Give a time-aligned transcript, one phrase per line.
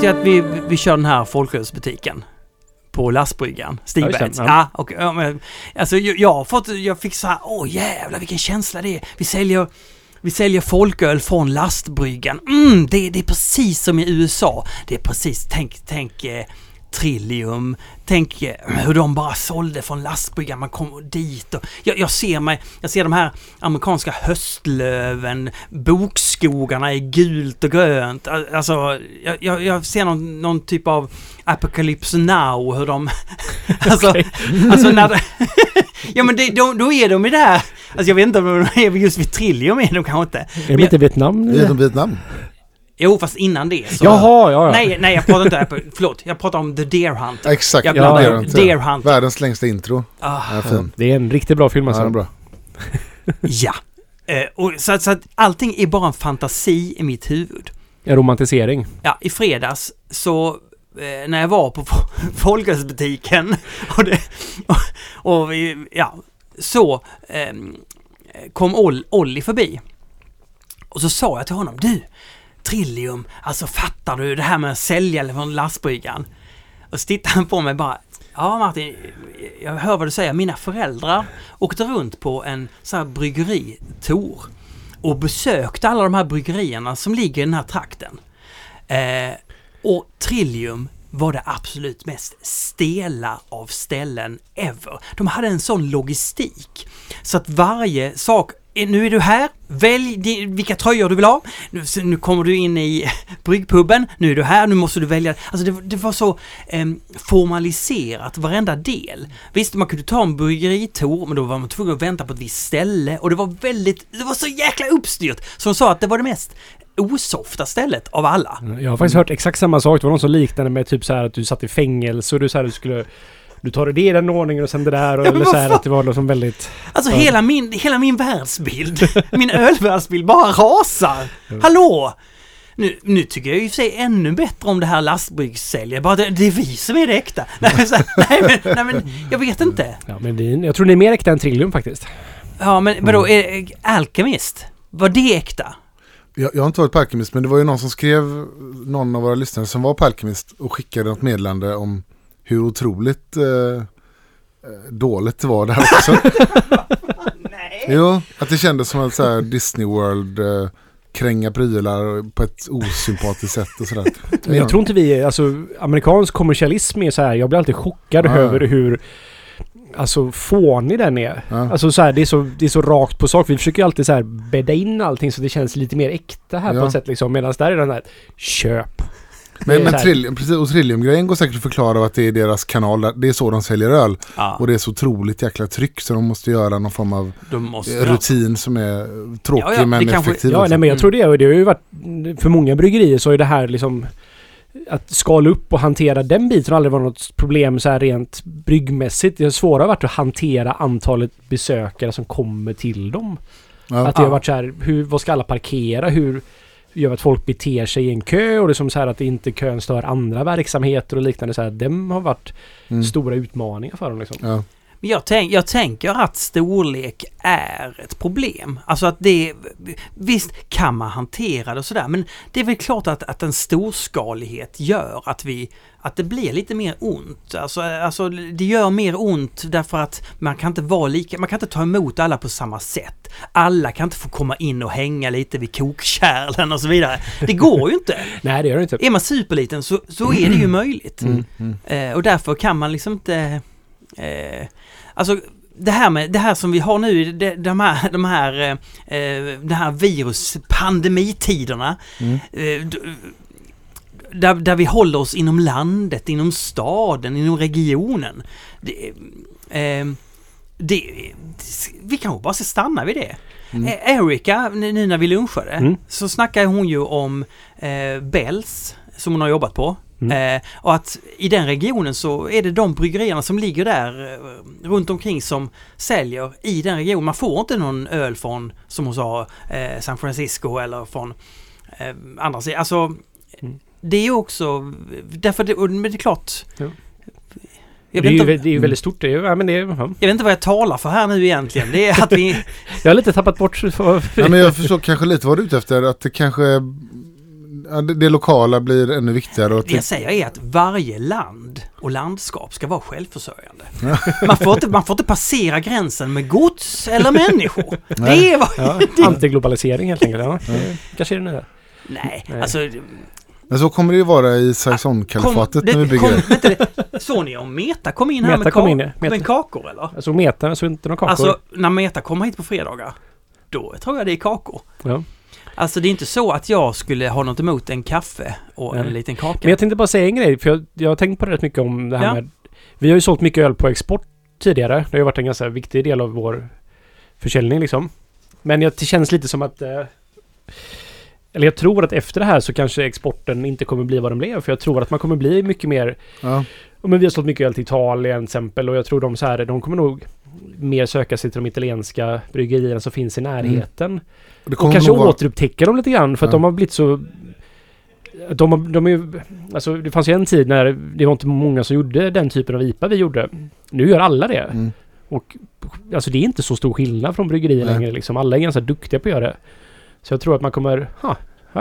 [0.00, 2.24] vet ju att vi, vi kör den här folkölsbutiken
[2.90, 4.38] på lastbryggan, Stigbergs.
[4.38, 5.12] Ja, ja.
[5.12, 5.40] men,
[5.74, 9.04] alltså jag, jag har fått, jag fick så här, åh jävlar vilken känsla det är.
[9.16, 9.66] Vi säljer,
[10.20, 12.40] vi säljer folköl från lastbryggan.
[12.48, 14.66] Mm, det, det är precis som i USA.
[14.86, 16.44] Det är precis, tänk, tänk eh,
[16.90, 17.76] Trillium,
[18.06, 22.40] tänk eh, hur de bara sålde från lastbryggan, man kom dit och jag, jag ser
[22.40, 28.28] mig, jag ser de här amerikanska höstlöven, bokskogarna i gult och grönt.
[28.28, 31.10] Al- Alltså, jag, jag, jag ser någon, någon typ av
[31.44, 33.08] Apocalypse Now, hur de...
[33.80, 34.12] alltså,
[34.70, 35.22] alltså när
[36.14, 37.62] Ja men det, då, då är de i det här,
[37.92, 40.38] alltså jag vet inte om de är just vid Trillium är de kanske inte.
[40.72, 41.52] Är de inte Vietnam?
[41.52, 42.16] Det är som Vietnam.
[43.02, 44.04] Jo fast innan det så...
[44.04, 44.70] Jaha, ja, ja.
[44.72, 47.46] Nej, nej jag pratar inte, Apple- förlåt, jag pratar om The Deer Hunt.
[47.46, 48.56] Exakt, Jag ihop det inte.
[48.60, 49.06] Deer Hunt.
[49.06, 50.04] Världens längsta intro.
[50.20, 50.92] Ah, Ja, fin.
[50.96, 52.04] Det är en riktigt bra film Ja, alltså.
[52.04, 52.26] är bra.
[53.40, 53.74] ja.
[54.26, 57.70] Eh, och så, så att allting är bara en fantasi i mitt huvud.
[58.04, 58.86] En romantisering.
[59.02, 60.48] Ja, i fredags så
[60.98, 63.56] eh, när jag var på fo- folkölsbutiken
[63.96, 64.20] och, det,
[64.66, 65.54] och, och
[65.90, 66.14] ja,
[66.58, 67.76] så ehm,
[68.52, 69.80] kom Ol, Olli förbi.
[70.88, 72.00] Och så sa jag till honom, du,
[72.62, 76.26] Trillium, alltså fattar du det här med att sälja från lastbryggan?
[76.90, 77.98] Och så tittar han på mig bara,
[78.34, 78.96] ja Martin,
[79.62, 81.26] jag hör vad du säger, mina föräldrar
[81.58, 84.42] åkte runt på en så här bryggeritour
[85.02, 88.20] och besökte alla de här bryggerierna som ligger i den här trakten.
[88.88, 89.34] Eh,
[89.82, 94.98] och Trillium var det absolut mest stela av ställen ever.
[95.16, 96.88] De hade en sån logistik.
[97.22, 101.40] Så att varje sak Eh, nu är du här, välj vilka tröjor du vill ha.
[101.70, 103.10] Nu, nu kommer du in i
[103.44, 105.34] bryggpuben, nu är du här, nu måste du välja.
[105.50, 106.86] Alltså det, det var så eh,
[107.16, 109.26] formaliserat, varenda del.
[109.52, 112.38] Visst, man kunde ta en bryggeritour, men då var man tvungen att vänta på ett
[112.38, 113.18] visst ställe.
[113.18, 115.40] Och det var väldigt, det var så jäkla uppstyrt.
[115.56, 116.54] Så de sa att det var det mest
[116.96, 118.58] osofta stället av alla.
[118.80, 120.00] Jag har faktiskt hört exakt samma sak.
[120.00, 122.40] Det var någon som liknade med typ så här att du satt i fängelse och
[122.40, 123.04] du så här, du skulle...
[123.60, 125.70] Du tar det i den ordningen och sen det där och, Ja, eller så här
[125.70, 126.70] att det var liksom väldigt...
[126.92, 127.16] Alltså Ja.
[127.18, 131.28] hela, min, hela min världsbild, min ölvärldsbild bara rasar.
[131.62, 132.14] Hallå!
[132.76, 136.02] Nu, nu tycker jag ju för sig ännu bättre om det här lastbryggsäljet.
[136.02, 137.44] Bara det, det är vi som är det äkta.
[137.58, 137.86] Nej men,
[138.28, 139.94] nej, men, nej, men jag vet inte.
[140.06, 142.06] Ja men det, jag tror det är mer äkta än Trillium faktiskt.
[142.58, 144.66] Ja men vadå, är, Alchemist?
[144.90, 145.74] Var det äkta?
[146.34, 148.22] Jag, jag har inte varit på Alchemist, men det var ju någon som skrev,
[148.86, 152.02] någon av våra lyssnare som var på Alchemist och skickade något meddelande om
[152.50, 153.82] hur otroligt eh, eh,
[154.90, 156.12] dåligt det var där också.
[157.50, 157.84] Nej.
[157.88, 160.68] jo, att det kändes som att så här Disney World eh,
[161.12, 164.04] kränga prylar på ett osympatiskt sätt och sådär.
[164.46, 165.42] Men jag tror inte vi alltså
[165.80, 168.30] amerikansk kommersialism är så här, jag blir alltid chockad Ja.
[168.36, 169.00] över hur
[169.96, 171.44] Alltså fånig den är.
[171.48, 171.70] Ja.
[171.70, 173.50] Alltså så här, det är så, det är så rakt på sak.
[173.50, 176.58] Vi försöker ju alltid så här bädda in allting så det känns lite mer äkta
[176.58, 176.80] här Ja.
[176.80, 177.32] på ett sätt liksom.
[177.32, 178.02] Medan där är den här
[178.36, 179.02] köp.
[179.66, 183.00] Men, men Trillium, precis, och Trillium-grejen går säkert att förklara att det är deras kanal,
[183.20, 184.16] det är så de säljer öl.
[184.36, 187.32] Ja, Och det är så otroligt jäkla tryck så de måste göra någon form av
[187.50, 190.50] måste eh, rutin som är tråkig Ja, ja, men kanske- effektiv.
[190.52, 190.98] Ja, nej men jag Mm.
[191.00, 191.26] tror det.
[191.26, 191.80] Och det har ju varit...
[192.40, 194.06] För många bryggerier så är det här liksom...
[194.90, 198.44] Att skala upp och hantera den biten har aldrig varit något problem så här rent
[198.44, 199.38] bryggmässigt.
[199.38, 203.36] Det svåra har varit att hantera antalet besökare som kommer till dem.
[203.88, 204.06] Ja.
[204.08, 204.30] Att det har Ja.
[204.30, 206.08] varit så här, hur, vad ska alla parkera?
[206.08, 206.40] Hur
[206.92, 208.58] gör att folk beter sig i en kö?
[208.58, 211.54] Och det är som så här att inte kön stör andra verksamheter och liknande.
[211.54, 212.52] Så här, de har varit
[212.88, 213.04] Mm.
[213.04, 214.36] stora utmaningar för dem liksom.
[214.42, 214.62] Ja.
[215.00, 218.80] Men jag, tänk, jag tänker att storlek är ett problem.
[218.84, 219.52] Alltså att det...
[220.14, 223.52] Visst kan man hantera det och sådär men det är väl klart att, att en
[223.52, 225.70] storskalighet gör att vi...
[226.02, 227.54] Att det blir lite mer ont.
[227.54, 231.38] Alltså, alltså det gör mer ont därför att man kan inte vara lika...
[231.38, 233.28] Man kan inte ta emot alla på samma sätt.
[233.52, 237.20] Alla kan inte få komma in och hänga lite vid kokkärlen och så vidare.
[237.40, 238.18] Det går ju inte.
[238.42, 238.96] Nej, det gör det inte.
[239.00, 241.22] Är man superliten så, så är det ju möjligt.
[241.22, 241.44] Mm.
[241.58, 241.78] Mm.
[241.84, 243.60] Eh, och därför kan man liksom inte...
[244.20, 244.66] Eh,
[245.14, 245.40] alltså
[245.76, 248.70] det här, med, det här som vi har nu, de, de här, de här, eh,
[249.18, 251.96] eh, de här viruspandemitiderna.
[252.20, 252.38] Mm.
[252.52, 252.86] Eh,
[254.32, 258.42] där, där vi håller oss inom landet, inom staden, inom regionen.
[258.80, 259.08] Det,
[259.70, 260.06] eh,
[260.78, 261.32] det,
[262.02, 263.36] vi kanske bara ska stanna vid det.
[263.72, 263.88] Mm.
[264.04, 265.96] Erika, nu nu när vi lunchade, Mm.
[266.08, 267.44] så snackade hon ju om
[267.78, 269.96] eh, Bells som hon har jobbat på.
[270.20, 270.56] Mm.
[270.56, 274.88] Eh, och att i den regionen så är det de bryggerierna som ligger där eh,
[274.88, 277.24] runt omkring som säljer i den regionen.
[277.24, 281.34] Man får inte någon öl från, som hon sa, eh, San Francisco eller från
[281.98, 282.78] eh, andra sidan.
[282.78, 283.14] Alltså,
[283.62, 283.78] Mm.
[284.00, 284.92] det är ju också,
[285.30, 286.52] därför det, men det är klart.
[286.76, 286.86] Ja.
[288.10, 289.20] Jag det, är ju, det är ju väldigt stort.
[289.20, 289.96] Det är, ja, men det är, ja.
[289.96, 291.88] jag vet inte vad jag talar för här nu egentligen.
[291.92, 292.50] Det är att vi...
[293.04, 293.76] Jag har lite tappat bort...
[293.76, 296.02] För, Ja, men jag förstår kanske lite vad du är ute efter.
[296.02, 296.62] Att det kanske...
[298.06, 299.74] det, det lokala blir ännu viktigare.
[299.74, 303.84] Och Det jag säger är att varje land och landskap ska vara självförsörjande.
[304.46, 307.96] Man får inte, man får inte passera gränsen med gods eller människor.
[308.08, 308.68] Det är vad...
[308.76, 310.44] Ja, antiglobalisering helt enkelt.
[310.44, 310.58] Ja.
[310.68, 311.64] Det Kanske är det nya.
[312.06, 312.60] Nej, Nej.
[312.62, 312.78] alltså...
[313.68, 316.18] Men så kommer det ju vara i Saison-kalifatet när vi bygger.
[316.18, 318.98] kom, vänta, det- Såg ni om Meta kom in här Meta med, kom ka- in,
[318.98, 319.06] ja.
[319.20, 319.44] med Meta.
[319.44, 320.08] kakor eller?
[320.14, 321.30] Jag såg Meta, jag såg inte några kakor.
[321.30, 323.14] Alltså, när Meta kommer hit på fredagar,
[323.70, 324.80] då tror jag det är kakor.
[325.02, 325.22] ja.
[325.80, 329.04] Alltså det är inte så att jag skulle ha något emot en kaffe och en
[329.04, 329.12] Nej.
[329.12, 329.58] liten kaka.
[329.62, 331.62] Men jag tänkte bara säga en grej, för jag, jag har tänkt på det rätt
[331.62, 332.34] mycket om det här Ja.
[332.34, 332.50] med...
[332.98, 334.26] Vi har ju sålt mycket öl på export
[334.58, 334.94] tidigare.
[334.94, 336.68] Det har ju varit en ganska viktig del av vår
[337.38, 338.08] försäljning liksom.
[338.62, 339.82] Men jag, det känns lite som att...
[339.82, 340.02] Eh,
[341.52, 344.38] eller jag tror att efter det här så kanske exporten inte kommer bli vad den
[344.38, 344.60] blev.
[344.60, 346.16] För jag tror att man kommer bli mycket mer...
[346.42, 346.64] Ja.
[347.02, 349.46] Men vi har sålt mycket öl till Italien till exempel och jag tror de så
[349.46, 350.24] här, de kommer nog
[350.78, 354.20] mer söka sig till de italienska bryggerierna som finns i närheten.
[354.59, 356.56] Det Och kanske vara, återupptäcka dem lite grann för att Ja.
[356.58, 357.20] de har blivit så...
[358.50, 359.32] De, har, de är ju...
[359.74, 360.84] Alltså det fanns ju en tid när
[361.16, 363.48] det var inte många som gjorde den typen av IPA vi gjorde.
[363.90, 364.58] Nu gör alla det.
[364.72, 364.92] mm.
[365.28, 365.56] Och
[366.14, 367.94] alltså det är inte så stor skillnad från bryggerier Nej.
[367.94, 368.36] längre liksom.
[368.36, 369.56] Alla är ganska duktiga på att göra det.
[370.22, 371.10] Så jag tror att man kommer...
[371.20, 371.36] Ha,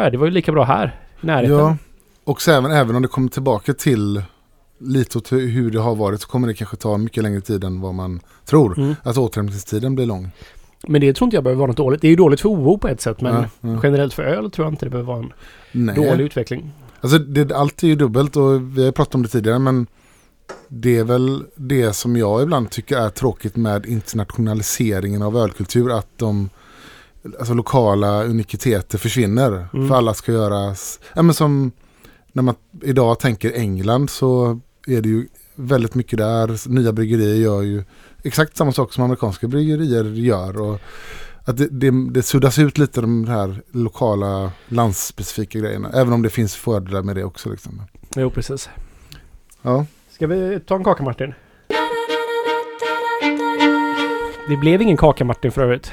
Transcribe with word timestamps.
det 0.10 0.18
var 0.18 0.26
ju 0.26 0.32
lika 0.32 0.52
bra 0.52 0.64
här. 0.64 0.96
I 1.24 1.26
närheten. 1.26 1.58
Ja, 1.58 1.78
och 2.24 2.42
så 2.42 2.52
även, 2.52 2.72
även 2.72 2.96
om 2.96 3.02
det 3.02 3.08
kommer 3.08 3.30
tillbaka 3.30 3.74
till 3.74 4.24
lite 4.80 5.18
åt 5.18 5.32
hur 5.32 5.48
hur 5.48 5.72
det 5.72 5.80
har 5.80 5.96
varit 5.96 6.22
så 6.22 6.28
kommer 6.28 6.48
det 6.48 6.54
kanske 6.54 6.78
ta 6.78 6.98
mycket 6.98 7.24
längre 7.24 7.42
tid 7.42 7.64
än 7.64 7.82
vad 7.82 7.94
man 7.94 8.20
tror. 8.46 8.78
Mm. 8.80 8.96
Att 9.04 9.18
återhämtningstiden 9.18 9.96
blir 9.96 10.06
lång. 10.06 10.32
Men 10.88 11.02
det 11.02 11.14
tror 11.14 11.26
inte 11.26 11.38
jag 11.38 11.44
behöver 11.44 11.60
vara 11.60 11.68
något 11.68 11.78
dåligt. 11.78 12.02
Det 12.02 12.08
är 12.08 12.10
ju 12.10 12.16
dåligt 12.16 12.42
för 12.42 12.50
OO 12.50 12.78
på 12.78 12.88
ett 12.88 13.02
sätt 13.02 13.22
men 13.22 13.46
ja. 13.62 13.80
generellt 13.84 14.14
för 14.14 14.24
öl 14.24 14.52
tror 14.52 14.66
jag 14.66 14.74
inte 14.74 14.86
det 14.86 14.90
behöver 14.90 15.08
vara 15.08 15.20
en 15.20 15.34
Nej. 15.72 15.96
dålig 15.96 16.24
utveckling. 16.24 16.72
Alltså 17.02 17.18
det, 17.18 17.52
allt 17.56 17.84
är 17.84 17.88
ju 17.88 17.96
dubbelt 17.96 18.36
och 18.36 18.78
vi 18.78 18.86
har 18.86 18.92
pratat 18.92 19.16
om 19.16 19.24
det 19.24 19.30
tidigare 19.30 19.60
men 19.60 19.88
det 20.68 20.98
är 20.98 21.04
väl 21.04 21.44
det 21.56 21.94
som 21.94 22.18
jag 22.18 22.44
ibland 22.44 22.70
tycker 22.70 22.98
är 22.98 23.10
tråkigt 23.10 23.56
med 23.56 23.86
internationaliseringen 23.86 25.22
av 25.22 25.38
ölkultur 25.38 25.98
att 25.98 26.08
de 26.16 26.50
alltså 27.40 27.54
lokala 27.54 28.24
unikiteter 28.24 28.98
försvinner. 28.98 29.68
Mm. 29.74 29.88
För 29.88 29.96
alla 29.96 30.14
ska 30.14 30.32
göras, 30.32 31.00
ja 31.16 31.22
men 31.22 31.34
som 31.34 31.72
när 32.34 32.44
man 32.44 32.56
idag 32.82 33.20
tänker 33.20 33.52
England 33.52 34.10
så 34.10 34.60
är 34.88 35.02
det 35.02 35.10
ju 35.10 35.28
väldigt 35.56 35.96
mycket 35.96 36.18
där. 36.18 36.70
Nya 36.70 36.92
bryggerier 36.92 37.36
gör 37.36 37.62
ju 37.62 37.84
exakt 38.24 38.58
samma 38.58 38.72
sak 38.72 38.94
som 38.94 39.04
amerikanska 39.04 39.48
bryggerier 39.48 40.04
gör. 40.04 40.62
Och 40.62 40.82
att 41.46 41.58
det, 41.58 41.68
det, 41.68 42.12
det 42.12 42.24
suddas 42.24 42.60
ut 42.60 42.78
lite 42.78 43.02
de 43.02 43.28
här 43.28 43.62
lokala 43.72 44.52
landsspecifika 44.68 45.60
grejerna. 45.60 45.90
Även 45.94 46.14
om 46.14 46.22
det 46.22 46.30
finns 46.30 46.56
fördelar 46.56 47.02
med 47.02 47.16
det 47.16 47.24
också. 47.24 47.50
Liksom. 47.50 47.82
Jo, 48.16 48.30
precis. 48.30 48.70
Ja. 49.62 49.86
Ska 50.10 50.28
vi 50.28 50.60
ta 50.60 50.76
en 50.76 50.84
kaka 50.84 51.04
Martin? 51.04 51.34
Det 54.50 54.58
blev 54.58 54.82
ingen 54.82 54.98
kaka 54.98 55.26
Martin 55.26 55.52
för 55.52 55.62
övrigt. 55.62 55.92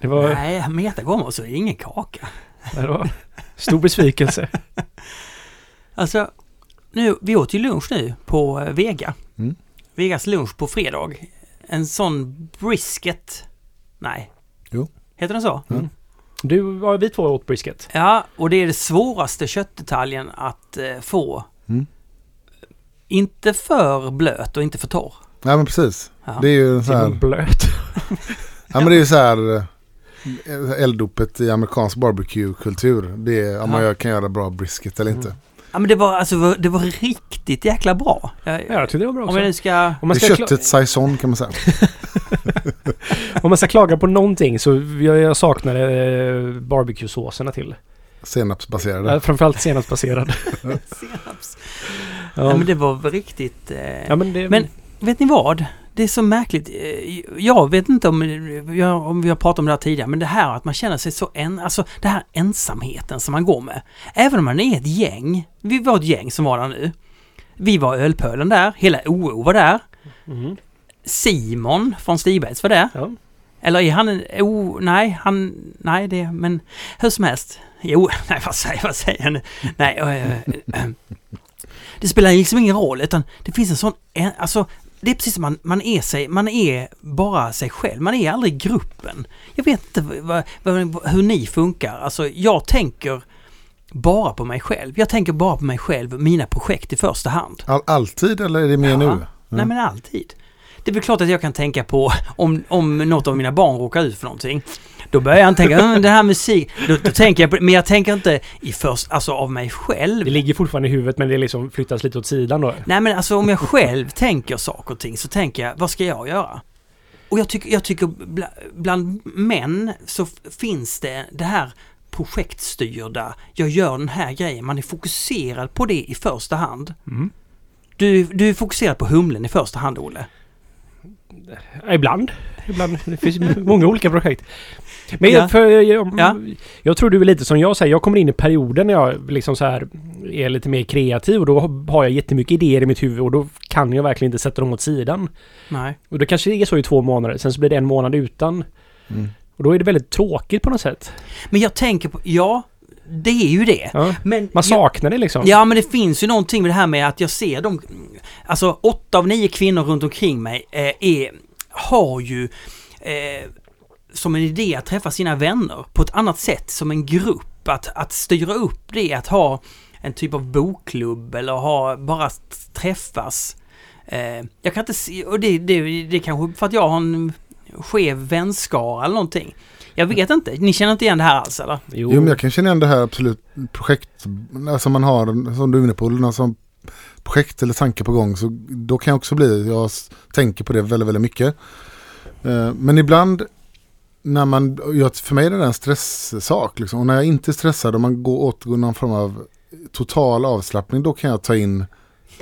Det 0.00 0.08
var, 0.08 0.28
Nej, 0.28 0.68
Meta 0.68 1.02
kommer 1.02 1.24
och 1.24 1.34
så 1.34 1.44
ingen 1.44 1.74
kaka. 1.74 2.28
det 2.74 2.86
var 2.86 3.10
stor 3.56 3.78
besvikelse. 3.78 4.48
Alltså, 5.94 6.30
nu, 6.92 7.14
vi 7.22 7.36
åt 7.36 7.54
ju 7.54 7.58
lunch 7.58 7.88
nu 7.90 8.14
på 8.26 8.60
eh, 8.60 8.72
Vega. 8.72 9.14
Mm. 9.38 9.56
Vegas 9.94 10.26
lunch 10.26 10.56
på 10.56 10.66
fredag. 10.66 11.10
En 11.72 11.86
sån 11.86 12.48
brisket. 12.58 13.44
Nej. 13.98 14.32
Jo. 14.70 14.88
Heter 15.16 15.34
den 15.34 15.42
så? 15.42 15.62
Mm. 15.70 15.88
Du, 16.42 16.78
ja, 16.82 16.96
vi 16.96 17.08
två 17.10 17.22
åt 17.22 17.46
brisket. 17.46 17.88
Ja, 17.92 18.26
och 18.36 18.50
det 18.50 18.56
är 18.56 18.66
det 18.66 18.72
svåraste 18.72 19.46
köttdetaljen 19.46 20.30
att 20.34 20.76
eh, 20.76 21.00
få. 21.00 21.44
Mm. 21.68 21.86
Inte 23.08 23.52
för 23.52 24.10
blöt 24.10 24.56
och 24.56 24.62
inte 24.62 24.78
för 24.78 24.86
torr. 24.86 25.14
ja 25.42 25.56
men 25.56 25.66
precis. 25.66 26.10
Ja. 26.24 26.38
Det 26.42 26.48
är 26.48 26.52
ju 26.52 26.82
så 26.82 26.92
här, 26.92 27.08
blöt. 27.08 27.62
ja 28.66 28.80
men 28.80 28.84
det 28.86 28.94
är 28.94 28.98
ju 29.00 29.06
så 29.06 29.16
här 29.16 29.56
eh, 29.56 30.82
elddopet 30.82 31.40
i 31.40 31.50
amerikansk 31.50 31.96
barbecue-kultur. 31.96 33.14
Det 33.16 33.40
är 33.40 33.62
om 33.62 33.70
man 33.70 33.80
Ja. 33.80 33.86
gör- 33.86 33.94
kan 33.94 34.10
göra 34.10 34.28
bra 34.28 34.50
brisket 34.50 35.00
eller 35.00 35.10
inte. 35.10 35.28
Mm. 35.28 35.40
Ja, 35.72 35.78
men 35.78 35.88
det 35.88 35.94
var 35.94 36.16
alltså 36.16 36.54
det 36.58 36.68
var 36.68 36.80
riktigt 36.80 37.64
jäkla 37.64 37.94
bra. 37.94 38.30
Jag, 38.44 38.54
Ja, 38.54 38.64
jag 38.68 38.88
tyckte 38.88 38.98
det 38.98 39.06
var 39.06 39.12
bra 39.12 39.22
om 39.22 39.28
också. 39.28 39.38
jag 39.40 39.46
nu 39.46 39.52
ska... 39.52 39.94
Om 40.02 40.08
man, 40.08 40.16
det 40.16 40.24
är 40.26 40.34
ska 40.34 40.36
köttet 40.36 40.64
saison 40.64 41.16
kan 41.16 41.30
man 41.30 41.36
säga. 41.36 41.50
om 43.42 43.48
man 43.50 43.56
ska 43.56 43.66
klaga 43.66 43.96
på 43.96 44.06
någonting 44.06 44.58
så 44.58 44.74
jag, 45.00 45.18
jag 45.18 45.36
saknar 45.36 45.74
eh, 45.76 46.52
barbecue-såserna 46.60 47.52
till. 47.52 47.74
Senapsbaserade. 48.22 49.12
Ja, 49.12 49.20
framförallt 49.20 49.60
senapsbaserad. 49.60 50.32
Senaps. 50.62 51.56
Ja. 52.34 52.44
Ja, 52.50 52.56
men 52.56 52.66
det 52.66 52.74
var 52.74 53.10
riktigt... 53.10 53.70
Eh, 53.70 54.06
ja, 54.08 54.16
men 54.16 54.32
det... 54.32 54.48
Men- 54.48 54.66
Vet 55.02 55.20
ni 55.20 55.26
vad? 55.26 55.64
Det 55.94 56.02
är 56.02 56.08
så 56.08 56.22
märkligt. 56.22 56.68
Eh, 56.68 57.20
Jag 57.44 57.70
vet 57.70 57.88
inte 57.88 58.08
om, 58.08 58.22
om 59.06 59.22
vi 59.22 59.28
har 59.28 59.36
pratat 59.36 59.58
om 59.58 59.64
det 59.66 59.72
här 59.72 59.76
tidigare, 59.76 60.08
men 60.08 60.18
det 60.18 60.26
här 60.26 60.56
att 60.56 60.64
man 60.64 60.74
känner 60.74 60.96
sig 60.96 61.12
så 61.12 61.30
en, 61.34 61.58
alltså 61.58 61.84
det 62.00 62.08
här 62.08 62.24
ensamheten 62.32 63.20
som 63.20 63.32
man 63.32 63.44
går 63.44 63.60
med. 63.60 63.82
Även 64.14 64.38
om 64.38 64.44
man 64.44 64.60
är 64.60 64.76
ett 64.76 64.86
gäng. 64.86 65.48
Vi 65.60 65.78
var 65.78 65.96
ett 65.96 66.04
gäng 66.04 66.30
som 66.30 66.44
var 66.44 66.58
där 66.58 66.68
nu. 66.68 66.92
Vi 67.54 67.78
var 67.78 67.96
Ölpölen 67.96 68.48
där, 68.48 68.72
hela 68.76 68.98
OO 69.06 69.42
var 69.42 69.54
där. 69.54 69.78
Mhm. 70.24 70.56
Simon 71.04 71.94
från 72.00 72.18
Stibergs 72.18 72.62
var 72.62 72.70
där. 72.70 72.88
Ja. 72.94 73.10
Eller 73.60 73.80
är 73.80 73.92
han 73.92 74.08
en... 74.08 74.22
Oh, 74.38 74.80
nej, 74.80 75.18
han... 75.20 75.54
Nej, 75.78 76.08
det... 76.08 76.32
Men 76.32 76.60
hur 76.98 77.10
som 77.10 77.24
helst. 77.24 77.58
Jo, 77.80 78.08
nej 78.28 78.40
vad 78.46 78.54
säger, 78.54 78.80
vad 78.82 78.96
säger 78.96 79.22
jag 79.24 79.32
nu? 79.32 79.40
Nej, 79.76 79.96
eh, 79.98 80.32
eh, 80.82 80.90
det 82.00 82.08
spelar 82.08 82.30
liksom 82.32 82.58
ingen 82.58 82.76
roll 82.76 83.00
utan 83.00 83.22
det 83.44 83.52
finns 83.52 83.70
en 83.70 83.76
sån... 83.76 83.92
en- 84.14 84.30
Alltså, 84.38 84.66
det 85.00 85.10
är 85.10 85.14
precis 85.14 85.34
som 85.34 85.42
man, 85.42 85.58
man 85.62 85.82
är 85.82 86.00
sig, 86.00 86.28
man 86.28 86.48
är 86.48 86.88
bara 87.00 87.52
sig 87.52 87.70
själv. 87.70 88.02
Man 88.02 88.14
är 88.14 88.32
aldrig 88.32 88.58
gruppen. 88.58 89.26
Jag 89.54 89.64
vet 89.64 89.84
inte 89.96 90.20
vad, 90.20 90.42
vad, 90.62 91.06
hur 91.06 91.22
ni 91.22 91.46
funkar. 91.46 91.98
Alltså, 91.98 92.28
jag 92.28 92.66
tänker 92.66 93.22
bara 93.92 94.32
på 94.32 94.44
mig 94.44 94.60
själv. 94.60 94.98
Jag 94.98 95.08
tänker 95.08 95.32
bara 95.32 95.56
på 95.56 95.64
mig 95.64 95.78
själv, 95.78 96.20
mina 96.20 96.46
projekt 96.46 96.92
i 96.92 96.96
första 96.96 97.30
hand. 97.30 97.62
All, 97.66 97.80
alltid 97.86 98.40
eller 98.40 98.60
är 98.60 98.68
det 98.68 98.76
mer 98.76 98.90
Ja. 98.90 98.96
nu? 98.96 99.26
Nej 99.48 99.66
men 99.66 99.78
alltid. 99.78 100.34
Det 100.84 100.90
är 100.90 100.94
väl 100.94 101.02
klart 101.02 101.20
att 101.20 101.28
jag 101.28 101.40
kan 101.40 101.52
tänka 101.52 101.84
på 101.84 102.12
om, 102.36 102.64
om 102.68 102.98
något 102.98 103.26
av 103.26 103.36
mina 103.36 103.52
barn 103.52 103.76
råkar 103.78 104.02
ut 104.04 104.18
för 104.18 104.24
någonting. 104.24 104.62
Då 105.10 105.20
börjar 105.20 105.38
jag 105.38 105.56
tänka, 105.56 105.80
"Mm, 105.80 106.02
det 106.02 106.08
här 106.08 106.22
musik, 106.22 106.70
då, 106.88 106.96
då 107.04 107.10
tänker 107.10 107.42
jag 107.42 107.50
på 107.50 107.56
det. 107.56 107.62
Men 107.62 107.74
jag 107.74 107.86
tänker 107.86 108.12
inte 108.12 108.40
i 108.60 108.72
först, 108.72 109.10
alltså 109.10 109.32
av 109.32 109.52
mig 109.52 109.70
själv. 109.70 110.24
Det 110.24 110.30
ligger 110.30 110.54
fortfarande 110.54 110.88
i 110.88 110.92
huvudet 110.92 111.18
men 111.18 111.28
det 111.28 111.38
liksom 111.38 111.70
flyttas 111.70 112.02
lite 112.04 112.18
åt 112.18 112.26
sidan 112.26 112.60
då. 112.60 112.74
Nej 112.84 113.00
men 113.00 113.16
alltså 113.16 113.36
om 113.36 113.48
jag 113.48 113.58
själv 113.58 114.08
tänker 114.08 114.56
saker 114.56 114.94
och 114.94 115.00
ting 115.00 115.16
så 115.16 115.28
tänker 115.28 115.62
jag, 115.62 115.76
vad 115.76 115.90
ska 115.90 116.04
jag 116.04 116.28
göra? 116.28 116.60
Och 117.28 117.38
jag 117.38 117.48
tycker, 117.48 117.70
jag 117.70 117.84
tycker 117.84 118.06
bla, 118.06 118.48
bland 118.74 119.20
män 119.24 119.92
så 120.06 120.26
finns 120.58 121.00
det 121.00 121.26
det 121.32 121.44
här 121.44 121.72
projektstyrda, 122.10 123.34
jag 123.54 123.68
gör 123.68 123.98
den 123.98 124.08
här 124.08 124.32
grejen, 124.32 124.64
man 124.64 124.78
är 124.78 124.82
fokuserad 124.82 125.74
på 125.74 125.86
det 125.86 126.10
i 126.10 126.14
första 126.14 126.56
hand. 126.56 126.94
Mm. 127.06 127.30
Du, 127.96 128.24
du 128.24 128.48
är 128.48 128.54
fokuserad 128.54 128.98
på 128.98 129.06
humlen 129.06 129.44
i 129.44 129.48
första 129.48 129.78
hand, 129.78 129.98
Olle. 129.98 130.26
Ja, 131.86 131.94
Ibland. 131.94 132.30
Ibland. 132.68 132.98
Det 133.04 133.16
finns 133.16 133.56
många 133.56 133.86
olika 133.86 134.10
projekt. 134.10 134.44
Men 135.18 135.30
Ja. 135.30 135.38
jag, 135.38 135.50
för, 135.50 135.66
jag, 135.66 136.12
Ja. 136.18 136.36
jag 136.82 136.96
tror 136.96 137.10
du 137.10 137.20
är 137.20 137.24
lite 137.24 137.44
som 137.44 137.58
jag 137.58 137.76
säger. 137.76 137.90
Jag 137.90 138.02
kommer 138.02 138.18
in 138.18 138.28
i 138.28 138.32
perioden 138.32 138.86
när 138.86 138.94
jag 138.94 139.30
liksom 139.30 139.56
så 139.56 139.64
här 139.64 139.88
är 140.32 140.48
lite 140.48 140.68
mer 140.68 140.82
kreativ 140.82 141.40
och 141.40 141.46
då 141.46 141.60
har 141.88 142.04
jag 142.04 142.10
jättemycket 142.12 142.52
idéer 142.52 142.82
i 142.82 142.86
mitt 142.86 143.02
huvud 143.02 143.20
och 143.20 143.30
då 143.30 143.46
kan 143.68 143.92
jag 143.92 144.02
verkligen 144.02 144.28
inte 144.28 144.38
sätta 144.38 144.60
dem 144.62 144.72
åt 144.72 144.80
sidan. 144.80 145.28
Nej. 145.68 145.98
Och 146.08 146.18
då 146.18 146.26
kanske 146.26 146.50
det 146.50 146.56
är 146.62 146.66
så 146.66 146.78
i 146.78 146.82
två 146.82 147.02
månader. 147.02 147.36
Sen 147.38 147.52
så 147.52 147.60
blir 147.60 147.70
det 147.70 147.76
en 147.76 147.84
månad 147.86 148.14
utan. 148.14 148.64
Mm. 149.10 149.28
Och 149.56 149.64
då 149.64 149.74
är 149.74 149.78
det 149.78 149.84
väldigt 149.84 150.10
tråkigt 150.10 150.62
på 150.62 150.70
något 150.70 150.80
sätt. 150.80 151.12
Men 151.50 151.60
jag 151.60 151.74
tänker 151.74 152.08
på, 152.08 152.20
ja, 152.24 152.62
det 153.12 153.30
är 153.30 153.48
ju 153.48 153.64
det. 153.64 153.90
Ja. 153.92 154.14
Men 154.24 154.48
Man 154.52 154.62
saknar 154.62 155.10
det 155.10 155.18
liksom. 155.18 155.42
Ja, 155.46 155.64
men 155.64 155.76
det 155.76 155.90
finns 155.90 156.22
ju 156.22 156.26
någonting 156.26 156.62
med 156.62 156.70
det 156.70 156.74
här 156.74 156.86
med 156.86 157.08
att 157.08 157.20
jag 157.20 157.30
ser 157.30 157.60
dem, 157.60 157.80
alltså 158.46 158.78
åtta 158.82 159.18
av 159.18 159.28
nio 159.28 159.48
kvinnor 159.48 159.82
runt 159.82 160.02
omkring 160.02 160.42
mig 160.42 160.64
eh, 160.72 160.82
är, 161.00 161.30
har 161.70 162.20
ju 162.20 162.48
eh, 163.00 163.50
som 164.12 164.34
en 164.34 164.42
idé 164.42 164.76
att 164.76 164.86
träffa 164.86 165.10
sina 165.10 165.36
vänner 165.36 165.84
på 165.92 166.02
ett 166.02 166.14
annat 166.14 166.38
sätt, 166.38 166.70
som 166.70 166.90
en 166.90 167.06
grupp. 167.06 167.46
Att, 167.64 167.88
att 167.94 168.12
styra 168.12 168.54
upp 168.54 168.92
det, 168.92 169.14
att 169.14 169.26
ha 169.26 169.62
en 170.00 170.12
typ 170.12 170.34
av 170.34 170.44
bokklubb 170.44 171.34
eller 171.34 171.52
ha, 171.52 171.96
bara 171.96 172.30
träffas. 172.72 173.56
Eh, 174.06 174.44
jag 174.62 174.74
kan 174.74 174.80
inte 174.80 174.94
se, 174.94 175.24
och 175.24 175.40
det, 175.40 175.58
det, 175.58 175.80
det 176.02 176.16
är 176.16 176.20
kanske 176.20 176.58
för 176.58 176.66
att 176.66 176.72
jag 176.72 176.88
har 176.88 176.96
en 176.96 177.32
skev 177.78 178.16
vänskara 178.16 179.04
eller 179.04 179.14
någonting. 179.14 179.54
Jag 179.94 180.06
vet 180.06 180.30
inte, 180.30 180.56
ni 180.58 180.72
känner 180.72 180.92
inte 180.92 181.04
igen 181.04 181.18
det 181.18 181.24
här 181.24 181.36
alls 181.36 181.60
eller? 181.60 181.78
Jo, 181.86 182.10
men 182.10 182.26
jag 182.26 182.38
kan 182.38 182.50
känna 182.50 182.68
igen 182.68 182.80
det 182.80 182.86
här 182.86 183.02
absolut 183.02 183.44
projekt 183.72 184.10
som 184.78 184.92
man 184.92 185.04
har, 185.04 185.54
som 185.54 185.70
du 185.70 185.78
är 185.78 185.84
inne 185.84 185.94
på, 185.94 186.08
någon 186.08 186.32
som 186.32 186.56
projekt 187.22 187.62
eller 187.62 187.74
tanke 187.74 188.04
på 188.04 188.12
gång. 188.12 188.36
Så 188.36 188.48
då 188.68 188.98
kan 188.98 189.12
jag 189.12 189.16
också 189.16 189.34
bli, 189.34 189.66
jag 189.68 189.90
tänker 190.34 190.64
på 190.64 190.72
det 190.72 190.82
väldigt, 190.82 191.06
väldigt 191.08 191.22
mycket. 191.22 191.54
Eh, 192.42 192.72
Men 192.74 192.98
ibland 192.98 193.42
när 194.22 194.44
man, 194.44 194.76
för 195.14 195.34
mig 195.34 195.46
är 195.46 195.50
det 195.50 195.64
en 195.64 195.72
stresssak. 195.74 196.78
Liksom. 196.78 197.00
Och 197.00 197.06
när 197.06 197.14
jag 197.14 197.24
inte 197.24 197.50
är 197.50 197.52
stressad 197.52 197.94
och 197.94 198.00
man 198.00 198.22
går 198.22 198.38
återgår 198.38 198.76
någon 198.76 198.94
form 198.94 199.12
av 199.12 199.42
total 199.92 200.44
avslappning, 200.44 201.02
då 201.02 201.12
kan 201.12 201.30
jag 201.30 201.42
ta 201.42 201.56
in 201.56 201.84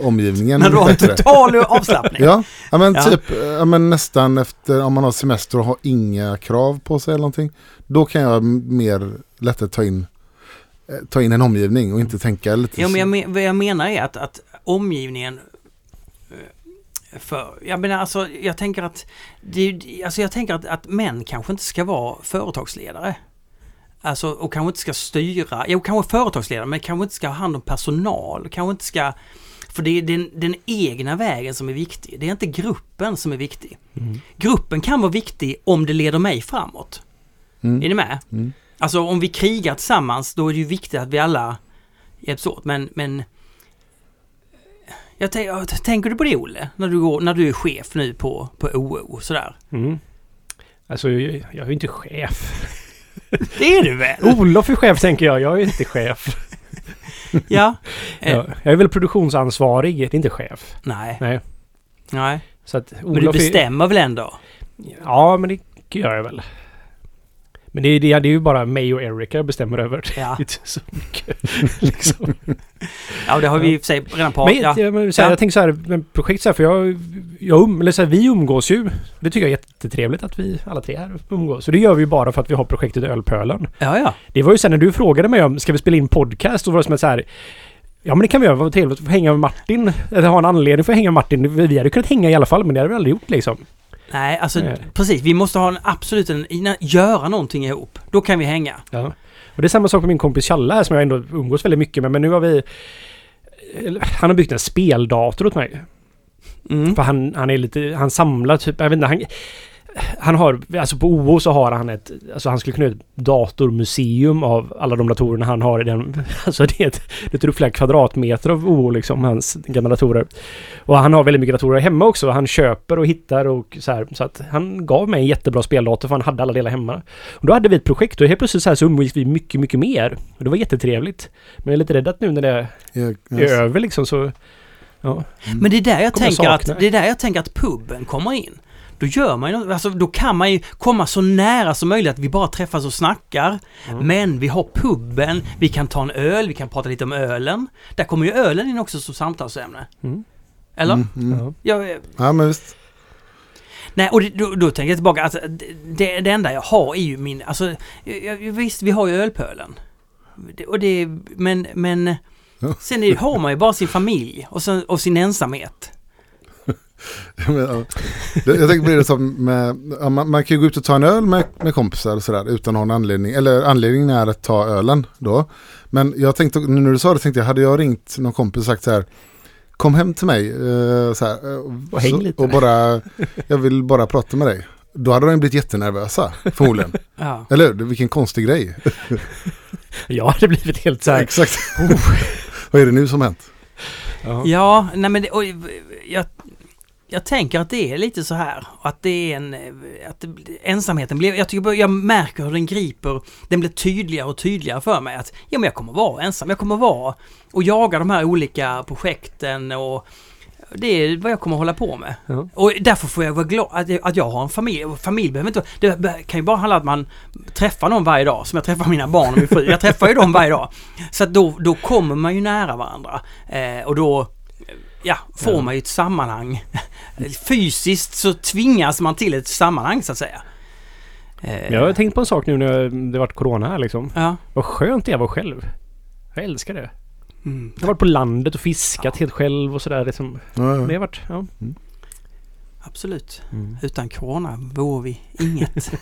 omgivningen 0.01 0.61
När 0.61 0.71
du 0.71 0.77
har 0.77 0.91
en 0.91 0.97
total 0.97 1.57
avslappning. 1.69 2.23
Ja, 2.25 2.43
men 2.71 2.95
Ja. 2.95 3.03
typ 3.03 3.23
ja, 3.59 3.65
men 3.65 3.91
nästan 3.91 4.39
efter 4.39 4.83
om 4.83 4.93
man 4.93 5.05
har 5.05 5.13
semester 5.13 5.59
och 5.59 5.65
har 5.65 5.77
inga 5.83 6.37
krav 6.37 6.81
på 6.85 6.99
sig 6.99 7.13
eller 7.15 7.21
någonting. 7.23 7.51
Då 7.87 8.05
kan 8.05 8.23
jag 8.23 8.45
mer 8.45 9.13
lättare 9.39 9.69
ta 9.69 9.85
in, 9.85 10.07
ta 11.09 11.23
in 11.23 11.33
en 11.33 11.43
omgivning 11.43 11.95
och 11.95 12.01
inte 12.01 12.19
tänka 12.19 12.57
lite 12.57 12.81
Ja, 12.81 12.89
men 12.89 12.99
jag, 13.01 13.09
men, 13.09 13.33
vad 13.33 13.43
jag 13.43 13.57
menar 13.57 13.87
är 13.87 14.03
att, 14.03 14.17
att 14.17 14.41
omgivningen 14.65 15.41
eh, 16.31 17.19
för, 17.19 17.59
jag 17.67 17.81
menar 17.81 17.99
alltså, 17.99 18.29
jag 18.29 18.57
tänker 18.57 18.83
att, 18.83 19.07
det, 19.41 19.81
alltså 20.05 20.23
jag 20.23 20.33
tänker 20.33 20.55
att, 20.55 20.65
att 20.65 20.87
män 20.87 21.25
kanske 21.25 21.53
inte 21.53 21.65
ska 21.65 21.85
vara 21.85 22.17
företagsledare. 22.23 23.17
Alltså, 24.01 24.31
och 24.31 24.53
kanske 24.53 24.69
inte 24.69 24.81
ska 24.81 24.95
styra, 24.95 25.65
jo 25.69 25.81
kanske 25.81 26.11
företagsledare, 26.11 26.67
men 26.67 26.81
kanske 26.81 27.03
inte 27.03 27.15
ska 27.15 27.29
ha 27.29 27.35
hand 27.35 27.57
om 27.57 27.63
personal, 27.63 28.49
kanske 28.49 28.71
inte 28.71 28.85
ska, 28.85 29.13
för 29.69 29.83
det 29.83 29.91
är 29.91 30.03
den, 30.03 30.31
den 30.35 30.55
egna 30.67 31.17
vägen 31.17 31.55
som 31.55 31.69
är 31.69 31.73
viktig, 31.73 32.21
det 32.21 32.27
är 32.27 32.31
inte 32.31 32.47
gruppen 32.47 33.17
som 33.17 33.33
är 33.33 33.37
viktig. 33.37 33.79
Mm. 33.95 34.21
Gruppen 34.37 34.81
kan 34.81 35.01
vara 35.01 35.13
viktig 35.13 35.57
om 35.65 35.87
det 35.87 35.93
leder 35.93 36.19
mig 36.19 36.43
framåt. 36.43 37.03
Mm. 37.61 37.83
Är 37.83 37.89
ni 37.89 37.95
med? 37.95 38.19
Mm. 38.33 38.53
Alltså 38.79 39.01
om 39.01 39.21
vi 39.21 39.29
krigar 39.29 39.75
tillsammans 39.75 40.35
då 40.35 40.49
är 40.49 40.53
det 40.53 40.59
ju 40.59 40.65
viktigt 40.65 41.01
att 41.01 41.09
vi 41.09 41.19
alla 41.19 41.57
hjälps 42.19 42.47
åt. 42.47 42.65
Men, 42.65 42.89
men 42.95 43.23
jag 45.19 45.33
tänk, 45.33 45.69
tänker 45.83 46.11
du 46.11 46.17
på 46.17 46.25
det 46.25 46.37
Olle? 46.37 46.69
När 46.77 46.89
du, 46.89 47.01
går, 47.01 47.21
när 47.21 47.35
du 47.35 47.49
är 47.49 47.53
chef 47.53 47.95
nu 47.95 48.15
på, 48.15 48.49
på 48.59 48.69
OO 48.75 49.21
sådär. 49.21 49.57
Mm. 49.73 49.99
Alltså, 50.87 51.11
jag, 51.11 51.47
jag 51.53 51.63
är 51.63 51.67
ju 51.67 51.73
inte 51.73 51.89
chef. 51.89 52.65
Det 53.59 53.77
är 53.77 53.83
du 53.83 53.97
väl? 53.97 54.17
Olof 54.23 54.71
är 54.71 54.75
chef 54.77 55.01
tänker 55.01 55.27
jag. 55.27 55.41
Jag 55.41 55.61
är 55.61 55.65
inte 55.65 55.85
chef. 55.85 56.37
Ja. 57.49 57.75
Eh, 58.21 58.37
Jag, 58.37 58.73
är 58.73 58.77
väl 58.77 58.89
produktionsansvarig, 58.89 59.99
det 59.99 60.05
är 60.05 60.15
inte 60.15 60.31
chef. 60.31 60.75
Nej. 60.83 61.17
Nej. 61.21 61.41
Nej. 62.11 62.41
Så 62.65 62.79
att 62.79 62.93
Men 62.93 63.03
du 63.03 63.21
Olof 63.21 63.35
är, 63.35 63.39
bestämmer 63.39 63.87
väl 63.87 63.97
ändå? 63.97 64.35
Ja, 65.05 65.37
men 65.37 65.49
det 65.49 65.61
gör 65.99 66.15
jag 66.17 66.23
väl. 66.23 66.43
Men 67.79 67.83
det 67.83 67.89
är, 67.89 68.01
det 68.01 68.13
är 68.13 68.21
det 68.21 68.29
är 68.29 68.31
ju 68.31 68.41
bara 68.41 68.65
mig 68.65 68.95
och 68.95 69.03
Erika 69.03 69.39
jag 69.39 69.45
bestämmer 69.47 69.79
över. 69.79 69.97
Det 70.15 70.21
Ja. 70.21 70.35
är 70.37 70.41
inte 70.41 70.55
så 70.65 70.81
mycket. 70.91 71.37
liksom. 71.83 72.35
Ja, 73.27 73.41
det 73.41 73.47
har 73.49 73.59
vi 73.59 73.75
i 73.75 73.79
sig 73.81 74.01
redan 74.01 74.33
pratat 74.33 74.55
Men, 74.55 74.63
ja. 74.63 74.75
jag, 74.77 74.95
men, 74.95 75.13
så 75.13 75.23
här, 75.23 75.29
Ja. 75.29 75.33
jag 75.33 75.39
tänker 75.39 75.53
så 75.53 75.61
här, 75.61 75.73
med 75.87 76.13
projekt 76.13 76.43
så 76.43 76.49
här, 76.49 76.55
för 76.55 76.63
jag, 76.63 76.99
jag 77.41 77.63
um, 77.63 77.81
eller 77.81 77.93
så 77.93 78.03
här, 78.03 78.09
vi 78.09 78.27
umgås 78.27 78.71
ju. 78.71 78.91
Det 79.21 79.31
tycker 79.31 79.41
jag 79.41 79.47
är 79.47 79.51
jättetrevligt 79.51 80.23
att 80.23 80.39
vi 80.39 80.59
alla 80.65 80.81
tre 80.81 80.97
här 80.97 81.11
umgås. 81.29 81.65
Så 81.65 81.71
det 81.71 81.79
gör 81.79 81.95
vi 81.95 82.03
ju 82.03 82.07
bara 82.07 82.33
för 82.33 82.41
att 82.43 82.51
vi 82.51 82.55
har 82.55 82.65
projektet 82.65 83.05
Ölpölen. 83.05 83.67
Ja, 83.79 83.99
ja. 83.99 84.15
Det 84.33 84.43
var 84.43 84.53
ju 84.53 84.59
sen 84.59 84.71
när 84.71 84.79
du 84.79 84.93
frågade 84.93 85.29
mig 85.29 85.43
om, 85.45 85.59
ska 85.59 85.73
vi 85.73 85.79
spela 85.79 85.97
in 85.97 86.09
podcast? 86.09 86.65
Då 86.65 86.71
var 86.71 86.79
det 86.79 86.85
som 86.85 86.95
att 86.95 87.01
så 87.01 87.07
här, 87.07 87.25
Ja 88.03 88.15
men 88.15 88.23
det 88.23 88.29
kan 88.29 88.41
vi 88.41 88.47
göra, 88.47 88.57
vad 88.57 88.73
trevligt 88.73 88.99
att 88.99 89.05
få 89.05 89.11
hänga 89.11 89.31
med 89.31 89.41
Martin. 89.41 89.93
Eller 90.13 90.29
ha 90.29 90.39
en 90.39 90.45
anledning 90.45 90.85
för 90.85 90.93
att 90.93 90.97
hänga 90.97 91.11
med 91.11 91.15
Martin. 91.15 91.67
Vi 91.69 91.79
hade 91.79 91.91
kunnat 91.91 92.07
hänga 92.09 92.31
i 92.31 92.35
alla 92.35 92.47
fall, 92.47 92.65
men 92.65 92.75
det 92.75 92.81
hade 92.81 92.89
vi 92.89 92.95
aldrig 92.95 93.11
gjort 93.11 93.31
liksom. 93.31 93.57
Nej, 94.13 94.39
alltså 94.39 94.61
Nej. 94.61 94.77
precis. 94.95 95.23
Vi 95.23 95.35
måste 95.35 95.59
ha 95.59 95.69
en 95.69 95.79
absolut 95.83 96.31
en, 96.31 96.47
göra 96.81 97.29
någonting 97.29 97.67
ihop. 97.67 97.99
Då 98.11 98.21
kan 98.21 98.39
vi 98.39 98.45
hänga. 98.45 98.75
Ja. 98.91 99.13
Och 99.57 99.63
det 99.63 99.67
är 99.67 99.69
samma 99.69 99.89
sak 99.89 100.03
med 100.03 100.09
min 100.09 100.19
kompis 100.19 100.49
Challe 100.49 100.75
här 100.75 100.83
som 100.83 100.97
jag 100.97 101.03
ändå 101.03 101.17
umgås 101.17 101.65
väldigt 101.65 101.79
mycket 101.79 102.03
med. 102.03 102.11
Men 102.11 102.23
nu 102.23 102.29
har 102.29 102.41
vi... 102.41 102.63
Han 104.21 104.31
har 104.31 104.35
byggt 104.35 104.53
en 104.53 104.59
speldator 104.59 105.47
åt 105.47 105.55
mig. 105.55 105.83
Mm. 106.71 106.95
För 106.95 107.03
han, 107.03 107.35
han 107.35 107.51
är 107.51 107.59
lite... 107.59 107.95
Han 107.99 108.11
samlar 108.11 108.57
typ... 108.57 108.81
Jag 108.81 108.91
vet 108.91 108.97
inte, 108.97 109.07
han... 109.07 109.23
Han 110.19 110.35
har... 110.35 110.61
Alltså 110.79 110.97
på 110.97 111.07
OO 111.07 111.41
så 111.41 111.53
har 111.53 111.73
han 111.73 111.89
ett... 111.89 112.11
Alltså 112.33 112.49
han 112.49 112.59
skulle 112.59 112.77
kunna 112.77 112.89
ett 112.89 112.99
datormuseum 113.15 114.43
av 114.43 114.77
alla 114.81 114.97
de 114.97 115.09
datorerna 115.09 115.47
han 115.47 115.63
har 115.63 115.81
i 115.81 115.85
den... 115.85 116.23
Alltså 116.47 116.67
det 116.67 116.81
är 116.81 116.87
ett... 116.87 117.01
Det 117.31 117.45
är 117.45 117.53
flera 117.53 117.71
kvadratmeter 117.71 118.51
av 118.51 118.69
OO 118.69 118.91
liksom, 118.91 119.25
hans 119.25 119.55
gamla 119.55 119.91
datorer. 119.91 120.27
Och 120.79 120.99
han 120.99 121.13
har 121.13 121.25
väldigt 121.25 121.41
mycket 121.41 121.55
datorer 121.55 121.81
hemma 121.81 122.05
också. 122.05 122.31
Han 122.31 122.47
köper 122.47 122.99
och 122.99 123.07
hittar 123.07 123.45
och 123.45 123.77
så 123.81 123.93
här. 123.93 124.07
Så 124.13 124.25
att 124.25 124.41
han 124.51 124.87
gav 124.87 125.09
mig 125.09 125.21
en 125.21 125.27
jättebra 125.27 125.63
speldator 125.63 126.09
för 126.09 126.15
han 126.15 126.23
hade 126.23 126.43
alla 126.43 126.53
delar 126.53 126.71
hemma. 126.71 127.03
Och 127.35 127.47
då 127.47 127.53
hade 127.53 127.69
vi 127.69 127.77
ett 127.77 127.85
projekt 127.85 128.21
och 128.21 128.27
helt 128.27 128.39
plötsligt 128.39 128.63
så 128.63 128.71
här 128.71 128.75
så 128.75 128.85
umgicks 128.85 129.17
vi 129.17 129.25
mycket, 129.25 129.61
mycket 129.61 129.81
mer. 129.81 130.17
Och 130.39 130.45
det 130.45 130.51
var 130.51 130.57
jättetrevligt. 130.57 131.31
Men 131.59 131.67
jag 131.67 131.73
är 131.73 131.77
lite 131.77 131.95
rädd 131.95 132.09
att 132.09 132.21
nu 132.21 132.33
när 132.33 132.43
det 132.43 132.49
är 132.49 132.67
jag, 132.93 133.41
över 133.41 133.81
liksom 133.81 134.07
så... 134.07 134.33
Ja. 135.01 135.25
Men 135.61 135.71
det 135.71 135.77
är 135.77 135.81
där 135.81 136.01
jag 136.01 136.13
Kommer 136.13 136.27
tänker 136.27 136.49
att, 136.49 136.81
det 136.81 136.87
är 136.87 136.91
där 136.91 137.07
jag 137.07 137.19
tänker 137.19 137.41
att 137.41 137.55
puben 137.55 138.05
kommer 138.05 138.33
in. 138.33 138.59
Då 138.99 139.07
gör 139.07 139.37
man 139.37 139.51
ju 139.51 139.59
något- 139.59 139.73
alltså 139.73 139.91
då 139.91 140.07
kan 140.07 140.37
man 140.37 140.53
ju 140.53 140.61
komma 140.79 141.07
så 141.07 141.21
nära 141.21 141.75
som 141.75 141.89
möjligt 141.89 142.13
att 142.13 142.19
vi 142.19 142.29
bara 142.29 142.49
träffas 142.49 142.85
och 142.85 142.95
snackar. 142.95 143.59
Mm. 143.89 144.07
Men 144.07 144.39
vi 144.39 144.49
har 144.49 144.69
puben, 144.75 145.43
vi 145.59 145.69
kan 145.69 145.87
ta 145.87 146.03
en 146.03 146.11
öl, 146.11 146.49
vi 146.49 146.55
kan 146.55 146.69
prata 146.69 146.89
lite 146.89 147.05
om 147.05 147.13
ölen. 147.13 147.67
Där 147.95 148.05
kommer 148.05 148.27
ju 148.27 148.33
ölen 148.33 148.69
in 148.69 148.79
också 148.79 149.01
som 149.01 149.15
samtalsämne. 149.15 149.87
Mm. 150.03 150.25
Eller? 150.77 150.95
Mm, 150.95 151.09
mm. 151.17 151.39
Ja. 151.63 151.85
Jag, 151.85 151.99
Ja 152.17 152.33
men 152.33 152.47
visst. 152.49 152.77
nej, 153.95 154.09
och 154.13 154.21
det, 154.21 154.29
då, 154.31 154.55
då 154.55 154.71
tänker 154.71 154.89
jag 154.91 154.97
tillbaka, 154.97 155.23
alltså, 155.25 155.39
det, 155.87 156.21
det 156.21 156.31
enda 156.31 156.53
jag 156.53 156.61
har 156.61 156.95
är 156.95 157.01
ju 157.03 157.17
min, 157.17 157.43
alltså 157.47 157.75
jag, 158.05 158.43
jag- 158.43 158.53
visst 158.53 158.83
vi 158.83 158.91
har 158.91 159.07
ju 159.07 159.15
ölpölen. 159.15 159.79
Och 160.69 160.79
det, 160.79 161.09
men, 161.37 161.67
men 161.75 162.15
sen 162.81 163.03
är, 163.05 163.17
har 163.17 163.39
man 163.39 163.53
ju 163.53 163.57
bara 163.57 163.73
sin 163.73 163.89
familj 163.89 164.47
och, 164.51 164.63
sen, 164.63 164.83
och 164.85 165.01
sin 165.01 165.17
ensamhet. 165.17 165.93
Men, 167.47 167.57
Jag 168.45 168.69
tänker 168.69 168.85
på 168.85 168.91
det 168.91 169.05
som 169.05 169.45
med, 169.45 169.77
man, 170.13 170.31
man 170.31 170.45
kan 170.45 170.55
ju 170.57 170.61
gå 170.61 170.67
ut 170.67 170.77
och 170.77 170.85
ta 170.85 170.95
en 170.97 171.05
öl 171.05 171.27
med, 171.27 171.45
med 171.63 171.75
kompisar 171.75 172.17
och 172.17 172.23
sådär 172.23 172.49
utan 172.49 172.75
någon 172.75 172.91
anledning. 172.91 173.33
Eller 173.33 173.63
anledningen 173.63 174.11
är 174.11 174.27
att 174.27 174.43
ta 174.43 174.67
ölen 174.67 175.07
då. 175.19 175.51
Men 175.87 176.15
jag 176.17 176.37
tänkte, 176.37 176.59
nu 176.59 176.81
när 176.81 176.93
du 176.93 176.99
sa 176.99 177.15
det 177.15 177.21
tänkte 177.21 177.41
jag, 177.41 177.45
hade 177.47 177.61
jag 177.61 177.81
ringt 177.81 178.19
någon 178.19 178.33
kompis 178.33 178.61
och 178.61 178.67
sagt 178.67 178.83
så 178.83 178.91
här, 178.91 179.05
kom 179.77 179.95
hem 179.95 180.15
till 180.15 180.27
mig 180.27 180.49
eh, 180.51 181.13
så 181.13 181.25
här, 181.27 181.53
eh, 181.55 181.61
Och 181.91 182.01
häng 182.01 182.11
så, 182.11 182.21
lite. 182.21 182.43
och 182.43 182.49
bara, 182.49 183.01
jag 183.47 183.59
vill 183.59 183.83
bara 183.85 184.07
prata 184.07 184.37
med 184.37 184.47
dig. 184.49 184.67
Då 184.95 185.13
hade 185.13 185.27
de 185.27 185.41
blivit 185.41 185.55
jättenervösa, 185.55 186.33
förmodligen. 186.55 186.93
Ja. 187.21 187.47
Eller 187.51 187.67
hur? 187.67 187.85
Vilken 187.85 188.09
konstig 188.09 188.47
grej. 188.47 188.77
Jag 190.07 190.27
hade 190.27 190.49
blivit 190.49 190.79
helt 190.79 191.03
så 191.03 191.11
här... 191.11 191.23
Exakt. 191.23 191.53
Vad 192.71 192.83
är 192.83 192.87
det 192.87 192.93
nu 192.93 193.09
som 193.09 193.21
hänt? 193.21 193.51
Ja. 194.25 194.43
Ja, 194.47 194.89
nej 194.95 195.11
men 195.11 195.23
det, 195.23 195.31
och, 195.31 195.45
jag, 196.09 196.25
jag 197.11 197.25
tänker 197.25 197.61
att 197.61 197.71
det 197.71 197.93
är 197.93 197.99
lite 197.99 198.25
så 198.25 198.35
här. 198.35 198.67
Att 198.83 199.03
det 199.03 199.33
är 199.33 199.37
en... 199.37 199.55
Att 200.09 200.21
det, 200.21 200.59
ensamheten 200.63 201.19
blir... 201.19 201.35
Jag, 201.35 201.49
tycker, 201.49 201.73
jag 201.73 201.91
märker 201.91 202.45
hur 202.45 202.53
den 202.53 202.67
griper. 202.67 203.21
Den 203.49 203.61
blir 203.61 203.71
tydligare 203.71 204.29
och 204.29 204.37
tydligare 204.37 204.81
för 204.81 205.01
mig. 205.01 205.17
Att 205.17 205.33
ja, 205.49 205.59
men 205.59 205.67
jag 205.67 205.75
kommer 205.75 205.93
vara 205.93 206.23
ensam. 206.23 206.49
Jag 206.49 206.59
kommer 206.59 206.77
vara 206.77 207.15
och 207.53 207.63
jaga 207.63 207.99
de 207.99 208.11
här 208.11 208.25
olika 208.25 208.85
projekten 208.87 209.73
och 209.73 210.07
det 210.75 210.87
är 210.87 211.17
vad 211.17 211.33
jag 211.33 211.41
kommer 211.41 211.57
hålla 211.57 211.75
på 211.75 211.97
med. 211.97 212.15
Ja. 212.27 212.49
Och 212.55 212.73
därför 212.81 213.07
får 213.07 213.25
jag 213.25 213.33
vara 213.33 213.45
glad 213.45 213.69
att 213.71 213.89
jag, 213.89 214.01
att 214.03 214.17
jag 214.17 214.31
har 214.31 214.43
en 214.43 214.49
familj. 214.49 214.85
Och 214.85 214.99
familj 214.99 215.31
behöver 215.31 215.51
inte... 215.51 215.63
Det 215.81 216.23
kan 216.27 216.41
ju 216.41 216.45
bara 216.45 216.57
handla 216.57 216.77
om 216.77 216.81
att 216.81 216.85
man 216.85 217.09
träffar 217.55 217.89
någon 217.89 218.05
varje 218.05 218.25
dag. 218.25 218.47
Som 218.47 218.57
jag 218.57 218.65
träffar 218.65 218.91
mina 218.91 219.09
barn 219.09 219.33
och 219.33 219.39
min 219.39 219.49
fru. 219.49 219.65
Jag 219.71 219.81
träffar 219.81 220.09
ju 220.09 220.15
dem 220.15 220.33
varje 220.33 220.51
dag. 220.51 220.73
Så 221.11 221.25
att 221.25 221.33
då, 221.33 221.55
då 221.61 221.75
kommer 221.75 222.15
man 222.15 222.35
ju 222.35 222.41
nära 222.41 222.77
varandra. 222.77 223.21
Eh, 223.49 223.87
och 223.87 223.95
då 223.95 224.27
ja, 225.03 225.19
får 225.37 225.53
Ja. 225.53 225.61
man 225.61 225.75
ju 225.75 225.79
ett 225.79 225.87
sammanhang. 225.87 226.65
Fysiskt 227.49 228.15
så 228.15 228.35
tvingas 228.35 229.01
man 229.01 229.15
till 229.15 229.35
ett 229.35 229.49
sammanhang 229.49 230.03
så 230.03 230.13
att 230.13 230.19
säga. 230.19 230.43
Eh, 231.43 231.73
Jag 231.73 231.81
har 231.87 231.93
tänkt 231.93 232.15
på 232.15 232.21
en 232.21 232.27
sak 232.27 232.47
nu 232.47 232.57
när 232.57 232.89
det 233.13 233.19
varit 233.19 233.33
corona 233.35 233.69
här 233.69 233.79
liksom. 233.79 234.13
Ja. 234.15 234.37
Vad 234.55 234.65
skönt 234.65 235.05
det 235.05 235.13
är 235.13 235.15
att 235.15 235.21
vara 235.21 235.29
själv. 235.31 235.69
Jag 236.35 236.45
älskar 236.45 236.75
det. 236.75 236.91
Mm. 237.45 237.73
Jag 237.77 237.83
har 237.83 237.87
varit 237.89 237.99
på 237.99 238.05
landet 238.05 238.55
och 238.55 238.61
fiskat 238.61 239.17
helt 239.17 239.33
själv 239.33 239.75
och 239.75 239.83
sådär. 239.83 240.05
Liksom. 240.05 240.41
Ja, 240.55 240.63
Det 240.63 240.69
ja. 240.69 240.77
har 240.93 240.99
varit... 240.99 241.21
Ja. 241.29 241.45
Absolut. 242.81 243.43
Utan 243.83 244.09
corona 244.09 244.59
vore 244.73 245.03
vi 245.05 245.21
inget. 245.39 245.91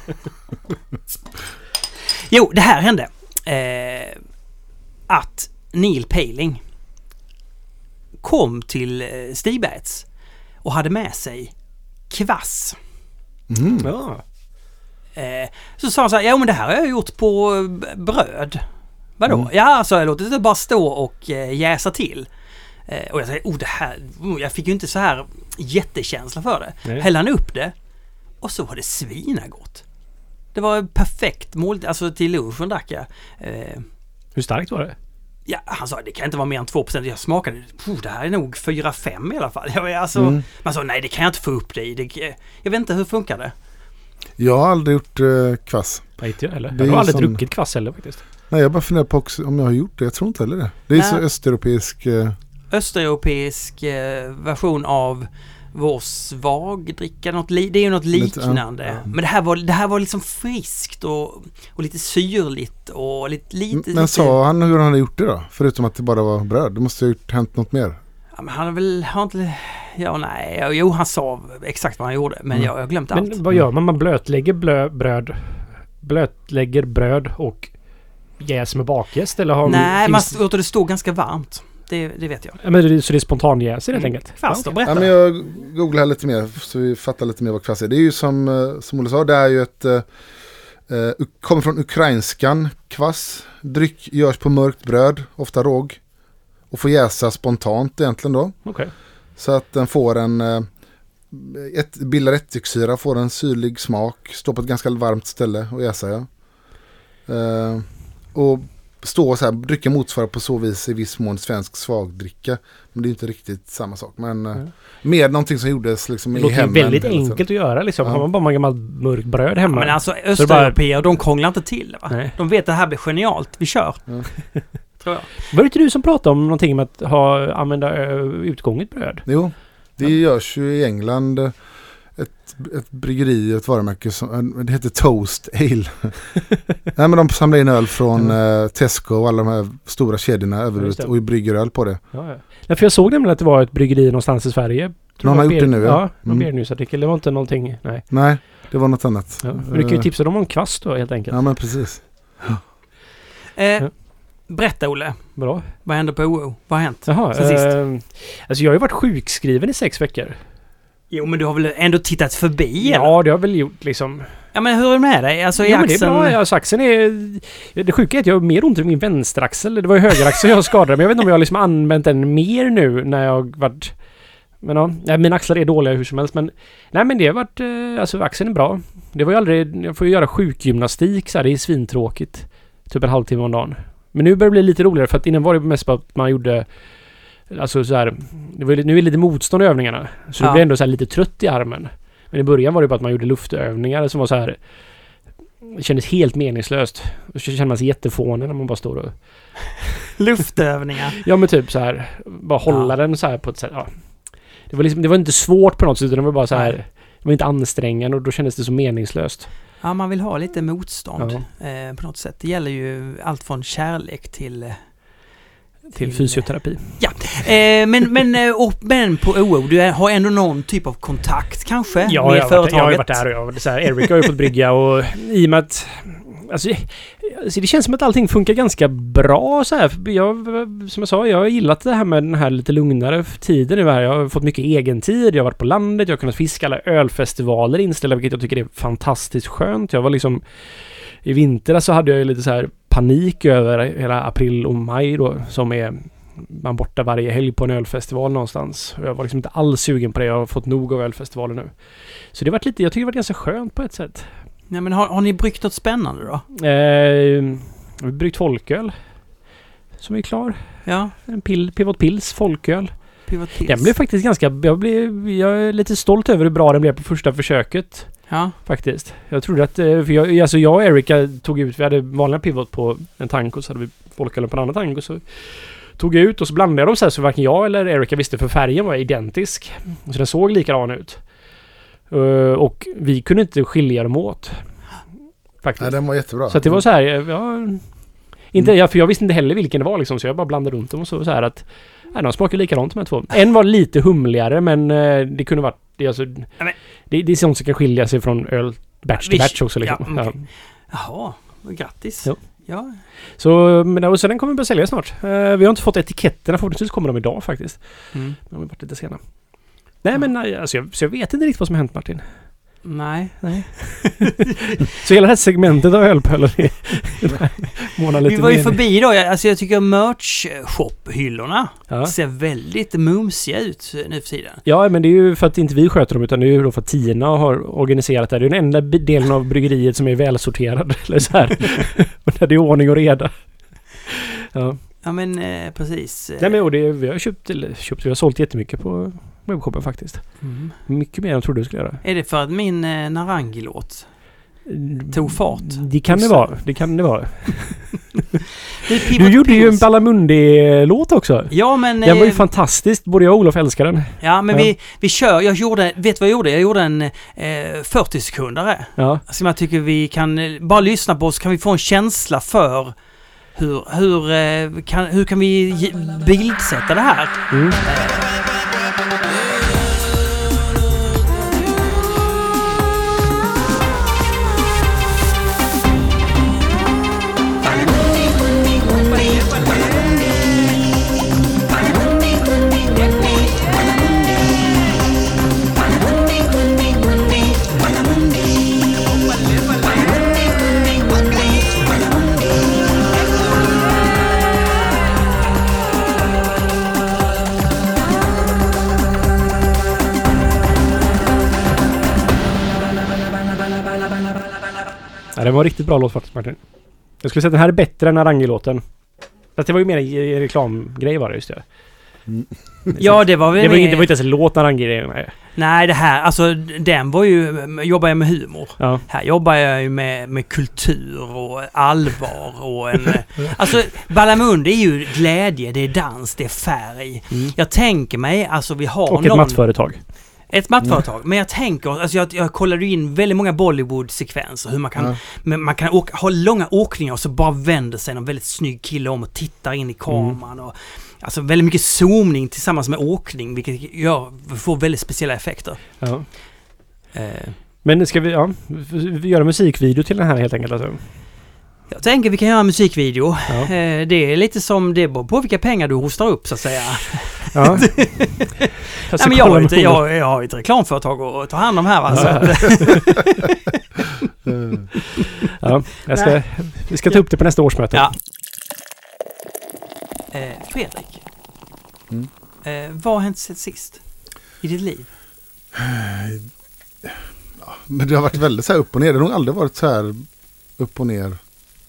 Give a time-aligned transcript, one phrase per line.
[2.30, 3.08] jo, det här hände.
[3.44, 4.18] Eh,
[5.06, 6.62] att Neil Paling
[8.26, 10.06] kom till eh, Stigbergets
[10.59, 11.52] och hade med sig
[12.09, 12.76] kvass.
[13.47, 13.80] Mhm.
[13.85, 14.25] Ja.
[15.23, 17.97] Eh, så sa han så här, ja men det här har jag gjort på eh,
[17.97, 18.61] bröd.
[19.16, 19.35] Vadå?
[19.35, 19.49] Mm.
[19.52, 22.28] Ja, så jag låtit det bara stå och jäsa till.
[23.12, 25.26] Och jag säger, oh det här, oh, jag fick ju inte så här
[25.59, 26.73] jättekänsla för det.
[26.88, 27.00] Nej.
[27.00, 27.73] Hällde han upp det
[28.40, 29.85] och så var det svinagott.
[30.54, 33.06] Det var perfekt mål, alltså till lunchen drack jag.
[34.35, 34.97] Hur starkt var det?
[35.48, 37.02] Ja, han sa det kan inte vara mer än 2%.
[37.04, 37.64] Jag smakade,
[38.02, 39.68] det här är nog 4-5 i alla fall.
[39.74, 40.42] Jag, alltså, Mm.
[40.62, 41.94] Man sa nej det kan jag inte få upp det i.
[41.94, 43.52] Det, jag vet inte hur funkar det?
[44.36, 46.02] Jag har aldrig gjort eh, kvass.
[46.20, 46.74] Nej, inte jag heller.
[46.78, 48.24] Jag har aldrig som- druckit kvass heller faktiskt.
[48.48, 50.04] Nej, jag bara funderar på också om jag har gjort det.
[50.04, 50.70] Jag tror inte heller det.
[50.86, 51.10] Det är Nej.
[51.10, 52.06] så östeuropeisk...
[52.06, 52.30] Eh,
[52.72, 55.26] Östeuropeisk eh, version av
[55.76, 57.33] vår svagdricka.
[57.33, 58.47] Något li, det är ju något Lite, ja.
[58.47, 58.87] liknande.
[58.87, 58.95] Ja.
[59.04, 61.35] Men det här, var, det här var liksom friskt och,
[61.75, 63.56] och lite syrligt och lite...
[63.56, 65.42] lite men lite, sa han hur han hade gjort det då?
[65.50, 66.75] Förutom att det bara var bröd.
[66.75, 67.95] Det måste ha gjort, hänt något mer.
[68.37, 69.04] Ja, men han har väl...
[69.04, 69.52] Har inte,
[69.97, 70.68] ja, nej.
[70.73, 72.38] Jo, han sa exakt vad han gjorde.
[72.42, 72.66] Men Mm.
[72.66, 73.28] jag, har glömt allt.
[73.28, 73.83] Men vad gör man?
[73.83, 75.37] Man blötlägger blö, bröd.
[76.00, 77.68] Blötlägger bröd och
[78.38, 81.62] jäser med bakjäst eller har nej, man finns, låter det stå ganska varmt.
[81.88, 82.59] Det, det vet jag.
[82.62, 84.16] Ja, men det, Så det är spontanjäser helt Mm.
[84.16, 84.33] enkelt?
[84.43, 84.73] Och okej.
[84.75, 84.90] berätta.
[84.90, 85.45] Ja, men jag
[85.76, 87.88] googlar lite mer så vi fattar lite mer vad kvass är.
[87.88, 89.85] Det är ju som, eh, som Olle sa, det är ju ett...
[89.85, 90.00] Eh,
[91.40, 92.69] kommer från ukrainskan.
[92.88, 93.47] Kvass.
[93.61, 96.00] Dryck görs på mörkt bröd, ofta råg.
[96.71, 98.52] Och får jäsa spontant egentligen då.
[98.62, 98.90] Okej.
[99.37, 100.40] Så att den får en...
[101.76, 104.28] Ett, bildar ättiksyra, får en syrlig smak.
[104.33, 106.26] Står på ett ganska varmt ställe och jäsa ja.
[107.35, 107.81] Eh,
[108.33, 108.59] och
[109.06, 112.58] stå så här, drycken motsvarar på så vis i viss mån svensk svagdricka.
[112.92, 114.14] Men det är inte riktigt samma sak.
[114.16, 114.66] Men eh, Nej.
[115.02, 116.74] mer någonting som gjordes liksom Det i låter hemmen.
[116.74, 117.31] väldigt hela tiden.
[117.31, 118.07] enkelt att göra liksom.
[118.07, 118.12] Ja.
[118.12, 119.81] Har man bara gammalt mörkt bröd hemma?
[119.81, 122.09] Men alltså Så det östeuropeer, de krånglar inte till det va?
[122.16, 122.33] Nej.
[122.37, 123.48] De vet att det här blir genialt.
[123.59, 123.94] Vi kör.
[124.04, 124.12] Ja.
[125.02, 125.22] Tror jag.
[125.57, 129.20] Var det inte du som pratade om någonting med att ha, använda utgånget bröd?
[129.26, 129.50] Jo,
[129.96, 131.52] det görs ju i England.
[132.73, 135.85] Eh, Ett, bryggeri, ett varumärke som det heter Toast Ale.
[136.85, 140.71] Nej men de samlar in öl från eh, Tesco och alla de här stora kedjorna
[140.71, 141.05] det.
[141.05, 141.99] och brygger öl på det.
[142.11, 142.37] Ja, ja.
[142.66, 144.92] Nej, för jag såg nämligen att det var ett bryggeri någonstans i Sverige.
[145.21, 145.85] Tror Någon har gjort det nu, ja.
[146.01, 146.38] Ja, någon Mm.
[146.38, 147.01] Beer-News-artikel.
[147.01, 148.05] Det var inte någonting, nej.
[148.09, 148.37] Nej,
[148.71, 149.40] det var något annat.
[149.45, 149.53] Ja.
[149.53, 151.35] Men du kan ju Eh, tipsa dem om kvast då helt enkelt.
[151.35, 152.03] Ja men precis.
[153.57, 153.88] Eh.
[154.49, 155.14] Berätta Olle.
[155.35, 155.62] Bra.
[155.83, 156.55] Vad hände på OO?
[156.69, 157.05] Vad har hänt?
[157.07, 157.35] Jaha.
[157.35, 157.64] Sen sist.
[157.66, 158.11] Eh,
[158.49, 160.35] alltså jag har ju varit sjukskriven i sex veckor.
[161.09, 163.05] Jo men du har väl ändå tittat förbi eller?
[163.05, 164.23] Ja, det har jag väl gjort liksom.
[164.53, 165.42] Ja men hur är det med dig?
[165.45, 166.12] Alltså i Jo, men det är axeln?
[166.12, 166.38] bra.
[166.38, 167.85] Alltså, axeln är...
[167.85, 169.75] Det sjuka är att jag har mer ont i min vänsteraxel.
[169.75, 170.97] Det var ju högeraxeln jag skadade.
[170.97, 173.92] Men jag vet inte om jag har liksom använt den mer nu när jag varit...
[174.61, 176.35] Men ja, mina axlar är dåliga hur som helst.
[176.35, 176.51] Men
[176.90, 177.61] nej men det har varit...
[177.61, 178.81] Eh, alltså axeln är bra.
[179.12, 179.85] Det var ju aldrig...
[179.85, 181.45] Jag får ju göra sjukgymnastik så här.
[181.45, 182.47] Det är svintråkigt.
[182.90, 183.75] Typ en halvtimme om dagen.
[184.12, 186.16] Men nu börjar det bli lite roligare för att innan var det mest bara att
[186.16, 186.66] man gjorde...
[187.61, 188.16] Alltså så här...
[188.52, 190.09] Det var, nu är det lite motstånd i övningarna.
[190.32, 190.48] Så Ja.
[190.48, 191.88] det blir ändå så här lite trött i armen.
[192.30, 194.56] Men i början var det bara att man gjorde luftövningar som var så här...
[195.76, 197.02] Det kändes helt meningslöst.
[197.35, 199.11] Och så kände man sig jättefånig när man bara står och...
[200.16, 201.14] Luftövningar.
[201.26, 202.11] Ja men typ så här.
[202.26, 202.96] Bara hålla Ja.
[202.96, 203.70] den så här på ett sätt.
[203.74, 203.87] Ja.
[204.70, 206.54] Det var liksom, det var inte svårt på något sätt utan det var bara så
[206.56, 206.72] här.
[207.18, 209.48] Det var inte ansträngande och då kändes det så meningslöst.
[209.80, 212.37] Ja man vill ha lite motstånd eh, på något sätt.
[212.40, 214.72] Det gäller ju allt från kärlek till...
[215.94, 216.77] Till fysioterapi.
[217.46, 221.64] Eh, men, men, eh, och, men på OO, du har ändå någon typ av kontakt
[221.64, 222.09] kanske?
[222.11, 222.72] Ja, med jag företaget?
[222.72, 224.72] jag har varit där och jag har varit så här, Eric har ju fått brygga
[224.72, 225.88] och i och med att...
[226.53, 226.68] Alltså,
[227.44, 229.90] alltså det känns som att allting funkar ganska bra så här.
[230.11, 230.46] Jag,
[230.90, 233.90] som jag sa, jag har gillat det här med den här lite lugnare tiden nu
[233.90, 234.03] här.
[234.03, 236.66] Jag har fått mycket egen tid, jag har varit på landet, jag har kunnat fiska
[236.66, 239.92] alla ölfestivaler inställda, vilket jag tycker är fantastiskt skönt.
[239.92, 240.42] Jag var liksom...
[241.22, 245.16] I vintras så hade jag ju lite så här panik över hela april och maj
[245.16, 245.94] då, som är
[246.48, 248.96] man borta varje helg på en ölfestival någonstans.
[249.04, 250.26] Jag var liksom inte alls sugen på det.
[250.26, 251.70] Jag har fått nog av ölfestivaler nu.
[252.32, 254.24] Så det har varit lite, jag tycker det har varit ganska skönt på ett sätt.
[254.68, 256.35] Ja, men har, har ni bryggt något spännande då?
[256.66, 257.59] Eh, vi
[258.02, 258.92] har bryggt folköl.
[259.96, 260.54] Som är klar.
[260.85, 262.90] Ja, En pill, Pivot Pils folköl.
[263.26, 263.68] Pivot Pills.
[263.68, 264.52] Den blev faktiskt ganska...
[264.62, 268.06] Jag, blev, jag är lite stolt över hur bra den blev på första försöket.
[268.28, 269.14] Ja, Faktiskt.
[269.28, 269.78] Jag trodde att...
[269.78, 271.78] eh, För jag, alltså jag och Erika tog ut...
[271.78, 274.74] Vi hade vanliga Pivot på en tank och så hade vi folkölen på en annan
[274.74, 274.98] tank.
[274.98, 275.20] Och så
[275.96, 278.16] tog jag ut och så blandade jag dem så här så varken jag eller Erika
[278.16, 279.72] visste för färgen var identisk.
[280.06, 281.18] Så den såg likadan ut.
[282.10, 284.50] Eh, och vi kunde inte skilja dem åt.
[285.62, 285.82] Faktiskt.
[285.82, 286.50] Nej, den var jättebra.
[286.50, 287.58] Så det var så här, ja,
[288.50, 290.76] Inte, ja, för jag visste inte heller vilken det var liksom, så jag bara blandade
[290.76, 291.64] runt dem och så, så här att...
[292.14, 293.22] Nej, de smakar likadant de här två.
[293.34, 295.78] En var lite humligare men eh, det kunde varit...
[295.96, 296.72] Det, är alltså, men-
[297.04, 300.16] det, det är sånt som kan skilja sig från öl batch till batch också liksom.
[300.16, 300.40] Ja, Ja, okej.
[300.92, 301.35] Jaha,
[301.70, 302.24] grattis.
[302.26, 302.37] Jo.
[302.66, 302.92] Ja.
[303.37, 305.12] Så, men och så den kommer börja sälja snart.
[305.22, 307.80] Eh, vi har inte fått etiketterna, förhoppningsvis kommer de idag faktiskt.
[308.14, 308.35] Mm.
[308.50, 309.18] De har varit lite sena.
[310.02, 312.22] Nej men nej, alltså, jag, så jag vet inte riktigt vad som har hänt Martin.
[312.88, 313.29] Nej.
[315.05, 316.70] Så hela det här segmentet av ölpölar är...
[318.01, 319.09] månar Vi lite var ju förbi då.
[319.09, 322.07] Alltså jag tycker merch shop-hyllorna Ja.
[322.07, 324.53] ser väldigt mumsiga ut nu för tiden.
[324.64, 326.62] ja, men det är ju för att inte vi sköter dem utan det är ju
[326.62, 328.38] då för att Tina har organiserat det.
[328.38, 330.94] Det är den enda delen av bryggeriet som är välsorterad.
[331.07, 331.57] Eller så här.
[332.25, 333.31] Och där det är ordning och reda.
[334.53, 334.77] Ja.
[335.03, 336.31] Ja men eh, precis.
[336.40, 339.12] Nej men och det, vi har köpt, eller köpt, vi har sålt jättemycket på
[339.46, 340.20] webbshoppen faktiskt.
[340.42, 340.72] Mm.
[340.87, 341.96] Mycket mer än jag trodde vi skulle göra.
[342.02, 344.06] Är det för att min eh, Narangi-låt
[345.14, 345.61] tog fart?
[345.90, 346.50] Det kan det vara.
[346.64, 347.26] Det kan det vara.
[348.88, 351.46] Du, Du gjorde ju en Balamundi-låt också.
[351.50, 352.00] Ja men...
[352.00, 353.04] Den var ju eh, fantastisk.
[353.04, 354.02] Både jag och Olof älskar den.
[354.20, 354.62] Ja men Ja.
[354.64, 355.40] Vi, vi kör.
[355.40, 355.92] Jag gjorde...
[355.96, 356.50] Vet du vad jag gjorde?
[356.50, 357.11] Jag gjorde en eh,
[357.82, 358.85] 40-sekundare.
[358.94, 359.18] Ja.
[359.30, 360.38] Som jag tycker vi kan...
[360.38, 362.92] eh, Bara lyssna på så kan vi få en känsla för
[363.54, 365.74] hur, hur, eh, kan, hur kan vi
[366.26, 367.28] bildsätta det här?
[367.52, 367.72] Mm.
[405.46, 406.54] Det var en riktigt bra låt faktiskt Martin.
[407.22, 408.82] Jag skulle säga att den här är bättre än Arangi-låten.
[409.56, 411.62] Fast det var ju mer en reklamgrej var det just det.
[412.98, 415.30] Ja det var väl Det var, inte, det var inte ens en låt Arangi med.
[415.54, 417.66] Nej det här, alltså den var ju...
[417.82, 418.68] Jobbar jag med humor.
[418.78, 419.00] Ja.
[419.09, 423.09] Här jobbar jag ju med, med kultur och allvar och en...
[423.56, 427.22] alltså Balamundi är ju glädje, det är dans, det är färg.
[427.32, 427.50] Mm.
[427.56, 429.30] Jag tänker mig, alltså vi har Och någon...
[429.30, 430.00] ett mattföretag.
[430.48, 431.20] Ett mattföretag.
[431.24, 434.70] Men jag tänker, alltså jag, jag kollade in väldigt många Bollywood-sekvenser.
[434.70, 438.14] Hur man kan, men man kan åka, ha långa åkningar och så bara vänder sig
[438.14, 440.61] någon väldigt snygg kille om och tittar in i kameran.
[440.61, 440.74] Och,
[441.20, 445.78] alltså väldigt mycket zoomning tillsammans med åkning vilket gör, får väldigt speciella effekter.
[445.98, 446.24] Ja.
[447.12, 447.48] Eh,
[447.82, 448.50] Men ska vi, ja,
[449.02, 450.88] vi göra musikvideo till den här helt enkelt alltså.
[451.88, 453.37] jag tänker vi kan göra en musikvideo.
[453.48, 453.62] Ja.
[453.62, 456.61] Eh, det är lite som, det beror på vilka pengar du hostar upp så att
[456.61, 456.82] säga.
[457.54, 457.78] Ja.
[459.11, 459.73] Jag Nej, men jag, har Olof.
[459.73, 462.16] jag, jag har ju ett reklamföretag att ta hand om här va.
[462.25, 462.55] Ja.
[465.61, 466.42] Ja, jag ska,
[466.88, 467.97] vi ska ta upp det på nästa årsmöte.
[467.97, 468.12] Ja.
[470.38, 471.23] eh, Fredrik.
[472.11, 472.29] Mm.
[472.64, 474.01] Eh, vad har hänt sen sist?
[474.61, 475.07] I ditt liv?
[477.87, 479.12] Men det har varit väldigt så här upp och ner.
[479.12, 480.14] Det har nog aldrig varit så här
[480.77, 481.37] upp och ner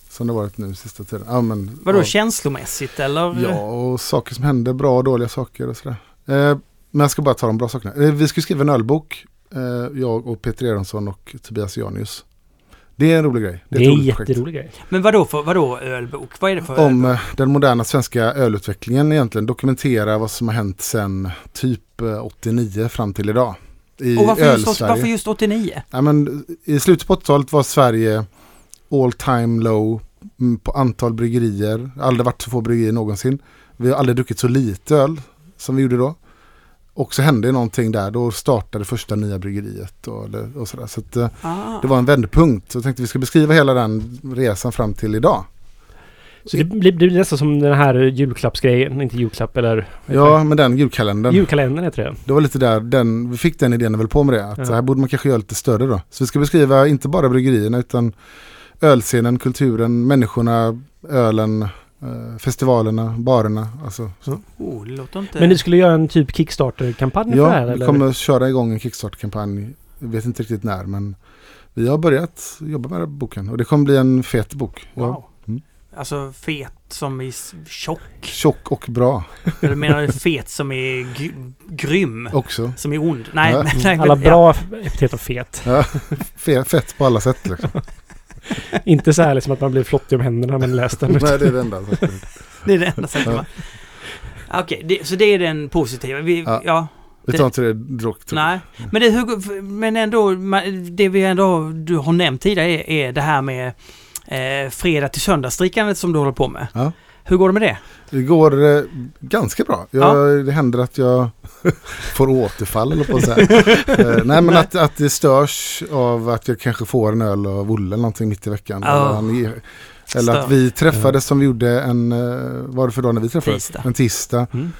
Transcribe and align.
som 0.09 0.27
det 0.27 0.33
har 0.33 0.41
varit 0.41 0.57
nu 0.57 0.75
sista 0.75 1.03
tiden. 1.03 1.25
Ja, 1.29 1.41
men, 1.41 1.79
Vadå 1.83 1.99
ja, 1.99 2.03
känslomässigt 2.03 2.99
eller? 2.99 3.41
Ja, 3.43 3.59
och 3.59 4.01
saker 4.01 4.35
som 4.35 4.43
händer, 4.43 4.73
bra 4.73 4.97
och 4.97 5.03
dåliga 5.03 5.29
saker 5.29 5.69
och 5.69 5.77
sådär. 5.77 5.95
Eh, 6.25 6.57
men 6.97 7.03
jag 7.03 7.11
ska 7.11 7.21
bara 7.21 7.35
ta 7.35 7.47
de 7.47 7.57
bra 7.57 7.69
sakerna. 7.69 7.93
Eh, 8.05 8.13
vi 8.13 8.27
ska 8.27 8.41
skriva 8.41 8.61
en 8.61 8.69
ölbok, 8.69 9.25
eh, 9.55 9.99
jag 10.01 10.27
och 10.27 10.41
Peter 10.41 10.65
Eronsson 10.65 11.07
och 11.07 11.35
Tobias 11.41 11.77
Janius. 11.77 12.25
Det 12.95 13.13
är 13.13 13.17
en 13.17 13.23
rolig 13.25 13.43
grej. 13.43 13.63
Det 13.69 13.77
är 13.77 13.81
ett 13.81 13.87
en 13.87 13.93
roligt 13.93 14.15
projekt. 14.15 14.29
jätterolig 14.29 14.55
grej. 14.55 14.71
Men 14.89 15.01
vadå 15.01 15.25
för, 15.25 15.43
vadå 15.43 15.77
ölbok? 15.79 16.29
Vad 16.39 16.51
är 16.51 16.55
det 16.55 16.61
för 16.61 16.79
Om 16.79 17.05
ölbok? 17.05 17.19
eh, 17.31 17.35
den 17.35 17.49
moderna 17.51 17.83
svenska 17.83 18.23
ölutvecklingen 18.23 19.11
egentligen. 19.11 19.45
Dokumentera 19.45 20.17
vad 20.17 20.31
som 20.31 20.47
har 20.47 20.55
hänt 20.55 20.81
sedan 20.81 21.29
typ 21.53 22.01
eh, 22.01 22.25
89 22.25 22.87
fram 22.87 23.13
till 23.13 23.29
idag. 23.29 23.55
I 23.97 24.17
Och 24.17 24.25
varför 24.25 24.57
just, 24.57 24.81
varför 24.81 25.07
just 25.07 25.27
89? 25.27 25.81
Ja, 25.89 26.01
men 26.01 26.45
I 26.63 26.79
slutet 26.79 27.07
på 27.07 27.15
80-talet 27.15 27.51
var 27.51 27.63
Sverige 27.63 28.25
all 28.91 29.11
time 29.11 29.63
low 29.63 30.01
mm, 30.39 30.59
på 30.59 30.71
antal 30.71 31.13
bryggerier. 31.13 31.91
Aldrig 31.99 32.25
varit 32.25 32.41
så 32.41 32.49
få 32.49 32.61
bryggerier 32.61 32.93
någonsin. 32.93 33.39
Vi 33.77 33.89
har 33.89 33.95
aldrig 33.97 34.15
druckit 34.15 34.39
så 34.39 34.47
lite 34.47 34.95
öl 34.95 35.21
som 35.57 35.75
vi 35.75 35.81
gjorde 35.81 35.97
då. 35.97 36.15
Och 36.97 37.13
så 37.13 37.21
hände 37.21 37.51
någonting 37.51 37.91
där. 37.91 38.11
Då 38.11 38.31
startade 38.31 38.85
första 38.85 39.15
nya 39.15 39.39
bryggeriet 39.39 40.07
och, 40.07 40.27
och 40.55 40.67
sådär. 40.67 40.87
Så 40.87 40.99
att, 40.99 41.15
eh, 41.15 41.27
Ah. 41.41 41.79
det 41.81 41.87
var 41.87 41.97
en 41.97 42.05
vändpunkt. 42.05 42.71
Så 42.71 42.77
jag 42.77 42.83
tänkte 42.83 43.01
vi 43.01 43.07
ska 43.07 43.19
beskriva 43.19 43.53
hela 43.53 43.73
den 43.73 44.19
resan 44.35 44.71
fram 44.71 44.93
till 44.93 45.15
idag. 45.15 45.43
Så 46.45 46.57
det 46.57 46.63
blir, 46.63 46.81
det 46.81 46.91
blir 46.97 47.11
nästan 47.11 47.37
som 47.37 47.59
den 47.59 47.73
här 47.73 47.95
julklappsgrejen. 47.95 49.01
Inte 49.01 49.17
julklapp 49.17 49.57
eller... 49.57 49.87
Ja, 50.05 50.43
men 50.43 50.57
den 50.57 50.77
julkalendern. 50.77 51.33
Julkalendern 51.35 51.83
heter 51.85 52.03
det. 52.03 52.15
Det 52.25 52.33
var 52.33 52.41
lite 52.41 52.59
där, 52.59 52.79
den, 52.79 53.31
vi 53.31 53.37
fick 53.37 53.59
den 53.59 53.73
idén 53.73 53.93
och 53.93 53.99
väl 54.01 54.07
på 54.07 54.23
med 54.23 54.35
det. 54.35 54.45
Att 54.45 54.57
Ja. 54.57 54.65
så 54.65 54.73
här 54.73 54.81
borde 54.81 54.99
man 54.99 55.09
kanske 55.09 55.29
göra 55.29 55.37
lite 55.37 55.55
större 55.55 55.85
då. 55.87 56.01
Så 56.09 56.23
vi 56.23 56.27
ska 56.27 56.39
beskriva 56.39 56.87
inte 56.87 57.07
bara 57.07 57.29
bryggerierna 57.29 57.77
utan 57.77 58.13
ölscenen, 58.81 59.39
kulturen, 59.39 60.07
människorna, 60.07 60.79
ölen, 61.09 61.67
festivalerna, 62.39 63.15
barerna. 63.17 63.69
Alltså, 63.85 64.11
så. 64.21 64.39
Oh, 64.57 64.85
det 64.85 64.91
låter 64.91 65.19
inte... 65.19 65.39
Men 65.39 65.49
ni 65.49 65.57
skulle 65.57 65.77
göra 65.77 65.93
en 65.93 66.07
typ 66.07 66.35
Kickstarter-kampanj 66.35 67.31
för 67.31 67.37
det 67.37 67.49
här 67.49 67.67
Ja, 67.67 67.73
vi 67.75 67.85
kommer 67.85 68.13
köra 68.13 68.49
igång 68.49 68.71
en 68.73 68.79
Kickstarter-kampanj. 68.79 69.69
Jag 69.99 70.07
vet 70.07 70.25
inte 70.25 70.41
riktigt 70.41 70.63
när 70.63 70.83
men 70.83 71.15
vi 71.73 71.87
har 71.87 71.97
börjat 71.97 72.57
jobba 72.61 72.89
med 72.89 72.99
den 72.99 73.09
här 73.09 73.15
boken 73.17 73.49
och 73.49 73.57
det 73.57 73.65
kommer 73.65 73.85
bli 73.85 73.97
en 73.97 74.23
fet 74.23 74.53
bok. 74.53 74.87
Ja, 74.93 75.01
Wow. 75.05 75.23
Mm. 75.47 75.61
Alltså 75.95 76.31
fet 76.35 76.71
som 76.89 77.21
s- 77.21 77.53
tjock? 77.67 77.99
tjock 78.21 78.71
och 78.71 78.85
bra 78.87 79.23
Eller 79.61 79.75
menar 79.75 80.01
du 80.01 80.11
fet 80.11 80.49
som 80.49 80.71
är 80.71 81.13
g- 81.17 81.31
grym? 81.69 82.29
också. 82.33 82.71
Som 82.77 82.93
är 82.93 82.97
ond? 83.01 83.25
Nej, 83.33 83.53
Ja. 83.53 83.65
nej 83.83 83.97
Alla 83.99 84.15
bra 84.15 84.53
epitet 84.83 85.13
och 85.13 85.19
fet. 85.21 85.61
Ja, 85.65 85.81
fe- 86.37 86.63
fett 86.63 86.97
på 86.97 87.05
alla 87.05 87.19
sätt 87.19 87.47
liksom. 87.47 87.69
Inte 88.85 89.13
så 89.13 89.21
här 89.21 89.35
liksom 89.35 89.53
att 89.53 89.61
man 89.61 89.71
blir 89.71 89.83
flottig 89.83 90.15
om 90.19 90.21
händerna 90.21 90.57
när 90.57 90.67
man 90.67 90.75
läst 90.75 90.99
den. 90.99 91.11
Nej, 91.11 91.39
det 91.39 91.47
är 91.47 91.51
det 91.51 91.59
enda. 91.59 91.81
Det 92.65 92.73
är 92.73 92.79
det 92.79 92.93
enda 92.97 93.07
sättet 93.07 93.33
Ja. 94.49 94.59
Okej, 94.61 94.81
det, 94.85 95.07
så 95.07 95.15
det 95.15 95.25
är 95.25 95.39
den 95.39 95.69
positiva. 95.69 96.21
Vi, 96.21 96.43
ja. 96.43 96.61
Ja. 96.65 96.87
Vi 97.27 97.37
tar 97.37 97.45
inte 97.45 97.61
det 97.61 97.73
direkt. 97.73 98.31
Nej, 98.31 98.59
men, 98.91 99.01
det, 99.01 99.09
hur, 99.09 99.61
men 99.61 99.97
ändå, 99.97 100.31
det 100.91 101.09
vi 101.09 101.23
ändå 101.23 101.69
du 101.69 101.97
har 101.97 102.13
nämnt 102.13 102.41
tidigare 102.41 102.69
är, 102.69 102.89
är 102.89 103.11
det 103.11 103.21
här 103.21 103.41
med 103.41 103.73
eh, 104.27 104.69
fredag 104.69 105.07
till 105.07 105.21
söndagsdrickandet 105.21 105.97
som 105.97 106.13
du 106.13 106.19
håller 106.19 106.31
på 106.31 106.47
med. 106.47 106.67
Ja. 106.73 106.91
Hur 107.27 107.37
går 107.37 107.49
det 107.49 107.53
med 107.53 107.61
det? 107.61 107.77
Det 108.09 108.21
går 108.21 108.75
eh, 108.77 108.81
ganska 109.19 109.63
bra. 109.63 109.87
Jag, 109.91 110.45
Det 110.45 110.51
händer 110.51 110.79
att 110.79 110.97
jag 110.97 111.29
får 112.15 112.29
återfall 112.29 112.91
eller 112.91 113.03
på 113.03 113.19
så 113.21 113.31
här. 113.31 113.39
eh, 114.17 114.23
Nej 114.25 114.41
men 114.41 114.57
att, 114.57 114.75
att 114.75 114.97
det 114.97 115.09
störs 115.09 115.83
av 115.91 116.29
att 116.29 116.47
jag 116.47 116.59
kanske 116.59 116.85
får 116.85 117.11
en 117.11 117.21
öl 117.21 117.45
av 117.47 117.71
Olle 117.71 117.85
eller 117.87 117.97
någonting 117.97 118.29
mitt 118.29 118.47
i 118.47 118.49
veckan. 118.49 118.81
Ja. 118.85 119.23
Eller, 120.15 120.35
att 120.37 120.51
vi 120.51 120.71
träffades 120.71 121.25
som 121.25 121.39
vi 121.39 121.45
gjorde 121.45 121.81
en, 121.81 122.11
eh, 122.11 122.17
vad 122.65 122.75
var 122.75 122.87
det 122.87 122.93
för 122.93 123.01
dag 123.01 123.13
när 123.13 123.21
vi 123.21 123.29
träffades? 123.29 123.65
Tisdag. 123.67 123.81
En 123.85 123.93
tisdag. 123.93 124.47
Mm. 124.53 124.71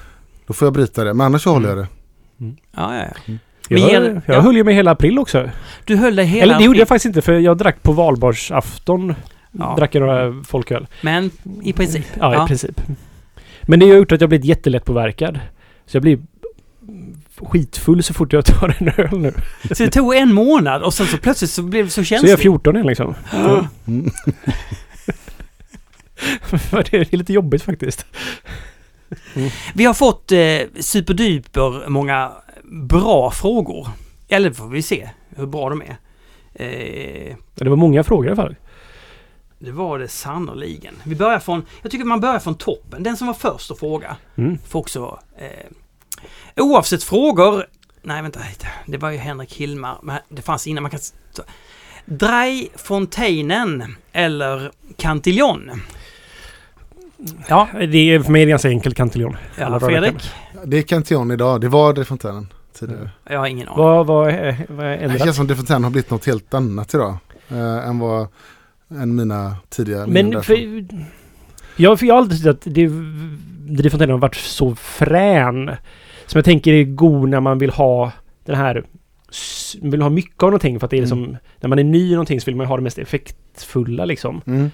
Då 0.47 0.53
får 0.53 0.65
jag 0.65 0.73
bryta 0.73 1.03
det, 1.03 1.13
men 1.13 1.25
annars 1.25 1.41
så 1.43 1.51
håller 1.53 1.69
jag 1.69 1.77
det. 1.77 1.88
Ja, 2.38 2.55
ja, 2.75 2.95
ja. 2.95 3.01
Mm. 3.25 3.39
Men 3.69 3.81
Jag, 3.81 3.91
ger- 3.91 4.21
jag 4.25 4.36
ja. 4.36 4.41
höll 4.41 4.55
ju 4.55 4.63
mig 4.63 4.73
hela 4.75 4.91
april 4.91 5.19
också. 5.19 5.49
Du 5.86 5.95
höll 5.95 6.15
dig 6.15 6.25
hela... 6.25 6.43
Eller 6.43 6.57
det 6.57 6.63
gjorde 6.63 6.79
jag 6.79 6.88
faktiskt 6.88 7.05
inte 7.05 7.21
för 7.21 7.33
jag 7.33 7.57
drack 7.57 7.83
på 7.83 7.91
valborgsafton. 7.91 9.15
Ja. 9.51 9.75
Drack 9.77 9.95
jag 9.95 10.01
några 10.01 10.43
folköl. 10.43 10.88
Men 11.01 11.31
i 11.63 11.73
princip. 11.73 12.05
Ja, 12.19 12.43
i 12.43 12.47
princip. 12.47 12.81
Men 13.62 13.79
det 13.79 13.86
har 13.89 13.95
gjort 13.95 14.12
att 14.12 14.21
jag 14.21 14.29
blivit 14.29 14.45
jättelätt 14.45 14.86
påverkad. 14.86 15.39
Så 15.86 15.95
jag 15.97 16.01
blir 16.01 16.19
skitfull 17.41 18.03
så 18.03 18.13
fort 18.13 18.33
jag 18.33 18.45
tar 18.45 18.75
en 18.79 18.88
öl 18.97 19.19
nu. 19.19 19.33
Så 19.71 19.83
det 19.83 19.91
tog 19.91 20.15
en 20.15 20.33
månad 20.33 20.81
och 20.83 20.93
sen 20.93 21.05
så 21.07 21.17
plötsligt 21.17 21.51
så 21.51 21.63
blev 21.63 21.86
det 21.86 21.91
så 21.91 22.01
Så 22.01 22.03
känsligt. 22.05 22.29
jag 22.29 22.39
är 22.39 22.41
14 22.41 22.75
igen 22.75 22.88
liksom. 22.88 23.15
Mm. 23.33 23.65
det 26.71 26.93
är 26.93 27.17
lite 27.17 27.33
jobbigt 27.33 27.63
faktiskt. 27.63 28.05
Vi 29.73 29.86
har 29.86 29.93
fått 29.93 30.31
eh, 30.31 30.39
superduper 30.79 31.89
många 31.89 32.31
bra 32.63 33.31
frågor. 33.31 33.88
Eller 34.27 34.51
får 34.51 34.67
vi 34.67 34.81
se 34.81 35.10
hur 35.36 35.45
bra 35.45 35.69
de 35.69 35.81
är. 35.81 35.97
Eh, 36.53 37.36
Det 37.55 37.69
var 37.69 37.75
många 37.75 38.03
frågor 38.03 38.25
i 38.25 38.29
alla 38.29 38.36
fall. 38.36 38.55
Det 39.59 39.71
var 39.71 39.99
det 39.99 40.07
sannoliken. 40.07 40.95
Vi 41.03 41.15
börjar 41.15 41.39
från, 41.39 41.65
jag 41.81 41.91
tycker 41.91 42.05
man 42.05 42.19
börjar 42.19 42.39
från 42.39 42.55
toppen. 42.55 43.03
Den 43.03 43.17
som 43.17 43.27
var 43.27 43.33
först 43.33 43.71
att 43.71 43.79
fråga 43.79 44.15
Mm. 44.35 44.57
får 44.67 44.79
också... 44.79 45.19
Eh, 45.37 46.63
oavsett 46.63 47.03
frågor... 47.03 47.65
Nej 48.01 48.21
vänta, 48.21 48.39
det 48.85 48.97
var 48.97 49.09
ju 49.11 49.17
Henrik 49.17 49.53
Hilmar. 49.53 49.97
Men 50.03 50.17
det 50.29 50.41
fanns 50.41 50.67
innan 50.67 50.83
man 50.83 50.89
kan... 50.91 50.99
Dry 52.05 52.67
Fontainen 52.75 53.95
eller 54.11 54.71
Cantillon? 54.97 55.71
Ja, 57.47 57.67
Det 57.73 57.97
är 57.97 58.19
för 58.19 58.31
mig 58.31 58.41
är 58.41 58.45
det 58.45 58.49
ganska 58.49 58.69
enkelt 58.69 58.95
Cantillon. 58.97 59.37
ja 59.57 59.79
Fredrik? 59.79 60.13
veckan. 60.15 60.29
Det 60.69 60.77
är 60.77 60.81
Cantillon 60.81 61.31
idag. 61.31 61.61
Det 61.61 61.69
var 61.69 61.93
Defontainen 61.93 62.53
tidigare. 62.79 63.09
Jag 63.29 63.39
har 63.39 63.47
ingen 63.47 63.67
aning. 63.67 63.83
Vad, 63.83 64.05
vad, 64.07 64.25
vad 64.25 64.35
är 64.35 64.53
Det 64.69 64.95
ändrat? 64.97 65.23
känns 65.23 65.35
som 65.35 65.47
Defontainen 65.47 65.83
har 65.83 65.91
blivit 65.91 66.09
något 66.11 66.25
helt 66.25 66.53
annat 66.53 66.93
idag. 66.93 67.17
Eh, 67.49 67.87
än 67.87 67.99
vad 67.99 68.27
än 68.89 69.15
mina 69.15 69.56
tidiga 69.69 70.08
minnen 70.08 70.30
Men 70.30 70.43
för, 70.43 70.86
jag, 71.76 72.00
för 72.00 72.06
jag 72.06 72.13
har 72.13 72.21
alltid 72.21 72.38
tyckt 72.38 72.47
att 72.47 72.62
det, 72.62 72.89
Drifontainen 73.69 74.13
har 74.13 74.19
varit 74.19 74.36
så 74.36 74.76
frän. 74.76 75.71
Som 76.26 76.38
jag 76.38 76.45
tänker 76.45 76.73
är 76.73 76.84
god 76.84 77.30
när 77.30 77.39
man 77.39 77.60
vill 77.60 77.69
ha 77.69 78.12
den 78.45 78.56
här... 78.56 78.84
Vill 79.82 80.02
ha 80.02 80.10
mycket 80.10 80.43
av 80.43 80.50
någonting 80.50 80.80
för 80.80 80.88
att 80.88 80.91
det 80.91 80.97
är 80.97 81.04
Mm. 81.04 81.19
liksom... 81.19 81.38
När 81.60 81.69
man 81.69 81.80
är 81.80 81.84
ny 81.84 82.10
i 82.10 82.12
någonting 82.12 82.41
så 82.41 82.45
vill 82.45 82.56
man 82.56 82.67
ha 82.67 82.76
det 82.76 82.84
mest 82.84 82.97
effektfulla 82.97 84.06
liksom. 84.06 84.41
Mm. 84.45 84.71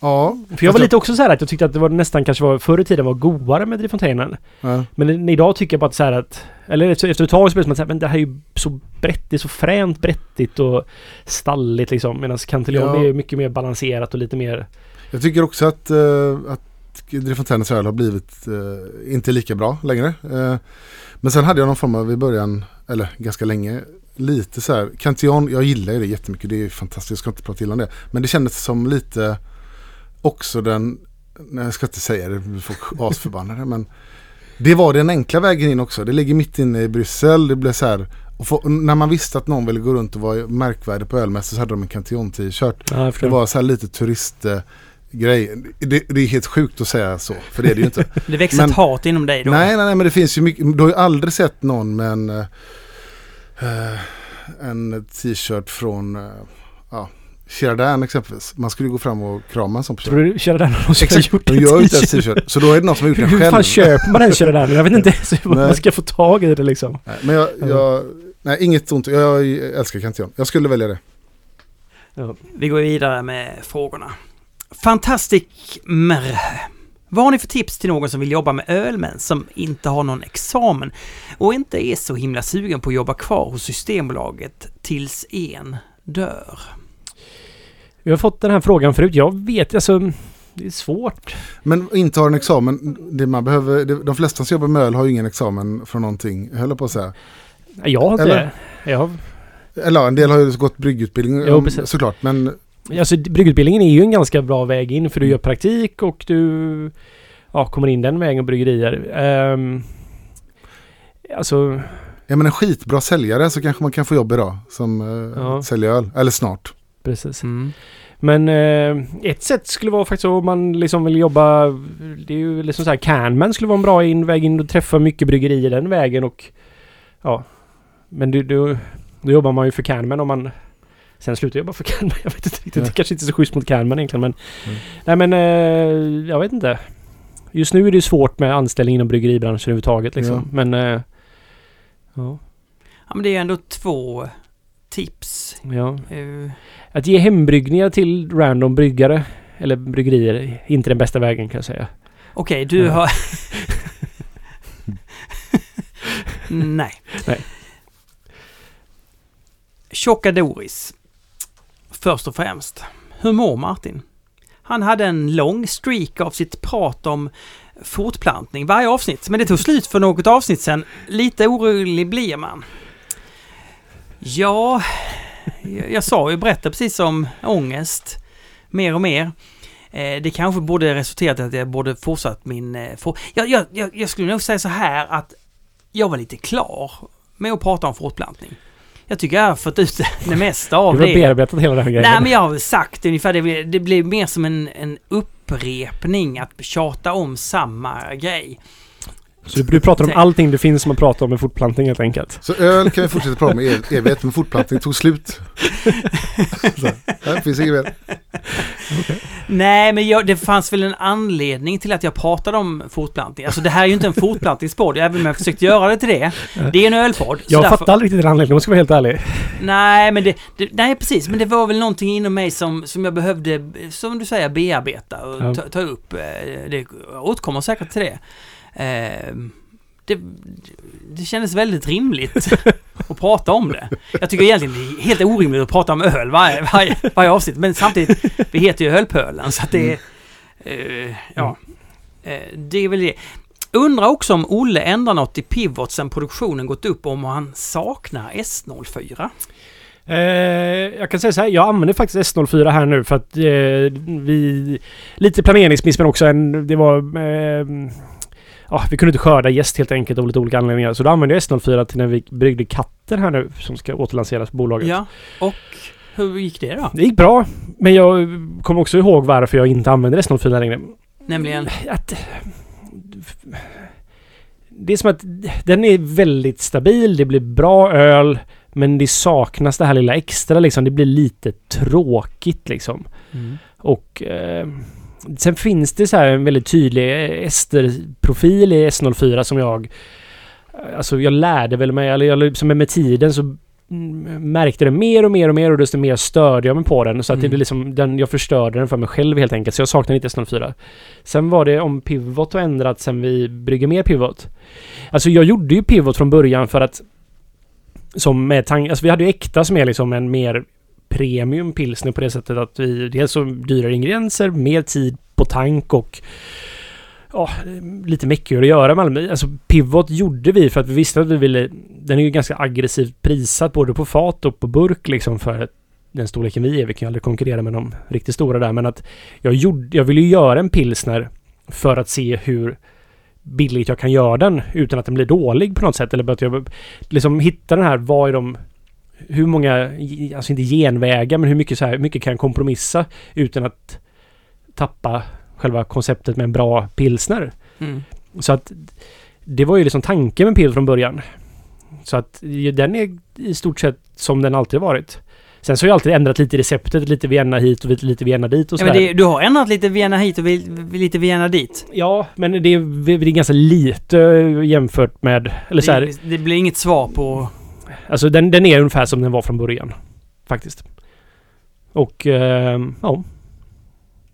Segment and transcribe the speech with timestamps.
[0.00, 2.24] Ja, För jag var lite också så här att jag tyckte att det var nästan
[2.24, 4.36] kanske var förr i tiden var godare med Drifontainen.
[4.60, 4.84] ja.
[4.94, 6.44] Men idag tycker jag bara att så här att...
[6.66, 8.20] Eller efter, ett tag så blir det som att så här, men det här är
[8.20, 10.84] ju så brett, det är så fränt brettigt och
[11.24, 12.20] stalligt liksom.
[12.20, 13.08] Medan Cantillon Ja.
[13.08, 14.66] är mycket mer balanserat och lite mer...
[15.10, 16.60] Jag tycker också att, uh, att
[17.10, 20.06] Drifontainens öl har blivit eh, inte lika bra längre.
[20.06, 20.56] Eh,
[21.16, 23.80] men sen hade jag någon form av i början, eller ganska länge,
[24.16, 24.90] lite så här.
[24.98, 26.50] Cantillon, jag gillar ju det jättemycket.
[26.50, 27.88] Det är fantastiskt, jag ska inte prata illa om det.
[28.10, 29.36] Men det kändes som lite
[30.22, 30.98] också den,
[31.50, 33.64] nej jag ska inte säga det, blir folk asförbannade.
[33.64, 33.86] men
[34.58, 36.04] det var den enkla vägen in också.
[36.04, 37.48] Det ligger mitt inne i Bryssel.
[37.48, 38.06] Det blev så här.
[38.44, 41.60] Få, när man visste att någon ville gå runt och vara märkvärdig på ölmässor så
[41.60, 42.90] hade de en Cantillon t-shirt.
[42.90, 44.58] Ja, Det var så här lite turist eh,
[45.10, 45.62] grej.
[45.78, 48.04] Det, det är helt sjukt att säga så, för det är det ju inte.
[48.26, 49.50] Det växer Men- ett hat inom dig då.
[49.50, 50.76] nej, nej, nej, men det finns ju mycket.
[50.76, 52.44] Du har ju aldrig sett någon med en, eh,
[53.58, 53.98] eh,
[54.60, 56.46] en t-shirt från uh, ja,
[57.52, 58.56] Sheridan exempelvis.
[58.56, 60.14] Man skulle ju gå fram och krama en sån person.
[60.14, 62.50] Tror du Sheridan har någonsin Exakt, gjort de en gör ju inte en t-shirt?
[62.50, 63.50] Så då är det någon som har gjort den Hur själv.
[63.50, 64.72] fan köper man en Sheridan?
[64.72, 66.98] Jag vet inte ens hur man ska få tag i det liksom.
[67.04, 68.04] Nej, men jag, jag,
[68.42, 69.06] nej, inget ont.
[69.06, 70.32] Jag älskar Cantillon.
[70.36, 70.98] Jag skulle välja det.
[72.14, 72.34] Ja.
[72.54, 74.12] Vi går vidare med frågorna.
[74.84, 75.44] Fantastic
[75.88, 76.38] Mr.
[77.08, 79.88] Vad har ni för tips till någon som vill jobba med öl men som inte
[79.88, 80.92] har någon examen
[81.38, 86.58] och inte är så himla sugen på att jobba kvar hos Systembolaget tills en dör?
[88.02, 89.14] Vi har fått den här frågan förut.
[89.14, 89.98] Jag vet, alltså...
[90.54, 91.34] Det är svårt.
[91.62, 92.96] Men inte har en examen.
[93.12, 96.02] Det man behöver, det, de flesta som jobbar med öl har ju ingen examen från
[96.02, 97.12] någonting, höll jag på att säga.
[97.84, 98.50] Jag har inte Eller?
[98.84, 98.90] det.
[98.90, 99.10] Jag,
[99.74, 101.88] Eller ja, en del har ju gått bryggutbildning Jo, precis.
[101.90, 102.16] såklart.
[102.20, 102.54] Men
[102.98, 106.90] alltså bryggutbildningen är ju en ganska bra väg in för du gör praktik och du
[107.52, 109.52] ja, kommer in den vägen och bryggerier.
[109.52, 109.82] Um,
[111.36, 111.80] alltså,
[112.26, 115.62] är man en skitbra säljare så kanske man kan få jobb idag som uh, Ja.
[115.62, 116.10] säljer öl.
[116.16, 116.74] Eller snart.
[117.02, 117.42] Precis.
[118.24, 121.66] Men eh, ett sätt skulle vara faktiskt om man liksom vill jobba...
[122.26, 124.68] Det är ju liksom så här, Canman skulle vara en bra in, väg in och
[124.68, 126.44] träffa mycket bryggerier den vägen och...
[127.22, 127.44] Ja.
[128.08, 128.78] Men du, du,
[129.22, 130.50] då jobbar man ju för Canman om man...
[131.18, 132.16] Sen slutar jobba för Canman.
[132.24, 132.76] Jag vet inte riktigt.
[132.76, 132.82] Ja.
[132.82, 134.34] Det kanske inte är så schysst mot Canman egentligen men...
[134.66, 134.78] Mm.
[135.04, 135.32] Nej men...
[135.32, 136.78] Eh, jag vet inte.
[137.52, 140.34] Just nu är det ju svårt med anställning inom bryggeribranschen överhuvudtaget liksom.
[140.34, 140.42] Ja.
[140.50, 140.74] Men...
[140.74, 141.00] Eh,
[142.14, 142.38] ja.
[143.08, 144.28] Ja, men det är ändå två
[144.88, 145.56] tips.
[145.62, 145.98] Ja.
[146.10, 146.50] Eh,
[146.92, 149.24] Att ge hembryggningar till random bryggare
[149.58, 151.86] eller bryggerier är inte den bästa vägen kan jag säga.
[152.34, 152.92] Okej, du Ja.
[152.92, 153.10] har...
[156.48, 156.92] Nej.
[157.26, 157.40] Nej.
[159.90, 160.94] Tjocka Doris.
[161.90, 162.84] Först och främst.
[163.20, 164.02] Hur mår Martin?
[164.62, 167.30] Han hade en lång streak av sitt prat om
[167.82, 170.84] fortplantning varje avsnitt, men det tog slut för något avsnitt sen.
[171.08, 172.64] Lite orolig blir man.
[174.18, 174.82] Ja,
[175.62, 178.18] jag, jag sa ju, berätta precis om ångest.
[178.70, 179.32] Mer och mer.
[179.90, 182.74] Eh, det kanske borde resulterat i att jag borde fortsatt min...
[182.74, 183.18] Eh, for...
[183.34, 185.34] jag, jag, jag, jag skulle nog säga så här att
[185.92, 186.90] jag var lite klar
[187.36, 188.50] med att prata om fortplantning.
[189.06, 191.14] Jag tycker jag har fått ut det mesta av Du har det.
[191.14, 192.10] bearbetat hela den här grejen.
[192.10, 193.62] Nej men jag har sagt ungefär det.
[193.62, 198.60] Det blir mer som en, en upprepning att tjata om samma grej.
[199.46, 202.00] Så du, du pratar om allting det finns som man pratar om med fortplantning helt
[202.00, 202.38] enkelt.
[202.42, 205.40] Så öl kan vi fortsätta prata om i ev- evighet, men fortplantning tog slut.
[206.80, 206.88] Så,
[207.34, 207.94] det finns inget mer.
[209.46, 213.46] Nej, men jag, det fanns väl en anledning till att jag pratade om fortplantning.
[213.46, 216.08] Alltså det här är ju inte en fortplantningspodd, även om jag försökt göra det till
[216.08, 216.32] det.
[216.72, 217.40] Det är en ölpodd.
[217.48, 219.20] Jag därför- fattar aldrig riktigt den anledningen om jag ska vara helt ärlig.
[219.62, 221.28] Nej, men det, det, nej, precis.
[221.28, 225.16] Men det var väl någonting inom mig som, som jag behövde, som du säger, bearbeta
[225.26, 225.54] och Ja.
[225.54, 226.12] ta, ta upp.
[226.12, 226.18] Eh,
[226.70, 226.84] Det
[227.22, 228.18] återkommer säkert till det.
[228.74, 229.34] Eh,
[230.04, 230.18] det.
[231.14, 232.52] Det kändes väldigt rimligt
[233.08, 233.88] att prata om det.
[234.20, 237.56] Jag tycker egentligen det är helt orimligt att prata om öl varje, varje, varje avsnitt.
[237.56, 239.98] Men samtidigt, vi heter ju Ölpölen så att det är...
[240.64, 241.56] eh, ja.
[242.22, 243.12] Eh, det är väl det.
[243.72, 248.30] Undrar också om Olle ändrar något i Pivot sen produktionen gått upp om han saknar
[248.32, 249.28] S04.
[250.06, 250.16] Eh,
[251.00, 253.42] jag kan säga så här, jag använder faktiskt S04 här nu för att eh,
[254.20, 254.78] vi...
[255.16, 256.66] Lite planeringsmiss men också en...
[256.66, 257.02] Det var...
[258.72, 260.92] Ja, vi kunde inte skörda gäst helt enkelt av lite olika anledningar.
[260.92, 264.50] Så då använde jag S04 till när vi bryggde katter här nu som ska återlanseras
[264.50, 264.88] på bolaget.
[264.88, 265.06] Ja,
[265.40, 265.54] och
[266.14, 266.90] hur gick det då?
[266.94, 267.44] Det gick bra,
[267.78, 268.28] men jag
[268.62, 270.80] kommer också ihåg varför jag inte använder S04 längre.
[271.26, 271.68] Nämligen?
[271.88, 272.14] Att,
[274.68, 275.20] det är som att
[275.64, 280.60] den är väldigt stabil, det blir bra öl, men det saknas det här lilla extra
[280.60, 280.84] liksom.
[280.84, 283.04] Det blir lite tråkigt liksom.
[283.32, 283.58] Mm.
[283.76, 284.66] Och eh,
[285.38, 289.88] sen finns det så här en väldigt tydlig esterprofil i S04 som jag...
[290.96, 293.56] Alltså jag lärde väl mig, eller jag liksom med tiden så
[294.38, 297.22] märkte det mer och mer och mer och desto mer störde jag mig på den.
[297.22, 297.50] Så att Mm.
[297.50, 299.74] det är liksom, den, jag förstörde den för mig själv helt enkelt.
[299.74, 300.74] Så jag saknar inte S04.
[301.24, 304.48] Sen var det om Pivot har ändrat sen vi brygger mer Pivot.
[305.10, 307.00] Alltså jag gjorde ju Pivot från början för att
[308.14, 310.64] som med tank, alltså vi hade ju äkta som är liksom en mer
[311.12, 315.94] premium pilsner på det sättet att vi dels så dyrare ingredienser, mer tid på tank
[315.94, 316.22] och
[317.32, 317.50] ja,
[318.06, 321.36] lite mäckigare att göra med Alltså Pivot gjorde vi för att vi visste att vi
[321.36, 321.68] ville...
[321.98, 325.68] Den är ju ganska aggressivt prissatt både på fat och på burk liksom för
[326.12, 326.86] den storleken vi är.
[326.86, 329.04] Vi kan ju aldrig konkurrera med de riktigt stora där men att
[329.40, 329.96] jag gjorde...
[329.96, 331.28] Jag ville ju göra en pilsner
[331.68, 332.76] för att se hur
[333.42, 336.14] billigt jag kan göra den utan att den blir dålig på något sätt.
[336.14, 336.68] Eller att jag
[337.08, 338.56] liksom hittar den här, vad är de...
[339.28, 339.90] Hur många,
[340.36, 343.04] alltså inte genvägar, men hur mycket, så här, mycket kan kompromissa
[343.34, 343.98] utan att
[344.74, 345.22] tappa
[345.56, 347.52] själva konceptet med en bra pilsner.
[347.78, 348.02] Mm.
[348.40, 348.72] Så att
[349.44, 351.20] det var ju liksom tanken med pil från början.
[352.04, 352.38] Så att
[352.72, 355.18] den är i stort sett som den alltid varit.
[355.60, 358.48] Sen så har jag alltid ändrat lite i receptet, lite Vienna hit och lite Vienna
[358.48, 358.92] dit och Ja, sådär.
[358.94, 360.44] men det, du har ändrat lite Vienna hit och
[360.92, 361.86] lite Vienna dit.
[361.92, 364.16] Ja, men det är, det är ganska lite
[364.64, 365.52] jämfört med...
[365.68, 367.48] Eller så här, Det, det blir inget svar på...
[368.12, 369.92] Alltså den, den är ungefär som den var från början.
[370.46, 370.84] Faktiskt.
[371.92, 373.22] Och ehm, ja.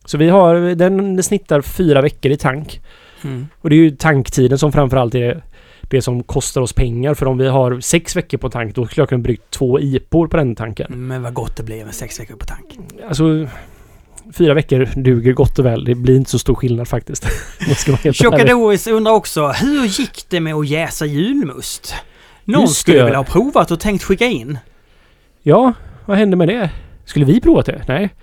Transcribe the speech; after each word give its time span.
Så 0.04 0.18
vi 0.18 0.28
har, 0.28 0.74
den 0.74 1.22
snittar 1.22 1.60
fyra 1.60 2.02
veckor 2.02 2.32
i 2.32 2.36
tank. 2.36 2.80
Mm. 3.24 3.48
Och 3.60 3.70
det 3.70 3.76
är 3.76 3.78
ju 3.78 3.90
tanktiden 3.90 4.58
som 4.58 4.72
framförallt 4.72 5.14
är 5.14 5.42
det 5.82 6.02
som 6.02 6.22
kostar 6.22 6.60
oss 6.60 6.72
pengar. 6.72 7.14
För 7.14 7.26
om 7.26 7.38
vi 7.38 7.48
har 7.48 7.80
sex 7.80 8.16
veckor 8.16 8.38
på 8.38 8.50
tank 8.50 8.74
då 8.74 8.86
skulle 8.86 9.02
jag 9.02 9.08
kunna 9.08 9.22
bryggt 9.22 9.50
två 9.50 9.80
IPor 9.80 10.26
på 10.28 10.36
den 10.36 10.54
tanken. 10.54 11.08
Men 11.08 11.22
vad 11.22 11.34
gott 11.34 11.56
det 11.56 11.62
blir 11.62 11.84
med 11.84 11.94
sex 11.94 12.20
veckor 12.20 12.36
på 12.36 12.46
tank. 12.46 12.78
Alltså 13.08 13.48
fyra 14.32 14.54
veckor 14.54 14.88
duger 14.96 15.32
gott 15.32 15.58
och 15.58 15.66
väl. 15.66 15.84
Det 15.84 15.94
blir 15.94 16.16
inte 16.16 16.30
så 16.30 16.38
stor 16.38 16.54
skillnad 16.54 16.88
faktiskt. 16.88 17.26
Tjockadoris 18.12 18.86
undrar 18.86 19.12
också, 19.12 19.48
hur 19.48 19.84
gick 19.84 20.24
det 20.28 20.40
med 20.40 20.54
att 20.54 20.68
jäsa 20.68 21.06
julmust? 21.06 21.94
Någon 22.52 22.68
skulle 22.68 23.04
väl 23.04 23.14
ha 23.14 23.24
provat 23.24 23.70
och 23.70 23.80
tänkt 23.80 24.02
skicka 24.04 24.26
in? 24.26 24.58
Ja, 25.42 25.72
vad 26.06 26.18
hände 26.18 26.36
med 26.36 26.48
det? 26.48 26.70
Skulle 27.04 27.24
vi 27.24 27.40
prova 27.40 27.62
det? 27.62 27.82
Nej. 27.88 28.14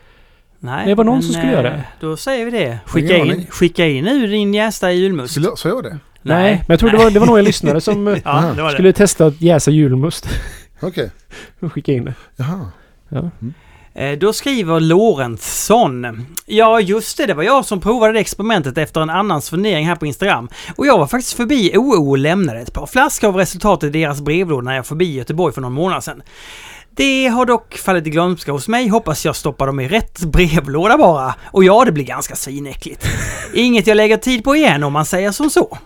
Nej, 0.59 0.87
Det 0.87 0.95
var 0.95 1.03
någon 1.03 1.15
men, 1.15 1.23
som 1.23 1.33
skulle 1.33 1.51
göra 1.51 1.61
det. 1.61 1.69
eh, 1.69 1.81
Då 1.99 2.17
säger 2.17 2.45
vi 2.45 2.51
det. 2.51 2.79
Skicka 2.85 3.17
in, 3.17 3.45
skicka 3.49 3.87
in 3.87 4.03
nu 4.05 4.27
din 4.27 4.53
jästa 4.53 4.91
julmust. 4.91 5.33
Skulle 5.33 5.47
jag, 5.63 5.83
det? 5.83 5.99
Nej, 6.21 6.51
men 6.53 6.65
jag 6.73 6.79
tror 6.79 6.89
det 6.89 6.97
var, 6.97 7.11
det 7.11 7.19
var 7.19 7.27
några 7.27 7.41
lyssnare 7.41 7.81
som 7.81 8.07
eh, 8.07 8.17
Ja, 8.25 8.69
skulle 8.73 8.93
testa 8.93 9.25
att 9.25 9.41
jäsa 9.41 9.71
julmust. 9.71 10.29
Okej. 10.81 11.11
och 11.59 11.73
skicka 11.73 11.91
in 11.91 12.05
det. 12.05 12.13
Jaha. 12.35 12.67
Eh, 13.11 13.25
Då 14.19 14.33
skriver 14.33 14.79
Lorentzson. 14.79 16.25
Ja, 16.45 16.79
just 16.79 17.17
det. 17.17 17.25
Det 17.25 17.33
var 17.33 17.43
jag 17.43 17.65
som 17.65 17.81
provade 17.81 18.13
det 18.13 18.19
experimentet 18.19 18.77
efter 18.77 19.01
en 19.01 19.09
annans 19.09 19.49
fundering 19.49 19.87
här 19.87 19.95
på 19.95 20.05
Instagram. 20.05 20.49
Och 20.75 20.87
jag 20.87 20.97
var 20.97 21.07
faktiskt 21.07 21.33
förbi 21.33 21.71
OO 21.77 22.09
och 22.09 22.17
lämnade 22.17 22.59
ett 22.59 22.73
par 22.73 22.85
flaskor 22.85 23.27
av 23.27 23.35
resultatet 23.35 23.95
i 23.95 23.99
deras 23.99 24.21
brevlåda 24.21 24.61
när 24.61 24.75
jag 24.75 24.85
förbi 24.85 25.13
Göteborg 25.13 25.53
för 25.53 25.61
någon 25.61 25.73
månad 25.73 26.03
sedan. 26.03 26.21
Det 26.95 27.27
har 27.27 27.45
dock 27.45 27.77
fallit 27.77 28.07
i 28.07 28.09
glömska 28.09 28.51
hos 28.51 28.67
mig. 28.67 28.87
Hoppas 28.87 29.25
jag 29.25 29.35
stoppar 29.35 29.67
dem 29.67 29.79
i 29.79 29.87
rätt 29.87 30.19
brevlåda 30.19 30.97
bara. 30.97 31.35
Och 31.51 31.63
ja, 31.63 31.85
det 31.85 31.91
blir 31.91 32.05
ganska 32.05 32.35
svinäckligt. 32.35 33.07
Inget 33.53 33.87
jag 33.87 33.97
lägger 33.97 34.17
tid 34.17 34.43
på 34.43 34.55
igen 34.55 34.83
om 34.83 34.93
man 34.93 35.05
säger 35.05 35.31
som 35.31 35.49
så. 35.49 35.77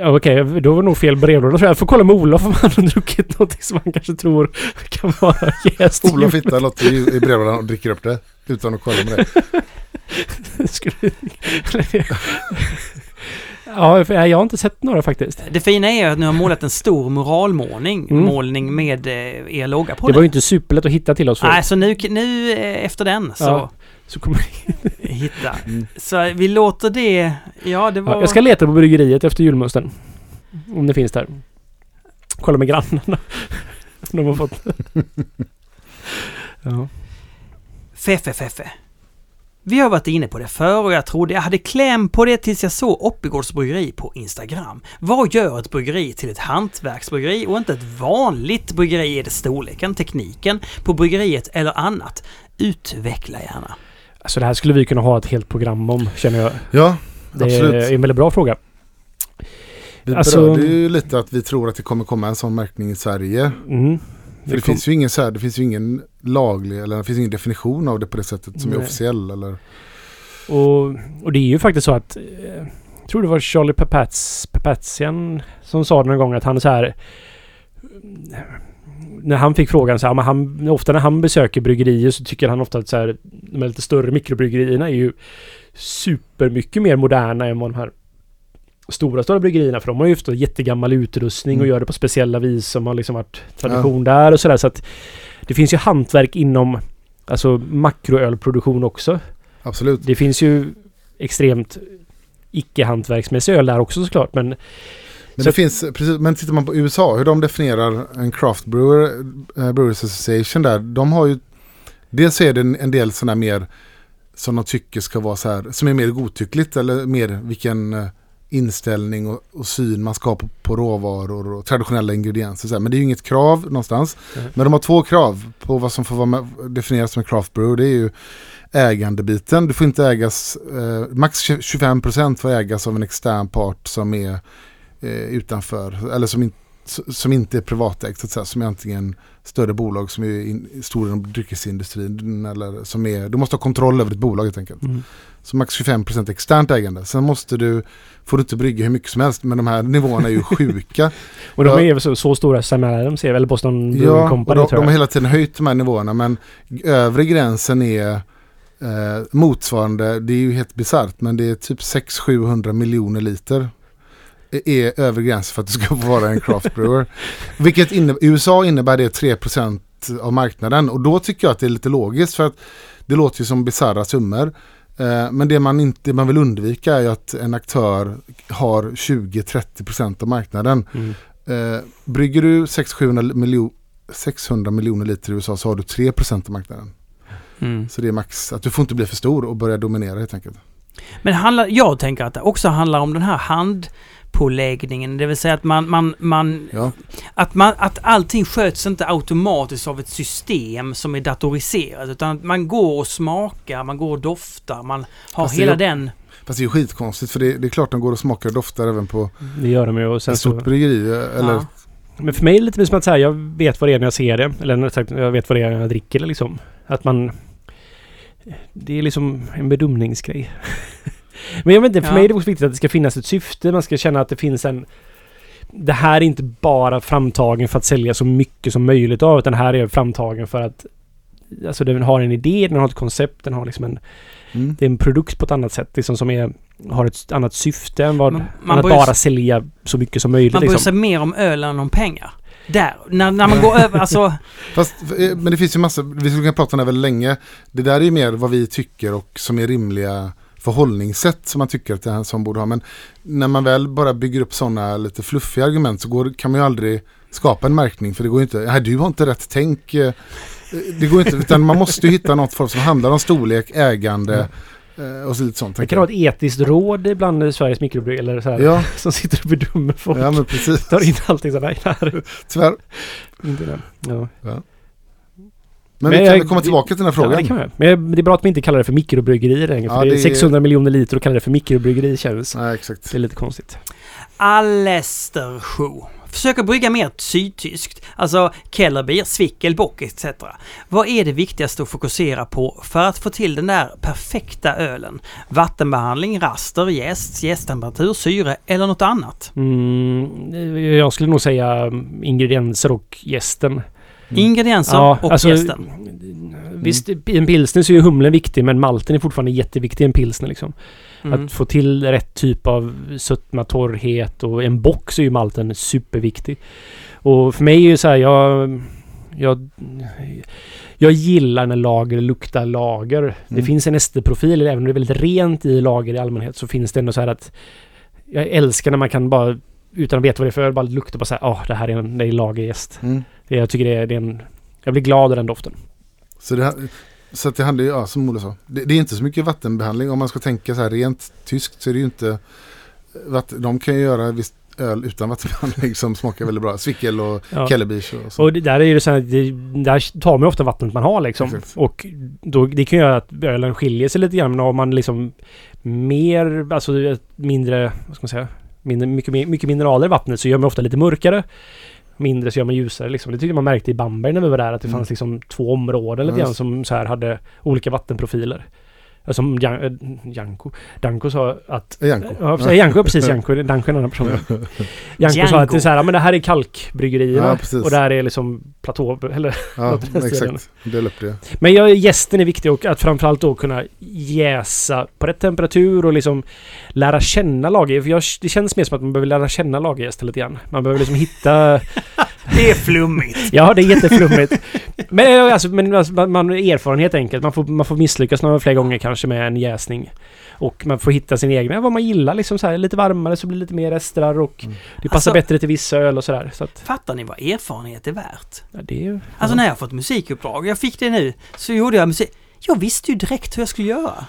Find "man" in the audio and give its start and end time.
106.52-106.66, 120.02-120.14, 175.60-175.80, 176.12-176.26, 195.64-195.90, 195.90-196.14, 196.18-196.68, 197.54-197.74, 202.44-202.68, 203.84-203.96, 204.82-205.06, 217.04-217.30, 223.72-223.82, 238.32-238.42, 238.62-238.78, 240.52-240.60, 243.48-243.60, 251.58-251.68, 253.48-253.64, 256.50-256.60, 261.60-261.78, 277.56-277.70, 278.42-278.48, 328.98-329.08, 340.18-340.28, 350.38-350.48, 350.94-351.02, 354.76-354.90, 358.24-358.28, 360.58-360.64, 362.64-362.74, 363.54-363.64, 389.02-389.12, 390.70-390.82, 396.12-396.30, 396.32-396.50, 397.42-397.52, 397.64-397.86, 400.86-400.98, 401.92-402.02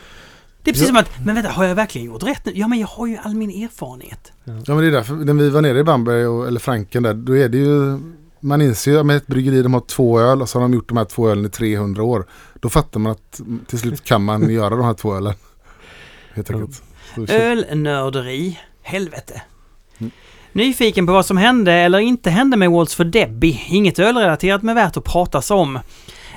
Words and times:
Det 0.63 0.71
är 0.71 0.73
precis 0.73 0.87
som 0.87 0.97
att, 0.97 1.09
men 1.25 1.35
vänta, 1.35 1.49
har 1.49 1.65
jag 1.65 1.75
verkligen 1.75 2.07
gjort 2.07 2.23
rätt 2.23 2.45
nu? 2.45 2.51
Ja, 2.55 2.67
men 2.67 2.79
jag 2.79 2.87
har 2.87 3.07
ju 3.07 3.17
all 3.17 3.35
min 3.35 3.63
erfarenhet. 3.63 4.31
Ja 4.43 4.53
men 4.67 4.77
det 4.77 4.87
är 4.87 4.91
därför, 4.91 5.13
när 5.13 5.33
vi 5.33 5.49
var 5.49 5.61
nere 5.61 5.79
i 5.79 5.83
Bamberg 5.83 6.27
och, 6.27 6.47
eller 6.47 6.59
Franken 6.59 7.03
där, 7.03 7.13
då 7.13 7.37
är 7.37 7.49
det 7.49 7.57
ju 7.57 7.99
man 8.43 8.61
inser 8.61 8.91
ju 8.91 9.03
med 9.03 9.17
ett 9.17 9.27
bryggeri 9.27 9.61
de 9.61 9.73
har 9.73 9.81
två 9.81 10.19
öl 10.19 10.41
och 10.41 10.49
så 10.49 10.57
har 10.59 10.61
de 10.61 10.73
gjort 10.73 10.87
de 10.87 10.97
här 10.97 11.05
två 11.05 11.29
ölen 11.29 11.45
i 11.45 11.49
300 11.49 12.03
år. 12.03 12.25
Då 12.53 12.69
fattar 12.69 12.99
man 12.99 13.11
att 13.11 13.41
till 13.67 13.79
slut 13.79 14.03
kan 14.03 14.23
man 14.23 14.49
göra 14.53 14.75
de 14.75 14.85
här 14.85 14.93
två 14.93 15.15
ölen. 15.15 15.33
Helt 16.33 16.51
enkelt. 16.51 16.83
Ölnörderi, 17.29 18.59
helvete. 18.81 19.41
Mm. 19.97 20.11
Nyfiken 20.51 21.05
på 21.05 21.13
vad 21.13 21.25
som 21.25 21.37
hände 21.37 21.73
eller 21.73 21.99
inte 21.99 22.29
hände 22.29 22.57
med 22.57 22.71
Waltz 22.71 22.95
för 22.95 23.05
Debbie. 23.05 23.61
Inget 23.67 23.99
ölrelaterat 23.99 24.63
men 24.63 24.75
värt 24.75 24.97
att 24.97 25.03
pratas 25.03 25.51
om. 25.51 25.79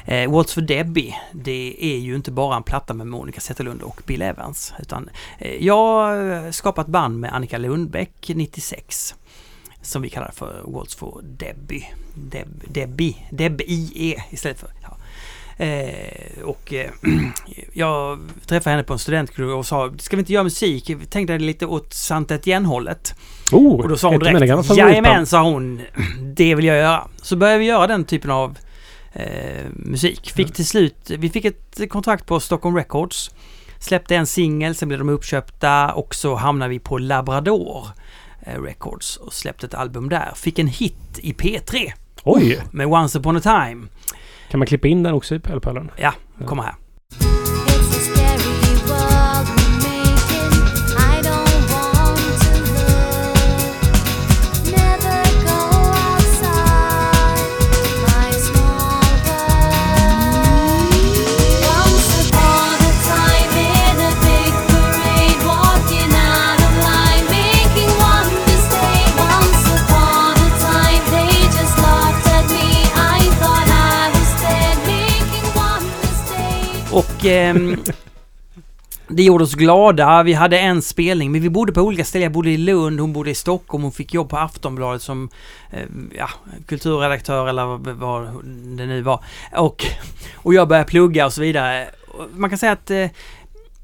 Eh, 0.07 0.30
Waltz 0.30 0.54
för 0.54 0.61
Debbie, 0.61 1.14
det 1.32 1.76
är 1.80 1.98
ju 1.98 2.16
inte 2.16 2.30
bara 2.30 2.57
en 2.57 2.62
platta 2.62 2.94
med 2.94 3.07
Monica 3.07 3.40
Zetterlund 3.40 3.82
och 3.82 4.02
Bill 4.07 4.22
Evans. 4.22 4.74
Utan 4.78 5.11
eh, 5.38 5.64
jag 5.64 6.54
skapat 6.54 6.86
band 6.86 7.20
med 7.20 7.34
Annika 7.34 7.59
Lundbäck 7.59 8.30
96. 8.34 9.14
Som 9.82 10.02
vi 10.02 10.11
kallar 10.11 10.30
för 10.30 10.62
Waltz 10.64 10.94
för 10.94 11.20
Debbie. 11.22 11.84
Deb, 12.14 12.48
Debbie, 12.68 13.16
Deb-I-E 13.30 14.22
istället 14.30 14.61
för... 14.61 14.70
Ja. 14.82 14.96
Eh, 15.64 16.42
och 16.44 16.72
eh, 16.72 16.90
jag 17.72 18.18
träffade 18.46 18.70
henne 18.70 18.84
på 18.84 18.92
en 18.92 18.98
studentklubb 18.98 19.50
och 19.50 19.66
sa, 19.66 19.92
ska 19.98 20.16
vi 20.16 20.20
inte 20.20 20.32
göra 20.32 20.44
musik? 20.44 20.90
Vi 20.90 21.07
tänkte 21.07 21.38
lite 21.38 21.66
åt 21.66 21.92
Sant 21.92 22.30
Etienne-hållet. 22.30 23.14
Oh, 23.52 23.80
Och 23.80 23.88
då 23.88 23.96
sa 23.96 24.09
hon 24.09 24.18
direkt, 24.18 24.76
jajamän, 24.76 25.26
sa 25.26 25.42
hon, 25.42 25.80
det 26.36 26.54
vill 26.54 26.64
jag 26.64 26.76
göra. 26.76 27.09
Så 27.22 27.36
började 27.36 27.59
vi 27.59 27.64
göra 27.64 27.86
den 27.86 28.04
typen 28.04 28.30
av 28.30 28.59
eh, 29.16 29.66
musik. 29.72 30.30
Fick 30.30 30.52
till 30.52 30.66
slut, 30.66 31.10
vi 31.18 31.30
fick 31.30 31.44
ett 31.44 31.90
kontrakt 31.90 32.26
på 32.26 32.40
Stockholm 32.40 32.76
Records. 32.76 33.30
Släppte 33.78 34.16
en 34.16 34.26
singel, 34.26 34.74
sen 34.74 34.88
blev 34.88 34.98
de 34.98 35.08
uppköpta 35.08 35.92
och 35.92 36.14
så 36.14 36.34
hamnade 36.34 36.68
vi 36.68 36.78
på 36.78 36.98
Labrador 36.98 37.86
eh, 38.40 38.62
Records 38.62 39.16
och 39.16 39.32
släppte 39.32 39.66
ett 39.66 39.74
album 39.74 40.08
där. 40.08 40.32
Fick 40.34 40.58
en 40.58 40.66
hit 40.66 41.18
i 41.18 41.32
P3 41.32 41.92
Oj! 42.24 42.60
med 42.70 42.86
Once 42.86 43.18
upon 43.18 43.36
a 43.36 43.40
time. 43.40 43.86
Kan 44.50 44.58
man 44.58 44.66
klippa 44.66 44.88
in 44.88 45.02
den 45.02 45.14
också 45.14 45.34
i 45.34 45.38
Pölpölen? 45.38 45.90
Ja, 45.96 46.14
kommer 46.46 46.62
här. 46.62 46.74
Och 76.97 77.26
Eh, 77.26 77.55
det 79.09 79.22
gjorde 79.22 79.44
oss 79.44 79.55
glada. 79.55 80.22
Vi 80.22 80.32
hade 80.32 80.59
en 80.59 80.82
spelning, 80.82 81.32
men 81.32 81.40
vi 81.40 81.51
bodde 81.51 81.72
på 81.72 81.80
olika 81.80 82.05
ställen. 82.05 82.22
Jag 82.22 82.32
bodde 82.32 82.51
i 82.51 82.57
Lund, 82.57 83.01
hon 83.01 83.12
bodde 83.12 83.30
i 83.30 83.34
Stockholm. 83.34 83.82
Hon 83.82 83.92
fick 83.92 84.14
jobb 84.14 84.28
på 84.28 84.36
Aftonbladet 84.36 85.03
som 85.03 85.28
eh, 85.70 85.82
ja, 86.16 86.30
kulturredaktör 86.66 87.49
eller 87.49 87.94
vad, 87.94 88.44
det 88.76 88.86
nu 88.86 89.03
var. 89.03 89.24
Och, 89.57 89.86
och 90.34 90.55
jag 90.55 90.68
började 90.68 90.88
plugga 90.88 91.26
och 91.26 91.32
så 91.32 91.40
vidare. 91.40 91.88
Man 92.32 92.51
kan 92.51 92.59
säga 92.59 92.72
att 92.72 92.90
eh, 92.90 93.03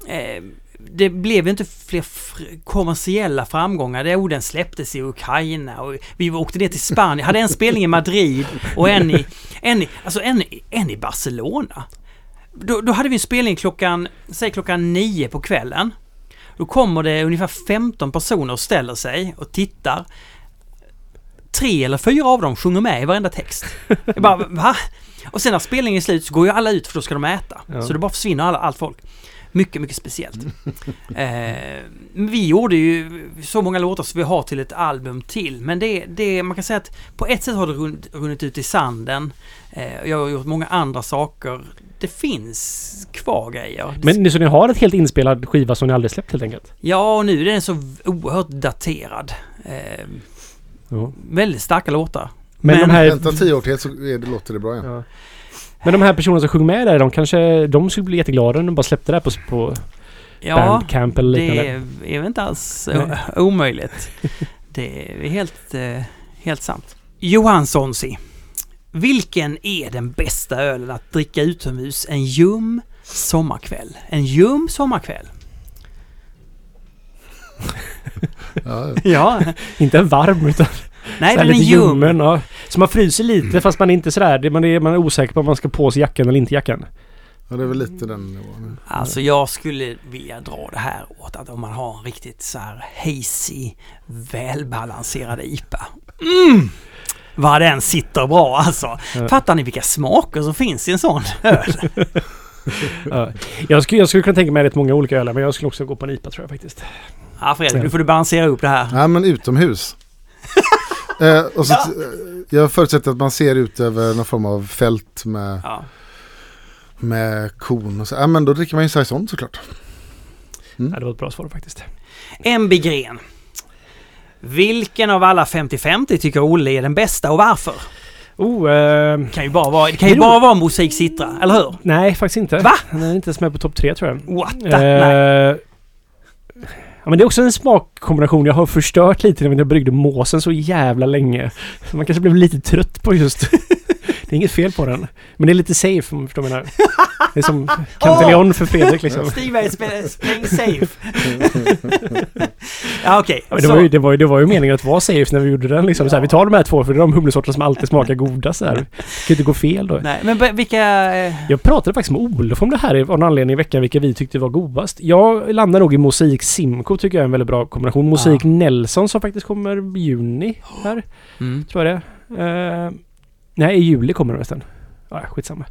eh, 0.07 0.43
det 0.77 1.09
blev 1.09 1.45
ju 1.45 1.51
inte 1.51 1.65
fler 1.65 2.05
kommersiella 2.63 3.45
framgångar. 3.45 4.03
Det 4.03 4.15
orden 4.15 4.41
släpptes 4.41 4.95
i 4.95 5.01
Ukraina 5.01 5.81
och 5.81 5.95
vi 6.17 6.31
åkte 6.31 6.59
ner 6.59 6.67
till 6.67 6.81
Spanien. 6.81 7.19
Jag 7.19 7.25
hade 7.25 7.39
en 7.39 7.49
spelning 7.49 7.83
i 7.83 7.87
Madrid 7.87 8.45
och 8.75 8.89
en 8.89 9.11
i, 9.11 9.25
en 9.61 9.81
i, 9.81 9.89
alltså 10.03 10.21
en, 10.21 10.43
en 10.69 10.89
i 10.89 10.97
Barcelona. 10.97 11.83
Då, 12.53 12.81
då 12.81 12.91
hade 12.91 13.09
vi 13.09 13.15
en 13.15 13.19
spelning 13.19 13.55
klockan, 13.55 14.07
säg 14.29 14.51
klockan 14.51 14.93
nio 14.93 15.27
på 15.27 15.39
kvällen. 15.39 15.91
Då 16.57 16.65
kommer 16.65 17.03
det 17.03 17.23
ungefär 17.23 17.47
15 17.47 18.11
personer 18.11 18.53
och 18.53 18.59
ställer 18.59 18.95
sig 18.95 19.35
och 19.37 19.51
tittar. 19.51 20.05
Tre 21.51 21.83
eller 21.83 21.97
fyra 21.97 22.27
av 22.27 22.41
dem 22.41 22.55
sjunger 22.55 22.81
med 22.81 23.01
i 23.01 23.05
varenda 23.05 23.29
text. 23.29 23.65
Jag 24.05 24.21
bara, 24.21 24.47
va? 24.47 24.75
Och 25.31 25.41
sen 25.41 25.51
när 25.51 25.59
spelningen 25.59 25.97
är 25.97 26.01
slut 26.01 26.25
så 26.25 26.33
går 26.33 26.45
ju 26.45 26.51
alla 26.51 26.71
ut 26.71 26.87
för 26.87 26.93
då 26.93 27.01
ska 27.01 27.13
de 27.13 27.23
äta. 27.23 27.61
Ja. 27.67 27.81
Så 27.81 27.93
det 27.93 27.99
bara 27.99 28.11
försvinner 28.11 28.43
alla, 28.43 28.57
allt 28.57 28.77
folk. 28.77 28.97
Mycket, 29.51 29.81
mycket 29.81 29.97
speciellt. 29.97 30.37
eh, 31.15 31.81
vi 32.13 32.47
gjorde 32.47 32.75
ju 32.75 33.29
så 33.43 33.61
många 33.61 33.79
låtar 33.79 34.03
som 34.03 34.17
vi 34.17 34.23
har 34.23 34.43
till 34.43 34.59
ett 34.59 34.73
album 34.73 35.21
till. 35.21 35.61
Men 35.61 35.79
det, 35.79 36.05
det 36.05 36.43
man 36.43 36.55
kan 36.55 36.63
säga 36.63 36.77
att 36.77 36.97
på 37.17 37.25
ett 37.25 37.43
sätt 37.43 37.55
har 37.55 37.67
det 37.67 37.73
runnit, 37.73 38.07
runnit 38.13 38.43
ut 38.43 38.57
i 38.57 38.63
sanden. 38.63 39.33
Eh, 39.71 40.09
jag 40.09 40.17
har 40.17 40.29
gjort 40.29 40.45
många 40.45 40.65
andra 40.65 41.03
saker. 41.03 41.65
Det 42.03 42.07
finns 42.11 43.07
kvar 43.11 43.51
grejer. 43.51 43.93
Men 44.03 44.31
så 44.31 44.39
ni 44.39 44.45
har 44.45 44.69
ett 44.69 44.77
helt 44.77 44.93
inspelad 44.93 45.49
skiva 45.49 45.75
som 45.75 45.87
ni 45.87 45.93
aldrig 45.93 46.11
släppt 46.11 46.31
helt 46.31 46.43
enkelt? 46.43 46.73
Ja, 46.81 47.17
och 47.17 47.25
nu 47.25 47.41
är 47.41 47.45
den 47.45 47.61
så 47.61 47.77
oerhört 48.05 48.47
daterad. 48.49 49.31
Eh, 49.65 50.05
Ja. 50.89 51.11
väldigt 51.31 51.61
starka 51.61 51.91
låtar. 51.91 52.29
Men, 52.57 52.77
Men- 52.79 52.89
de 52.89 52.93
här... 52.95 53.09
Vänta 53.09 53.31
tio 53.31 53.53
år 53.53 53.61
till 53.61 53.77
så 53.77 53.89
är 53.89 54.17
det, 54.17 54.27
låter 54.27 54.53
det 54.53 54.59
bra 54.59 54.73
igen. 54.73 54.85
Ja. 54.85 55.03
Men 55.83 55.93
de 55.93 56.01
här 56.01 56.13
personerna 56.13 56.39
som 56.39 56.49
sjunger 56.49 56.65
med 56.65 56.87
där, 56.87 56.99
de 56.99 57.11
kanske... 57.11 57.67
De 57.67 57.89
skulle 57.89 58.03
bli 58.03 58.17
jätteglada 58.17 58.59
om 58.59 58.65
de 58.65 58.75
bara 58.75 58.83
släppte 58.83 59.11
det 59.11 59.15
här 59.15 59.21
på, 59.21 59.31
på 59.49 59.73
Ja, 60.39 60.55
Bandcamp 60.55 61.17
eller 61.17 61.39
det 61.39 61.45
liknande. 61.45 61.81
är 62.05 62.17
väl 62.19 62.27
inte 62.27 62.41
alls 62.41 62.89
omöjligt. 63.35 64.09
Det 64.69 65.11
är 65.25 65.29
helt, 65.29 65.73
eh, 65.73 66.01
helt 66.43 66.61
sant. 66.61 66.95
Johanssonsi. 67.19 68.17
Vilken 68.95 69.57
är 69.65 69.91
den 69.91 70.11
bästa 70.11 70.61
ölen 70.61 70.91
att 70.91 71.11
dricka 71.11 71.41
utomhus 71.41 72.05
en 72.09 72.23
ljum 72.25 72.81
sommarkväll? 73.03 73.97
En 74.09 74.25
ljum 74.25 74.67
sommarkväll. 74.71 75.27
Ja, 79.03 79.41
Inte 79.77 79.99
en 79.99 80.07
varm 80.07 80.45
utan 80.47 80.67
nej 81.19 81.37
den 81.37 81.49
är 81.49 81.53
ljummen. 81.53 82.19
Ja. 82.19 82.41
Så 82.69 82.79
man 82.79 82.89
fryser 82.89 83.23
lite 83.23 83.61
fast 83.61 83.79
man 83.79 83.89
är 83.89 83.93
inte 83.93 84.11
sådär. 84.11 84.49
Man 84.49 84.63
är, 84.63 84.79
man 84.79 84.93
är 84.93 84.97
osäker 84.97 85.33
på 85.33 85.39
om 85.39 85.45
man 85.45 85.55
ska 85.55 85.69
på 85.69 85.91
sig 85.91 85.99
jackan 85.99 86.27
eller 86.27 86.37
inte 86.37 86.53
jackan. 86.53 86.85
ja, 87.49 87.55
det 87.55 87.63
är 87.63 87.67
väl 87.67 87.79
lite 87.79 88.05
den 88.05 88.27
nivån. 88.27 88.79
Alltså 88.87 89.21
jag 89.21 89.49
skulle 89.49 89.95
vilja 90.09 90.41
dra 90.41 90.69
det 90.71 90.79
här 90.79 91.05
åt 91.17 91.35
att 91.35 91.49
om 91.49 91.61
man 91.61 91.71
har 91.71 91.97
en 91.97 92.03
riktigt 92.03 92.41
så 92.41 92.59
här 92.59 92.85
hazy, 93.03 93.71
välbalanserad 94.05 95.39
IPA. 95.39 95.87
Mm! 96.21 96.69
Vad 97.35 97.61
den 97.61 97.81
sitter 97.81 98.27
bra 98.27 98.57
alltså. 98.57 98.99
Ja. 99.15 99.27
Fattar 99.27 99.55
ni 99.55 99.63
vilka 99.63 99.81
smaker 99.81 100.41
som 100.41 100.53
finns 100.53 100.89
i 100.89 100.91
en 100.91 100.99
sån 100.99 101.21
öl? 101.43 101.73
Ja. 103.09 103.31
Jag, 103.69 103.83
skulle, 103.83 103.99
jag 103.99 104.09
skulle 104.09 104.23
kunna 104.23 104.35
tänka 104.35 104.51
mig 104.51 104.63
rätt 104.63 104.75
många 104.75 104.93
olika 104.93 105.17
ölar 105.17 105.33
men 105.33 105.43
jag 105.43 105.53
skulle 105.53 105.67
också 105.67 105.85
gå 105.85 105.95
på 105.95 106.05
en 106.05 106.11
IPA 106.11 106.29
tror 106.29 106.43
jag 106.43 106.49
faktiskt. 106.49 106.83
Ja 107.41 107.55
Fredrik, 107.55 107.83
nu 107.83 107.89
får 107.89 107.97
du 107.97 108.03
balansera 108.03 108.45
upp 108.45 108.61
det 108.61 108.67
här. 108.67 108.87
Nej 108.93 109.07
men 109.07 109.23
utomhus. 109.25 109.95
eh, 111.21 111.41
och 111.55 111.67
så, 111.67 111.73
Ja. 111.73 111.85
eh, 111.87 112.43
Jag 112.49 112.71
förutsätter 112.71 113.11
att 113.11 113.17
man 113.17 113.31
ser 113.31 113.55
ut 113.55 113.79
över 113.79 114.13
någon 114.13 114.25
form 114.25 114.45
av 114.45 114.67
fält 114.67 115.25
med, 115.25 115.61
Ja. 115.63 115.83
med 116.97 117.57
kon 117.57 118.01
och 118.01 118.07
så. 118.07 118.15
Ja 118.15 118.27
men 118.27 118.45
då 118.45 118.53
dricker 118.53 118.75
man 118.75 118.83
ju 118.83 118.89
saison 118.89 119.27
såklart. 119.27 119.59
Ja, 120.75 120.99
det 120.99 121.05
var 121.05 121.11
ett 121.11 121.17
bra 121.17 121.31
svar 121.31 121.49
faktiskt. 121.49 121.83
MB 122.43 122.69
Gren. 122.77 123.19
Vilken 124.45 125.09
av 125.09 125.23
alla 125.23 125.43
50-50 125.43 126.17
tycker 126.17 126.43
Olle 126.43 126.71
är 126.71 126.81
den 126.81 126.95
bästa 126.95 127.31
och 127.31 127.37
varför? 127.37 127.73
Oh, 128.37 128.69
Det 129.19 129.29
kan 129.33 129.43
ju 129.43 129.49
bara 129.49 129.69
vara, 129.69 129.91
det 129.91 129.97
kan 129.97 130.09
ju 130.09 130.15
bara 130.15 130.39
vara 130.39 130.55
musik 130.55 130.93
Citra, 130.93 131.29
eller 131.41 131.53
hur? 131.53 131.75
nej, 131.81 132.15
faktiskt 132.15 132.37
inte. 132.37 132.57
Va? 132.57 132.73
Den 132.91 133.03
är 133.03 133.15
inte 133.15 133.27
ens 133.27 133.39
med 133.39 133.51
på 133.53 133.57
topp 133.59 133.75
tre 133.75 133.95
tror 133.95 134.09
jag. 134.11 134.35
What 134.35 134.59
the? 134.59 134.69
Nej. 134.69 135.57
ja, 137.03 137.09
men 137.09 137.17
det 137.17 137.23
är 137.23 137.25
också 137.25 137.41
en 137.41 137.51
smakkombination 137.51 138.45
jag 138.45 138.53
har 138.53 138.65
förstört 138.65 139.23
lite 139.23 139.49
när 139.49 139.57
jag 139.57 139.67
bryggde 139.67 139.91
måsen 139.91 140.41
så 140.41 140.51
jävla 140.51 141.05
länge. 141.05 141.51
Så 141.91 141.97
man 141.97 142.05
kanske 142.05 142.21
blev 142.21 142.35
lite 142.35 142.59
trött 142.59 143.03
på 143.03 143.15
just... 143.15 143.49
det 144.33 144.35
är 144.35 144.39
inget 144.39 144.51
fel 144.51 144.71
på 144.71 144.85
den. 144.85 145.07
Men 145.37 145.45
det 145.47 145.51
är 145.51 145.55
lite 145.55 145.73
safe 145.75 146.15
om 146.15 146.21
du 146.21 146.27
förstår 146.27 146.41
vad 146.41 146.51
jag 146.51 146.55
menar. 146.57 146.69
Det 147.33 147.39
är 147.39 147.43
som 147.43 147.67
Cantillon 147.99 148.53
för 148.53 148.65
Fredrik 148.65 149.03
liksom. 149.03 149.25
Stig 149.25 149.43
spelar 149.71 150.19
playing 150.21 150.45
safe. 150.47 150.97
ja 153.05 153.19
okej. 153.19 153.41
Ja, 153.49 153.55
men 153.55 153.61
det, 153.61 153.67
var 153.67 153.79
ju, 153.81 153.87
det, 153.89 153.99
var 153.99 154.11
ju, 154.11 154.17
det 154.17 154.25
var 154.25 154.39
ju 154.39 154.45
meningen 154.47 154.75
att 154.75 154.83
vara 154.85 154.99
safe 155.01 155.35
när 155.35 155.39
vi 155.39 155.49
gjorde 155.51 155.67
den 155.67 155.85
liksom. 155.85 156.09
Så 156.09 156.15
här, 156.15 156.21
vi 156.21 156.27
tar 156.27 156.45
de 156.45 156.53
här 156.53 156.63
två 156.63 156.83
för 156.83 156.93
det 156.93 156.97
är 156.97 157.01
de 157.01 157.13
humlesorterna 157.13 157.53
som 157.53 157.61
alltid 157.61 157.89
smakar 157.89 158.15
godast. 158.15 158.59
Så 158.59 158.65
här. 158.65 158.75
Det 158.75 158.81
kan 158.81 158.95
ju 159.27 159.33
inte 159.33 159.43
gå 159.43 159.53
fel 159.53 159.87
då. 159.87 159.99
Nej, 160.03 160.19
men 160.23 160.55
vilka... 160.55 161.15
eh, 161.15 161.33
Jag 161.49 161.63
pratade 161.63 161.93
faktiskt 161.93 162.11
med 162.11 162.21
Olof 162.21 162.61
om 162.61 162.69
det 162.69 162.77
här 162.77 162.95
av 162.95 163.07
någon 163.07 163.23
anledning 163.23 163.53
i 163.53 163.57
veckan, 163.57 163.81
vilka 163.81 163.99
vi 163.99 164.13
tyckte 164.13 164.39
var 164.39 164.49
godast. 164.49 164.99
Jag 165.01 165.53
landar 165.55 165.79
nog 165.79 165.93
i 165.93 165.97
Mosaik 165.97 166.43
Simco 166.43 166.97
tycker 166.97 167.17
jag 167.17 167.21
är 167.21 167.25
en 167.25 167.31
väldigt 167.31 167.47
bra 167.47 167.65
kombination. 167.65 168.09
Mosaik 168.09 168.43
Nelson 168.43 169.09
som 169.09 169.21
faktiskt 169.21 169.45
kommer 169.47 169.97
i 169.97 169.99
juni 169.99 170.57
här, 170.83 171.03
Mm. 171.39 171.65
tror 171.71 171.85
jag 171.85 171.95
det 171.95 172.01
är. 172.41 172.85
Eh, 172.85 172.91
nej, 173.55 173.77
i 173.77 173.81
juli 173.81 174.13
kommer 174.13 174.33
den 174.33 174.39
nästan. 174.39 174.63
Ja, 175.09 175.21
skitsamma. 175.27 175.65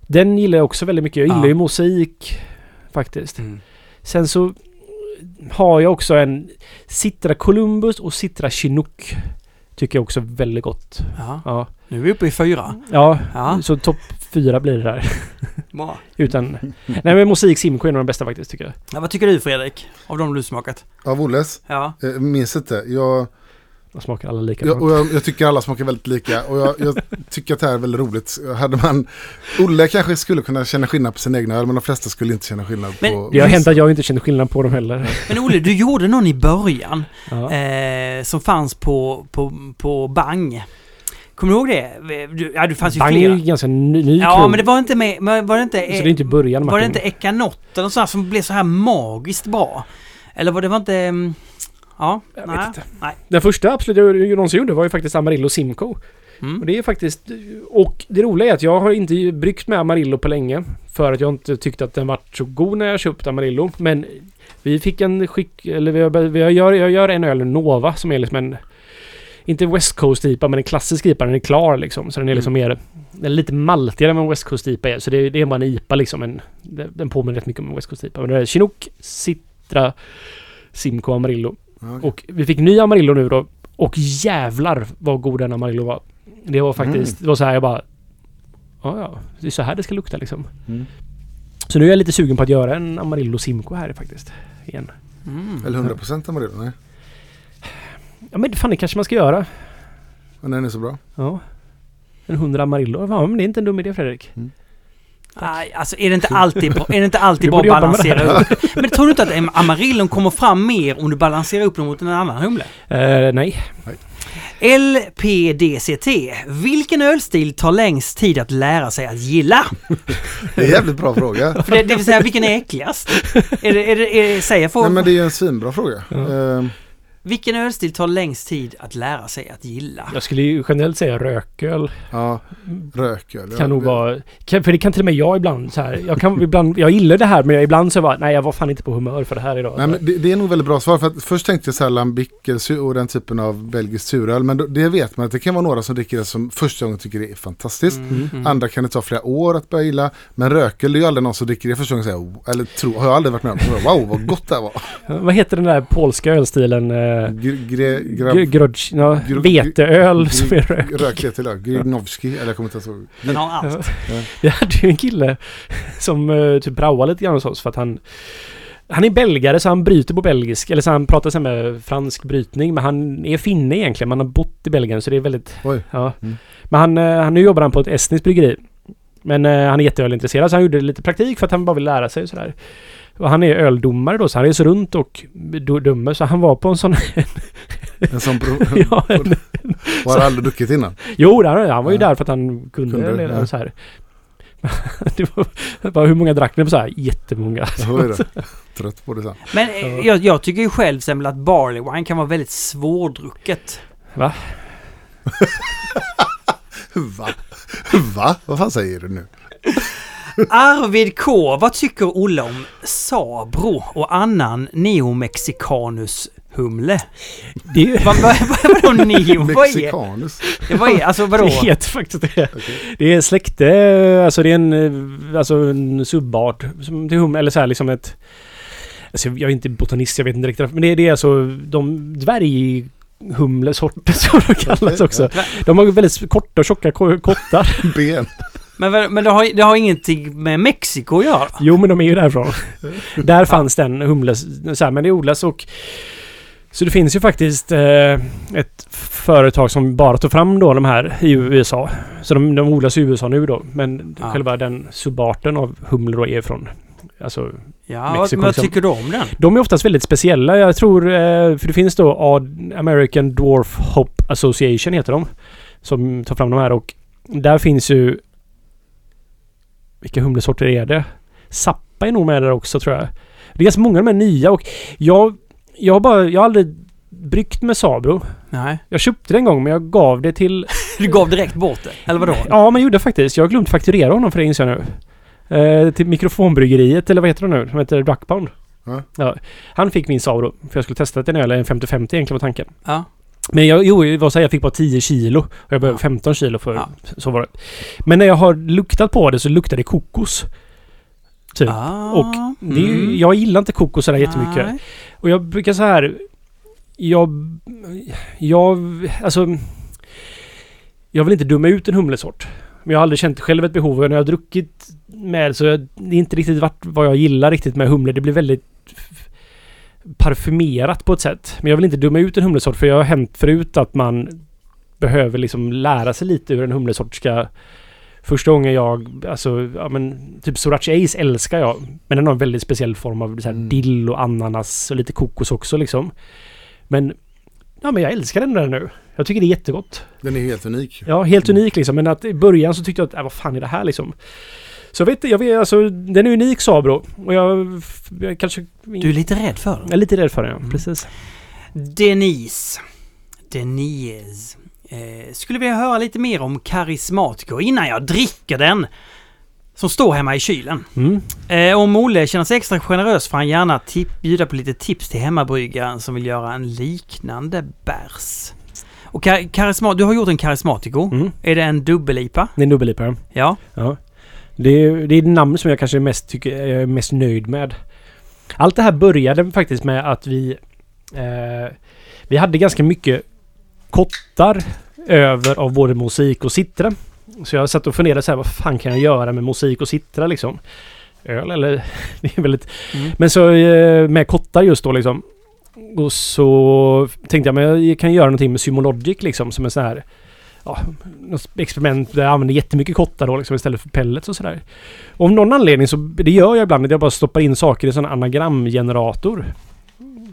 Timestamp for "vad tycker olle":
211.56-212.42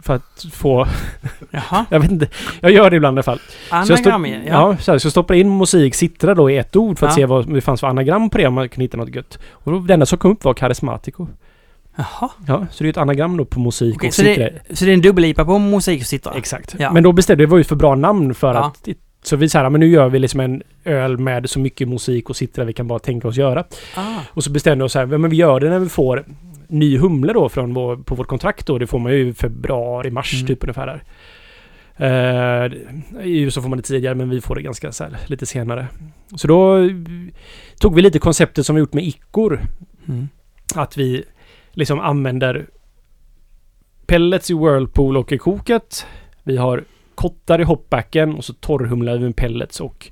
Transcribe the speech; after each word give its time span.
För 0.02 0.14
att 0.14 0.46
få, 0.52 0.86
Jaha. 1.50 1.84
jag 1.90 2.00
vet 2.00 2.10
inte, 2.10 2.28
jag 2.60 2.70
gör 2.72 2.90
det 2.90 2.96
ibland 2.96 3.14
i 3.14 3.16
alla 3.16 3.22
fall. 3.22 3.40
Jag, 3.70 3.78
Anagram 3.90 4.26
ja. 4.26 4.38
Ja. 4.46 4.76
så, 4.80 4.92
här, 4.92 4.98
så 4.98 5.06
jag 5.06 5.10
stoppar 5.12 5.34
in 5.34 5.58
musik, 5.58 5.94
citra 5.94 6.34
då 6.34 6.50
i 6.50 6.56
ett 6.58 6.76
ord 6.76 6.98
för 6.98 7.06
att 7.06 7.12
Ja. 7.12 7.16
se 7.16 7.26
vad 7.26 7.54
det 7.54 7.60
fanns 7.60 7.80
för 7.80 7.86
anagram 7.86 8.30
på 8.30 8.38
det 8.38 8.46
om 8.46 8.54
man 8.54 8.68
kunde 8.68 8.84
hitta 8.84 8.96
något 8.96 9.14
gött. 9.14 9.38
Och 9.52 9.72
då, 9.72 9.78
det 9.78 9.94
enda 9.94 10.06
som 10.06 10.18
kom 10.18 10.30
upp 10.32 10.44
var 10.44 10.54
karismatico. 10.54 11.26
Jaha. 11.96 12.28
Ja, 12.46 12.66
så 12.70 12.84
det 12.84 12.88
är 12.88 12.90
ett 12.90 12.96
anagram 12.96 13.36
då 13.36 13.44
på 13.44 13.60
musik 13.60 13.96
Okej, 13.96 14.08
och 14.08 14.14
så, 14.14 14.22
det, 14.22 14.52
så 14.70 14.84
det 14.84 14.90
är 14.90 14.94
en 14.94 15.00
dubbel-IPA 15.02 15.44
på 15.44 15.58
musik 15.58 16.00
och 16.00 16.06
citra? 16.06 16.32
Exakt. 16.36 16.74
Ja. 16.78 16.92
Men 16.92 17.02
då 17.02 17.12
bestämde 17.12 17.42
vi, 17.42 17.46
det 17.46 17.50
var 17.50 17.58
ju 17.58 17.64
för 17.64 17.76
bra 17.76 17.94
namn 17.94 18.34
för 18.34 18.54
Ja. 18.54 18.64
att... 18.66 18.88
Så 19.24 19.36
vi 19.36 19.48
sa 19.48 19.70
men 19.70 19.80
nu 19.80 19.86
gör 19.86 20.08
vi 20.08 20.18
liksom 20.18 20.40
en 20.40 20.62
öl 20.84 21.18
med 21.18 21.50
så 21.50 21.58
mycket 21.58 21.88
musik 21.88 22.30
och 22.30 22.36
citra 22.36 22.64
vi 22.64 22.72
kan 22.72 22.88
bara 22.88 22.98
tänka 22.98 23.28
oss 23.28 23.36
göra. 23.36 23.64
Ah. 23.96 24.20
Och 24.28 24.44
så 24.44 24.50
bestämde 24.50 24.82
vi 24.82 24.86
oss 24.86 24.94
här, 24.94 25.06
men 25.06 25.30
vi 25.30 25.36
gör 25.36 25.60
det 25.60 25.70
när 25.70 25.78
vi 25.78 25.88
får 25.88 26.24
ny 26.68 26.98
humle 26.98 27.32
då 27.32 27.48
från 27.48 27.74
vår, 27.74 27.96
på 27.96 28.14
vårt 28.14 28.26
kontrakt 28.26 28.66
då. 28.66 28.78
Det 28.78 28.86
får 28.86 28.98
man 28.98 29.12
ju 29.12 29.28
i 29.28 29.32
februari, 29.32 30.10
mars 30.10 30.34
Mm. 30.34 30.46
typ 30.46 30.62
ungefär 30.62 30.86
där. 30.86 31.02
Eh, 31.96 32.72
I 33.26 33.40
USA 33.40 33.62
får 33.62 33.68
man 33.68 33.78
det 33.78 33.82
tidigare 33.82 34.14
men 34.14 34.30
vi 34.30 34.40
får 34.40 34.54
det 34.54 34.62
ganska 34.62 34.92
så 34.92 35.04
här, 35.04 35.16
lite 35.26 35.46
senare. 35.46 35.86
Så 36.36 36.48
då 36.48 36.90
tog 37.80 37.94
vi 37.94 38.02
lite 38.02 38.18
konceptet 38.18 38.66
som 38.66 38.76
vi 38.76 38.80
gjort 38.80 38.92
med 38.92 39.04
ickor. 39.04 39.60
Mm. 40.08 40.28
Att 40.74 40.96
vi 40.96 41.24
liksom 41.72 42.00
använder 42.00 42.66
pellets 44.06 44.50
i 44.50 44.54
Whirlpool 44.54 45.16
och 45.16 45.32
i 45.32 45.38
koket. 45.38 46.06
Vi 46.42 46.56
har 46.56 46.84
kottar 47.14 47.60
i 47.60 47.64
hopbacken 47.64 48.34
och 48.34 48.44
så 48.44 48.52
torrhumlar 48.52 49.16
vi 49.16 49.24
med 49.24 49.36
pellets 49.36 49.80
och 49.80 50.10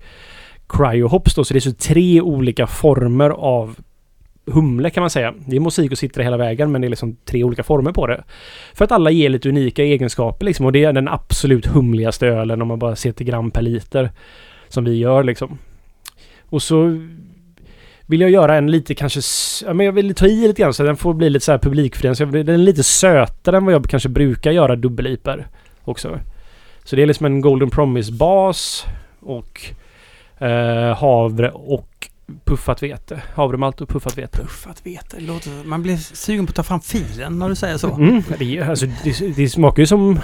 cryohops 0.69 1.35
då. 1.35 1.45
Så 1.45 1.55
det 1.55 1.59
är 1.59 1.61
så 1.61 1.73
tre 1.73 2.21
olika 2.21 2.67
former 2.67 3.31
av 3.31 3.77
humle 4.47 4.91
kan 4.91 5.01
man 5.01 5.11
säga. 5.11 5.35
Det 5.47 5.57
är 5.57 5.61
musik 5.61 5.93
och 5.93 5.99
sitter 5.99 6.23
hela 6.23 6.37
vägen 6.37 6.73
men 6.73 6.81
det 6.81 6.87
är 6.87 6.91
liksom 6.91 7.17
tre 7.25 7.45
olika 7.45 7.63
former 7.63 7.93
på 7.93 8.07
det. 8.07 8.25
För 8.75 8.85
att 8.85 8.93
alla 8.93 9.11
ger 9.11 9.29
lite 9.29 9.49
unika 9.49 9.83
egenskaper 9.83 10.47
liksom 10.47 10.67
och 10.67 10.73
det 10.73 10.85
är 10.85 10.93
den 10.93 11.09
absolut 11.09 11.67
humligaste 11.67 12.27
ölen 12.27 12.63
om 12.63 12.69
man 12.69 12.79
bara 12.79 12.97
ser 12.97 13.13
till 13.13 13.27
gram 13.27 13.51
per 13.51 13.63
liter. 13.63 14.11
Som 14.69 14.85
vi 14.85 14.99
gör 14.99 15.25
liksom. 15.25 15.59
Och 16.43 16.63
så 16.63 16.99
vill 18.07 18.21
jag 18.21 18.31
göra 18.31 18.57
en 18.57 18.71
lite 18.71 18.95
kanske... 18.95 19.21
Ja, 19.67 19.75
men 19.75 19.87
jag 19.87 19.93
vill 19.93 20.15
ta 20.15 20.27
i 20.27 20.49
lite 20.49 20.63
grann 20.63 20.75
så 20.75 20.83
den 20.83 20.97
får 20.97 21.15
bli 21.15 21.31
lite 21.31 21.45
så 21.45 21.53
här 21.53 21.59
publikfri. 21.59 22.15
Så 22.15 22.25
den 22.25 22.49
är 22.49 22.57
lite 22.57 22.83
sötare 22.83 23.57
än 23.57 23.65
vad 23.65 23.75
jag 23.75 23.85
kanske 23.85 24.09
brukar 24.09 24.51
göra 24.51 24.77
dubbel 24.77 25.19
också. 25.85 26.21
Så 26.85 26.97
det 26.97 27.03
är 27.03 27.07
liksom 27.07 27.26
en 27.26 27.41
Golden 27.41 27.70
Promise-bas 27.70 28.85
och 29.20 29.61
eh, 30.39 30.97
havre 30.97 31.51
och 31.51 32.09
puffat 32.45 32.83
vete. 32.83 33.22
Havremalt 33.35 33.80
och 33.80 33.89
puffat 33.89 34.18
vete. 34.18 34.39
Puffat 34.39 34.80
vete. 34.87 35.16
det 35.16 35.22
Låter, 35.22 35.51
man 35.64 35.83
blir 35.83 35.97
sugen 35.97 36.47
på 36.47 36.51
att 36.51 36.57
ta 36.57 36.62
fram 36.62 36.80
filen 36.80 37.39
när 37.39 37.49
du 37.49 37.55
säger 37.55 37.76
så. 37.76 37.91
Mm, 37.95 38.22
det, 38.39 38.61
alltså, 38.61 38.87
det, 39.05 39.37
det 39.37 39.49
smakar 39.49 39.83
ju 39.83 39.87
som... 39.87 40.18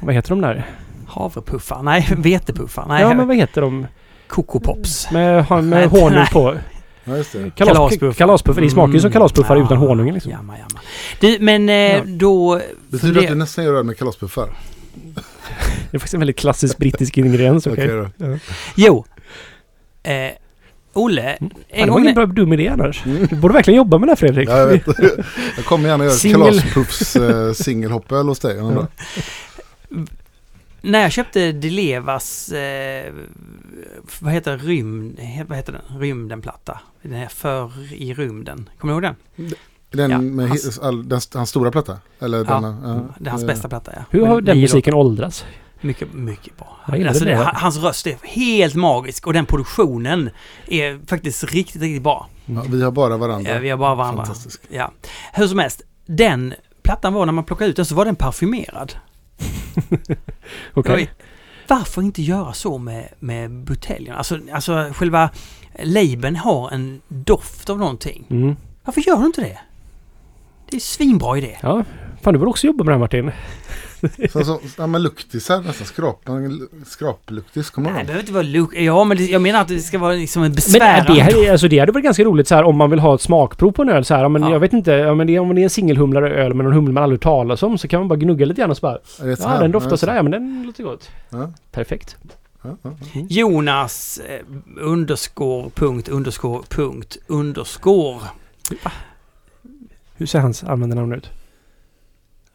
Vad 0.00 0.14
heter 0.14 0.30
de 0.30 0.40
där? 0.40 0.66
Havrepuffar. 1.06 1.82
Nej, 1.82 2.08
vetepuffar. 2.16 2.84
Nej, 2.88 3.02
ja 3.02 3.14
men 3.14 3.26
vad 3.26 3.36
heter 3.36 3.60
de? 3.60 3.86
Cocopops. 4.28 5.10
Med, 5.10 5.64
med 5.64 5.88
honung 5.90 6.10
nej. 6.10 6.28
på. 6.32 6.56
Ja, 7.04 7.12
det. 7.12 7.24
Kalas, 7.54 7.54
Kalaspuffar. 7.74 8.12
kalaspuffar. 8.12 8.62
Det 8.62 8.70
smakar 8.70 8.92
ju 8.92 9.00
som 9.00 9.06
Mm. 9.08 9.12
kalaspuffar 9.12 9.56
Ja, 9.56 9.64
utan 9.64 9.76
honungen 9.76 10.14
liksom. 10.14 10.32
Jamma, 10.32 10.58
jamma. 10.58 10.80
Du, 11.20 11.36
men 11.40 11.68
eh, 11.68 11.74
Ja. 11.74 12.02
då... 12.06 12.60
Betyder 12.88 13.14
det 13.14 13.20
att 13.20 13.28
du 13.28 13.34
nästan 13.34 13.64
gör 13.64 13.74
öl 13.74 13.84
med 13.84 13.98
kalaspuffar? 13.98 14.48
Det 15.90 15.96
är 15.96 15.98
faktiskt 15.98 16.14
en 16.14 16.20
väldigt 16.20 16.38
klassisk 16.38 16.78
brittisk 16.78 17.18
ingrediens. 17.18 17.66
Okej 17.66 17.94
okej? 17.94 18.10
då. 18.18 18.38
Jo. 18.76 19.04
Eh, 20.02 20.30
Olle, 20.92 21.36
Ja, 21.40 21.48
en 21.68 21.86
det 21.86 21.92
var 21.92 22.00
ingen 22.00 22.14
bra 22.14 22.26
dum 22.26 22.52
idé 22.52 22.68
annars. 22.68 23.02
Du 23.04 23.36
borde 23.36 23.54
verkligen 23.54 23.76
jobba 23.76 23.98
med 23.98 24.08
det 24.08 24.10
här 24.10 24.16
Fredrik. 24.16 24.48
Ja, 24.48 24.58
jag 24.58 24.66
vet. 24.66 24.86
Jag 25.56 25.64
kommer 25.64 25.88
gärna 25.88 26.04
göra 26.04 26.14
Singel. 26.14 26.40
kalaspuffs 26.40 27.16
uh, 27.16 27.52
singelhoppöl 27.52 28.28
hos 28.28 28.38
dig. 28.38 28.56
Ja. 28.56 28.86
När 30.80 31.00
jag 31.00 31.12
köpte 31.12 31.52
Delevas, 31.52 32.52
eh, 32.52 33.12
vad 34.20 34.32
heter 34.32 34.58
rymd, 34.58 35.20
vad 35.48 35.56
heter 35.56 35.72
den? 35.72 36.00
Rymdenplatta. 36.00 36.80
Den 37.02 37.12
här 37.12 37.28
för 37.28 37.92
i 37.92 38.14
rymden. 38.14 38.68
Kommer 38.78 39.00
du 39.00 39.06
ihåg 39.06 39.14
den? 39.36 39.52
Den 39.90 40.10
Ja, 40.10 40.20
med 40.20 40.48
hans- 40.48 40.78
all, 40.78 41.08
den, 41.08 41.20
hans 41.34 41.50
stora 41.50 41.70
platta? 41.70 41.98
Eller 42.20 42.38
Ja, 42.38 42.44
denna, 42.44 42.70
det 43.18 43.26
är 43.26 43.30
hans 43.30 43.42
eh, 43.42 43.46
bästa 43.46 43.68
platta 43.68 43.92
ja. 43.96 44.02
Hur 44.10 44.26
har 44.26 44.34
Men 44.34 44.44
den 44.44 44.60
musiken 44.60 44.94
åldrats? 44.94 45.44
Mycket, 45.80 46.12
mycket 46.12 46.56
bra. 46.56 46.78
Alltså 47.08 47.24
det 47.24 47.34
hans 47.54 47.76
röst 47.76 48.06
är 48.06 48.16
helt 48.22 48.74
magisk 48.74 49.26
och 49.26 49.32
den 49.32 49.46
produktionen 49.46 50.30
är 50.66 51.06
faktiskt 51.06 51.44
riktigt, 51.44 51.82
riktigt 51.82 52.02
bra. 52.02 52.28
Ja, 52.46 52.64
vi 52.68 52.82
har 52.82 52.90
bara 52.90 53.16
varandra. 53.16 53.50
Ja, 53.54 53.58
vi 53.58 53.70
har 53.70 53.76
bara 53.76 53.94
varandra. 53.94 54.24
Fantastisk. 54.24 54.60
Ja. 54.68 54.92
Hur 55.32 55.46
som 55.46 55.58
helst, 55.58 55.82
den 56.06 56.54
plattan 56.82 57.14
var 57.14 57.26
när 57.26 57.32
man 57.32 57.44
plockade 57.44 57.70
ut 57.70 57.76
den 57.76 57.84
så 57.86 57.94
var 57.94 58.04
den 58.04 58.16
parfymerad. 58.16 58.92
Oj. 60.74 61.10
Varför 61.68 62.02
inte 62.02 62.22
göra 62.22 62.52
så 62.52 62.78
med, 62.78 63.08
med 63.18 63.50
buteljen? 63.50 64.16
Alltså, 64.16 64.38
alltså 64.52 64.90
själva 64.94 65.30
labeln 65.82 66.36
har 66.36 66.70
en 66.70 67.00
doft 67.08 67.70
av 67.70 67.78
någonting. 67.78 68.26
Mm. 68.30 68.56
Varför 68.84 69.00
gör 69.00 69.16
du 69.16 69.26
inte 69.26 69.40
det? 69.40 69.58
Det 70.70 70.76
är 70.76 70.80
svinbra 70.80 71.38
idé. 71.38 71.56
Ja, 71.62 71.84
fan 72.22 72.32
du 72.32 72.38
borde 72.38 72.50
också 72.50 72.66
jobba 72.66 72.84
med 72.84 72.90
det 72.92 72.94
här 72.94 73.00
Martin. 73.00 73.30
Så, 74.32 74.44
så, 74.44 74.60
ja, 74.78 74.86
men 74.86 75.02
luktisar 75.02 75.60
nästan. 75.62 75.86
Skrap, 75.86 76.20
skrapluktis, 76.86 77.70
kommer 77.70 77.90
Nej, 77.92 78.04
det 78.04 78.12
du 78.12 78.18
ihåg? 78.18 78.24
behöver 78.26 78.42
inte 78.44 78.60
vara 78.62 78.62
look. 78.62 78.74
Ja, 78.76 79.04
men 79.04 79.16
det, 79.16 79.24
jag 79.26 79.42
menar 79.42 79.60
att 79.60 79.68
det 79.68 79.78
ska 79.80 79.98
vara 79.98 80.12
liksom 80.12 80.42
en 80.42 80.48
Men 80.48 80.54
besvärande... 80.54 81.12
det, 81.14 81.20
här, 81.20 81.50
alltså 81.52 81.68
det 81.68 81.78
hade 81.78 81.92
varit 81.92 82.04
ganska 82.04 82.24
roligt 82.24 82.48
så 82.48 82.54
här 82.54 82.64
om 82.64 82.76
man 82.76 82.90
vill 82.90 82.98
ha 82.98 83.14
ett 83.14 83.20
smakprov 83.20 83.72
på 83.72 83.82
en 83.82 83.88
öl 83.88 84.04
så 84.04 84.14
här. 84.14 84.22
ja, 84.22 84.28
Men 84.28 84.42
Ja. 84.42 84.50
jag 84.52 84.60
vet 84.60 84.72
inte, 84.72 84.90
ja, 84.92 85.14
men 85.14 85.26
det, 85.26 85.38
om 85.38 85.54
det 85.54 85.60
är 85.60 85.62
en 85.62 85.70
singelhumlare 85.70 86.30
öl 86.34 86.54
med 86.54 86.64
någon 86.64 86.72
humle 86.74 86.92
man 86.92 87.02
aldrig 87.02 87.20
talas 87.20 87.62
om 87.62 87.78
så 87.78 87.88
kan 87.88 88.00
man 88.00 88.08
bara 88.08 88.16
gnugga 88.16 88.46
lite 88.46 88.60
grann 88.60 88.70
och 88.70 88.76
så 88.76 88.80
bara 88.80 88.98
Är 89.22 89.26
det 89.26 89.36
så 89.36 89.42
Ja 89.42 89.48
här? 89.48 89.60
den 89.62 89.72
doftar 89.72 89.96
sådär, 89.96 90.14
ja 90.16 90.22
men 90.22 90.32
den 90.32 90.62
låter 90.66 90.84
gott. 90.84 91.10
Ja, 91.30 91.52
Perfekt. 91.72 92.16
ja, 92.62 92.70
ja, 92.82 92.90
ja. 93.14 93.20
Jonas 93.28 94.20
eh, 94.28 94.46
underscore 94.80 95.70
punkt 95.74 96.08
underscore 96.08 96.62
punkt 96.68 97.16
underscore. 97.26 98.18
Hur 100.18 100.26
ser 100.26 100.38
hans 100.38 100.64
användarnamn 100.64 101.12
ut? 101.12 101.30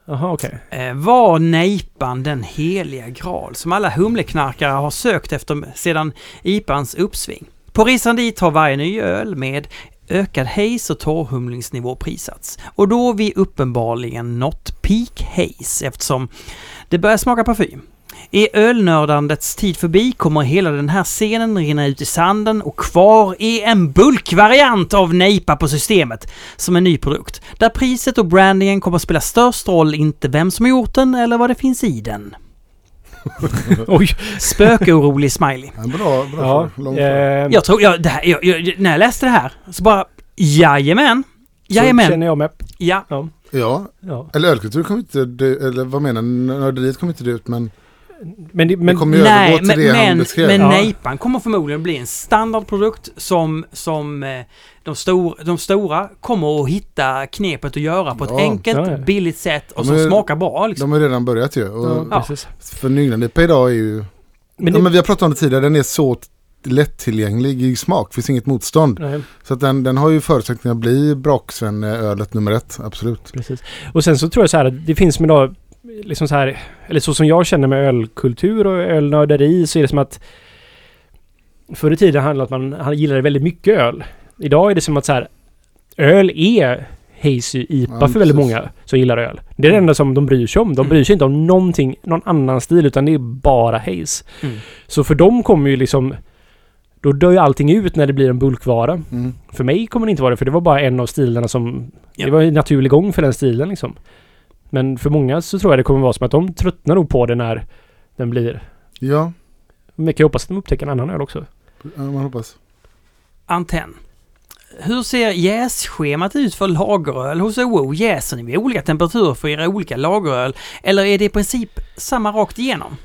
Jaha 0.06 0.32
okej. 0.32 0.60
Eh, 0.70 0.94
var 0.94 1.40
nejpan 1.40 2.24
den 2.24 2.44
heliga 2.44 3.10
graal 3.10 3.56
som 3.56 3.72
alla 3.72 3.90
humleknarkare 3.90 4.72
har 4.72 4.90
sökt 4.90 5.34
efter 5.34 5.72
sedan 5.76 6.14
IPAns 6.42 6.96
uppsving? 6.96 7.46
På 7.72 7.84
resan 7.84 8.16
dit 8.16 8.40
har 8.40 8.52
varje 8.52 8.78
ny 8.78 9.00
öl 9.00 9.36
med 9.36 9.68
ökad 10.10 10.48
haze 10.48 10.94
och 10.94 11.00
torrhumlingsnivå 11.00 11.96
prisats. 11.96 12.60
Och 12.76 12.88
då 12.88 13.06
har 13.08 13.14
vi 13.14 13.34
uppenbarligen 13.36 14.40
nått 14.40 14.82
peak 14.82 15.22
haze 15.36 15.88
eftersom 15.88 16.28
det 16.90 16.98
börjar 16.98 17.18
smaka 17.18 17.44
parfym. 17.44 17.82
Är 18.36 18.48
ölnördandets 18.54 19.56
tid 19.56 19.78
förbi 19.78 20.12
kommer 20.12 20.42
hela 20.42 20.72
den 20.72 20.90
här 20.90 21.04
scenen 21.04 21.58
rinna 21.58 21.88
ut 21.88 22.02
i 22.02 22.06
sanden 22.06 22.62
och 22.62 22.80
kvar 22.80 23.36
är 23.40 23.64
en 23.64 23.92
bulkvariant 23.92 24.94
av 24.94 25.14
Nejpa 25.14 25.56
på 25.56 25.68
systemet 25.68 26.32
som 26.56 26.76
en 26.76 26.84
ny 26.84 26.98
produkt. 26.98 27.42
Där 27.58 27.70
priset 27.70 28.18
och 28.18 28.26
brandingen 28.26 28.82
kommer 28.82 28.96
att 28.96 29.02
spela 29.02 29.22
störst 29.22 29.68
roll, 29.68 29.96
inte 29.96 30.28
vem 30.28 30.52
som 30.52 30.66
har 30.66 30.70
gjort 30.70 30.94
den 30.94 31.16
eller 31.16 31.38
vad 31.38 31.50
det 31.50 31.56
finns 31.56 31.84
i 31.84 32.02
den. 32.02 32.36
Oj! 33.88 34.08
Spökorolig 34.40 35.32
smiley. 35.32 35.70
Ja, 35.76 35.98
bra, 35.98 36.26
bra. 36.36 36.70
Ja, 36.78 36.98
eh. 36.98 37.48
Jag 37.52 37.64
tror, 37.64 37.82
jag, 37.82 38.02
det 38.02 38.10
här, 38.10 38.26
jag, 38.26 38.44
jag, 38.44 38.80
när 38.80 38.92
jag 38.92 39.00
läste 39.00 39.26
det 39.26 39.30
här 39.30 39.52
så 39.72 39.84
bara 39.84 40.06
Jajamän! 40.36 41.24
så 41.68 41.74
Jajamän! 41.74 42.08
känner 42.08 42.26
jag 42.26 42.38
med. 42.38 42.50
Ja. 42.78 43.06
Ja. 43.10 43.28
Ja, 43.52 43.88
ja. 44.00 44.30
eller 44.34 44.50
ölkultur 44.50 44.84
kommer 44.84 45.00
inte 45.00 45.20
eller 45.68 45.86
vad 45.86 46.02
menar? 46.02 46.22
Nörderiet 46.22 46.98
kommer 47.00 47.14
inte 47.14 47.24
dö 47.24 47.32
ut 47.32 47.48
men 47.48 47.72
Men, 48.52 48.68
det 48.68 48.78
men 48.78 48.98
kommer 48.98 49.18
ju 49.18 49.24
Nej, 49.24 49.48
övergå 49.54 49.58
till 49.58 49.68
men, 49.68 49.78
det 49.80 49.88
han 49.98 50.08
men, 50.08 50.18
beskrev. 50.18 50.48
men 50.48 50.62
Ja. 50.62 50.70
nejpan 50.70 51.18
kommer 51.18 51.40
förmodligen 51.40 51.84
bli 51.84 51.98
en 51.98 52.08
standardprodukt 52.08 53.10
som, 53.18 53.66
som 53.72 54.24
eh, 54.24 54.30
de, 54.84 54.96
stor, 54.96 55.40
de 55.46 55.58
stora 55.58 56.10
kommer 56.22 56.64
att 56.64 56.70
hitta 56.70 57.28
knepet 57.28 57.72
att 57.72 57.76
göra 57.84 58.16
på 58.16 58.24
ett 58.24 58.30
Ja. 58.34 58.40
enkelt, 58.40 58.78
Ja, 58.78 58.92
ja. 58.92 58.98
billigt 58.98 59.38
sätt 59.38 59.72
och 59.72 59.84
De 59.86 59.88
som 59.88 59.96
är- 59.96 60.08
smakar 60.08 60.36
bra. 60.36 60.68
Liksom. 60.68 60.90
De 60.90 60.94
har 61.02 61.08
redan 61.08 61.26
börjat 61.26 61.56
ju. 61.56 61.70
Och 61.70 62.08
ja. 62.12 62.24
För 62.60 62.90
Nynganipa 62.90 63.44
idag 63.44 63.70
är 63.70 63.74
ju... 63.74 63.96
Men 64.58 64.74
ja, 64.74 64.78
det, 64.78 64.84
men 64.84 64.92
vi 64.92 64.98
har 64.98 65.04
pratat 65.06 65.22
om 65.22 65.30
det 65.32 65.38
tidigare, 65.38 65.64
den 65.64 65.76
är 65.76 65.84
så 65.84 66.18
lättillgänglig 66.66 67.62
i 67.62 67.76
smak. 67.76 68.14
finns 68.14 68.30
inget 68.30 68.46
motstånd. 68.46 69.00
nej, 69.00 69.22
Så 69.44 69.54
att 69.54 69.60
den, 69.60 69.84
den 69.84 69.98
har 69.98 70.10
ju 70.10 70.22
förutsättningar 70.22 70.76
att 70.76 70.80
bli 70.82 71.16
Braksven-ölet 71.16 72.34
nummer 72.34 72.52
ett. 72.52 72.80
Absolut. 72.84 73.34
precis. 73.34 73.64
Och 73.94 74.04
sen 74.04 74.18
så 74.18 74.30
tror 74.30 74.44
jag 74.44 74.50
så 74.50 74.58
här 74.58 74.66
att 74.66 74.86
det 74.86 74.96
finns 74.96 75.20
med 75.20 75.30
då 75.30 75.54
liksom 75.84 76.28
så 76.28 76.36
här, 76.36 76.58
eller 76.88 77.00
så 77.00 77.14
som 77.14 77.26
jag 77.28 77.46
känner 77.46 77.68
med 77.68 77.88
ölkultur 77.88 78.68
och 78.68 78.74
ölnörderi 78.80 79.68
så 79.68 79.80
är 79.80 79.82
det 79.84 79.88
som 79.88 79.98
att 79.98 80.20
förr 81.76 81.92
i 81.92 81.98
tiden 81.98 82.24
handlade 82.24 82.50
det 82.50 82.56
om 82.56 82.74
att 82.74 82.86
man 82.86 82.98
gillade 82.98 83.22
väldigt 83.22 83.44
mycket 83.44 83.80
öl. 83.80 84.04
Idag 84.40 84.72
är 84.72 84.76
det 84.76 84.82
som 84.82 84.98
att 84.98 85.06
så 85.06 85.14
här 85.14 85.28
öl 85.98 86.32
är 86.36 86.88
hazy 87.24 87.66
IPA 87.70 87.94
Ja, 88.02 88.08
för 88.08 88.20
väldigt 88.20 88.38
precis. 88.38 88.54
många 88.54 88.70
som 88.86 89.00
gillar 89.00 89.18
öl. 89.18 89.42
Det 89.58 89.68
är 89.68 89.72
det 89.72 89.78
enda 89.78 89.94
som 89.94 90.14
de 90.14 90.26
bryr 90.26 90.48
sig 90.48 90.62
om. 90.62 90.76
De 90.76 90.82
Mm. 90.82 90.90
bryr 90.90 91.04
sig 91.04 91.14
inte 91.14 91.26
om 91.26 91.48
någonting, 91.48 91.96
någon 92.04 92.22
annan 92.26 92.62
stil 92.62 92.86
utan 92.86 93.06
det 93.06 93.14
är 93.14 93.18
bara 93.18 93.78
haze. 93.78 94.24
Mm. 94.44 94.56
Så 94.88 95.04
för 95.04 95.16
dem 95.16 95.44
kommer 95.44 95.70
ju 95.70 95.76
liksom 95.76 96.16
då 97.02 97.12
dör 97.12 97.32
ju 97.32 97.38
allting 97.38 97.72
ut 97.72 97.96
när 97.96 98.08
det 98.08 98.14
blir 98.14 98.30
en 98.30 98.40
bulkvara. 98.40 99.02
Mm. 99.12 99.34
För 99.54 99.64
mig 99.64 99.88
kommer 99.88 100.06
det 100.08 100.10
inte 100.12 100.22
vara 100.24 100.32
det, 100.32 100.38
för 100.38 100.46
det 100.46 100.52
var 100.52 100.62
bara 100.62 100.82
en 100.82 101.00
av 101.00 101.06
stilarna 101.06 101.48
som... 101.48 101.92
Ja. 102.16 102.26
Det 102.26 102.32
var 102.32 102.42
en 102.42 102.54
naturlig 102.54 102.92
gång 102.92 103.14
för 103.14 103.22
den 103.22 103.34
stilen 103.34 103.70
liksom. 103.70 103.96
Men 104.74 104.98
för 104.98 105.10
många 105.10 105.42
så 105.42 105.60
tror 105.60 105.72
jag 105.74 105.80
det 105.80 105.84
kommer 105.84 106.00
vara 106.00 106.14
som 106.14 106.26
att 106.26 106.32
de 106.32 106.54
tröttnar 106.54 106.96
nog 106.96 107.10
på 107.10 107.26
det 107.26 107.36
när 107.36 107.66
den 108.16 108.30
blir... 108.30 108.64
Ja, 109.00 109.32
Men 109.96 110.06
jag 110.06 110.16
kan 110.18 110.24
hoppas 110.24 110.44
att 110.44 110.48
de 110.50 110.58
upptäcker 110.58 110.86
en 110.86 110.90
annan 110.92 111.10
öl 111.10 111.22
också. 111.22 111.46
ja, 111.96 112.02
man 112.02 112.24
hoppas. 112.24 112.56
Antenn. 113.46 113.94
Hur 114.80 115.04
ser 115.04 115.30
jässchemat 115.32 116.36
ut 116.36 116.56
för 116.56 116.68
lageröl 116.68 117.40
hos 117.40 117.58
OO? 117.58 117.94
Jäser 117.94 118.38
ni 118.38 118.44
vid 118.44 118.58
olika 118.58 118.82
temperaturer 118.82 119.34
för 119.34 119.48
era 119.48 119.68
olika 119.68 119.98
lageröl? 119.98 120.56
Eller 120.84 121.06
är 121.06 121.18
det 121.18 121.26
i 121.26 121.30
princip 121.30 121.80
samma 121.98 122.32
rakt 122.32 122.60
igenom? 122.60 122.98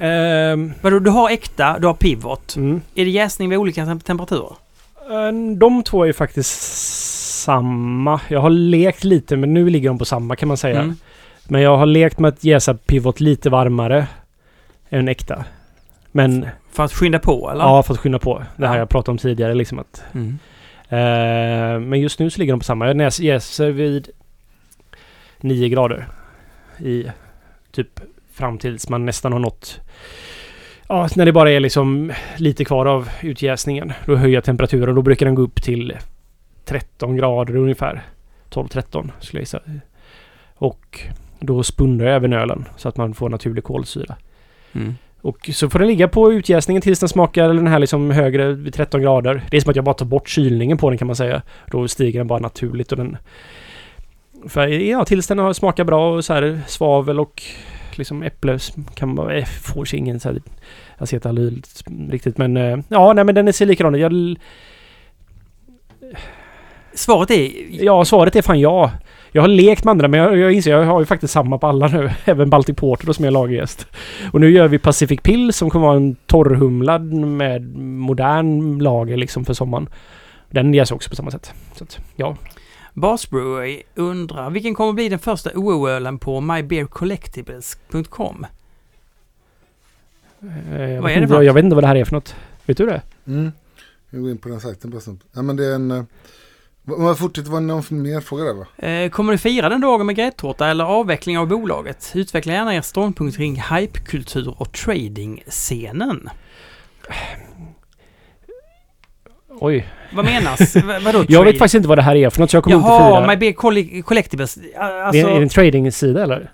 Ehm, 0.00 0.72
Vadå, 0.82 0.98
du 0.98 1.10
har 1.10 1.30
äkta, 1.30 1.78
du 1.78 1.86
har 1.86 1.94
pivot. 1.94 2.56
mm. 2.56 2.80
Är 2.94 3.04
det 3.04 3.10
jäsning 3.10 3.48
vid 3.48 3.58
olika 3.58 3.84
tem- 3.84 4.00
temperaturer? 4.00 4.52
Eh, 5.10 5.56
De 5.56 5.82
två 5.82 6.04
är 6.06 6.12
faktiskt 6.12 6.50
samma. 7.44 8.20
Jag 8.28 8.40
har 8.40 8.50
lekt 8.50 9.04
lite, 9.04 9.36
men 9.36 9.54
nu 9.54 9.70
ligger 9.70 9.88
de 9.88 9.98
på 9.98 10.04
samma 10.04 10.36
kan 10.36 10.48
man 10.48 10.56
säga. 10.56 10.80
Mm. 10.80 10.96
Men 11.48 11.62
jag 11.62 11.76
har 11.76 11.86
lekt 11.86 12.18
med 12.18 12.28
att 12.28 12.44
jäsa 12.44 12.74
pivot 12.74 13.20
lite 13.20 13.50
varmare 13.50 14.06
än 14.90 15.08
äkta. 15.08 15.44
Men 16.12 16.46
För 16.72 16.84
att 16.84 16.92
skynda 16.92 17.18
på, 17.18 17.50
eller? 17.50 17.64
ja, 17.64 17.82
för 17.82 17.94
att 17.94 18.00
skynda 18.00 18.18
på. 18.18 18.42
Det 18.56 18.66
här 18.66 18.74
Ja. 18.74 18.78
jag 18.78 18.88
pratade 18.88 19.10
om 19.10 19.18
tidigare 19.18 19.54
liksom 19.54 19.78
att 19.78 20.02
Mm. 20.12 20.38
Eh, 20.88 21.80
men 21.80 22.00
just 22.00 22.18
nu 22.18 22.30
så 22.30 22.38
ligger 22.40 22.52
de 22.52 22.60
på 22.60 22.64
samma. 22.64 22.86
Jag 22.92 23.12
jäser 23.18 23.70
vid 23.70 24.08
9 25.40 25.68
grader. 25.68 26.06
I 26.78 27.04
typ 27.72 28.00
fram 28.32 28.58
tills 28.58 28.88
man 28.88 29.06
nästan 29.06 29.32
har 29.32 29.38
nått... 29.38 29.80
Ja, 30.88 31.08
när 31.16 31.26
det 31.26 31.32
bara 31.32 31.50
är 31.50 31.60
liksom 31.60 32.12
lite 32.36 32.64
kvar 32.64 32.86
av 32.86 33.08
utjäsningen. 33.22 33.92
Då 34.06 34.16
höjer 34.16 34.34
jag 34.34 34.44
temperaturen. 34.44 34.94
Då 34.94 35.02
brukar 35.02 35.26
den 35.26 35.34
gå 35.34 35.42
upp 35.42 35.62
till 35.62 35.92
13 36.64 37.16
grader 37.16 37.56
ungefär. 37.56 38.02
12-13 38.50 39.10
skulle 39.20 39.38
jag 39.38 39.42
gissa. 39.42 39.60
Och 40.54 41.00
då 41.40 41.62
spunnar 41.62 42.04
jag 42.04 42.16
även 42.16 42.32
ölen 42.32 42.64
så 42.76 42.88
att 42.88 42.96
man 42.96 43.14
får 43.14 43.28
naturlig 43.28 43.64
kolsyra. 43.64 44.16
Mm. 44.72 44.94
Och 45.20 45.50
så 45.52 45.70
får 45.70 45.78
den 45.78 45.88
ligga 45.88 46.08
på 46.08 46.32
utjäsningen 46.32 46.82
tills 46.82 47.00
den 47.00 47.08
smakar 47.08 47.48
den 47.48 47.66
här 47.66 47.78
liksom 47.78 48.10
högre 48.10 48.52
vid 48.52 48.74
13 48.74 49.02
grader. 49.02 49.44
Det 49.50 49.56
är 49.56 49.60
som 49.60 49.70
att 49.70 49.76
jag 49.76 49.84
bara 49.84 49.94
tar 49.94 50.06
bort 50.06 50.28
kylningen 50.28 50.78
på 50.78 50.90
den 50.90 50.98
kan 50.98 51.06
man 51.06 51.16
säga. 51.16 51.42
Då 51.70 51.88
stiger 51.88 52.20
den 52.20 52.26
bara 52.26 52.38
naturligt 52.38 52.92
och 52.92 52.98
den... 52.98 53.16
För 54.48 54.66
ja, 54.66 55.04
tills 55.04 55.26
den 55.26 55.38
har 55.38 55.52
smakat 55.52 55.86
bra 55.86 56.14
och 56.14 56.24
så 56.24 56.34
här 56.34 56.60
svavel 56.66 57.20
och 57.20 57.42
liksom 57.94 58.22
äpple 58.22 58.58
kan 58.94 59.14
man... 59.14 59.30
Eh, 59.30 59.44
får 59.44 59.94
ingen 59.94 60.20
så 60.20 60.28
här 60.28 60.42
acetalyl 60.98 61.62
riktigt 62.10 62.38
men... 62.38 62.56
Eh, 62.56 62.78
ja, 62.88 63.12
nej 63.12 63.24
men 63.24 63.34
den 63.34 63.52
ser 63.52 63.66
likadan 63.66 63.94
ut. 63.94 64.00
Jag, 64.00 64.36
Svaret 66.94 67.30
är... 67.30 67.52
Ja, 67.84 68.04
svaret 68.04 68.36
är 68.36 68.42
fan 68.42 68.60
ja. 68.60 68.90
Jag 69.32 69.42
har 69.42 69.48
lekt 69.48 69.84
med 69.84 69.90
andra 69.90 70.08
men 70.08 70.20
jag, 70.20 70.36
jag 70.36 70.52
inser 70.52 70.70
jag 70.70 70.84
har 70.84 71.00
ju 71.00 71.06
faktiskt 71.06 71.32
samma 71.32 71.58
på 71.58 71.66
alla 71.66 71.88
nu. 71.88 72.10
Även 72.24 72.50
Baltic 72.50 72.76
Porter 72.76 73.06
då, 73.06 73.14
som 73.14 73.24
är 73.24 73.30
lagergäst. 73.30 73.86
Och 74.32 74.40
nu 74.40 74.50
gör 74.50 74.68
vi 74.68 74.78
Pacific 74.78 75.20
Pill 75.22 75.52
som 75.52 75.70
kommer 75.70 75.86
vara 75.86 75.96
en 75.96 76.16
torrhumlad 76.26 77.02
med 77.12 77.76
modern 77.78 78.78
lager 78.78 79.16
liksom 79.16 79.44
för 79.44 79.54
sommaren. 79.54 79.88
Den 80.50 80.74
jäser 80.74 80.94
också 80.94 81.10
på 81.10 81.16
samma 81.16 81.30
sätt. 81.30 81.52
Så 81.76 81.84
att, 81.84 81.98
ja. 82.16 82.36
Bas 82.92 83.30
Brewery 83.30 83.82
undrar 83.94 84.50
vilken 84.50 84.74
kommer 84.74 84.92
bli 84.92 85.08
den 85.08 85.18
första 85.18 85.50
OO-ölen 85.54 86.18
på 86.18 86.40
mybeercollectibles.com? 86.40 88.46
Eh, 90.42 90.90
Jag, 90.90 91.02
Vad 91.02 91.04
vet 91.04 91.10
är 91.10 91.14
det 91.14 91.14
inte, 91.14 91.28
för 91.28 91.34
jag, 91.34 91.44
jag 91.44 91.54
vet 91.54 91.64
inte 91.64 91.74
vad 91.74 91.84
det 91.84 91.88
här 91.88 91.96
är 91.96 92.04
för 92.04 92.12
något. 92.14 92.34
Vet 92.66 92.76
du 92.76 92.86
det? 92.86 93.02
Mm. 93.26 93.52
Jag 94.10 94.22
går 94.22 94.30
in 94.30 94.38
på 94.38 94.48
den 94.48 94.60
sajten 94.60 94.90
bara 94.90 95.00
snabbt. 95.00 95.22
Ja, 95.32 95.42
men 95.42 95.56
det 95.56 95.66
är 95.66 95.74
en... 95.74 96.06
Om 96.86 97.04
jag 97.04 97.18
fortsätter, 97.18 97.50
var 97.50 97.60
det 97.60 97.66
någon 97.66 97.84
mer 97.90 98.20
fråga 98.20 98.44
där 98.44 98.52
va? 98.54 98.88
Eh, 98.88 99.10
kommer 99.10 99.32
du 99.32 99.38
fira 99.38 99.68
den 99.68 99.80
dagen 99.80 100.06
med 100.06 100.16
gräddtårta 100.16 100.68
eller 100.68 100.84
avveckling 100.84 101.38
av 101.38 101.48
bolaget? 101.48 102.12
Utveckla 102.14 102.52
gärna 102.52 102.74
er 102.74 102.80
ståndpunkt 102.80 103.36
kring 103.36 103.62
hypekultur 103.72 104.54
och 104.58 104.72
trading-scenen. 104.72 106.28
Oj. 109.60 109.88
Vad 110.12 110.24
menas? 110.24 110.76
Vadå 111.04 111.18
Jag 111.18 111.26
trade? 111.28 111.44
vet 111.44 111.58
faktiskt 111.58 111.74
inte 111.74 111.88
vad 111.88 111.98
det 111.98 112.02
här 112.02 112.16
är 112.16 112.30
för 112.30 112.40
något 112.40 112.50
så 112.50 112.56
jag 112.56 112.64
kommer 112.64 112.76
inte 112.76 112.88
Jaha, 112.88 113.20
fira. 113.20 113.26
My 113.26 113.36
Big 113.36 113.56
Coll- 113.58 114.02
Collectibles. 114.02 114.54
Det 114.54 114.76
Alltså, 114.76 115.22
är, 115.22 115.28
är 115.30 115.36
det 115.36 115.42
en 115.42 115.48
trading-sida 115.48 116.22
eller? 116.22 116.50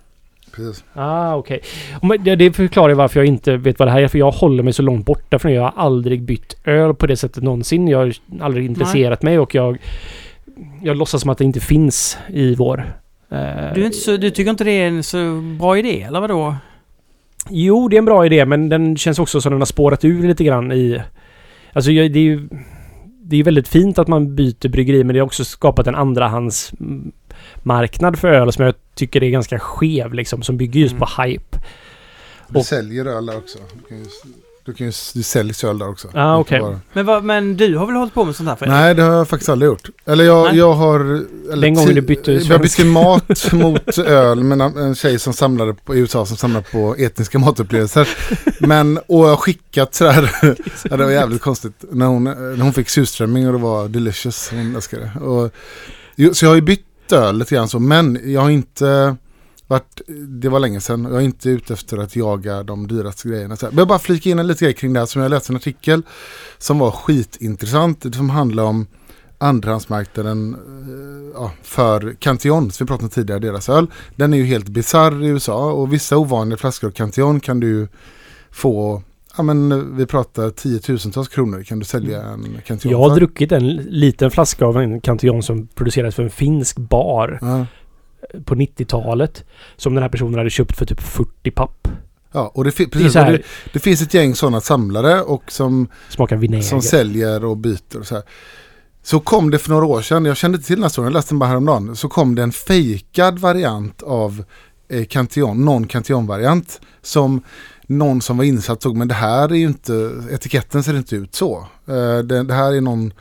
Precis. 0.60 0.84
Ah, 0.92 1.34
okej. 1.36 1.60
Men 2.02 2.24
Det, 2.24 2.36
det 2.36 2.52
förklarar 2.52 2.94
varför 2.94 3.20
jag 3.20 3.26
inte 3.26 3.56
vet 3.56 3.78
vad 3.78 3.88
det 3.88 3.92
här 3.92 4.02
är. 4.02 4.08
För 4.08 4.18
jag 4.18 4.30
håller 4.30 4.62
mig 4.62 4.72
så 4.72 4.82
långt 4.82 5.06
borta 5.06 5.38
från 5.38 5.50
det. 5.50 5.56
Jag 5.56 5.62
har 5.62 5.74
aldrig 5.76 6.22
bytt 6.22 6.56
öl 6.64 6.94
på 6.94 7.06
det 7.06 7.16
sättet 7.16 7.42
någonsin. 7.42 7.88
Jag 7.88 7.98
har 7.98 8.12
aldrig 8.40 8.66
intresserat 8.66 9.22
mig 9.22 9.38
och 9.38 9.54
jag... 9.54 9.78
Jag 10.82 10.96
låtsas 10.96 11.20
som 11.20 11.30
att 11.30 11.38
det 11.38 11.44
inte 11.44 11.60
finns 11.60 12.18
i 12.28 12.54
vår... 12.54 12.78
eh, 13.30 13.36
du, 13.74 13.80
är 13.80 13.84
inte 13.84 13.98
så, 13.98 14.16
du 14.16 14.30
tycker 14.30 14.50
inte 14.50 14.64
det 14.64 14.70
är 14.70 14.88
en 14.88 15.02
så 15.02 15.40
bra 15.58 15.78
idé, 15.78 16.02
eller 16.02 16.20
vadå? 16.20 16.54
Jo, 17.48 17.88
det 17.88 17.96
är 17.96 17.98
en 17.98 18.04
bra 18.04 18.26
idé 18.26 18.46
men 18.46 18.68
den 18.68 18.96
känns 18.96 19.18
också 19.18 19.40
som 19.40 19.52
den 19.52 19.60
har 19.60 19.66
spårat 19.66 20.04
ur 20.04 20.28
lite 20.28 20.44
grann 20.44 20.72
i... 20.72 21.02
Alltså 21.72 21.90
jag, 21.90 22.12
det 22.12 22.18
är 22.18 22.22
ju... 22.24 22.48
Det 23.22 23.36
är 23.36 23.44
väldigt 23.44 23.68
fint 23.68 23.98
att 23.98 24.08
man 24.08 24.34
byter 24.34 24.68
bryggeri 24.68 25.04
men 25.04 25.14
det 25.14 25.20
har 25.20 25.26
också 25.26 25.44
skapat 25.44 25.86
en 25.86 25.94
andrahands 25.94 26.72
mm, 26.80 27.12
marknad 27.62 28.18
för 28.18 28.28
öl 28.28 28.52
som 28.52 28.64
jag 28.64 28.74
tycker 29.00 29.22
är 29.22 29.30
ganska 29.30 29.58
skev 29.58 30.14
liksom. 30.14 30.42
Som 30.42 30.56
bygger 30.56 30.80
just 30.80 30.92
Mm. 30.94 31.00
på 31.16 31.22
hype. 31.22 31.58
Du 32.48 32.58
Och- 32.58 32.66
säljer 32.66 33.04
öl 33.06 33.26
där 33.26 33.36
också. 33.36 33.58
Du, 33.74 33.88
kan 33.88 33.98
ju, 33.98 34.04
du, 34.64 34.72
kan 34.74 34.86
ju, 34.86 34.92
du 35.14 35.22
säljer 35.22 35.66
öl 35.66 35.78
där 35.78 35.88
också. 35.88 36.08
Ah, 36.14 36.44
bara- 36.50 36.80
Men, 36.92 37.06
vad, 37.06 37.24
men 37.24 37.56
du 37.56 37.76
har 37.76 37.86
väl 37.86 37.96
hållit 37.96 38.14
på 38.14 38.24
med 38.24 38.36
sånt 38.36 38.48
här 38.48 38.56
Fredrik? 38.56 38.74
Nej, 38.74 38.94
det 38.94 39.02
har 39.02 39.12
jag 39.12 39.28
faktiskt 39.28 39.48
aldrig 39.48 39.68
gjort. 39.70 39.88
Eller 40.04 40.24
jag, 40.24 40.44
Nej. 40.48 40.56
jag 40.58 40.72
har... 40.72 41.00
Eller 41.00 41.60
Den 41.62 41.74
gången 41.74 41.94
du 41.94 42.00
bytte 42.00 42.32
Jag 42.32 42.60
bytte 42.60 42.84
mat 42.84 43.52
mot 43.52 43.98
öl 43.98 44.42
med 44.44 44.60
en- 44.60 44.94
tjej 44.94 45.18
som 45.18 45.32
samlade 45.32 45.74
på, 45.74 45.94
i 45.96 45.98
USA 45.98 46.26
som 46.26 46.36
samlade 46.36 46.64
på 46.72 46.94
etniska 46.98 47.38
matupplevelser. 47.38 48.08
Men, 48.60 48.98
och 48.98 49.24
jag 49.24 49.28
har 49.28 49.36
skickat 49.36 49.94
sådär, 49.94 50.30
ja, 50.90 50.96
det 50.96 51.04
var 51.04 51.10
jävligt 51.10 51.42
konstigt, 51.42 51.84
när 51.90 52.06
hon, 52.06 52.24
när 52.24 52.62
hon 52.62 52.72
fick 52.72 52.88
surströmming 52.88 53.46
och 53.46 53.52
det 53.52 53.58
var 53.58 53.88
delicious. 53.88 54.50
Hon 54.50 54.74
älskade 54.76 55.10
det. 55.14 55.20
Och, 55.20 55.50
så 56.36 56.44
jag 56.44 56.50
har 56.50 56.56
ju 56.56 56.60
bytt 56.62 56.84
öl 57.12 57.38
lite 57.38 57.54
grann 57.54 57.68
så, 57.68 57.78
men 57.78 58.18
jag 58.24 58.40
har 58.40 58.50
inte 58.50 59.16
varit, 59.66 60.00
det 60.28 60.48
var 60.48 60.60
länge 60.60 60.80
sedan, 60.80 61.04
jag 61.04 61.16
är 61.16 61.20
inte 61.20 61.50
ute 61.50 61.72
efter 61.72 61.98
att 61.98 62.16
jaga 62.16 62.62
de 62.62 62.88
dyraste 62.88 63.28
grejerna. 63.28 63.56
Så 63.56 63.68
jag 63.72 63.88
bara 63.88 63.98
flika 63.98 64.30
in 64.30 64.38
en 64.38 64.46
liten 64.46 64.66
grej 64.66 64.74
kring 64.74 64.92
det 64.92 64.98
här 64.98 65.06
som 65.06 65.22
jag 65.22 65.30
läste 65.30 65.52
en 65.52 65.56
artikel 65.56 66.02
som 66.58 66.78
var 66.78 66.90
skitintressant, 66.90 68.14
som 68.14 68.30
handlar 68.30 68.64
om 68.64 68.86
andrahandsmarknaden 69.38 70.54
eh, 70.54 71.40
ja, 71.40 71.52
för 71.62 72.14
Cantillon, 72.18 72.70
som 72.70 72.84
vi 72.84 72.88
pratade 72.88 73.04
om 73.04 73.10
tidigare, 73.10 73.40
deras 73.40 73.68
öl. 73.68 73.86
Den 74.16 74.34
är 74.34 74.38
ju 74.38 74.44
helt 74.44 74.68
bizarr 74.68 75.24
i 75.24 75.26
USA 75.26 75.72
och 75.72 75.92
vissa 75.92 76.16
ovanliga 76.16 76.56
flaskor 76.56 76.88
av 76.88 76.92
Cantillon 76.92 77.40
kan 77.40 77.60
du 77.60 77.88
få, 78.50 79.02
ja 79.36 79.42
men 79.42 79.96
vi 79.96 80.06
pratar 80.06 80.50
tiotusentals 80.50 81.28
kronor 81.28 81.62
kan 81.62 81.78
du 81.78 81.84
sälja 81.84 82.22
en 82.22 82.58
Cantillon 82.66 82.92
Jag 82.92 82.98
har 82.98 83.08
för. 83.10 83.16
druckit 83.16 83.52
en 83.52 83.68
liten 83.76 84.30
flaska 84.30 84.66
av 84.66 84.76
en 84.76 85.00
Cantillon 85.00 85.42
som 85.42 85.66
producerades 85.66 86.14
för 86.14 86.22
en 86.22 86.30
finsk 86.30 86.78
bar 86.78 87.38
Ja. 87.40 87.66
på 88.44 88.54
90-talet. 88.54 89.44
Som 89.76 89.94
den 89.94 90.02
här 90.02 90.10
personen 90.10 90.34
hade 90.34 90.50
köpt 90.50 90.76
för 90.78 90.86
typ 90.86 91.00
40 91.00 91.50
papp. 91.50 91.88
Ja, 92.32 92.50
och 92.54 92.64
det, 92.64 92.70
fi- 92.70 92.84
Det, 92.84 92.90
precis, 92.90 93.14
här, 93.14 93.32
det, 93.32 93.42
det 93.72 93.78
finns 93.78 94.02
ett 94.02 94.14
gäng 94.14 94.34
sådana 94.34 94.60
samlare 94.60 95.22
och 95.22 95.52
som 95.52 95.88
smakar 96.08 96.36
vinäger. 96.36 96.62
som 96.62 96.82
säljer 96.82 97.44
och 97.44 97.56
byter 97.56 97.98
och 97.98 98.06
så 98.06 98.14
här. 98.14 98.24
Så 99.02 99.20
kom 99.20 99.50
det 99.50 99.58
för 99.58 99.70
några 99.70 99.86
år 99.86 100.02
sedan, 100.02 100.24
jag 100.24 100.36
kände 100.36 100.56
inte 100.56 100.66
till 100.66 100.76
den 100.76 100.82
här 100.82 100.88
storyn, 100.88 101.06
jag 101.06 101.12
läste 101.12 101.30
den 101.34 101.38
bara 101.38 101.48
häromdagen. 101.48 101.96
Så 101.96 102.08
kom 102.08 102.34
det 102.34 102.42
en 102.42 102.52
fejkad 102.52 103.38
variant 103.38 104.02
av 104.02 104.44
eh, 104.88 105.04
Cantillon, 105.04 105.64
någon 105.64 105.86
Cantillon-variant. 105.86 106.80
Som 107.02 107.42
någon 107.90 108.22
som 108.22 108.36
var 108.36 108.44
insatt 108.44 108.82
såg, 108.82 108.96
men 108.96 109.08
det 109.08 109.14
här 109.14 109.48
är 109.52 109.54
ju 109.54 109.66
inte, 109.66 110.12
etiketten 110.30 110.82
ser 110.82 110.96
inte 110.96 111.16
ut 111.16 111.34
så. 111.34 111.66
Eh, 111.86 112.18
det, 112.18 112.42
det 112.42 112.54
här 112.54 112.72
är 112.72 112.80
någon 112.80 113.12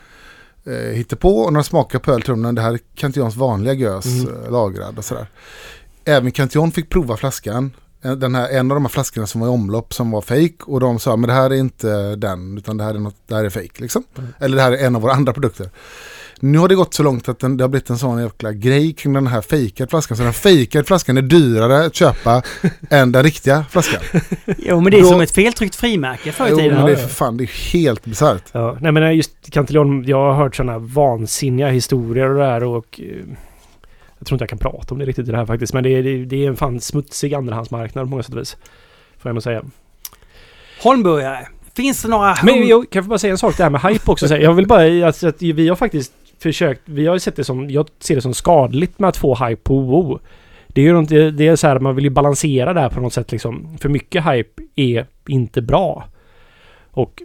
eh, 0.66 0.74
hittepå 0.74 1.40
och 1.40 1.54
när 1.54 1.60
de 1.60 1.64
smakar 1.64 2.00
på 2.00 2.12
öltrummen, 2.12 2.56
det 2.56 2.62
här 2.62 2.74
är 2.74 2.80
Cantillons 2.96 3.36
vanliga 3.36 3.74
gös, 3.74 4.06
Mm. 4.06 4.44
eh, 4.44 4.52
lagrad 4.52 4.98
och 4.98 5.06
sådär. 5.06 5.28
Även 6.06 6.32
Cantillon 6.32 6.72
fick 6.72 6.90
prova 6.90 7.18
flaskan. 7.18 7.72
Eh, 8.02 8.12
Den 8.12 8.36
här, 8.36 8.50
en 8.50 8.72
av 8.72 8.76
de 8.76 8.86
här 8.86 8.90
flaskorna 8.90 9.28
som 9.28 9.42
var 9.42 9.48
i 9.48 9.52
omlopp 9.52 9.94
som 9.94 10.12
var 10.12 10.22
fake 10.22 10.64
och 10.66 10.80
de 10.80 11.00
sa 11.00 11.16
men 11.16 11.28
det 11.28 11.34
här 11.34 11.50
är 11.50 11.56
inte 11.56 12.16
den 12.16 12.58
utan 12.58 12.78
det 12.78 12.84
här 12.84 12.96
är, 12.96 13.00
något, 13.00 13.16
det 13.28 13.36
här 13.36 13.44
är 13.46 13.50
fake 13.50 13.82
liksom. 13.82 14.04
Mm. 14.18 14.30
Eller 14.40 14.58
det 14.58 14.64
här 14.64 14.72
är 14.72 14.86
en 14.86 14.96
av 14.96 15.02
våra 15.02 15.14
andra 15.20 15.34
produkter. 15.34 15.70
Nu 16.40 16.58
har 16.58 16.68
det 16.68 16.76
gått 16.76 16.94
så 16.94 17.04
långt 17.04 17.30
att 17.30 17.40
den, 17.40 17.58
det 17.58 17.64
har 17.64 17.70
blivit 17.70 17.90
en 17.90 17.98
sån 17.98 18.24
jäkla 18.24 18.52
grej 18.52 18.94
kring 18.94 19.14
den 19.14 19.28
här 19.28 19.42
fejkade 19.42 19.90
flaskan. 19.90 20.18
Så 20.18 20.24
den 20.24 20.34
fejkade 20.34 20.84
flaskan 20.86 21.18
är 21.18 21.22
dyrare 21.22 21.86
att 21.86 21.96
köpa 21.96 22.42
än 22.90 23.12
den 23.12 23.24
riktiga 23.24 23.66
flaskan. 23.70 24.02
Jo, 24.58 24.80
men 24.80 24.92
det 24.92 24.98
är 24.98 25.02
Då- 25.02 25.08
som 25.08 25.22
ett 25.22 25.32
feltryckt 25.32 25.76
frimärke 25.76 26.32
förr 26.32 26.48
i 26.48 26.50
Jo, 26.52 26.58
tiden. 26.58 26.76
men 26.78 26.86
det 26.86 26.92
är 26.92 26.96
för 26.96 27.08
fan, 27.10 27.38
det 27.38 27.44
är 27.44 27.74
helt 27.74 28.06
bisarrt. 28.06 28.44
Ja, 28.52 28.78
nej 28.82 28.92
men 28.92 29.16
just 29.16 29.52
Cantillon, 29.52 30.04
jag 30.08 30.18
har 30.18 30.34
hört 30.34 30.56
sådana 30.56 30.80
vansinniga 30.80 31.70
historier 31.70 32.30
och 32.30 32.38
det 32.40 32.46
här 32.46 32.64
och... 32.64 33.00
eh, 33.04 33.06
Jag 34.20 34.28
tror 34.28 34.36
inte 34.36 34.44
jag 34.44 34.50
kan 34.50 34.58
prata 34.60 34.94
om 34.94 35.00
det 35.00 35.06
riktigt 35.06 35.28
i 35.28 35.32
det 35.32 35.38
här 35.38 35.46
faktiskt. 35.46 35.74
Men 35.74 35.84
det 35.84 35.90
är, 35.90 36.26
det, 36.26 36.44
är 36.44 36.48
en 36.48 36.56
fan 36.56 36.82
smutsig 36.82 37.34
andrahandsmarknad 37.34 38.06
på 38.06 38.10
många 38.10 38.24
sätt 38.24 38.34
och 38.36 38.42
vis. 38.42 38.58
Får 39.20 39.30
jag 39.30 39.34
nog 39.34 39.44
säga. 39.44 39.64
Holmburgare. 40.84 41.48
Finns 41.76 42.02
det 42.02 42.08
några... 42.08 42.36
Men 42.44 42.68
jag 42.68 42.82
kan 42.90 43.00
jag 43.00 43.04
få 43.06 43.10
bara 43.10 43.20
säga 43.20 43.32
en 43.32 43.38
sak 43.38 43.58
det 43.58 43.64
här 43.64 43.70
med 43.70 43.82
hype 43.82 44.12
också. 44.12 44.36
Jag 44.38 44.54
vill 44.54 44.68
bara 44.68 45.08
att, 45.08 45.24
att 45.24 45.42
vi 45.42 45.70
har 45.70 45.76
faktiskt 45.76 46.12
försökt, 46.44 46.82
vi 46.86 47.08
har 47.08 47.16
ju 47.16 47.20
sett 47.20 47.36
det 47.36 47.44
som, 47.44 47.70
jag 47.70 47.90
ser 48.00 48.16
det 48.16 48.22
som 48.22 48.34
skadligt 48.34 49.00
med 49.00 49.08
att 49.08 49.18
få 49.18 49.36
hype 49.36 49.62
på 49.62 49.80
WoW. 49.80 50.20
Det 50.68 50.82
är 50.82 50.86
ju 50.86 51.00
inte, 51.00 51.32
det 51.32 51.48
är 51.48 51.56
så 51.56 51.68
här, 51.68 51.80
man 51.80 51.96
vill 51.96 52.04
ju 52.04 52.10
balansera 52.10 52.74
det 52.74 52.80
här 52.80 52.90
på 52.90 53.02
något 53.02 53.14
sätt 53.14 53.32
liksom. 53.32 53.78
För 53.78 53.90
mycket 53.90 54.26
hype 54.26 54.64
är 54.76 55.06
inte 55.28 55.62
bra. 55.62 56.04
Och 56.92 57.22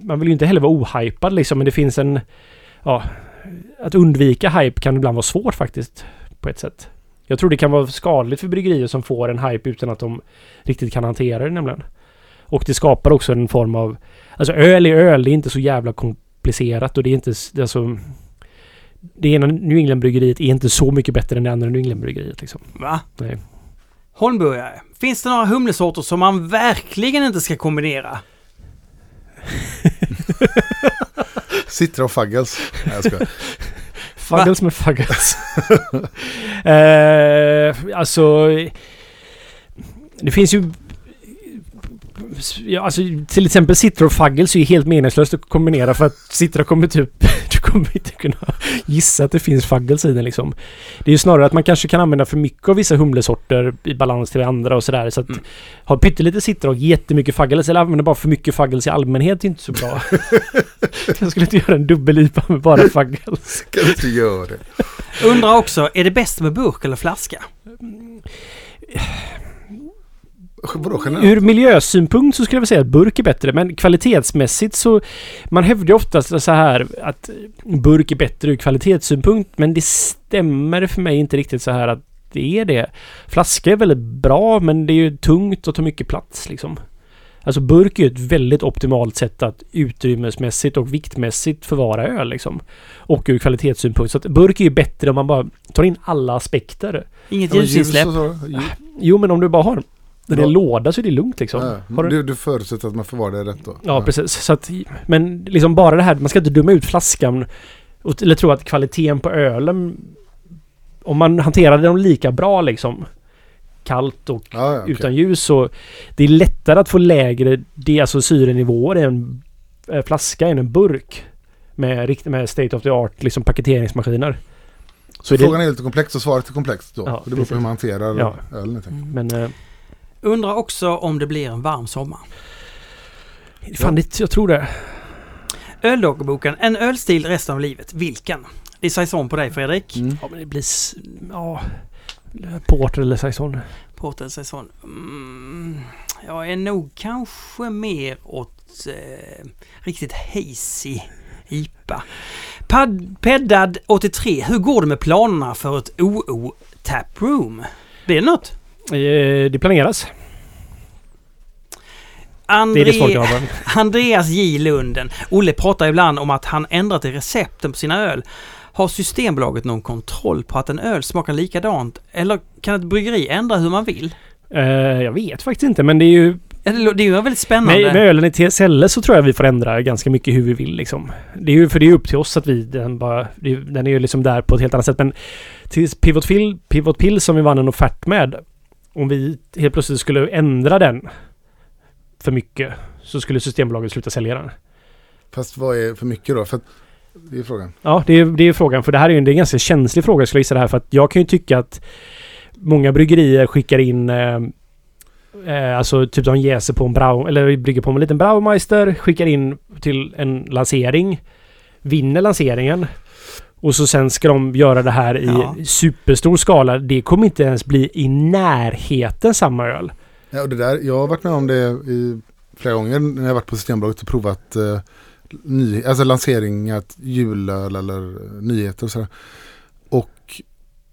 man 0.00 0.20
vill 0.20 0.28
ju 0.28 0.32
inte 0.32 0.46
heller 0.46 0.60
vara 0.60 0.72
ohypad 0.72 1.32
liksom, 1.32 1.58
men 1.58 1.64
det 1.64 1.70
finns 1.70 1.98
en... 1.98 2.20
Ja, 2.82 3.02
att 3.78 3.94
undvika 3.94 4.50
hype 4.50 4.80
kan 4.80 4.96
ibland 4.96 5.14
vara 5.14 5.22
svårt 5.22 5.54
faktiskt, 5.54 6.04
på 6.40 6.48
ett 6.48 6.58
sätt. 6.58 6.88
Jag 7.26 7.38
tror 7.38 7.50
det 7.50 7.56
kan 7.56 7.70
vara 7.70 7.86
skadligt 7.86 8.40
för 8.40 8.48
bryggerier 8.48 8.86
som 8.86 9.02
får 9.02 9.28
en 9.28 9.38
hype 9.38 9.70
utan 9.70 9.90
att 9.90 9.98
de 9.98 10.20
riktigt 10.62 10.92
kan 10.92 11.04
hantera 11.04 11.44
det 11.44 11.50
nämligen. 11.50 11.82
Och 12.42 12.64
det 12.66 12.74
skapar 12.74 13.10
också 13.10 13.32
en 13.32 13.48
form 13.48 13.74
av... 13.74 13.96
Alltså 14.36 14.52
öl 14.52 14.86
är 14.86 14.94
öl, 14.94 15.24
det 15.24 15.30
är 15.30 15.32
inte 15.32 15.50
så 15.50 15.60
jävla 15.60 15.92
komplicerat 16.46 16.96
och 16.98 17.02
det 17.02 17.10
är 17.10 17.14
inte... 17.14 17.34
Alltså, 17.60 17.98
det 19.00 19.28
ena 19.28 19.46
New 19.46 19.78
England-bryggeriet 19.78 20.40
är 20.40 20.44
inte 20.44 20.70
så 20.70 20.90
mycket 20.92 21.14
bättre 21.14 21.36
än 21.36 21.44
det 21.44 21.52
andra 21.52 21.68
New 21.68 21.78
England-bryggeriet 21.78 22.40
liksom. 22.40 22.60
Va? 22.80 23.00
Nej. 23.16 23.38
Holmburgare. 24.12 24.80
Finns 25.00 25.22
det 25.22 25.28
några 25.28 25.44
humlesorter 25.44 26.02
som 26.02 26.20
man 26.20 26.48
verkligen 26.48 27.24
inte 27.24 27.40
ska 27.40 27.56
kombinera? 27.56 28.18
Citra 31.68 32.04
och 32.04 32.12
Fuggles. 32.12 32.58
Nej, 32.86 32.94
jag 32.94 33.04
skojar. 33.04 33.28
Fuggles 34.16 34.62
med 34.62 34.74
fuggles. 34.74 35.36
eh, 36.64 37.98
alltså... 37.98 38.48
Det 40.20 40.30
finns 40.30 40.54
ju... 40.54 40.72
Ja, 42.66 42.82
alltså, 42.84 43.00
till 43.28 43.46
exempel 43.46 43.76
Citra 43.76 44.06
och 44.06 44.12
Fuggles 44.12 44.54
är 44.54 44.58
ju 44.58 44.64
helt 44.64 44.86
meningslöst 44.86 45.34
att 45.34 45.48
kombinera 45.48 45.94
för 45.94 46.04
att 46.06 46.16
Citra 46.30 46.64
kommer 46.64 46.86
typ... 46.86 47.10
Du 47.52 47.72
kommer 47.72 47.90
inte 47.96 48.10
kunna 48.10 48.54
gissa 48.86 49.24
att 49.24 49.32
det 49.32 49.38
finns 49.38 49.66
Fuggles 49.66 50.04
i 50.04 50.12
den 50.12 50.24
liksom. 50.24 50.54
Det 51.04 51.10
är 51.10 51.12
ju 51.12 51.18
snarare 51.18 51.46
att 51.46 51.52
man 51.52 51.62
kanske 51.62 51.88
kan 51.88 52.00
använda 52.00 52.24
för 52.24 52.36
mycket 52.36 52.68
av 52.68 52.76
vissa 52.76 52.96
humlesorter 52.96 53.74
i 53.84 53.94
balans 53.94 54.30
till 54.30 54.42
andra 54.42 54.76
och 54.76 54.84
sådär. 54.84 55.10
Så 55.10 55.20
att 55.20 55.28
Mm. 55.28 55.40
ha 55.84 55.96
pyttelite 55.98 56.40
Citra 56.40 56.70
och 56.70 56.76
jättemycket 56.76 57.34
Fuggles 57.34 57.68
eller 57.68 57.80
använda 57.80 58.04
bara 58.04 58.14
för 58.14 58.28
mycket 58.28 58.54
Fuggles 58.54 58.86
i 58.86 58.90
allmänhet 58.90 59.44
är 59.44 59.48
inte 59.48 59.62
så 59.62 59.72
bra. 59.72 60.02
Jag 61.20 61.30
skulle 61.30 61.44
inte 61.46 61.56
göra 61.56 61.74
en 61.74 61.86
dubbel-IPA 61.86 62.42
med 62.48 62.60
bara 62.60 62.88
Fuggles. 62.88 63.64
Kan 63.70 63.84
du 63.84 63.90
inte 63.90 64.08
göra 64.08 64.46
det? 64.46 65.26
Undrar 65.26 65.56
också, 65.56 65.90
är 65.94 66.04
det 66.04 66.10
bäst 66.10 66.40
med 66.40 66.52
burk 66.52 66.84
eller 66.84 66.96
flaska? 66.96 67.42
Vadå 70.74 71.02
generellt? 71.04 71.26
Ur 71.26 71.40
miljösynpunkt 71.40 72.36
så 72.36 72.44
skulle 72.44 72.60
jag 72.60 72.68
säga 72.68 72.80
att 72.80 72.86
burk 72.86 73.18
är 73.18 73.22
bättre, 73.22 73.52
men 73.52 73.76
kvalitetsmässigt 73.76 74.74
så... 74.74 75.00
Man 75.44 75.64
hävdar 75.64 75.86
ju 75.86 75.94
oftast 75.94 76.42
så 76.42 76.52
här 76.52 76.86
att 77.02 77.30
burk 77.64 78.12
är 78.12 78.16
bättre 78.16 78.50
ur 78.50 78.56
kvalitetssynpunkt, 78.56 79.50
men 79.56 79.74
det 79.74 79.84
stämmer 79.84 80.86
för 80.86 81.00
mig 81.00 81.16
inte 81.16 81.36
riktigt 81.36 81.62
så 81.62 81.70
här 81.70 81.88
att 81.88 82.02
det 82.32 82.58
är 82.58 82.64
det. 82.64 82.86
Flaska 83.28 83.72
är 83.72 83.76
väldigt 83.76 83.98
bra, 83.98 84.60
men 84.60 84.86
det 84.86 84.92
är 84.92 84.94
ju 84.94 85.16
tungt 85.16 85.68
och 85.68 85.74
tar 85.74 85.82
mycket 85.82 86.08
plats 86.08 86.48
liksom. 86.48 86.76
Alltså 87.42 87.60
burk 87.60 87.98
är 87.98 88.02
ju 88.02 88.10
ett 88.10 88.18
väldigt 88.18 88.62
optimalt 88.62 89.16
sätt 89.16 89.42
att 89.42 89.62
utrymmesmässigt 89.72 90.76
och 90.76 90.94
viktmässigt 90.94 91.66
förvara 91.66 92.06
öl 92.06 92.28
liksom. 92.28 92.60
Och 92.96 93.24
ur 93.28 93.38
kvalitetssynpunkt. 93.38 94.12
Så 94.12 94.18
att 94.18 94.26
burk 94.26 94.60
är 94.60 94.64
ju 94.64 94.70
bättre 94.70 95.10
om 95.10 95.14
man 95.14 95.26
bara 95.26 95.46
tar 95.72 95.82
in 95.82 95.96
alla 96.02 96.36
aspekter. 96.36 97.06
Inget 97.28 97.54
ljusinsläpp? 97.54 98.08
Jo, 99.00 99.18
men 99.18 99.30
om 99.30 99.40
du 99.40 99.48
bara 99.48 99.62
har 99.62 99.82
i 100.28 100.34
Ja. 100.34 100.42
en 100.42 100.52
låda 100.52 100.92
så 100.92 101.00
är 101.00 101.02
det 101.02 101.10
lugnt 101.10 101.40
liksom. 101.40 101.80
Ja, 101.96 102.02
du- 102.02 102.22
du, 102.22 102.34
förutsätter 102.36 102.88
att 102.88 102.94
man 102.94 103.04
får 103.04 103.16
vara 103.16 103.30
det 103.30 103.44
rätt 103.50 103.64
då? 103.64 103.76
Ja, 103.82 104.02
precis. 104.02 104.32
Så 104.32 104.52
att, 104.52 104.70
men 105.06 105.44
liksom 105.48 105.74
bara 105.74 105.96
det 105.96 106.02
här, 106.02 106.14
man 106.14 106.28
ska 106.28 106.38
inte 106.38 106.50
döma 106.50 106.72
ut 106.72 106.84
flaskan 106.84 107.44
och, 108.02 108.22
eller 108.22 108.34
tro 108.34 108.50
att 108.50 108.64
kvaliteten 108.64 109.20
på 109.20 109.30
ölen 109.30 109.96
om 111.02 111.16
man 111.16 111.38
hanterar 111.38 111.78
dem 111.78 111.96
lika 111.96 112.32
bra 112.32 112.60
liksom 112.60 113.04
kallt 113.84 114.30
och 114.30 114.44
Ja, 114.52 114.74
ja, 114.74 114.80
okej. 114.82 114.92
utan 114.92 115.14
ljus 115.14 115.42
så 115.42 115.68
det 116.16 116.24
är 116.24 116.28
lättare 116.28 116.80
att 116.80 116.88
få 116.88 116.98
lägre 116.98 117.62
det, 117.74 118.00
alltså 118.00 118.22
syrenivåer 118.22 118.98
i 118.98 119.02
en 119.02 119.42
eh, 119.88 120.02
flaska 120.04 120.48
än 120.48 120.58
en 120.58 120.72
burk. 120.72 121.24
Med, 121.78 122.16
med 122.26 122.48
state 122.48 122.76
of 122.76 122.82
the 122.82 122.90
art 122.90 123.22
liksom 123.22 123.42
paketeringsmaskiner. 123.42 124.38
Så 125.22 125.34
är 125.34 125.38
det, 125.38 125.44
Frågan 125.44 125.60
är 125.60 125.70
lite 125.70 125.82
komplex 125.82 126.14
och 126.14 126.22
svaret 126.22 126.48
är 126.48 126.52
komplext 126.52 126.94
då. 126.94 127.02
Ja, 127.06 127.22
det 127.24 127.30
beror 127.30 127.44
på 127.44 127.54
hur 127.54 127.60
man 127.62 127.68
hanterar 127.68 128.18
Ja. 128.18 128.34
ölen. 128.54 128.82
men 129.12 129.30
eh, 129.42 129.48
Undrar 130.20 130.54
också 130.54 130.96
om 130.96 131.18
det 131.18 131.26
blir 131.26 131.50
en 131.50 131.62
varm 131.62 131.86
sommar. 131.86 132.18
fan, 133.78 133.94
det, 133.94 134.20
jag 134.20 134.30
tror 134.30 134.48
det. 134.48 134.68
Öldogboken, 135.82 136.56
en 136.60 136.76
ölstil 136.76 137.26
resten 137.26 137.54
av 137.54 137.60
livet. 137.60 137.94
Vilken? 137.94 138.46
Det 138.80 138.86
är 138.86 138.90
saison 138.90 139.28
på 139.28 139.36
dig 139.36 139.50
Fredrik. 139.50 139.96
Mm. 139.96 140.18
Ja, 140.22 140.28
men 140.30 140.38
det 140.38 140.46
blir... 140.46 140.64
Ja... 141.30 141.60
Porter 142.66 143.02
eller 143.02 143.16
saison. 143.16 143.58
Porter 143.94 144.28
saison. 144.28 144.68
Mm, 144.84 145.80
jag 146.26 146.52
är 146.52 146.56
nog 146.56 146.90
kanske 146.94 147.70
mer 147.70 148.16
åt 148.24 148.86
eh, 148.86 149.46
riktigt 149.80 150.12
hazy 150.12 151.00
IPA. 151.48 152.02
Pad, 152.68 153.16
Peddad 153.20 153.78
83. 153.86 154.44
Hur 154.48 154.58
går 154.58 154.80
det 154.80 154.86
med 154.86 155.00
planerna 155.00 155.54
för 155.54 155.78
ett 155.78 156.00
OO 156.00 156.54
Taproom? 156.82 157.64
Blir 158.06 158.16
det 158.16 158.26
något? 158.26 158.52
Eh, 158.92 159.50
det 159.50 159.58
planeras. 159.60 160.06
Det 162.48 162.52
är 162.52 162.56
André, 162.56 162.84
det 162.84 163.12
jag 163.12 163.20
har. 163.20 163.40
Andreas 163.80 164.28
J 164.28 164.58
Lunden. 164.58 165.10
Olle 165.30 165.52
pratar 165.52 165.88
ibland 165.88 166.18
om 166.18 166.30
att 166.30 166.44
han 166.44 166.66
ändrat 166.70 167.04
i 167.04 167.12
recepten 167.12 167.72
på 167.72 167.78
sina 167.78 168.12
öl. 168.12 168.22
Har 168.72 168.88
Systembolaget 168.88 169.64
någon 169.64 169.82
kontroll 169.82 170.44
på 170.44 170.58
att 170.58 170.68
en 170.70 170.78
öl 170.78 171.02
smakar 171.02 171.32
likadant? 171.32 171.98
Eller 172.12 172.38
kan 172.60 172.74
ett 172.74 172.82
bryggeri 172.84 173.28
ändra 173.28 173.56
hur 173.56 173.70
man 173.70 173.84
vill? 173.84 174.14
Eh, 174.50 174.62
jag 175.02 175.12
vet 175.12 175.42
faktiskt 175.42 175.62
inte, 175.62 175.82
men 175.82 175.98
det 175.98 176.04
är 176.04 176.10
ju... 176.10 176.38
Det 176.62 176.92
det 176.94 177.02
är 177.02 177.04
ju 177.04 177.12
väldigt 177.12 177.38
spännande. 177.38 177.82
Med, 177.82 177.92
med 177.94 178.02
ölen 178.08 178.24
i 178.24 178.30
TSL 178.30 178.88
så 178.88 179.02
tror 179.02 179.16
jag 179.16 179.22
vi 179.22 179.32
får 179.32 179.44
ändra 179.44 179.82
ganska 179.82 180.10
mycket 180.10 180.34
hur 180.34 180.42
vi 180.42 180.54
vill 180.54 180.74
liksom. 180.76 181.12
Det 181.34 181.52
är 181.52 181.56
ju 181.56 181.68
för 181.68 181.80
det 181.80 181.86
är 181.86 181.92
upp 181.92 182.08
till 182.08 182.16
oss 182.16 182.36
att 182.36 182.46
vi 182.46 182.62
den 182.62 182.98
bara... 182.98 183.26
Det, 183.36 183.52
är- 183.52 183.56
den 183.56 183.86
är 183.86 183.90
ju 183.90 183.98
liksom 183.98 184.22
där 184.22 184.42
på 184.42 184.54
ett 184.54 184.60
helt 184.60 184.74
annat 184.74 184.86
sätt 184.86 184.98
men... 184.98 185.12
Till 185.68 185.88
Pivot 186.00 186.28
Pill, 186.28 186.58
Pivot 186.68 186.98
Pill 186.98 187.20
som 187.20 187.36
vi 187.36 187.42
vann 187.42 187.58
en 187.58 187.68
offert 187.68 188.06
med. 188.06 188.34
Om 188.96 189.08
vi 189.08 189.38
helt 189.56 189.72
plötsligt 189.72 190.00
skulle 190.00 190.28
ändra 190.28 190.78
den 190.78 191.08
för 192.20 192.32
mycket 192.32 192.72
så 193.02 193.20
skulle 193.20 193.40
Systembolaget 193.40 193.92
sluta 193.92 194.10
sälja 194.10 194.34
den. 194.34 194.50
Fast 195.34 195.56
vad 195.56 195.76
är 195.76 195.94
för 195.94 196.06
mycket 196.06 196.34
då? 196.34 196.44
För 196.44 196.60
det 197.12 197.38
är 197.38 197.42
frågan. 197.42 197.72
Ja, 197.82 198.04
det 198.06 198.14
är, 198.14 198.24
det 198.24 198.44
är 198.44 198.52
frågan. 198.52 198.82
För 198.82 198.92
det 198.92 198.98
här 198.98 199.08
är 199.08 199.12
ju 199.12 199.18
en, 199.18 199.26
är 199.26 199.30
en 199.30 199.36
ganska 199.36 199.58
känslig 199.58 200.04
fråga 200.04 200.26
skulle 200.26 200.38
jag 200.38 200.40
gissa 200.40 200.54
det 200.54 200.60
här. 200.60 200.68
För 200.68 200.76
att 200.76 200.86
jag 200.90 201.10
kan 201.10 201.22
ju 201.22 201.26
tycka 201.26 201.58
att 201.58 201.84
många 202.54 202.92
bryggerier 202.92 203.46
skickar 203.46 203.78
in 203.78 204.10
eh, 204.10 204.40
eh, 205.46 205.78
alltså 205.78 206.06
typ 206.06 206.24
de 206.24 206.36
jäser 206.36 206.74
på 206.74 206.84
en 206.84 206.92
brau... 206.92 207.28
Eller 207.28 207.56
brygger 207.56 207.82
på 207.82 207.90
en 207.90 208.00
liten 208.00 208.18
Braumeister. 208.18 208.94
Skickar 208.94 209.26
in 209.26 209.58
till 209.80 210.14
en 210.16 210.46
lansering. 210.50 211.20
Vinner 211.82 212.20
lanseringen. 212.20 212.86
Och 213.60 213.74
så 213.74 213.86
sen 213.86 214.10
ska 214.10 214.28
de 214.28 214.54
göra 214.54 214.82
det 214.82 214.90
här 214.90 215.18
i 215.18 215.26
Ja. 215.26 215.56
superstor 215.64 216.36
skala. 216.36 216.78
Det 216.78 217.02
kommer 217.02 217.24
inte 217.24 217.42
ens 217.42 217.64
bli 217.64 217.90
i 217.94 218.08
närheten 218.08 219.34
samma 219.34 219.66
öl. 219.66 219.92
Ja, 220.30 220.42
och 220.42 220.48
det 220.48 220.56
där, 220.56 220.78
jag 220.82 220.98
har 220.98 221.06
varit 221.08 221.24
med 221.24 221.32
om 221.32 221.46
det 221.46 221.54
i 221.86 222.20
flera 222.56 222.74
gånger 222.74 222.98
när 222.98 223.22
jag 223.22 223.28
har 223.28 223.34
varit 223.34 223.46
på 223.46 223.56
Systembolaget 223.56 224.00
och 224.02 224.08
provat 224.08 224.56
eh, 224.56 224.78
ny, 225.44 225.82
alltså 225.84 226.04
lanseringar, 226.04 226.82
julöl 226.96 227.76
eller 227.76 228.02
eh, 228.14 228.42
nyheter 228.42 228.84
och 228.86 228.90
sådär. 228.90 229.08
Och, 229.88 230.42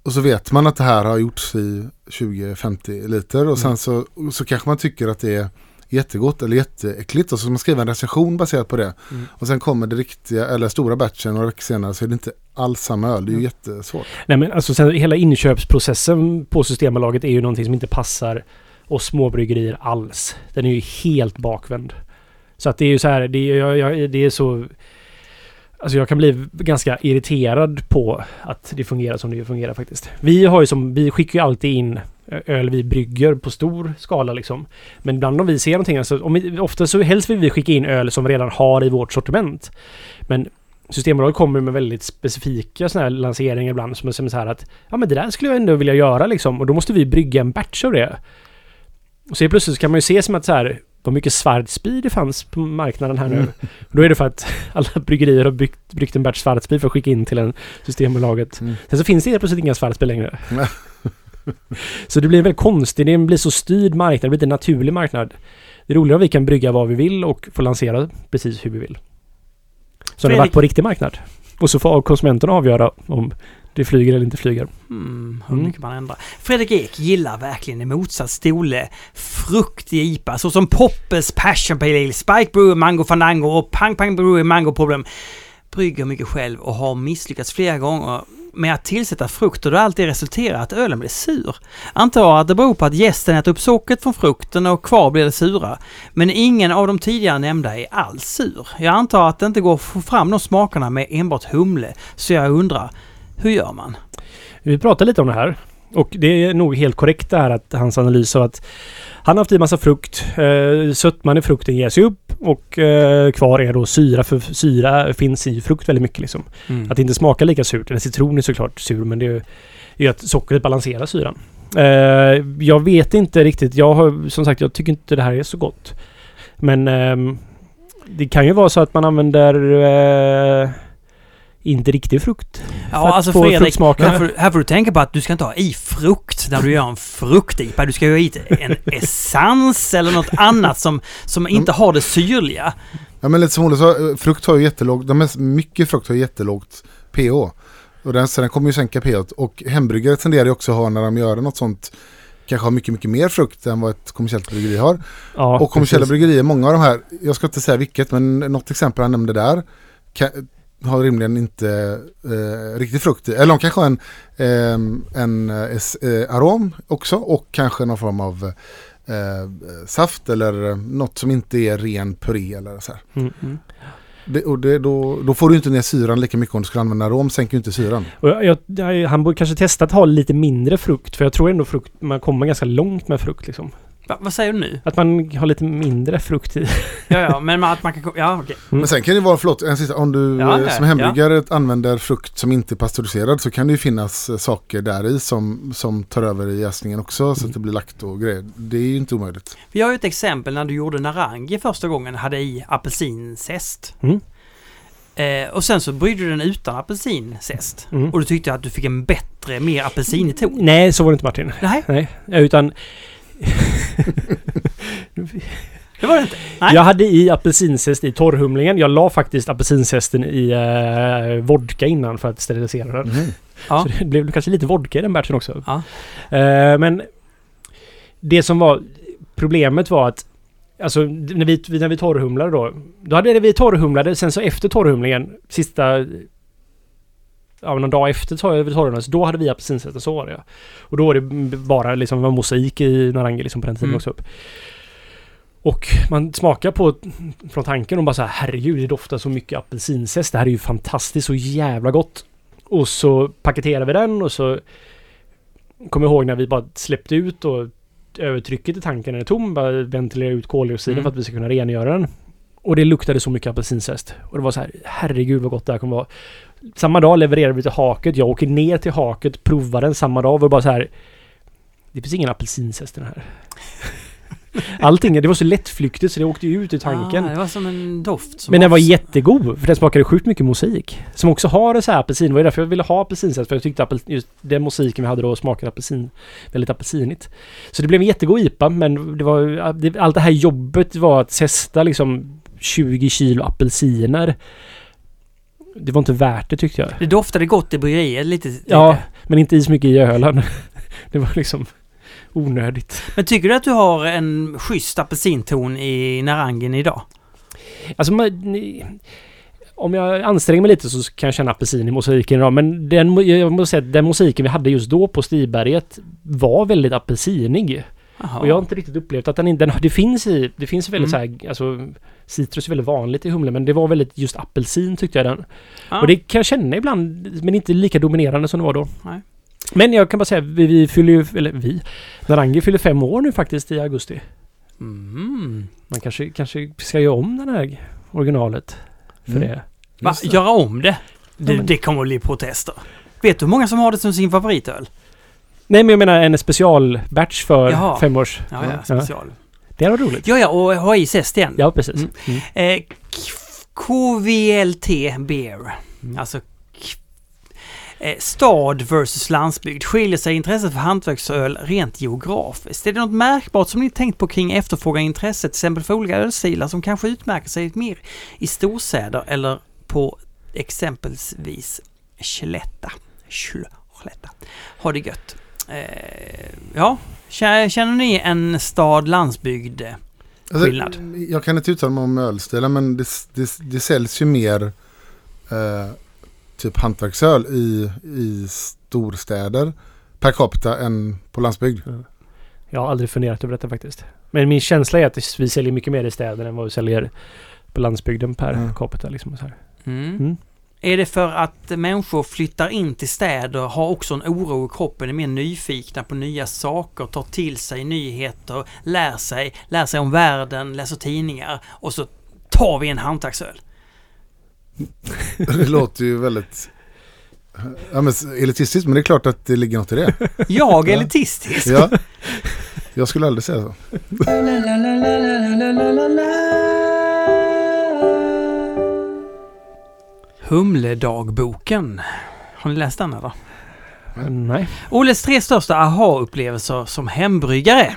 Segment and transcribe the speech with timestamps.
[0.03, 3.77] och så vet man att det här har gjorts i 20-50 liter och sen Mm.
[3.77, 5.47] så, så kanske man tycker att det är
[5.93, 8.93] jättegott eller jätteäckligt och så ska man skriva en recension baserat på det.
[9.11, 9.25] Mm.
[9.31, 12.31] Och sen kommer det riktiga, eller stora batchen några veckor senare så är det inte
[12.53, 13.25] alls samma öl.
[13.25, 14.07] Det är ju jättesvårt.
[14.25, 18.43] Nej men alltså sen, hela inköpsprocessen på Systembolaget är ju någonting som inte passar
[18.87, 20.35] oss småbryggerier alls.
[20.53, 21.93] Den är ju helt bakvänd.
[22.57, 24.65] Så att det är ju så här, det är, jag, jag, det är så...
[25.79, 30.09] Alltså jag kan bli ganska irriterad på att det fungerar som det fungerar faktiskt.
[30.19, 34.33] Vi har ju som, vi skickar ju alltid in öl vi brygger på stor skala
[34.33, 34.65] liksom.
[34.99, 37.71] Men ibland om vi ser någonting, alltså om vi, ofta så helst vill vi skicka
[37.71, 39.71] in öl som vi redan har i vårt sortiment.
[40.21, 40.49] Men
[40.89, 44.97] Systembolaget kommer med väldigt specifika såna här lanseringar ibland som är så här att ja
[44.97, 47.51] men det där skulle jag ändå vilja göra liksom och då måste vi brygga en
[47.51, 48.17] batch av det.
[49.29, 52.01] Och så plötsligt så kan man ju se som att så här vad mycket Schwarzbier
[52.01, 53.35] det fanns på marknaden här nu.
[53.35, 53.47] Mm.
[53.89, 56.87] Och då är det för att alla bryggerier har byggt, bryggt en batch Schwarzbier för
[56.87, 57.53] att skicka in till en
[57.85, 58.61] Systembolaget.
[58.61, 58.75] Mm.
[58.89, 60.37] Sen så finns det helt plötsligt inga Schwarzbier längre.
[62.07, 63.05] Så det blir väldigt konstigt.
[63.05, 64.21] Det blir så styrd marknad.
[64.21, 65.33] Det blir inte en naturlig marknad.
[65.87, 68.69] Det är roligare om vi kan brygga vad vi vill och få lansera precis hur
[68.71, 68.97] vi vill.
[70.15, 71.17] Så det varit på riktig marknad.
[71.59, 73.33] Och så får konsumenterna avgöra om
[73.73, 74.67] det flyger eller inte flyger.
[74.89, 75.65] Mm, hur Mm.
[75.65, 76.17] mycket man ändrar.
[76.39, 82.03] Fredrik Ek gillar verkligen i motsats till Olle frukt i IPA såsom Poppes Passion Pale
[82.03, 85.05] Ale, Spike Brewer Mango Fandango och Pang Pang Brewer Mango Problem.
[85.75, 88.21] Brygger mycket själv och har misslyckats flera gånger
[88.53, 91.55] med att tillsätta frukt och det alltid resulterar att ölen blir sur.
[91.93, 95.25] Antar att det beror på att gästen äter upp sockret från frukten och kvar blir
[95.25, 95.77] det sura.
[96.13, 98.67] Men ingen av de tidigare nämnda är alls sur.
[98.79, 102.33] Jag antar att det inte går att få fram de smakerna med enbart humle, så
[102.33, 102.89] jag undrar,
[103.37, 103.97] hur gör man?
[104.63, 105.57] Vi pratade lite om det här.
[105.95, 108.65] Och det är nog helt korrekt det här att hans analys av att
[109.23, 110.25] han har haft i massa frukt.
[110.37, 114.23] Eh, sötman i frukten ger sig upp och eh, kvar är då syra.
[114.23, 116.43] För syra finns i frukt väldigt mycket liksom.
[116.69, 116.91] Mm.
[116.91, 117.89] Att det inte smakar lika surt.
[117.91, 119.41] Eller citron är såklart sur men det är
[119.97, 121.39] ju att sockret balanserar syran.
[121.77, 123.75] Eh, jag vet inte riktigt.
[123.75, 125.93] Jag har som sagt jag tycker inte det här är så gott.
[126.55, 127.37] Men ehm,
[128.05, 129.53] det kan ju vara så att man använder
[130.63, 130.69] eh,
[131.63, 132.63] inte riktig frukt.
[132.91, 135.43] Ja, alltså få Fredrik, här får, här får du tänka på att du ska inte
[135.43, 137.85] ha i frukt när du gör en fruktipa.
[137.85, 142.01] Du ska ju ha i en essens eller något annat som, som inte har det
[142.01, 142.73] syrliga.
[143.19, 146.07] Ja men lite som Olle sa, eh, frukt har ju jättelågt, de mest, mycket frukt
[146.07, 147.31] har jättelågt pH.
[148.03, 149.17] Och den, så den kommer ju sänka pH.
[149.37, 151.91] Och hembryggare tenderar ju också att ha när de gör något sånt,
[152.45, 154.99] kanske ha mycket, mycket mer frukt än vad ett kommersiellt bryggeri har.
[155.35, 156.09] Ja, och kommersiella precis.
[156.09, 159.33] bryggerier, många av de här, jag ska inte säga vilket, men något exempel han nämnde
[159.33, 159.63] där,
[160.13, 160.29] kan,
[160.83, 163.33] har rimligen inte eh, riktigt frukt i.
[163.33, 163.99] Eller de kanske har en,
[164.37, 168.51] eh, en eh, arom också och kanske någon form av
[169.05, 172.93] eh, saft eller något som inte är ren puré eller så.
[173.13, 173.57] Mm, mm.
[174.25, 176.81] Det, och det, då, då får du inte ner syran lika mycket om du skulle
[176.81, 178.05] använda arom, sänker ju inte syran.
[178.21, 181.15] Jag, jag, han borde kanske testa att ha lite mindre frukt.
[181.15, 183.71] För jag tror ändå frukt, man kommer ganska långt med frukt liksom.
[184.07, 184.81] Va, vad säger du nu?
[184.83, 186.67] Att man har lite mindre frukt i.
[187.07, 188.11] Ja, ja, men att man kan...
[188.15, 188.55] Ja, okej.
[188.69, 191.97] Men sen kan det vara, förlåt, en sista, om du Ja, ja, som hembryggare använder
[191.97, 195.73] frukt som inte är pasteuriserad så kan det ju finnas eh, saker där i som,
[195.75, 198.43] som tar över i jäsningen också så att det blir lakt och grejer.
[198.55, 199.57] Det är ju inte omöjligt.
[199.71, 203.95] Vi har ju ett exempel när du gjorde Narangi första gången, hade i apelsinzest.
[204.01, 204.19] Mm.
[205.15, 207.87] Eh, och sen så bryggde du den utan apelsinzest.
[207.91, 208.09] Mm.
[208.09, 210.57] Och du tyckte att du fick en bättre, mer apelsinig ton.
[210.61, 211.51] Nej, så var det inte Martin.
[211.61, 212.73] Nej, Nej, utan
[216.01, 216.35] det var det inte.
[216.61, 216.75] Nej.
[216.75, 218.77] jag hade i apelsinzest i torrhumlingen.
[218.77, 223.33] Jag la faktiskt apelsinzesten i eh, vodka innan för att sterilisera den.
[223.69, 223.83] Ja.
[223.83, 225.63] Så det blev kanske lite vodka i den batchen också.
[225.65, 225.81] Ja.
[226.37, 227.01] Eh, men
[228.19, 228.81] det som var
[229.35, 230.25] problemet var att
[230.83, 232.73] Alltså när vi, när vi torrhumlade då.
[233.01, 236.05] Då hade vi torrhumlade, sen så efter torrhumlingen, sista...
[237.63, 240.43] Ja, någon dag efter tor- torrhumlingen, så då hade vi apelsinzest, så var det ja.
[240.81, 241.21] Och då var det
[241.57, 243.95] bara liksom, var mosaik i Narangi liksom på den tiden Mm.
[243.95, 244.09] också.
[244.09, 244.21] Upp.
[245.61, 246.93] Och man smakar på
[247.51, 250.31] från tanken och bara så här, herregud det doftar så mycket apelsinzest.
[250.31, 252.25] Det här är ju fantastiskt, så jävla gott.
[252.63, 254.59] Och så paketerar vi den och så
[255.89, 257.67] kommer ihåg när vi bara släppte ut och
[258.17, 261.03] övertrycket i tanken är tom, bara ventilera ut koldioxiden Mm.
[261.03, 262.07] för att vi ska kunna rengöra den.
[262.63, 264.13] Och det luktade så mycket apelsinzest.
[264.29, 266.05] Och det var så här, herregud vad gott det här kommer vara.
[266.75, 268.17] Samma dag levererade vi till Haket.
[268.17, 270.89] Jag åker ner till Haket, provar den samma dag och bara så här.
[271.91, 273.23] Det finns ingen apelsinzest i den här.
[274.79, 277.25] Allting, det var så lättflyktigt så det åkte ju ut i tanken.
[277.25, 278.41] Ah, det var som en doft.
[278.41, 280.99] Som Men den var avs- jättegod, för den smakade sjukt mycket mosaik.
[281.15, 282.27] Som också har en så här apelsin.
[282.27, 283.49] Det var ju därför jag ville ha apelsinzest.
[283.49, 286.09] För jag tyckte apel, just den mosaiken vi hade då smakade apelsin,
[286.51, 287.29] väldigt apelsinigt.
[287.71, 291.21] Så det blev en jättegod IPA, men det var, det, allt det här jobbet var
[291.21, 294.35] att testa liksom 20 kilo apelsiner.
[295.75, 296.91] Det var inte värt det tyckte jag.
[296.99, 298.53] Det doftade gott i bryggeriet lite.
[298.65, 300.41] Ja, men inte i så mycket i ölen.
[301.11, 301.65] Det var liksom
[302.33, 303.01] onödigt.
[303.15, 307.01] Men tycker du att du har en schysst apelsinton i Narangin idag?
[307.95, 308.55] Alltså, man,
[309.75, 312.53] om jag anstränger mig lite så kan jag känna apelsin i mosaiken idag.
[312.53, 316.65] Men den, jag måste säga att den musiken vi hade just då på Stiberget var
[316.65, 317.83] väldigt apelsinig.
[318.17, 318.39] Jaha.
[318.39, 319.57] Och jag har inte riktigt upplevt att den.
[319.57, 320.51] Den, det finns i...
[320.55, 321.29] Det finns väldigt Mm.
[321.39, 321.49] så här...
[321.49, 321.87] Alltså,
[322.25, 325.45] citrus är väldigt vanligt i humlen men det var väldigt just apelsin tyckte jag den.
[325.91, 326.01] Ja.
[326.01, 328.87] Och det kan jag känna ibland men inte lika dominerande som det var då.
[329.05, 329.21] Nej.
[329.73, 331.25] Men jag kan bara säga vi, vi fyller ju...
[331.35, 331.81] Eller vi...
[332.27, 334.21] Narangi fyller fem år nu faktiskt i augusti.
[334.79, 335.67] Mm.
[335.87, 337.81] Man kanske, kanske ska göra om den här
[338.11, 338.75] originalet.
[339.25, 339.47] För Mm.
[339.47, 339.61] det.
[340.01, 340.15] Va?
[340.23, 340.97] Göra om det?
[341.37, 342.73] Det, det kommer att bli protester.
[343.21, 344.89] Vet du hur många som har det som sin favoritöl?
[345.67, 347.99] Nej men jag menar en specialbatch för Jaha.
[347.99, 348.39] femårs...
[348.51, 349.31] Ja, ja, special.
[349.77, 350.27] Det var roligt.
[350.27, 351.55] Ja, ja, och ha i zest igen.
[351.57, 351.95] Ja, precis.
[351.95, 352.11] Mm.
[352.25, 352.41] Mm.
[352.53, 352.83] Eh,
[353.73, 354.87] KVLT
[355.19, 355.75] Beer.
[356.03, 356.17] Mm.
[356.19, 356.41] Alltså
[357.99, 359.83] eh, stad versus landsbygd.
[359.83, 362.87] Skiljer sig intresset för hantverksöl rent geografiskt?
[362.87, 366.17] Är det något märkbart som ni tänkt på kring efterfrågan intresset till exempel för olika
[366.17, 367.97] ölstilar som kanske utmärker sig mer
[368.37, 370.17] i storstäder eller på
[370.53, 371.81] exempelvis
[372.19, 372.89] Skellefteå?
[373.29, 374.31] Skellefteå.
[374.77, 375.35] Ha det gött.
[375.67, 376.97] Eh, ja,
[377.33, 379.81] känner ni en stad-landsbygd?
[379.81, 379.93] eh,
[380.51, 380.97] Alltså, skillnad.
[381.29, 384.61] Jag kan inte uttala mig om ölstilen men det, det, det säljs ju mer
[385.51, 385.91] eh,
[386.57, 389.73] typ hantverksöl i, i storstäder
[390.19, 391.79] per capita än på landsbygd.
[392.69, 394.05] Jag har aldrig funderat över detta faktiskt.
[394.31, 397.09] Men min känsla är att vi säljer mycket mer i städer än vad vi säljer
[397.73, 398.73] på landsbygden per Mm.
[398.75, 399.09] capita.
[399.09, 399.55] Liksom så här.
[399.83, 400.15] Mm.
[400.17, 400.37] Mm.
[400.85, 405.09] Är det för att människor flyttar in till städer, har också en oro i kroppen,
[405.09, 410.11] är mer nyfikna på nya saker, tar till sig nyheter, lär sig, lär sig om
[410.11, 412.07] världen, läser tidningar och så
[412.49, 413.61] tar vi en hantverksöl.
[415.37, 416.69] Det låter ju väldigt
[417.93, 420.13] ja, men elitistiskt men det är klart att det ligger något i det.
[420.47, 420.99] Jag är Ja.
[420.99, 421.67] elitistisk.
[421.67, 421.89] Ja.
[422.93, 423.73] Jag skulle aldrig säga så.
[430.47, 432.01] Humledagboken.
[432.55, 433.31] Har ni läst den eller?
[434.29, 434.67] Nej.
[434.89, 437.95] Olles tre största aha-upplevelser som hembryggare.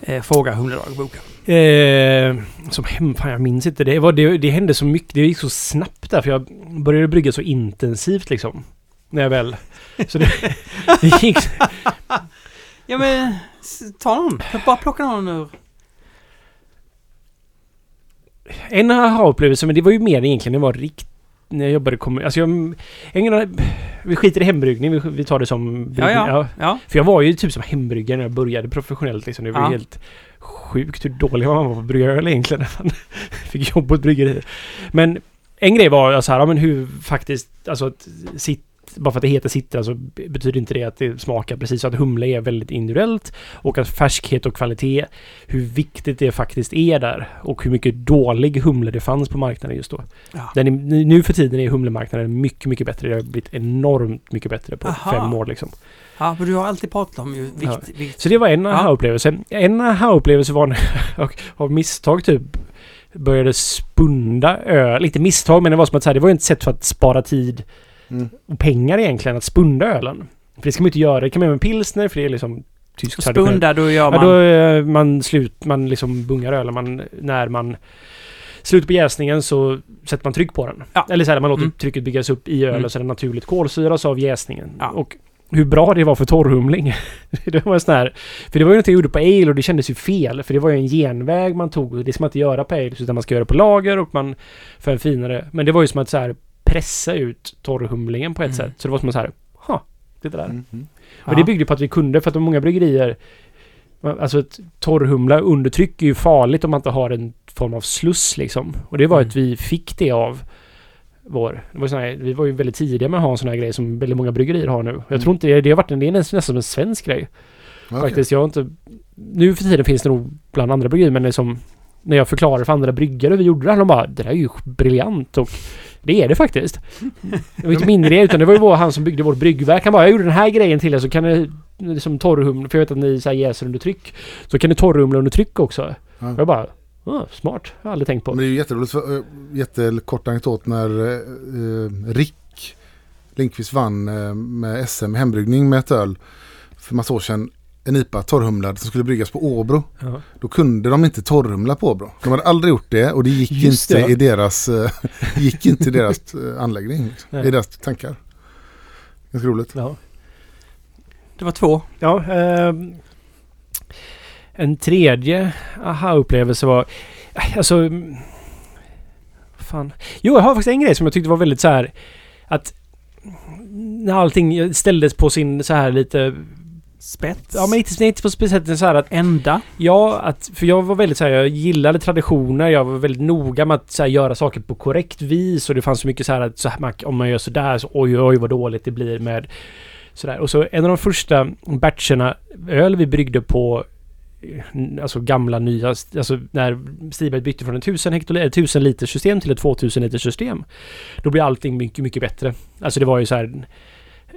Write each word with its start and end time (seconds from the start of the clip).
Eh, 0.00 0.22
frågar 0.22 0.52
Humledagboken. 0.52 1.20
Eh, 1.54 2.44
som 2.70 2.84
hem, 2.84 3.14
fan 3.14 3.30
jag 3.30 3.40
minns 3.40 3.66
inte. 3.66 3.84
Det, 3.84 3.98
var, 3.98 4.12
det, 4.12 4.38
det 4.38 4.50
hände 4.50 4.74
så 4.74 4.84
mycket. 4.84 5.14
Det 5.14 5.20
gick 5.20 5.38
så 5.38 5.50
snabbt 5.50 6.10
där 6.10 6.22
för 6.22 6.30
jag 6.30 6.48
började 6.82 7.08
brygga 7.08 7.32
så 7.32 7.40
intensivt 7.40 8.30
liksom. 8.30 8.64
När 9.10 9.22
jag 9.22 9.30
väl... 9.30 9.56
Så 10.08 10.18
det, 10.18 10.32
det 11.00 11.22
gick... 11.22 11.38
Ja 12.86 12.98
men, 12.98 13.34
ta 13.98 14.14
någon. 14.14 14.42
Bara 14.66 14.76
plocka 14.76 15.04
någon 15.04 15.28
ur. 15.28 15.48
En 18.68 18.90
aha-upplevelse, 18.90 19.66
men 19.66 19.74
det 19.74 19.80
var 19.80 19.92
ju 19.92 19.98
mer 19.98 20.24
egentligen 20.24 20.54
jag 20.54 20.60
var 20.60 20.72
rikt... 20.72 21.13
När 21.54 21.64
jag 21.64 21.72
jobbade 21.72 21.96
kom, 21.96 22.18
Alltså 22.24 22.40
jag... 22.40 22.74
Ingen, 23.12 23.56
vi 24.04 24.16
skiter 24.16 24.40
i 24.40 24.44
hembryggning, 24.44 24.92
vi, 24.92 25.00
vi 25.04 25.24
tar 25.24 25.38
det 25.38 25.46
som... 25.46 25.94
Ja, 25.98 26.10
ja. 26.10 26.46
Ja. 26.60 26.78
För 26.88 26.98
jag 26.98 27.04
var 27.04 27.20
ju 27.22 27.32
typ 27.32 27.52
som 27.52 27.62
hembryggare 27.66 28.16
när 28.16 28.24
jag 28.24 28.32
började 28.32 28.68
professionellt 28.68 29.26
liksom. 29.26 29.44
Det 29.44 29.50
var 29.52 29.60
Ja. 29.60 29.68
helt 29.68 29.98
sjukt 30.38 31.04
hur 31.04 31.10
dålig 31.10 31.46
man 31.46 31.56
var 31.66 31.74
på 31.74 31.80
att 31.80 31.86
brygga 31.86 32.10
öl 32.10 32.28
egentligen. 32.28 32.60
När 32.78 32.84
man 32.84 32.90
fick 33.50 33.76
jobb 33.76 33.88
på 33.88 33.94
ett 33.94 34.02
bryggeri. 34.02 34.40
Men 34.92 35.18
en 35.56 35.74
grej 35.74 35.88
var 35.88 36.20
så 36.20 36.32
här, 36.32 36.38
ja, 36.40 36.46
men 36.46 36.56
hur 36.56 36.86
faktiskt, 36.86 37.48
alltså 37.68 37.86
att 37.86 38.08
sitt, 38.36 38.64
bara 38.96 39.10
för 39.10 39.18
att 39.18 39.22
det 39.22 39.28
heter 39.28 39.48
citra 39.48 39.84
så 39.84 39.94
betyder 40.28 40.56
inte 40.56 40.74
det 40.74 40.84
att 40.84 40.96
det 40.96 41.20
smakar 41.20 41.56
precis 41.56 41.80
så 41.80 41.88
att 41.88 41.94
humle 41.94 42.26
är 42.26 42.40
väldigt 42.40 42.70
individuellt 42.70 43.32
och 43.52 43.78
att 43.78 43.88
färskhet 43.88 44.46
och 44.46 44.56
kvalitet, 44.56 45.04
hur 45.46 45.60
viktigt 45.60 46.18
det 46.18 46.32
faktiskt 46.32 46.72
är 46.72 46.98
där 46.98 47.28
och 47.42 47.64
hur 47.64 47.70
mycket 47.70 47.94
dålig 47.94 48.60
humle 48.60 48.90
det 48.90 49.00
fanns 49.00 49.28
på 49.28 49.38
marknaden 49.38 49.76
just 49.76 49.90
då. 49.90 50.02
Ja. 50.32 50.50
Den 50.54 50.66
är, 50.66 51.04
nu 51.04 51.22
för 51.22 51.32
tiden 51.32 51.60
är 51.60 51.68
humlemarknaden 51.68 52.40
mycket, 52.40 52.66
mycket 52.66 52.86
bättre. 52.86 53.08
Det 53.08 53.14
har 53.14 53.22
blivit 53.22 53.54
enormt 53.54 54.32
mycket 54.32 54.50
bättre 54.50 54.76
på 54.76 54.88
Aha. 54.88 55.10
fem 55.12 55.34
år 55.34 55.46
liksom. 55.46 55.68
Ja, 56.18 56.36
men 56.38 56.48
du 56.48 56.54
har 56.54 56.66
alltid 56.66 56.90
pratat 56.92 57.18
om 57.18 57.34
ju 57.34 57.42
vikt. 57.42 57.54
Ja. 57.62 57.80
vikt. 57.96 58.20
Så 58.20 58.28
det 58.28 58.38
var 58.38 58.48
en 58.48 58.64
Ja. 58.64 58.70
aha-upplevelse. 58.72 59.36
En 59.48 59.80
aha-upplevelse 59.80 60.52
var 60.52 60.66
när 60.66 60.78
jag 61.16 61.30
av 61.56 61.72
misstag 61.72 62.24
typ 62.24 62.42
började 63.12 63.52
spunda 63.52 64.58
öl. 64.58 65.04
Inte 65.04 65.20
misstag, 65.20 65.62
men 65.62 65.70
det 65.70 65.76
var 65.76 65.86
som 65.86 65.96
att 65.96 66.02
så 66.02 66.08
här, 66.08 66.14
det 66.14 66.20
var 66.20 66.28
ju 66.28 66.34
ett 66.34 66.42
sätt 66.42 66.64
för 66.64 66.70
att 66.70 66.84
spara 66.84 67.22
tid 67.22 67.62
Mm. 68.10 68.28
och 68.46 68.58
pengar 68.58 68.98
egentligen 68.98 69.36
att 69.36 69.44
spunda 69.44 69.86
ölen. 69.86 70.28
För 70.54 70.62
det 70.62 70.72
ska 70.72 70.82
man 70.82 70.88
inte 70.88 70.98
göra. 70.98 71.20
Det 71.20 71.30
kan 71.30 71.40
man 71.40 71.46
göra 71.46 71.54
med 71.54 71.60
pilsner 71.60 72.08
för 72.08 72.20
det 72.20 72.26
är 72.26 72.28
liksom 72.28 72.64
tysk 72.96 73.22
Spunda, 73.22 73.72
då 73.72 73.82
gör 73.90 73.90
Ja, 73.90 74.10
man... 74.10 74.26
då 74.26 74.40
eh, 74.40 74.84
man 74.84 75.22
slut, 75.22 75.64
man 75.64 75.88
liksom 75.88 76.26
bungar 76.26 76.52
ölen. 76.52 76.74
Man, 76.74 77.02
när 77.20 77.48
man 77.48 77.76
slutar 78.62 78.86
på 78.86 78.92
jäsningen 78.92 79.42
så 79.42 79.78
sätter 80.06 80.24
man 80.24 80.32
tryck 80.32 80.52
på 80.52 80.66
den. 80.66 80.82
Ja. 80.92 81.06
Eller 81.10 81.24
så 81.24 81.30
här, 81.30 81.40
man 81.40 81.50
låter 81.50 81.62
Mm. 81.62 81.72
trycket 81.72 82.04
byggas 82.04 82.30
upp 82.30 82.48
i 82.48 82.64
ölen 82.64 82.76
Mm. 82.78 82.90
så 82.90 82.98
den 82.98 83.08
naturligt 83.08 83.44
kolsyras 83.46 84.04
av 84.04 84.18
jäsningen. 84.18 84.70
Ja. 84.78 84.88
Och 84.90 85.16
hur 85.50 85.64
bra 85.64 85.94
det 85.94 86.04
var 86.04 86.14
för 86.14 86.24
torrhumling. 86.24 86.92
det 87.44 87.64
var 87.66 87.78
sån 87.78 87.94
här, 87.94 88.12
för 88.52 88.58
det 88.58 88.64
var 88.64 88.72
ju 88.72 88.76
något 88.78 88.86
jag 88.86 88.94
gjorde 88.94 89.08
på 89.08 89.18
ale 89.18 89.46
och 89.48 89.54
det 89.54 89.62
kändes 89.62 89.90
ju 89.90 89.94
fel. 89.94 90.42
För 90.42 90.54
det 90.54 90.60
var 90.60 90.70
ju 90.70 90.76
en 90.76 90.86
genväg 90.88 91.56
man 91.56 91.70
tog. 91.70 92.04
Det 92.04 92.12
ska 92.12 92.22
man 92.22 92.28
inte 92.28 92.38
göra 92.38 92.64
på 92.64 92.74
ale 92.74 92.86
utan 92.98 93.14
man 93.14 93.22
ska 93.22 93.34
göra 93.34 93.44
på 93.44 93.54
lager 93.54 93.98
och 93.98 94.08
man 94.14 94.34
för 94.78 94.92
en 94.92 94.98
finare. 94.98 95.44
Men 95.52 95.66
det 95.66 95.72
var 95.72 95.80
ju 95.82 95.86
som 95.88 96.00
att 96.00 96.08
så 96.08 96.18
här 96.18 96.34
pressa 96.74 97.14
ut 97.14 97.56
torrhumlingen 97.62 98.34
på 98.34 98.42
ett 98.42 98.46
Mm. 98.46 98.56
sätt. 98.56 98.72
Så 98.76 98.88
det 98.88 98.92
var 98.92 98.98
som 98.98 99.12
så 99.12 99.18
här, 99.18 99.30
ha, 99.54 99.84
titta 100.22 100.36
där. 100.36 100.44
Mm. 100.44 100.64
Mm. 100.72 100.86
Och 101.24 101.36
det 101.36 101.44
byggde 101.44 101.64
på 101.64 101.72
att 101.74 101.80
vi 101.80 101.88
kunde, 101.88 102.20
för 102.20 102.30
att 102.30 102.42
många 102.42 102.60
bryggerier... 102.60 103.16
Alltså 104.20 104.38
ett 104.38 104.58
torrhumla 104.80 105.38
under 105.40 105.70
tryck 105.70 106.02
är 106.02 106.06
ju 106.06 106.14
farligt 106.14 106.64
om 106.64 106.70
man 106.70 106.78
inte 106.78 106.90
har 106.90 107.10
en 107.10 107.32
form 107.54 107.74
av 107.74 107.80
sluss 107.80 108.36
liksom. 108.38 108.76
Och 108.88 108.98
det 108.98 109.06
var 109.06 109.16
Mm. 109.18 109.28
att 109.28 109.36
vi 109.36 109.56
fick 109.56 109.98
det 109.98 110.10
av 110.10 110.42
vår... 111.22 111.64
Det 111.72 111.78
var 111.78 111.86
sån 111.88 111.98
här, 111.98 112.16
vi 112.20 112.32
var 112.32 112.44
ju 112.44 112.52
väldigt 112.52 112.74
tidiga 112.74 113.08
med 113.08 113.18
att 113.18 113.24
ha 113.24 113.30
en 113.30 113.38
sån 113.38 113.48
här 113.48 113.56
grej 113.56 113.72
som 113.72 113.98
väldigt 113.98 114.16
många 114.16 114.32
bryggerier 114.32 114.66
har 114.66 114.82
nu. 114.82 114.90
Jag 114.90 115.02
Mm. 115.08 115.20
tror 115.20 115.32
inte 115.34 115.46
det, 115.46 115.60
det 115.60 115.70
har 115.70 115.76
varit 115.76 115.90
en, 115.90 115.98
det 115.98 116.08
är 116.08 116.12
nästan 116.12 116.42
som 116.42 116.56
en 116.56 116.62
svensk 116.62 117.04
grej. 117.06 117.28
Okej. 117.90 118.00
Faktiskt, 118.00 118.32
jag 118.32 118.38
har 118.38 118.44
inte... 118.44 118.66
Nu 119.14 119.54
för 119.54 119.64
tiden 119.64 119.84
finns 119.84 120.02
det 120.02 120.08
nog 120.08 120.30
bland 120.52 120.72
andra 120.72 120.88
bryggerier, 120.88 121.12
men 121.12 121.22
liksom... 121.22 121.58
När 122.06 122.16
jag 122.16 122.28
förklarar 122.28 122.64
för 122.64 122.72
andra 122.72 122.92
bryggare 122.92 123.30
hur 123.32 123.38
vi 123.38 123.44
gjorde 123.44 123.66
det 123.66 123.70
här, 123.72 123.78
de 123.78 123.88
bara 123.88 124.06
det 124.06 124.22
där 124.22 124.30
är 124.30 124.34
ju 124.34 124.48
briljant 124.64 125.38
och 125.38 125.48
det 126.04 126.22
är 126.22 126.28
det 126.28 126.34
faktiskt. 126.34 126.80
Det 127.56 127.66
var 127.66 127.72
inte 127.72 127.86
min 127.86 128.04
idé 128.04 128.20
utan 128.20 128.40
det 128.40 128.46
var 128.46 128.52
ju 128.52 128.60
vår, 128.60 128.74
han 128.74 128.92
som 128.92 129.04
byggde 129.04 129.22
vårt 129.22 129.38
bryggverk. 129.38 129.84
Han 129.84 129.92
bara 129.92 130.02
jag 130.02 130.10
gjorde 130.10 130.24
den 130.24 130.32
här 130.32 130.48
grejen 130.48 130.78
till 130.80 130.94
er 130.94 130.98
så 130.98 131.08
kan 131.08 131.24
ni 131.24 131.50
liksom 131.78 132.18
torrhumla, 132.18 132.68
för 132.68 132.78
jag 132.78 132.82
vet 132.82 132.90
att 132.90 132.98
ni 132.98 133.20
så 133.20 133.28
här 133.28 133.36
jäser 133.36 133.66
under 133.66 133.78
tryck. 133.78 134.14
Så 134.46 134.58
kan 134.58 134.68
ni 134.70 134.74
torrhumla 134.74 135.18
under 135.18 135.30
tryck 135.30 135.60
också. 135.60 135.94
Ja. 136.18 136.34
Jag 136.38 136.46
bara 136.46 136.66
ah, 137.04 137.26
smart, 137.30 137.62
jag 137.82 137.88
har 137.88 137.92
aldrig 137.92 138.06
tänkt 138.06 138.24
på. 138.24 138.30
Men 138.30 138.38
det 138.38 138.44
är 138.44 138.48
ju 138.48 138.56
jätteroligt, 138.56 138.92
för, 138.92 139.16
äh, 139.16 139.22
jättekort 139.52 140.28
anekdot 140.28 140.66
när 140.66 141.14
äh, 141.14 142.14
Rick 142.14 142.76
Lindqvist 143.34 143.72
vann 143.72 144.08
äh, 144.08 144.34
med 144.34 144.88
SM 144.88 145.14
hembryggning 145.14 145.68
med 145.68 145.78
ett 145.78 145.90
öl 145.90 146.18
för 146.76 146.94
massa 146.94 147.14
år 147.14 147.20
sedan. 147.20 147.50
En 147.86 147.96
IPA 147.96 148.22
torrhumlad 148.22 148.78
som 148.78 148.88
skulle 148.88 149.04
bryggas 149.04 149.30
på 149.30 149.44
Åbro. 149.44 149.82
Ja. 150.00 150.22
Då 150.40 150.48
kunde 150.48 150.90
de 150.90 151.04
inte 151.04 151.22
torrhumla 151.22 151.76
på 151.76 151.88
Åbro. 151.90 152.10
De 152.22 152.30
hade 152.30 152.42
aldrig 152.42 152.68
gjort 152.68 152.86
det 152.88 153.12
och 153.12 153.24
det 153.24 153.30
gick 153.30 153.52
Just 153.52 153.90
inte 153.90 154.06
det. 154.06 154.12
i 154.12 154.14
deras, 154.14 154.68
äh, 154.68 154.90
gick 155.36 155.66
inte 155.66 155.88
i 155.88 155.92
deras 155.92 156.34
äh, 156.34 156.62
anläggning. 156.62 157.04
Liksom, 157.04 157.28
Nej. 157.30 157.46
I 157.46 157.50
deras 157.50 157.66
tankar. 157.66 158.16
Ganska 159.32 159.48
roligt. 159.48 159.72
Ja. 159.74 159.96
Det 161.38 161.44
var 161.44 161.52
två. 161.52 161.82
Ja, 161.98 162.24
ehm, 162.24 162.94
en 164.52 164.76
tredje 164.76 165.52
aha-upplevelse 165.84 166.66
var... 166.66 166.84
Alltså... 167.56 167.76
mm, 167.76 168.16
Fan. 169.56 169.92
Jo, 170.20 170.34
jag 170.34 170.40
har 170.40 170.54
faktiskt 170.54 170.68
en 170.68 170.80
grej 170.80 170.94
som 170.94 171.06
jag 171.06 171.12
tyckte 171.12 171.30
var 171.30 171.36
väldigt 171.36 171.60
så 171.60 171.68
här... 171.68 171.92
Att... 172.46 172.74
När 174.04 174.14
allting 174.14 174.74
ställdes 174.74 175.14
på 175.14 175.30
sin 175.30 175.64
så 175.64 175.74
här 175.74 175.92
lite... 175.92 176.34
Spets. 177.06 177.54
Ja, 177.54 177.66
men 177.66 177.78
inte, 177.78 178.04
inte 178.04 178.22
på 178.22 178.30
speciellt 178.30 178.78
så 178.78 178.86
här 178.86 178.94
att... 178.94 179.06
Ända. 179.10 179.60
Ja, 179.76 180.20
att, 180.20 180.50
för 180.54 180.66
jag 180.66 180.82
var 180.82 180.94
väldigt 180.94 181.18
så 181.18 181.24
här, 181.24 181.30
jag 181.30 181.48
gillade 181.48 181.98
traditioner, 181.98 182.68
jag 182.68 182.84
var 182.84 182.98
väldigt 182.98 183.22
noga 183.22 183.64
med 183.64 183.74
att 183.74 183.90
så 183.90 184.02
här, 184.02 184.10
göra 184.10 184.34
saker 184.34 184.60
på 184.60 184.74
korrekt 184.74 185.22
vis 185.22 185.68
och 185.68 185.74
det 185.74 185.82
fanns 185.82 186.00
så 186.00 186.06
mycket 186.06 186.26
så 186.26 186.32
här 186.32 186.40
att 186.40 186.58
så 186.58 186.68
här, 186.68 186.78
man, 186.78 186.92
om 187.04 187.16
man 187.16 187.28
gör 187.28 187.38
sådär 187.38 187.78
så 187.78 187.88
oj 187.92 188.20
oj 188.20 188.36
vad 188.36 188.50
dåligt 188.50 188.84
det 188.84 188.90
blir 188.90 189.18
med 189.18 189.46
sådär. 190.14 190.38
Och 190.38 190.50
så 190.50 190.66
en 190.72 190.84
av 190.84 190.88
de 190.88 190.98
första 190.98 191.48
batcherna 191.66 192.36
öl 192.68 192.96
vi 192.96 193.06
bryggde 193.06 193.40
på 193.40 193.84
eh, 194.42 195.02
Alltså 195.02 195.20
gamla 195.20 195.58
nya, 195.58 195.88
alltså 195.88 196.38
när 196.50 196.78
Stiberg 197.12 197.40
bytte 197.40 197.64
från 197.64 197.76
ett 197.76 197.84
1000, 197.84 198.12
hektoliter, 198.12 198.46
1000 198.46 198.82
liters 198.82 199.10
system 199.10 199.40
till 199.40 199.50
ett 199.50 199.58
2000 199.58 200.02
liters 200.02 200.22
system. 200.22 200.64
Då 201.22 201.30
blir 201.30 201.42
allting 201.42 201.76
mycket, 201.76 202.02
mycket 202.02 202.20
bättre. 202.20 202.54
Alltså 202.80 203.00
det 203.00 203.06
var 203.06 203.18
ju 203.18 203.26
så 203.26 203.34
här 203.34 203.66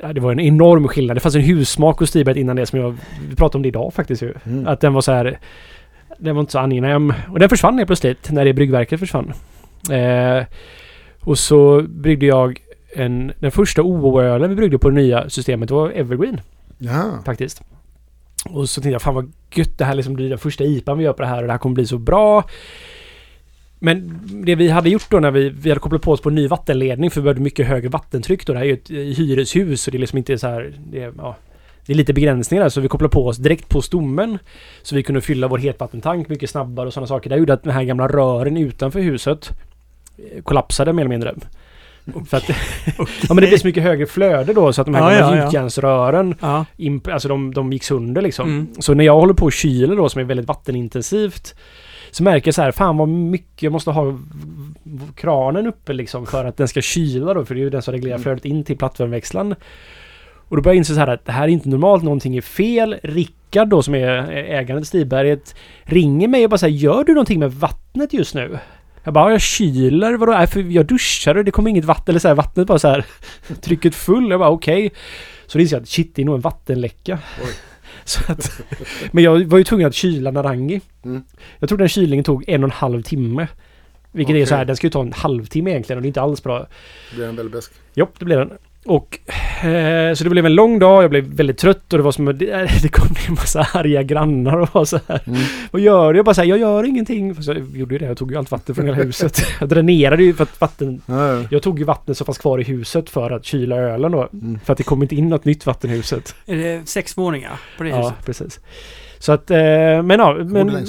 Ja, 0.01 0.13
det 0.13 0.21
var 0.21 0.31
en 0.31 0.39
enorm 0.39 0.87
skillnad. 0.87 1.17
Det 1.17 1.21
fanns 1.21 1.35
en 1.35 1.41
hussmak 1.41 1.99
hos 1.99 2.09
Stiberg 2.09 2.39
innan 2.39 2.55
det 2.55 2.65
som 2.65 2.79
jag... 2.79 2.97
Vi 3.29 3.35
pratade 3.35 3.57
om 3.57 3.61
det 3.61 3.67
idag 3.67 3.93
faktiskt 3.93 4.21
ju. 4.21 4.33
Mm. 4.45 4.67
Att 4.67 4.81
den 4.81 4.93
var 4.93 5.01
så 5.01 5.11
här... 5.11 5.39
Den 6.17 6.35
var 6.35 6.39
inte 6.39 6.51
så 6.51 6.59
angenäm. 6.59 7.13
Och 7.29 7.39
den 7.39 7.49
försvann 7.49 7.77
helt 7.77 7.87
plötsligt 7.87 8.31
när 8.31 8.45
det 8.45 8.53
bryggverket 8.53 8.99
försvann. 8.99 9.33
Eh, 9.91 10.45
och 11.19 11.39
så 11.39 11.81
bryggde 11.81 12.25
jag 12.25 12.59
en... 12.95 13.31
Den 13.39 13.51
första 13.51 13.81
OO-ölen 13.81 14.49
vi 14.49 14.55
bryggde 14.55 14.77
på 14.77 14.89
det 14.89 14.95
nya 14.95 15.29
systemet 15.29 15.71
var 15.71 15.89
Evergreen 15.89 16.41
Ja. 16.77 17.03
faktiskt. 17.25 17.61
Och 18.49 18.69
så 18.69 18.81
tänkte 18.81 18.93
jag 18.93 19.01
fan 19.01 19.15
vad 19.15 19.31
gött 19.53 19.77
det 19.77 19.85
här 19.85 19.93
liksom 19.95 20.13
blir 20.13 20.29
den 20.29 20.37
första 20.37 20.63
IPan 20.63 20.97
vi 20.97 21.03
gör 21.03 21.13
på 21.13 21.21
det 21.21 21.27
här 21.27 21.41
och 21.41 21.47
det 21.47 21.53
här 21.53 21.59
kommer 21.59 21.75
bli 21.75 21.85
så 21.85 21.97
bra. 21.97 22.43
Men 23.79 24.19
det 24.45 24.55
vi 24.55 24.69
hade 24.69 24.89
gjort 24.89 25.09
då 25.09 25.19
när 25.19 25.31
vi, 25.31 25.49
vi 25.49 25.69
hade 25.69 25.79
kopplat 25.79 26.01
på 26.01 26.11
oss 26.11 26.21
på 26.21 26.29
en 26.29 26.35
ny 26.35 26.47
vattenledning 26.47 27.11
för 27.11 27.21
vi 27.21 27.23
behövde 27.23 27.41
mycket 27.41 27.67
högre 27.67 27.89
vattentryck 27.89 28.45
då. 28.45 28.53
Det 28.53 28.59
här 28.59 28.65
är 28.65 28.69
ju 28.69 28.73
ett 28.73 28.89
eh, 28.89 28.95
hyreshus 28.95 29.87
och 29.87 29.91
det 29.91 29.97
är 29.97 29.99
liksom 29.99 30.17
inte 30.17 30.37
så 30.37 30.47
här... 30.47 30.73
Det 30.91 31.03
är, 31.03 31.13
ja, 31.17 31.35
det 31.85 31.93
är 31.93 31.97
lite 31.97 32.13
begränsningar 32.13 32.63
där 32.63 32.69
så 32.69 32.81
vi 32.81 32.87
kopplade 32.87 33.11
på 33.11 33.27
oss 33.27 33.37
direkt 33.37 33.69
på 33.69 33.81
stommen. 33.81 34.39
Så 34.81 34.95
vi 34.95 35.03
kunde 35.03 35.21
fylla 35.21 35.47
vår 35.47 35.57
hetvattentank 35.57 36.29
mycket 36.29 36.49
snabbare 36.49 36.87
och 36.87 36.93
sådana 36.93 37.07
saker. 37.07 37.29
Det 37.29 37.37
gjorde 37.37 37.53
att 37.53 37.63
den 37.63 37.73
här 37.73 37.83
gamla 37.83 38.07
rören 38.07 38.57
utanför 38.57 38.99
huset 38.99 39.49
eh, 40.17 40.41
kollapsade 40.43 40.93
mer 40.93 41.01
eller 41.01 41.09
mindre. 41.09 41.35
För 42.27 42.37
att, 42.37 42.49
ja 42.97 43.33
men 43.33 43.35
det 43.35 43.47
blev 43.47 43.57
så 43.57 43.67
mycket 43.67 43.83
högre 43.83 44.05
flöde 44.05 44.53
då 44.53 44.73
så 44.73 44.81
att 44.81 44.87
de 44.87 44.95
här 44.95 45.11
Ja, 45.11 45.19
gamla 45.19 45.37
ja, 45.37 45.45
gjutjärnsrören 45.45 46.35
Ja. 46.39 46.65
alltså 47.11 47.27
de, 47.27 47.53
de 47.53 47.73
gick 47.73 47.83
sönder 47.83 48.21
liksom. 48.21 48.49
Mm. 48.49 48.67
Så 48.79 48.93
när 48.93 49.05
jag 49.05 49.15
håller 49.15 49.33
på 49.33 49.45
och 49.45 49.53
kyler 49.53 49.95
då 49.95 50.09
som 50.09 50.21
är 50.21 50.25
väldigt 50.25 50.47
vattenintensivt 50.47 51.55
så 52.11 52.23
märker 52.23 52.47
jag 52.47 52.55
så 52.55 52.61
här, 52.61 52.71
fan 52.71 52.97
vad 52.97 53.09
mycket 53.09 53.63
jag 53.63 53.71
måste 53.71 53.91
ha 53.91 54.19
kranen 55.15 55.67
uppe 55.67 55.93
liksom 55.93 56.25
för 56.25 56.45
att 56.45 56.57
den 56.57 56.67
ska 56.67 56.81
kyla 56.81 57.33
då 57.33 57.45
för 57.45 57.55
det 57.55 57.59
är 57.61 57.63
ju 57.63 57.69
den 57.69 57.81
som 57.81 57.91
reglerar 57.91 58.15
Mm. 58.15 58.23
flödet 58.23 58.45
in 58.45 58.63
till 58.63 58.77
plattvärmeväxlaren. 58.77 59.55
Och 60.49 60.55
då 60.55 60.61
börjar 60.61 60.73
jag 60.73 60.77
inse 60.77 60.93
så 60.93 60.99
här 60.99 61.07
att 61.07 61.25
det 61.25 61.31
här 61.31 61.43
är 61.43 61.47
inte 61.47 61.69
normalt, 61.69 62.03
någonting 62.03 62.37
är 62.37 62.41
fel. 62.41 62.95
Rickard 63.03 63.67
då 63.67 63.81
som 63.81 63.95
är 63.95 64.31
ägaren 64.31 64.81
till 64.81 64.87
Stiberget 64.87 65.55
ringer 65.83 66.27
mig 66.27 66.43
och 66.43 66.49
bara 66.49 66.57
säger 66.57 66.77
gör 66.77 67.03
du 67.03 67.13
någonting 67.13 67.39
med 67.39 67.51
vattnet 67.53 68.13
just 68.13 68.35
nu? 68.35 68.59
Jag 69.03 69.13
bara, 69.13 69.25
"Ja, 69.25 69.31
jag 69.31 69.41
kyler, 69.41 70.13
vadå? 70.13 70.31
Nej, 70.31 70.47
för 70.47 70.59
jag 70.59 70.85
duschar 70.85 71.35
och 71.37 71.45
det 71.45 71.51
kommer 71.51 71.69
inget 71.69 71.85
vatten, 71.85 72.11
eller 72.11 72.19
så 72.19 72.27
här, 72.27 72.35
vattnet 72.35 72.67
bara 72.67 72.79
så 72.79 72.87
här 72.87 73.05
trycket 73.61 73.95
full. 73.95 74.29
Jag 74.29 74.39
bara 74.39 74.49
okej. 74.49 74.89
Så 75.47 75.57
det 75.57 75.61
inser 75.61 75.75
jag 75.75 75.81
att 75.83 75.89
shit, 75.89 76.15
det 76.15 76.21
är 76.21 76.25
nog 76.25 76.35
en 76.35 76.41
vattenläcka. 76.41 77.19
Oj. 77.43 77.49
Att, 78.27 78.61
men 79.11 79.23
jag 79.23 79.45
var 79.45 79.57
ju 79.57 79.63
tvungen 79.63 79.87
att 79.87 79.95
kyla 79.95 80.31
Narangi. 80.31 80.81
Mm. 81.05 81.23
Jag 81.59 81.69
tror 81.69 81.77
den 81.77 81.89
kylningen 81.89 82.23
tog 82.23 82.49
en 82.49 82.63
och 82.63 82.67
en 82.67 82.71
halv 82.71 83.01
timme. 83.01 83.47
Vilket 84.11 84.33
är 84.33 84.37
Okej. 84.37 84.45
så 84.45 84.55
här, 84.55 84.65
den 84.65 84.75
ska 84.75 84.87
ju 84.87 84.91
ta 84.91 85.01
en 85.01 85.13
halvtimme 85.13 85.71
egentligen 85.71 85.97
och 85.97 86.01
det 86.01 86.05
är 86.05 86.09
inte 86.09 86.21
alls 86.21 86.43
bra. 86.43 86.67
Blir 87.15 87.25
en 87.25 87.35
väldigt 87.35 87.53
besk. 87.53 87.71
Jo, 87.93 88.07
det 88.19 88.25
blev 88.25 88.39
den. 88.39 88.57
Och 88.87 89.19
eh, 89.65 90.13
så 90.13 90.23
det 90.23 90.29
blev 90.29 90.45
en 90.45 90.55
lång 90.55 90.79
dag, 90.79 91.03
jag 91.03 91.09
blev 91.09 91.23
väldigt 91.23 91.57
trött 91.57 91.93
och 91.93 91.99
det 91.99 92.03
var 92.03 92.11
som 92.11 92.27
att 92.27 92.39
det, 92.39 92.81
det 92.81 92.89
kom 92.89 93.07
en 93.27 93.33
massa 93.33 93.67
arga 93.73 94.03
grannar 94.03 94.57
och 94.57 94.69
var 94.71 94.85
så 94.85 94.99
här. 95.07 95.21
Mm. 95.25 95.39
Vad 95.71 95.81
gör 95.81 96.13
du? 96.13 96.19
Jag 96.19 96.25
bara 96.25 96.35
så 96.35 96.41
här, 96.41 96.47
jag 96.47 96.59
gör 96.59 96.83
ingenting. 96.83 97.35
Fast 97.35 97.47
jag 97.47 97.57
gjorde 97.75 97.95
ju 97.95 97.99
det, 97.99 98.05
jag 98.05 98.17
tog 98.17 98.31
ju 98.31 98.37
allt 98.37 98.51
vatten 98.51 98.75
från 98.75 98.85
hela 98.85 98.97
huset. 98.97 99.41
Jag 99.59 99.69
dränerade 99.69 100.23
ju 100.23 100.33
för 100.33 100.43
att 100.43 100.61
vatten... 100.61 101.01
Ja, 101.05 101.33
ja. 101.33 101.43
Jag 101.51 101.61
tog 101.61 101.79
ju 101.79 101.85
vattnet 101.85 102.17
som 102.17 102.25
fanns 102.25 102.37
kvar 102.37 102.59
i 102.59 102.63
huset 102.63 103.09
för 103.09 103.31
att 103.31 103.45
kyla 103.45 103.75
ölen 103.75 104.11
då. 104.11 104.29
Mm. 104.33 104.59
För 104.65 104.73
att 104.73 104.77
det 104.77 104.83
kom 104.83 105.01
inte 105.01 105.15
in 105.15 105.29
något 105.29 105.45
nytt 105.45 105.65
vatten 105.65 105.89
i 105.89 105.93
huset. 105.93 106.35
Är 106.45 106.55
det 106.55 106.89
sex 106.89 107.17
våningar 107.17 107.59
på 107.77 107.83
det 107.83 107.89
Ja, 107.89 107.97
huset? 107.97 108.25
precis. 108.25 108.59
Så 109.19 109.31
att, 109.31 109.51
eh, 109.51 109.57
men 109.57 110.09
ja, 110.09 110.33
men... 110.33 110.87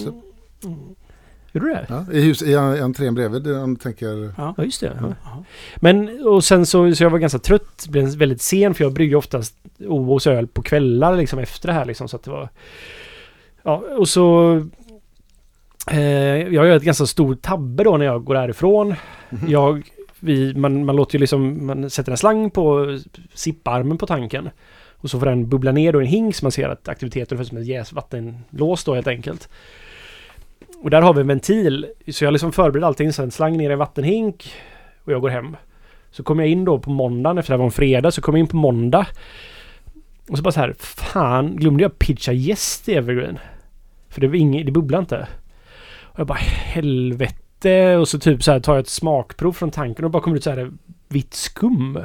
Gjorde 1.58 1.68
du 1.68 1.74
det? 1.74 1.86
Ja, 1.88 2.04
I, 2.12 2.20
hus, 2.20 2.42
I 2.42 2.54
entrén 2.54 3.14
bredvid 3.14 3.56
om 3.56 3.74
du 3.74 3.80
tänker... 3.80 4.32
Ja, 4.36 4.54
just 4.58 4.80
det. 4.80 4.98
Ja. 5.00 5.14
Ja. 5.24 5.44
Men 5.76 6.26
och 6.26 6.44
sen 6.44 6.66
så, 6.66 6.94
så 6.94 7.02
jag 7.04 7.10
var 7.10 7.18
ganska 7.18 7.38
trött, 7.38 7.86
blev 7.88 8.16
väldigt 8.16 8.42
sen 8.42 8.74
för 8.74 8.84
jag 8.84 8.92
brygger 8.92 9.16
oftast 9.16 9.54
OOs 9.78 10.26
öl 10.26 10.46
på 10.46 10.62
kvällar 10.62 11.16
liksom 11.16 11.38
efter 11.38 11.66
det 11.66 11.72
här 11.72 11.84
liksom 11.84 12.08
så 12.08 12.16
att 12.16 12.22
det 12.22 12.30
var... 12.30 12.48
Ja, 13.62 13.82
och 13.98 14.08
så... 14.08 14.56
Eh, 15.90 15.98
jag 16.36 16.66
gör 16.66 16.76
ett 16.76 16.82
ganska 16.82 17.06
stor 17.06 17.34
tabbe 17.34 17.84
då 17.84 17.96
när 17.96 18.06
jag 18.06 18.24
går 18.24 18.34
härifrån. 18.34 18.94
Mhm. 19.30 19.50
Jag 19.50 19.82
vi, 20.20 20.54
man, 20.54 20.84
man 20.84 20.96
låter 20.96 21.14
ju 21.14 21.20
liksom, 21.20 21.66
man 21.66 21.90
sätter 21.90 22.12
en 22.12 22.18
slang 22.18 22.50
på 22.50 22.98
sipparmen 23.34 23.98
på 23.98 24.06
tanken. 24.06 24.50
Och 24.96 25.10
så 25.10 25.18
får 25.18 25.26
den 25.26 25.48
bubbla 25.48 25.72
ner 25.72 25.92
då 25.92 26.02
i 26.02 26.04
en 26.04 26.10
hink 26.10 26.34
så 26.34 26.44
man 26.44 26.52
ser 26.52 26.68
att 26.68 26.88
aktiviteten 26.88 27.38
är 27.38 27.44
som 27.44 27.58
ett 27.58 27.66
jäsvattenlås 27.66 28.84
då 28.84 28.94
helt 28.94 29.06
enkelt. 29.06 29.48
Och 30.82 30.90
där 30.90 31.02
har 31.02 31.14
vi 31.14 31.20
en 31.20 31.26
ventil. 31.26 31.86
Så 32.08 32.24
jag 32.24 32.32
liksom 32.32 32.52
förbereder 32.52 32.86
allting, 32.86 33.12
Sen 33.12 33.30
slang 33.30 33.56
ner 33.56 33.70
i 33.70 33.72
en 33.72 33.78
vattenhink 33.78 34.52
och 35.04 35.12
jag 35.12 35.20
går 35.20 35.28
hem. 35.28 35.56
Så 36.10 36.22
kommer 36.22 36.42
jag 36.42 36.50
in 36.50 36.64
då 36.64 36.78
på 36.78 36.90
måndagen, 36.90 37.38
efter 37.38 37.52
det 37.52 37.54
här 37.54 37.58
var 37.58 37.64
en 37.64 37.70
fredag, 37.70 38.10
så 38.10 38.20
kommer 38.20 38.38
jag 38.38 38.44
in 38.44 38.48
på 38.48 38.56
måndag. 38.56 39.06
Och 40.28 40.36
så 40.36 40.42
bara 40.42 40.52
så 40.52 40.60
här, 40.60 40.74
fan, 40.78 41.56
glömde 41.56 41.82
jag 41.82 41.98
pitcha 41.98 42.32
gäst 42.32 42.88
i 42.88 42.94
Evergreen? 42.94 43.38
För 44.08 44.20
det, 44.20 44.28
var 44.28 44.34
inget, 44.34 44.66
det 44.66 44.72
bubblade 44.72 45.00
inte. 45.00 45.28
Och 46.02 46.20
jag 46.20 46.26
bara 46.26 46.38
helvete. 46.38 47.96
Och 47.96 48.08
så 48.08 48.18
typ 48.18 48.42
så 48.42 48.52
här 48.52 48.60
tar 48.60 48.74
jag 48.74 48.80
ett 48.80 48.88
smakprov 48.88 49.52
från 49.52 49.70
tanken 49.70 50.04
och 50.04 50.10
bara 50.10 50.22
kommer 50.22 50.36
ut 50.36 50.44
så 50.44 50.50
här 50.50 50.70
vitt 51.08 51.34
skum. 51.34 51.98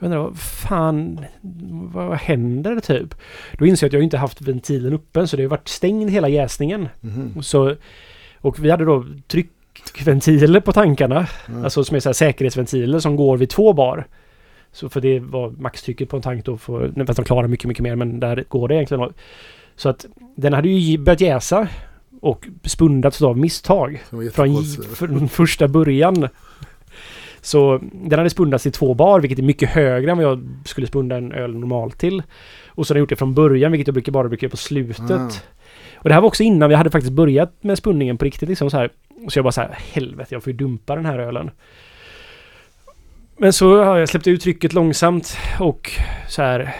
Jag 0.00 0.06
undrar 0.06 0.22
vad 0.22 0.38
fan, 0.38 1.24
vad, 1.92 2.06
vad 2.06 2.18
händer 2.18 2.80
typ? 2.80 3.14
Då 3.58 3.66
inser 3.66 3.86
jag 3.86 3.88
att 3.88 3.92
jag 3.92 4.02
inte 4.02 4.18
haft 4.18 4.40
ventilen 4.40 4.94
öppen 4.94 5.28
så 5.28 5.36
det 5.36 5.42
har 5.42 5.50
varit 5.50 5.68
stängd 5.68 6.10
hela 6.10 6.28
jäsningen. 6.28 6.88
Mhm. 7.00 7.32
Och 7.36 7.44
Så, 7.44 7.74
och 8.38 8.64
vi 8.64 8.70
hade 8.70 8.84
då 8.84 9.04
tryckventiler 9.28 10.60
på 10.60 10.72
tankarna. 10.72 11.26
Mm. 11.48 11.64
Alltså 11.64 11.84
som 11.84 11.96
är 11.96 12.00
så 12.00 12.08
här 12.08 12.14
säkerhetsventiler 12.14 12.98
som 12.98 13.16
går 13.16 13.36
vid 13.36 13.50
två 13.50 13.72
bar. 13.72 14.06
Så 14.72 14.88
för 14.88 15.00
det 15.00 15.20
var 15.20 15.50
maxtrycket 15.50 16.08
på 16.08 16.16
en 16.16 16.22
tank 16.22 16.44
då. 16.44 16.56
För, 16.56 17.04
fast 17.06 17.16
de 17.16 17.24
klarar 17.24 17.48
mycket, 17.48 17.68
mycket 17.68 17.82
mer. 17.82 17.96
Men 17.96 18.20
där 18.20 18.44
går 18.48 18.68
det 18.68 18.74
egentligen. 18.74 19.12
Så 19.76 19.88
att 19.88 20.06
den 20.36 20.52
hade 20.52 20.68
ju 20.68 20.98
börjat 20.98 21.20
jäsa. 21.20 21.68
Och 22.20 22.46
spundats 22.64 23.22
av 23.22 23.38
misstag. 23.38 24.02
Från, 24.32 24.64
från 24.94 25.28
första 25.28 25.68
början. 25.68 26.28
Så 27.40 27.80
den 27.92 28.18
hade 28.18 28.30
spundats 28.30 28.66
i 28.66 28.70
två 28.70 28.94
bar, 28.94 29.20
vilket 29.20 29.38
är 29.38 29.42
mycket 29.42 29.68
högre 29.68 30.10
än 30.10 30.16
vad 30.16 30.26
jag 30.26 30.48
skulle 30.64 30.86
spunda 30.86 31.16
en 31.16 31.32
öl 31.32 31.54
normalt 31.54 31.98
till. 31.98 32.22
Och 32.68 32.86
så 32.86 32.94
har 32.94 32.96
jag 32.96 33.00
gjort 33.00 33.08
det 33.08 33.16
från 33.16 33.34
början, 33.34 33.72
vilket 33.72 33.86
jag 33.86 33.94
brukar 33.94 34.12
bara 34.12 34.28
brukar 34.28 34.44
göra 34.44 34.50
på 34.50 34.56
slutet. 34.56 35.10
Ah. 35.10 35.30
Och 35.94 36.08
det 36.08 36.14
här 36.14 36.20
var 36.20 36.28
också 36.28 36.42
innan 36.42 36.68
vi 36.68 36.74
hade 36.74 36.90
faktiskt 36.90 37.12
börjat 37.12 37.52
med 37.60 37.78
spunningen 37.78 38.18
på 38.18 38.24
riktigt 38.24 38.48
liksom 38.48 38.70
så 38.70 38.76
här. 38.76 38.90
Så 39.28 39.38
jag 39.38 39.44
bara 39.44 39.52
så 39.52 39.60
här, 39.60 39.78
helvete, 39.92 40.34
jag 40.34 40.42
får 40.42 40.52
ju 40.52 40.56
dumpa 40.56 40.96
den 40.96 41.06
här 41.06 41.18
ölen. 41.18 41.50
Men 43.36 43.52
så 43.52 43.84
har 43.84 43.98
jag 43.98 44.08
släppt 44.08 44.26
ut 44.26 44.42
trycket 44.42 44.72
långsamt 44.72 45.36
och 45.60 45.90
så 46.28 46.42
här, 46.42 46.74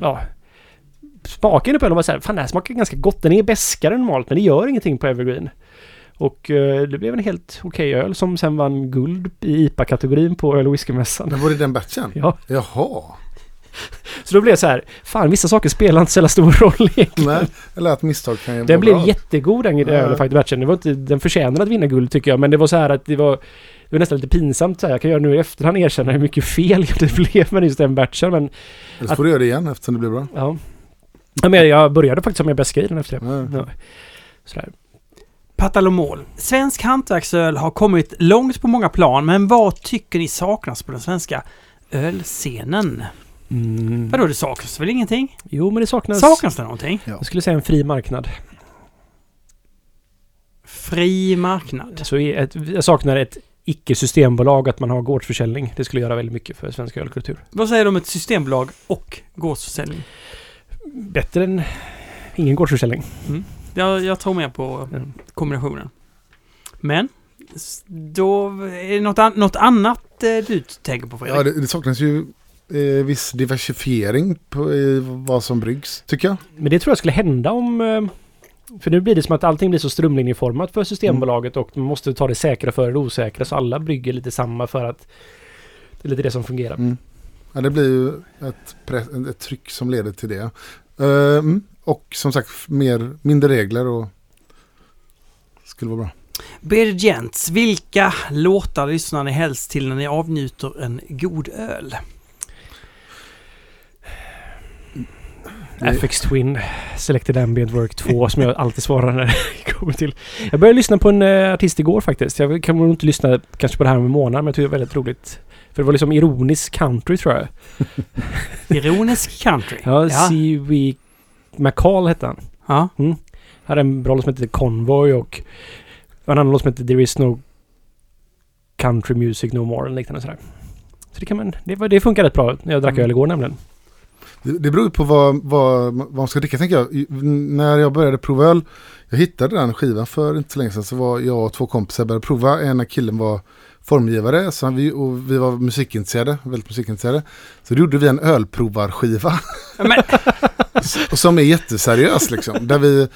ja. 0.00 0.20
Smaken 1.24 1.78
på 1.78 1.86
ölen 1.86 1.96
var 1.96 2.02
så 2.02 2.12
här, 2.12 2.20
fan 2.20 2.34
det 2.34 2.40
här 2.40 2.48
smakar 2.48 2.74
ganska 2.74 2.96
gott. 2.96 3.22
Den 3.22 3.32
är 3.32 3.42
beskare 3.42 3.94
än 3.94 4.00
normalt, 4.00 4.30
men 4.30 4.36
det 4.36 4.42
gör 4.42 4.66
ingenting 4.66 4.98
på 4.98 5.06
Evergreen. 5.06 5.50
Och 6.18 6.50
eh, 6.50 6.82
det 6.82 6.98
blev 6.98 7.14
en 7.14 7.18
helt 7.24 7.60
okej 7.64 7.94
öl 7.94 8.14
som 8.14 8.36
sen 8.36 8.56
vann 8.56 8.90
guld 8.90 9.30
i 9.40 9.64
IPA-kategorin 9.66 10.34
på 10.34 10.56
öl 10.56 10.66
och 10.66 10.72
whiskymässan. 10.72 11.28
Men 11.30 11.40
var 11.40 11.50
det 11.50 11.56
den 11.56 11.72
batchen? 11.72 12.12
Ja, 12.14 12.38
Jaha. 12.46 13.02
så 14.24 14.34
då 14.34 14.40
blev 14.40 14.52
det 14.52 14.56
så 14.56 14.66
här, 14.66 14.84
fan 15.04 15.30
vissa 15.30 15.48
saker 15.48 15.68
spelar 15.68 16.00
inte 16.00 16.12
så 16.12 16.18
jävla 16.18 16.28
stor 16.28 16.52
roll 16.52 16.88
egentligen. 16.96 17.30
Nej, 17.34 17.46
eller 17.76 17.90
att 17.90 18.02
misstag 18.02 18.38
kan 18.44 18.56
ju 18.56 18.64
Den 18.64 18.80
blev 18.80 18.94
bra. 18.94 19.06
jättegod 19.06 19.64
den 19.64 19.78
Ja. 19.78 19.86
ölen 19.88 20.16
faktiskt, 20.16 20.34
batchen. 20.34 20.60
Det 20.60 20.66
var 20.66 20.74
inte, 20.74 20.94
den 20.94 21.20
förtjänade 21.20 21.62
att 21.62 21.68
vinna 21.68 21.86
guld 21.86 22.10
tycker 22.10 22.30
jag, 22.30 22.40
men 22.40 22.50
det 22.50 22.56
var 22.56 22.66
så 22.66 22.76
här 22.76 22.90
att 22.90 23.04
det 23.04 23.16
var 23.16 23.30
det 23.90 23.96
var 23.96 23.98
nästan 23.98 24.18
lite 24.18 24.28
pinsamt 24.38 24.80
så 24.80 24.86
här. 24.86 24.94
Jag 24.94 25.00
kan 25.02 25.10
göra 25.10 25.20
nu 25.20 25.34
i 25.34 25.38
efterhand 25.38 25.76
erkänna 25.78 26.12
hur 26.12 26.18
mycket 26.18 26.44
fel 26.44 26.84
det 26.98 27.14
blev 27.16 27.52
med 27.52 27.64
just 27.64 27.78
den 27.78 27.94
batchen, 27.94 28.30
men 28.30 28.50
Eller 28.98 29.08
så 29.08 29.16
får 29.16 29.24
du 29.24 29.30
göra 29.30 29.38
det 29.38 29.44
igen 29.44 29.66
eftersom 29.68 29.94
det 29.94 30.00
blev 30.00 30.12
bra. 30.12 30.26
ja. 30.34 30.56
ja 31.42 31.48
men 31.48 31.68
jag 31.68 31.92
började 31.92 32.22
faktiskt 32.22 32.46
med 32.46 32.56
bäska 32.56 32.82
i 32.82 32.86
den 32.86 32.98
efter 32.98 33.20
det. 33.20 33.26
Ja. 33.26 33.58
Ja. 33.58 33.66
Sådär. 34.44 34.68
Patalomol. 35.58 36.24
Svensk 36.36 36.82
hantverksöl 36.82 37.56
har 37.56 37.70
kommit 37.70 38.14
långt 38.18 38.60
på 38.60 38.68
många 38.68 38.88
plan, 38.88 39.26
men 39.26 39.48
vad 39.48 39.82
tycker 39.82 40.18
ni 40.18 40.28
saknas 40.28 40.82
på 40.82 40.92
den 40.92 41.00
svenska 41.00 41.42
ölscenen? 41.90 43.02
Mm. 43.50 44.08
Vadå, 44.08 44.26
det 44.26 44.34
saknas 44.34 44.80
väl 44.80 44.88
ingenting? 44.88 45.36
Jo, 45.50 45.70
men 45.70 45.80
det 45.80 45.86
saknas... 45.86 46.20
Saknas 46.20 46.56
det 46.56 46.62
någonting? 46.62 47.00
Jag 47.04 47.26
skulle 47.26 47.42
säga 47.42 47.54
en 47.54 47.62
fri 47.62 47.84
marknad. 47.84 48.28
Fri 50.64 51.36
marknad. 51.36 52.00
Så 52.02 52.16
ett, 52.16 52.54
jag 52.54 52.84
saknar 52.84 53.16
ett 53.16 53.36
icke-systembolag, 53.64 54.68
att 54.68 54.80
man 54.80 54.90
har 54.90 55.02
gårdsförsäljning. 55.02 55.72
Det 55.76 55.84
skulle 55.84 56.02
göra 56.02 56.16
väldigt 56.16 56.32
mycket 56.32 56.56
för 56.56 56.70
svensk 56.70 56.96
ölkultur. 56.96 57.44
Vad 57.50 57.68
säger 57.68 57.84
du 57.84 57.88
om 57.88 57.96
ett 57.96 58.06
systembolag 58.06 58.70
och 58.86 59.20
gårdsförsäljning? 59.34 60.02
Bättre 60.92 61.44
än 61.44 61.62
ingen 62.36 62.56
gårdsförsäljning. 62.56 63.02
Jag, 63.74 64.04
jag 64.04 64.20
tror 64.20 64.34
mer 64.34 64.48
på 64.48 64.88
Mm. 64.92 65.12
kombinationen. 65.34 65.90
Men, 66.80 67.08
då 68.14 68.48
är 68.62 68.94
det 68.94 69.00
något, 69.00 69.18
an- 69.18 69.32
något 69.36 69.56
annat 69.56 70.22
eh, 70.22 70.44
du 70.46 70.60
tänker 70.82 71.06
på 71.08 71.18
Fredrik? 71.18 71.38
Ja, 71.38 71.42
det, 71.42 71.60
det 71.60 71.66
saknas 71.66 72.00
ju 72.00 72.26
eh, 72.70 73.04
viss 73.04 73.32
diversifiering 73.32 74.38
på 74.48 74.72
i 74.72 75.00
vad 75.04 75.44
som 75.44 75.60
bryggs, 75.60 76.02
tycker 76.06 76.28
jag. 76.28 76.36
Men 76.56 76.70
det 76.70 76.78
tror 76.78 76.90
jag 76.90 76.98
skulle 76.98 77.12
hända 77.12 77.50
om... 77.52 77.80
eh, 77.80 78.02
För 78.80 78.90
nu 78.90 79.00
blir 79.00 79.14
det 79.14 79.22
som 79.22 79.34
att 79.34 79.44
allting 79.44 79.70
blir 79.70 79.80
så 79.80 79.90
strömlinjeformat 79.90 80.72
för 80.72 80.84
Systembolaget 80.84 81.56
och 81.56 81.76
man 81.76 81.86
måste 81.86 82.14
ta 82.14 82.28
det 82.28 82.34
säkra 82.34 82.72
före 82.72 82.92
det 82.92 82.98
osäkra. 82.98 83.44
Så 83.44 83.56
alla 83.56 83.78
brygger 83.78 84.12
lite 84.12 84.30
samma 84.30 84.66
för 84.66 84.84
att 84.84 85.06
det 86.02 86.08
är 86.08 86.10
lite 86.10 86.22
det 86.22 86.30
som 86.30 86.44
fungerar. 86.44 86.74
Mm. 86.74 86.96
Ja, 87.52 87.60
det 87.60 87.70
blir 87.70 87.84
ju 87.84 88.08
ett, 88.48 88.76
ett 89.30 89.38
tryck 89.38 89.70
som 89.70 89.90
leder 89.90 90.12
till 90.12 90.28
det. 90.28 90.50
Eh, 91.00 91.38
mm. 91.38 91.62
Och 91.88 92.06
som 92.14 92.32
sagt, 92.32 92.48
mer, 92.66 93.16
mindre 93.22 93.48
regler 93.48 93.86
och 93.86 94.06
skulle 95.64 95.90
vara 95.90 96.00
bra. 96.00 96.10
Bearded 96.60 96.98
Gents, 97.00 97.50
vilka 97.50 98.14
låtar 98.30 98.86
lyssnar 98.86 99.24
ni 99.24 99.30
helst 99.30 99.70
till 99.70 99.88
när 99.88 99.96
ni 99.96 100.06
avnjuter 100.06 100.82
en 100.82 101.00
god 101.08 101.48
öl? 101.48 101.96
Det- 105.80 105.86
FX 105.86 106.20
Twin, 106.20 106.58
Selected 106.96 107.36
Ambient 107.36 107.70
Work 107.72 107.94
2 107.94 108.28
som 108.28 108.42
jag 108.42 108.56
alltid 108.56 108.82
svarar 108.84 109.12
när 109.12 109.26
det 109.64 109.72
kommer 109.72 109.92
till. 109.92 110.14
Jag 110.50 110.60
började 110.60 110.76
lyssna 110.76 110.98
på 110.98 111.08
en 111.08 111.22
eh, 111.22 111.52
artist 111.52 111.80
igår 111.80 112.00
faktiskt. 112.00 112.38
Jag 112.38 112.62
kan 112.62 112.76
nog 112.76 112.90
inte 112.90 113.06
lyssna 113.06 113.40
kanske 113.56 113.78
på 113.78 113.84
det 113.84 113.90
här 113.90 113.96
om 113.98 114.04
en 114.04 114.10
månad 114.10 114.44
men 114.44 114.46
jag 114.46 114.54
tycker 114.54 114.62
det 114.62 114.68
var 114.68 114.78
väldigt 114.78 114.96
roligt. 114.96 115.40
För 115.72 115.82
det 115.82 115.86
var 115.86 115.92
liksom 115.92 116.12
ironisk 116.12 116.72
country 116.72 117.16
tror 117.16 117.34
jag. 117.34 117.48
Ironisk 118.76 119.42
country. 119.42 119.78
Ja, 119.84 120.02
Ja. 120.02 120.28
C.V. 120.28 120.94
McCall 121.58 122.06
hette 122.06 122.26
han. 122.26 122.36
Ja. 122.66 122.88
hade 123.64 123.80
en 123.80 124.02
bra 124.02 124.14
låt 124.14 124.24
som 124.24 124.32
hette 124.34 124.46
Convoy 124.46 125.12
och 125.12 125.42
en 126.24 126.38
annan 126.38 126.52
låt 126.52 126.62
som 126.62 126.70
hette 126.72 126.84
There 126.86 127.02
is 127.02 127.18
no 127.18 127.40
country 128.76 129.14
music 129.14 129.52
no 129.52 129.64
more 129.64 129.86
eller 129.86 129.96
liknande 129.96 130.20
sådär. 130.20 130.36
Så 131.12 131.20
det 131.20 131.26
kan 131.26 131.36
man, 131.36 131.52
det, 131.64 131.88
det 131.88 132.00
funkar 132.00 132.24
rätt 132.24 132.32
bra 132.34 132.56
när 132.62 132.72
jag 132.72 132.82
drack 132.82 132.92
Mm. 132.92 133.04
öl 133.04 133.10
igår 133.10 133.26
nämligen. 133.26 133.54
Det, 134.42 134.58
det 134.58 134.70
beror 134.70 134.84
ju 134.84 134.90
på 134.90 135.04
vad, 135.04 135.40
vad, 135.44 135.94
vad 135.94 136.14
man 136.14 136.28
ska 136.28 136.40
dricka 136.40 136.58
tänker 136.58 136.76
jag. 136.76 137.06
När 137.32 137.78
jag 137.78 137.92
började 137.92 138.18
prova 138.18 138.44
öl, 138.44 138.60
jag 139.08 139.18
hittade 139.18 139.56
den 139.56 139.74
skivan 139.74 140.06
för 140.06 140.36
inte 140.36 140.52
så 140.52 140.58
länge 140.58 140.70
sedan, 140.70 140.82
så 140.82 140.96
var 140.96 141.20
jag 141.20 141.44
och 141.44 141.52
två 141.52 141.66
kompisar 141.66 142.04
började 142.04 142.26
prova. 142.26 142.62
Ena 142.62 142.84
killen 142.84 143.18
var 143.18 143.40
formgivare 143.88 144.52
så 144.52 144.70
vi, 144.70 144.92
och 144.92 145.30
vi 145.30 145.38
var 145.38 145.52
musikintresserade, 145.52 146.38
väldigt 146.42 146.68
musikintresserade. 146.68 147.22
Så 147.62 147.74
då 147.74 147.80
gjorde 147.80 147.98
vi 147.98 148.08
en 148.08 148.18
ölprovarskiva. 148.18 149.40
Men, 149.76 150.02
Och 151.10 151.18
som 151.18 151.38
är 151.38 151.42
jätteseriös 151.42 152.30
liksom. 152.30 152.66
Där 152.66 152.78
vi, 152.78 153.08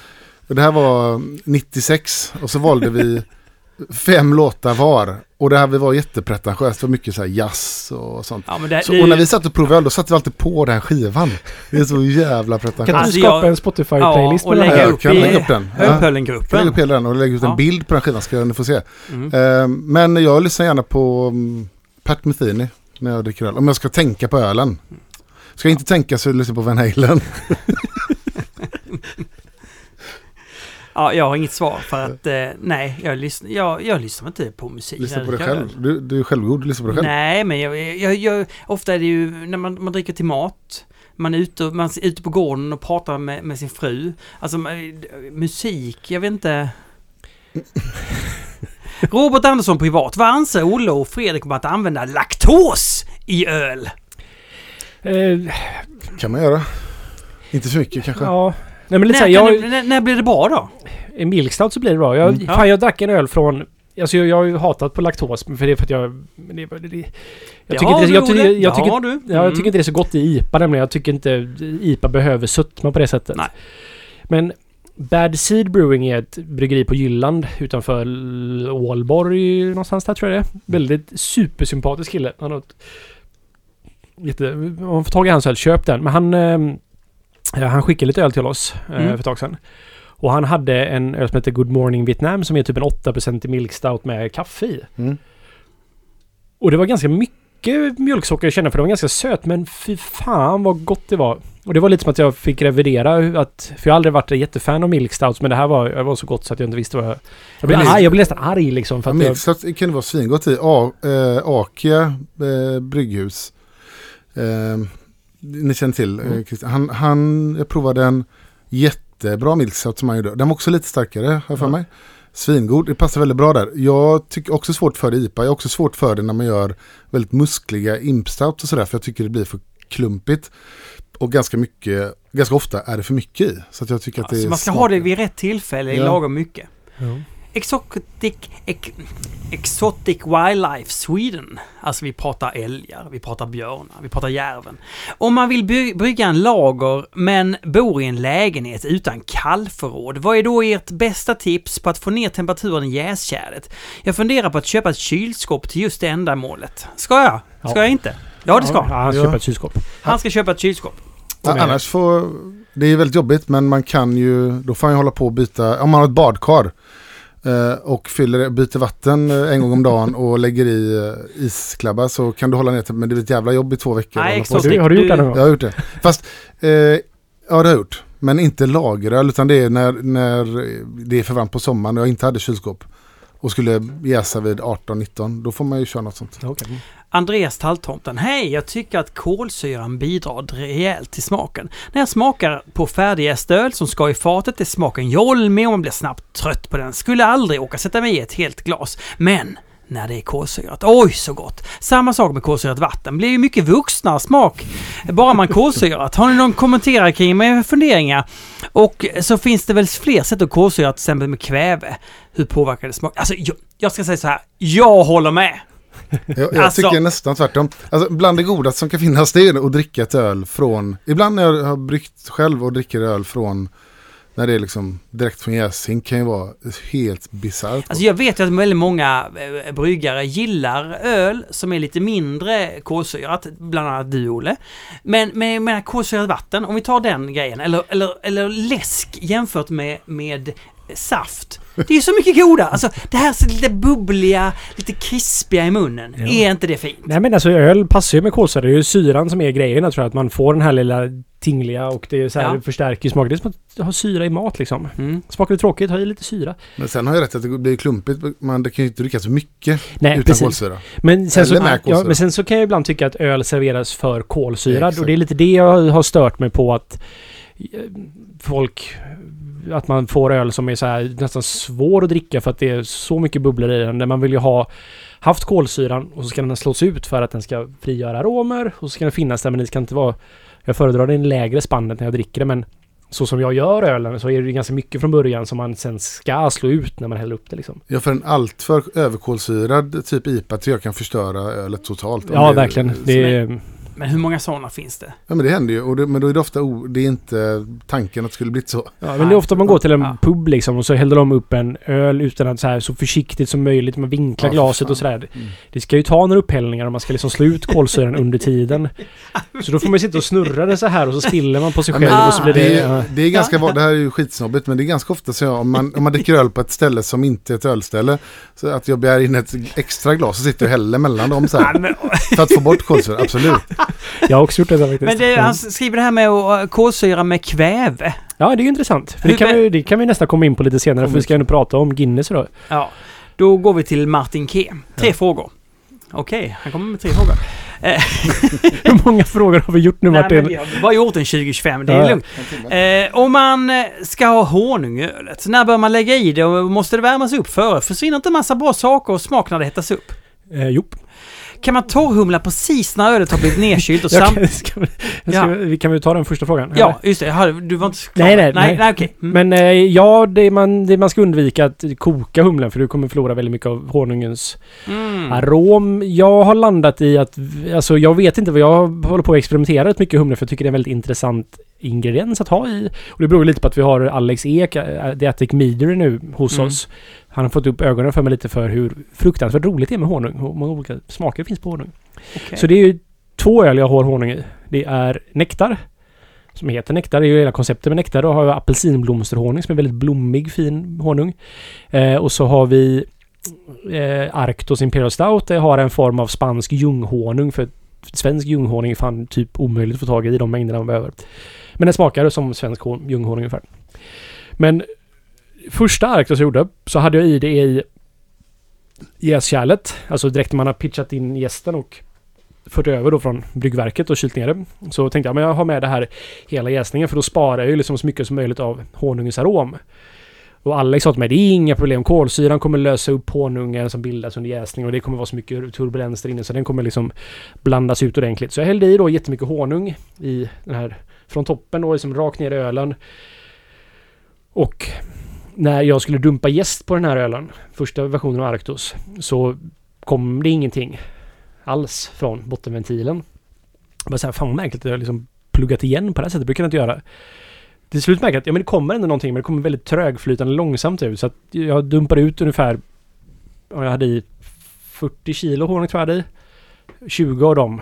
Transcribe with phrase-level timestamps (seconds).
[0.47, 3.23] det här var 96 och så valde vi
[3.93, 5.15] fem låtar var.
[5.37, 8.45] Och det här vi var jättepretentiöst, var mycket så här jazz och sånt.
[8.47, 10.37] ja, men det, Så, och när vi satt och provade öl, då satte vi alltid
[10.37, 11.31] på den skivan.
[11.71, 12.87] Det är så jävla Kan pretentiöst.
[12.87, 14.83] du Alltså, skapa jag- en Spotify-playlist Ja, och med den lägga här?
[14.83, 15.69] Jag upp kan i lägga upp den.
[15.77, 15.83] Ja.
[15.85, 17.49] Jag kan lägga upp hela den och lägga ut Ja.
[17.51, 18.81] en bild på den skivan ska ni få se.
[19.11, 19.33] Mm.
[19.61, 21.69] Eh, Men jag lyssnar gärna på mm,
[22.03, 22.67] Pat Metheny
[22.99, 23.57] när jag dricker öl.
[23.57, 24.77] Om jag ska tänka på ölen.
[25.55, 27.21] Ska jag inte tänka så lyssnar jag på Van Halen.
[30.95, 34.51] Ja, jag har inget svar för att eh, nej, jag lyssnar, jag, jag lyssnar inte
[34.51, 34.99] på musik.
[34.99, 35.69] Lyssna på dig själv.
[35.77, 37.07] Du, du är självgod, du lyssnar på dig själv.
[37.07, 40.85] Nej, men jag, jag, jag, ofta är det ju när man, man dricker till mat.
[41.15, 44.13] Man är, ute, man är ute på gården och pratar med, med sin fru.
[44.39, 44.57] Alltså
[45.31, 46.69] musik, jag vet inte.
[49.01, 50.17] Robert Andersson privat.
[50.17, 53.89] Vad anser Olle och Fredrik om att använda laktos i öl?
[55.01, 55.39] Eh,
[56.19, 56.61] kan man göra.
[57.51, 58.23] Inte så mycket kanske.
[58.23, 58.53] ja.
[58.93, 59.61] Nej men lite När, såhär, kan jag...
[59.63, 60.69] det, när, när blir det bra då?
[61.17, 62.17] En milkstout så blir det bra.
[62.17, 62.47] Jag, Mm.
[62.47, 63.65] fan, jag drack en öl från
[64.01, 66.25] Alltså jag, jag har ju hatat på laktos för det är för att jag...
[66.35, 67.05] Det, det, det,
[67.67, 69.21] jag tycker har inte, du, jag, tycker, jag, tycker, har du.
[69.27, 70.79] ja, jag tycker inte det är så gott i IPA nämligen.
[70.79, 71.47] Jag tycker inte
[71.81, 73.35] IPA behöver sötma på det sättet.
[73.37, 73.47] Nej.
[74.23, 74.53] Men
[74.95, 78.01] Bad Seed Brewing är ett bryggeri på Jylland utanför
[78.71, 80.59] Ålborg någonstans där tror jag det är.
[80.71, 82.33] Väldigt supersympatisk kille.
[82.39, 82.75] Han har ett
[84.17, 84.51] jätte...
[84.51, 86.03] Om man får tag i hans öl, köp den.
[86.03, 86.33] Men han...
[87.57, 89.07] Eh, han skickade lite öl till oss eh, Mm.
[89.07, 89.57] för ett tag sedan.
[90.05, 93.47] Och han hade en öl som heter Good Morning Vietnam som är typ en 8%
[93.47, 94.81] milk stout med kaffe i.
[94.95, 95.17] Mm.
[96.59, 99.97] Och det var ganska mycket mjölksocker jag kände för det var ganska söt men fy
[99.97, 101.37] fan vad gott det var.
[101.65, 103.73] Och det var lite som att jag fick revidera att...
[103.77, 106.03] För jag har aldrig varit en jättefan av milk stouts men det här var, det
[106.03, 107.15] var så gott så att jag inte visste vad jag...
[107.59, 110.01] Jag blev, arg, jag blev nästan arg liksom för Ja, att jag, kan det vara
[110.01, 110.57] svingott i.
[110.61, 112.01] A, eh, Akia
[112.39, 113.53] eh, brygghus.
[114.33, 114.87] Eh,
[115.43, 116.45] ni känner till eh, Mm.
[116.45, 116.71] Christian.
[116.71, 118.25] Han, han, jag provade en
[118.69, 120.35] jättebra milkstout som han gjorde.
[120.35, 121.69] Den var också lite starkare, har jag för Ja.
[121.71, 121.85] mig.
[122.33, 123.69] Svingod, det passar väldigt bra där.
[123.75, 125.41] Jag tycker också svårt för det IPA.
[125.43, 126.75] Jag har också svårt för det när man gör
[127.09, 128.85] väldigt muskliga impstout och sådär.
[128.85, 130.51] För jag tycker det blir för klumpigt.
[131.17, 133.57] Och ganska mycket, ganska ofta är det för mycket i.
[133.71, 134.77] Så att jag tycker att det är man ska smart.
[134.81, 136.03] ha det vid rätt tillfälle i Ja.
[136.05, 136.67] lagom mycket.
[136.97, 137.05] Ja.
[137.53, 138.33] Exotic,
[138.65, 138.89] ex,
[139.51, 141.59] exotic Wildlife Sweden.
[141.81, 144.77] Alltså vi pratar älgar, vi pratar björnar, vi pratar järven.
[145.17, 150.37] Om man vill by- brygga en lager men bor i en lägenhet utan kallförråd, vad
[150.37, 153.73] är då ert bästa tips på att få ner temperaturen i jäskärlet?
[154.03, 156.87] Jag funderar på att köpa ett kylskåp till just det ändamålet.
[156.95, 157.39] Ska jag?
[157.69, 157.81] Ska Ja.
[157.83, 158.15] jag inte?
[158.43, 158.77] Ja, det ska.
[158.77, 159.23] Ja, han Ja.
[159.23, 159.73] köper ett kylskåp.
[160.01, 160.93] Han ska köpa ett kylskåp.
[161.41, 162.31] Ja, annars får,
[162.73, 165.31] det är väldigt jobbigt men man kan ju, då får man ju hålla på och
[165.31, 166.71] byta, om man har ett badkar
[167.83, 172.31] och fyller, byter vatten eh, en gång om dagen och lägger i eh, isklabbar så
[172.31, 174.21] kan du hålla ner till, men det blir ett jävla jobb i två veckor.
[174.21, 174.63] Nej, exakt.
[174.63, 175.41] du, har du gjort det någon Jag gång?
[175.43, 175.73] har gjort det.
[176.01, 176.25] Fast,
[176.59, 176.99] eh, ja
[177.47, 178.03] det har jag gjort.
[178.19, 180.45] Men inte lageröl utan det är när, när
[181.05, 182.83] det är för varmt på sommaren och jag inte hade kylskåp.
[183.39, 186.39] Och skulle jäsa vid 18-19, då får man ju köra något sånt.
[186.43, 186.81] Okej.
[187.15, 188.17] Andreas Talltomten.
[188.17, 191.69] Hej, jag tycker att kolsyran bidrar rejält till smaken.
[191.91, 195.81] När jag smakar på färdigjäst öl som ska i fatet är smaken jolmig och man
[195.81, 196.93] blir snabbt trött på den.
[196.93, 198.97] Skulle aldrig åka sätta mig i ett helt glas.
[199.17, 201.67] Men när det är kolsyrat, oj så gott!
[201.79, 204.65] Samma sak med kolsyrat vatten, blir ju mycket vuxnare smak
[205.03, 206.15] bara man kolsyrat.
[206.15, 208.29] Har ni någon kommentar kring med funderingar?
[208.71, 211.95] Och så finns det väl fler sätt att kolsyra, till exempel med kväve.
[212.31, 213.13] Hur påverkar det smak?
[213.15, 214.41] Alltså, jag, jag ska säga så här.
[214.57, 215.59] Jag håller med!
[216.25, 217.69] Jag, jag Alltså- tycker nästan tvärtom.
[217.89, 221.35] Alltså, bland det godaste som kan finnas det är att dricka ett öl från, ibland
[221.35, 223.69] när jag har bryggt själv och dricker öl från,
[224.35, 226.49] när det är liksom direkt från jäsning kan ju vara
[226.91, 227.85] helt bisarrt.
[227.87, 229.31] Alltså jag vet ju att väldigt många
[229.65, 234.55] eh, bryggare gillar öl som är lite mindre kolsyrat, bland annat du Olle.
[235.03, 239.69] Men med, med kolsyrat vatten, om vi tar den grejen, eller, eller, eller läsk jämfört
[239.69, 240.51] med, med
[240.93, 241.59] saft.
[241.75, 242.65] Det är så mycket goda!
[242.67, 246.15] Alltså det här så lite bubbliga, lite krispiga i munnen.
[246.17, 246.27] Ja.
[246.27, 246.99] Är inte det fint?
[247.05, 248.61] Nej men alltså öl passar ju med kolsyra.
[248.61, 249.83] Det är ju syran som är grejen.
[249.83, 251.01] Jag tror att man får den här lilla
[251.39, 252.53] tingliga och det är så här, Ja.
[252.53, 253.29] det förstärker smaken.
[253.29, 254.87] Det är som att ha syra i mat liksom.
[254.97, 255.21] Mm.
[255.29, 256.55] Smakar det tråkigt, ha i lite syra.
[256.75, 259.19] Men sen har jag rätt att det blir klumpigt, man det kan ju inte dricka
[259.19, 260.43] så mycket Nej, utan precis.
[260.43, 260.77] kolsyra.
[260.97, 262.07] Men sen, så, med ja, kolsyra.
[262.07, 264.77] men sen så kan jag ibland tycka att öl serveras för kolsyrad.
[264.89, 264.99] Exakt.
[264.99, 266.99] Och det är lite det jag har stört mig på att
[267.59, 267.79] eh,
[268.39, 268.95] folk...
[269.71, 272.69] Att man får öl som är så här nästan svår att dricka för att det
[272.69, 273.97] är så mycket bubblor i den.
[273.97, 274.67] Där man vill ju ha
[275.19, 278.91] haft kolsyran och så ska den slås ut för att den ska frigöra aromer och
[278.91, 280.15] så ska den finnas där men det ska inte vara...
[280.65, 282.65] Jag föredrar den lägre spannet när jag dricker det men
[283.09, 285.99] så som jag gör ölen så är det ganska mycket från början som man sen
[285.99, 287.81] ska slå ut när man häller upp det liksom.
[287.87, 292.25] Ja, för en alltför överkolsyrad typ IPA tror jag kan förstöra ölet totalt.
[292.33, 292.91] Ja, verkligen.
[293.05, 293.59] Det är,
[293.95, 295.13] Men hur många sådana finns det?
[295.27, 295.81] Ja, men det händer ju.
[295.81, 298.51] Och det, men då är det ofta, o, det är inte tanken att det skulle
[298.51, 298.89] blivit så.
[298.99, 300.17] Ja, men det är ofta man går till en Ja.
[300.21, 303.49] pub liksom och så häller de upp en öl utan att så här så försiktigt
[303.49, 303.97] som möjligt.
[303.97, 304.91] Man vinklar Ja, glaset fan.
[304.91, 305.27] och sådär.
[305.33, 305.47] Mm.
[305.71, 308.89] Det ska ju ta några upphällningar och man ska liksom slå ut kolsyran under tiden.
[309.61, 311.83] Så då får man sitta och snurra det så här och så spiller man på
[311.83, 312.79] sig Ja, själv men och så blir det, det...
[312.79, 313.03] är, ja.
[313.15, 315.53] det är ganska, det här är ju skitsnobbigt men det är ganska ofta så jag,
[315.59, 318.17] om man, om man dricker öl på ett ställe som inte är ett ölställe.
[318.55, 321.57] Så att jag begär in ett extra glas och sitter och häller mellan dem så
[321.57, 321.95] här.
[322.35, 323.61] För att få bort kolsyra, absolut.
[324.29, 325.01] Jag har också gjort det faktiskt.
[325.01, 328.13] men det, han skriver det här med eh, kolsyra med kväve.
[328.37, 329.11] Ja, det är ju intressant.
[329.21, 331.21] För det kan, vi, det kan vi nästan komma in på lite senare för vi
[331.21, 332.47] ska nu prata om Guinness idag.
[332.67, 332.89] Ja,
[333.35, 334.59] då går vi till Martin K.
[334.95, 335.13] Tre Ja.
[335.13, 335.51] frågor.
[336.11, 337.33] Okej, han kommer med tre frågor.
[337.85, 338.01] Eh,
[338.83, 340.37] Hur många frågor har vi gjort nu nej, Martin?
[340.37, 342.09] men vi har bara gjort en 2025, det är Ja.
[342.09, 342.25] lugnt.
[343.13, 346.43] Eh, om man eh, ska ha honung i ölet, när bör man lägga i det
[346.43, 347.81] och måste det värmas upp före?
[347.81, 350.11] Försvinner inte en massa bra saker och smak när det hettas upp?
[350.53, 350.83] Eh, jo.
[351.63, 354.35] Kan man torrhumla precis när ölet har blivit nedkylt och sam...
[354.35, 355.45] kan, ska, vi- ska, Ja.
[355.47, 356.73] vi- kan vi ta den första frågan?
[356.75, 357.31] Ja, just det.
[357.31, 358.25] Hade- Du var inte klar.
[358.25, 358.67] Nej, nej, nej.
[358.67, 358.77] nej.
[358.77, 359.13] nej okej.
[359.21, 359.47] Mm.
[359.49, 363.07] Men eh, ja, det man, det man ska undvika att koka humlen för du kommer
[363.07, 364.57] förlora väldigt mycket av honungens
[364.87, 365.31] Mm.
[365.31, 366.01] arom.
[366.05, 367.37] Jag har landat i att,
[367.75, 370.49] alltså jag vet inte vad jag håller på att experimentera rätt mycket humle för jag
[370.49, 371.47] tycker det är en väldigt intressant
[371.83, 372.89] ingrediens att ha i.
[373.11, 376.19] Och det beror lite på att vi har Alex Ek, eh, The Attic Meadery nu
[376.35, 376.67] hos Mm.
[376.67, 376.87] oss.
[377.27, 380.09] Han har fått upp ögonen för mig lite för hur fruktansvärt roligt det är med
[380.09, 380.33] honung.
[380.33, 381.91] Hur många olika smaker det finns på honung.
[382.35, 382.57] Okej.
[382.57, 382.99] Så det är ju
[383.35, 384.43] två öl jag har honung i.
[384.69, 385.77] Det är nektar.
[386.53, 387.21] Som heter nektar.
[387.21, 388.21] Det är ju hela konceptet med nektar.
[388.21, 391.33] Då har jag apelsinblomsterhonung som är väldigt blommig, fin honung.
[391.89, 393.05] Eh, och så har vi
[393.91, 395.47] eh, Arctos Imperial Stout.
[395.47, 397.51] Det har en form av spansk ljunghonung.
[397.51, 397.67] För
[398.13, 401.11] svensk ljunghonung är fan typ omöjligt att få tag i i de mängderna man behöver.
[401.73, 403.61] Men den smakar som svensk ljunghonung ungefär.
[404.51, 404.83] Men
[405.71, 407.83] första Arctos alltså, jag gjorde så hade jag i det i
[409.19, 409.95] jäskärlet.
[410.07, 412.03] Alltså direkt när man har pitchat in jästen och
[412.65, 414.65] fört över då från bryggverket och kylt ner det.
[414.91, 416.09] Så tänkte jag men jag har med det här
[416.49, 419.75] hela jäsningen för då sparar jag ju liksom så mycket som möjligt av honungens arom.
[420.63, 422.03] Och Alex sa till mig det är inga problem.
[422.03, 425.73] Kolsyran kommer lösa upp honungen som bildas under jäsning och det kommer vara så mycket
[425.73, 427.11] turbulens där inne så den kommer liksom
[427.61, 428.51] blandas ut ordentligt.
[428.51, 430.97] Så jag hällde i då jättemycket honung i den här
[431.27, 432.95] från toppen då liksom rakt ner i ölen.
[434.53, 434.89] Och
[435.55, 439.57] när jag skulle dumpa jäst på den här ölen, första versionen av Arctos, så
[439.99, 440.99] kom det ingenting
[441.63, 443.23] alls från bottenventilen.
[444.03, 446.29] Jag bara så här, fan vad märkligt att jag liksom pluggat igen på det här
[446.29, 446.41] sättet.
[446.41, 447.01] Det brukar jag inte göra.
[447.89, 449.85] Till slut märker jag att ja, men det kommer ändå någonting men det kommer väldigt
[449.85, 451.19] trögflytande långsamt ut.
[451.19, 452.79] Så att jag dumpar ut ungefär,
[453.69, 454.23] om jag hade i
[454.81, 456.23] 40 kilo honung tror jag hade i.
[457.07, 457.81] 20 av dem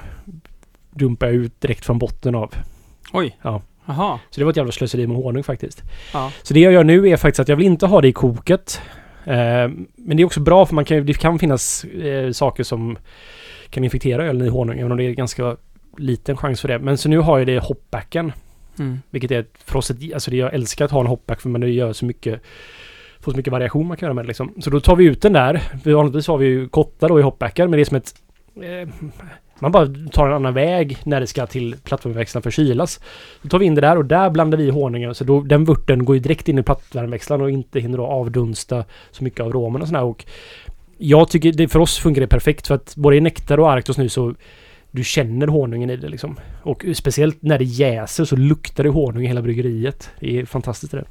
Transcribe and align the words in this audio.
dumpar 0.89 1.27
jag 1.27 1.35
ut 1.35 1.61
direkt 1.61 1.85
från 1.85 1.99
botten 1.99 2.35
av. 2.35 2.53
Oj. 3.14 3.38
Ja. 3.42 3.62
Jaha. 3.86 4.20
Så 4.30 4.40
det 4.40 4.44
var 4.46 4.52
ett 4.52 4.58
jävla 4.58 4.72
slöseri 4.72 5.08
med 5.08 5.18
honung 5.18 5.44
faktiskt. 5.44 5.82
Ja. 6.14 6.32
Så 6.44 6.54
det 6.54 6.60
jag 6.60 6.74
gör 6.74 6.84
nu 6.84 7.10
är 7.10 7.18
faktiskt 7.18 7.40
att 7.40 7.48
jag 7.48 7.56
vill 7.56 7.66
inte 7.66 7.86
ha 7.86 8.02
det 8.02 8.08
i 8.08 8.14
koket. 8.14 8.82
Eh, 9.26 9.34
men 9.96 10.18
det 10.18 10.22
är 10.22 10.26
också 10.26 10.40
bra 10.40 10.66
för 10.66 10.76
man 10.76 10.86
kan, 10.86 11.06
det 11.06 11.14
kan 11.14 11.40
finnas 11.40 11.84
eh, 11.84 12.32
saker 12.32 12.64
som 12.64 12.98
kan 13.70 13.84
infektera 13.84 14.26
ölen 14.26 14.48
i 14.48 14.50
honung, 14.50 14.80
även 14.80 14.92
om 14.92 14.98
det 14.98 15.04
är 15.04 15.12
ganska 15.12 15.58
liten 15.98 16.38
chans 16.38 16.62
för 16.62 16.68
det. 16.68 16.80
Men 16.80 16.98
så 16.98 17.10
nu 17.10 17.18
har 17.18 17.38
jag 17.38 17.48
det 17.48 17.54
i 17.54 17.58
hopbacken, 17.60 18.32
Mm. 18.80 19.00
vilket 19.10 19.32
är 19.32 19.40
ett, 19.40 19.54
för 19.66 19.78
oss 19.78 19.92
ett, 19.92 20.14
alltså 20.14 20.32
det, 20.32 20.38
jag 20.38 20.54
älskar 20.54 20.86
att 20.86 20.92
ha 20.92 21.02
en 21.02 21.08
hopback 21.08 21.42
för 21.42 21.50
man 21.50 21.62
det 21.62 21.70
gör 21.70 21.94
så 21.94 22.06
mycket 22.06 22.42
Får 23.20 23.32
så 23.32 23.38
mycket 23.38 23.52
variation 23.54 23.88
man 23.88 23.98
kan 23.98 24.08
göra 24.08 24.14
med 24.14 24.26
liksom. 24.28 24.54
Så 24.60 24.70
då 24.70 24.80
tar 24.80 24.96
vi 24.96 25.06
ut 25.06 25.22
den 25.22 25.34
där. 25.34 25.62
Vanligtvis 25.86 26.28
har 26.28 26.38
vi 26.38 26.46
ju 26.46 26.70
kottar 26.70 27.10
då 27.10 27.20
i 27.20 27.24
hopbackar, 27.24 27.68
men 27.68 27.78
det 27.78 27.82
är 27.82 27.86
som 27.86 27.98
ett 27.98 28.14
eh, 28.56 28.90
man 29.62 29.72
bara 29.72 29.88
tar 30.12 30.28
en 30.28 30.34
annan 30.34 30.54
väg 30.54 30.98
när 31.04 31.20
det 31.20 31.28
ska 31.28 31.46
till 31.46 31.76
plattformväxlaren 31.84 32.44
för 32.44 32.52
kylas. 32.52 33.00
Då 33.42 33.50
tar 33.50 33.60
vi 33.60 33.66
in 33.66 33.76
det 33.76 33.82
där 33.82 33.98
och 33.98 34.06
där 34.06 34.30
blandar 34.30 34.58
vi 34.58 34.64
i 34.64 34.70
honungen. 34.70 35.16
Så 35.16 35.24
då, 35.24 35.42
den 35.42 35.66
vörten 35.66 36.06
går 36.06 36.16
ju 36.16 36.20
direkt 36.20 36.50
in 36.50 36.60
i 36.60 36.64
plattvärmeväxlaren 36.64 37.42
och 37.42 37.52
inte 37.52 37.80
hinner 37.80 37.98
då 37.98 38.06
avdunsta 38.06 38.86
så 39.12 39.24
mycket 39.24 39.40
av 39.40 39.52
romen 39.52 39.82
och 39.82 39.88
sådär. 39.88 40.04
Och 40.04 40.26
jag 40.98 41.30
tycker 41.30 41.52
det, 41.52 41.68
för 41.68 41.80
oss 41.80 42.00
funkar 42.00 42.22
det 42.22 42.28
perfekt 42.28 42.68
för 42.68 42.76
att 42.76 42.96
både 42.96 43.16
i 43.16 43.22
nektar 43.22 43.58
och 43.58 43.72
arktos 43.72 43.98
nu 43.98 44.10
så 44.10 44.36
du 44.92 45.04
känner 45.04 45.48
honungen 45.48 45.90
i 45.90 45.96
det 45.96 46.10
liksom. 46.10 46.40
Och 46.64 46.86
speciellt 46.94 47.42
när 47.42 47.60
det 47.60 47.66
jäser 47.66 48.26
så 48.26 48.36
luktar 48.36 48.84
det 48.84 48.90
honung 48.90 49.24
i 49.24 49.28
hela 49.28 49.42
bryggeriet. 49.42 50.10
Det 50.20 50.40
är 50.40 50.46
fantastiskt 50.46 50.92
det 50.92 50.98
där. 50.98 51.08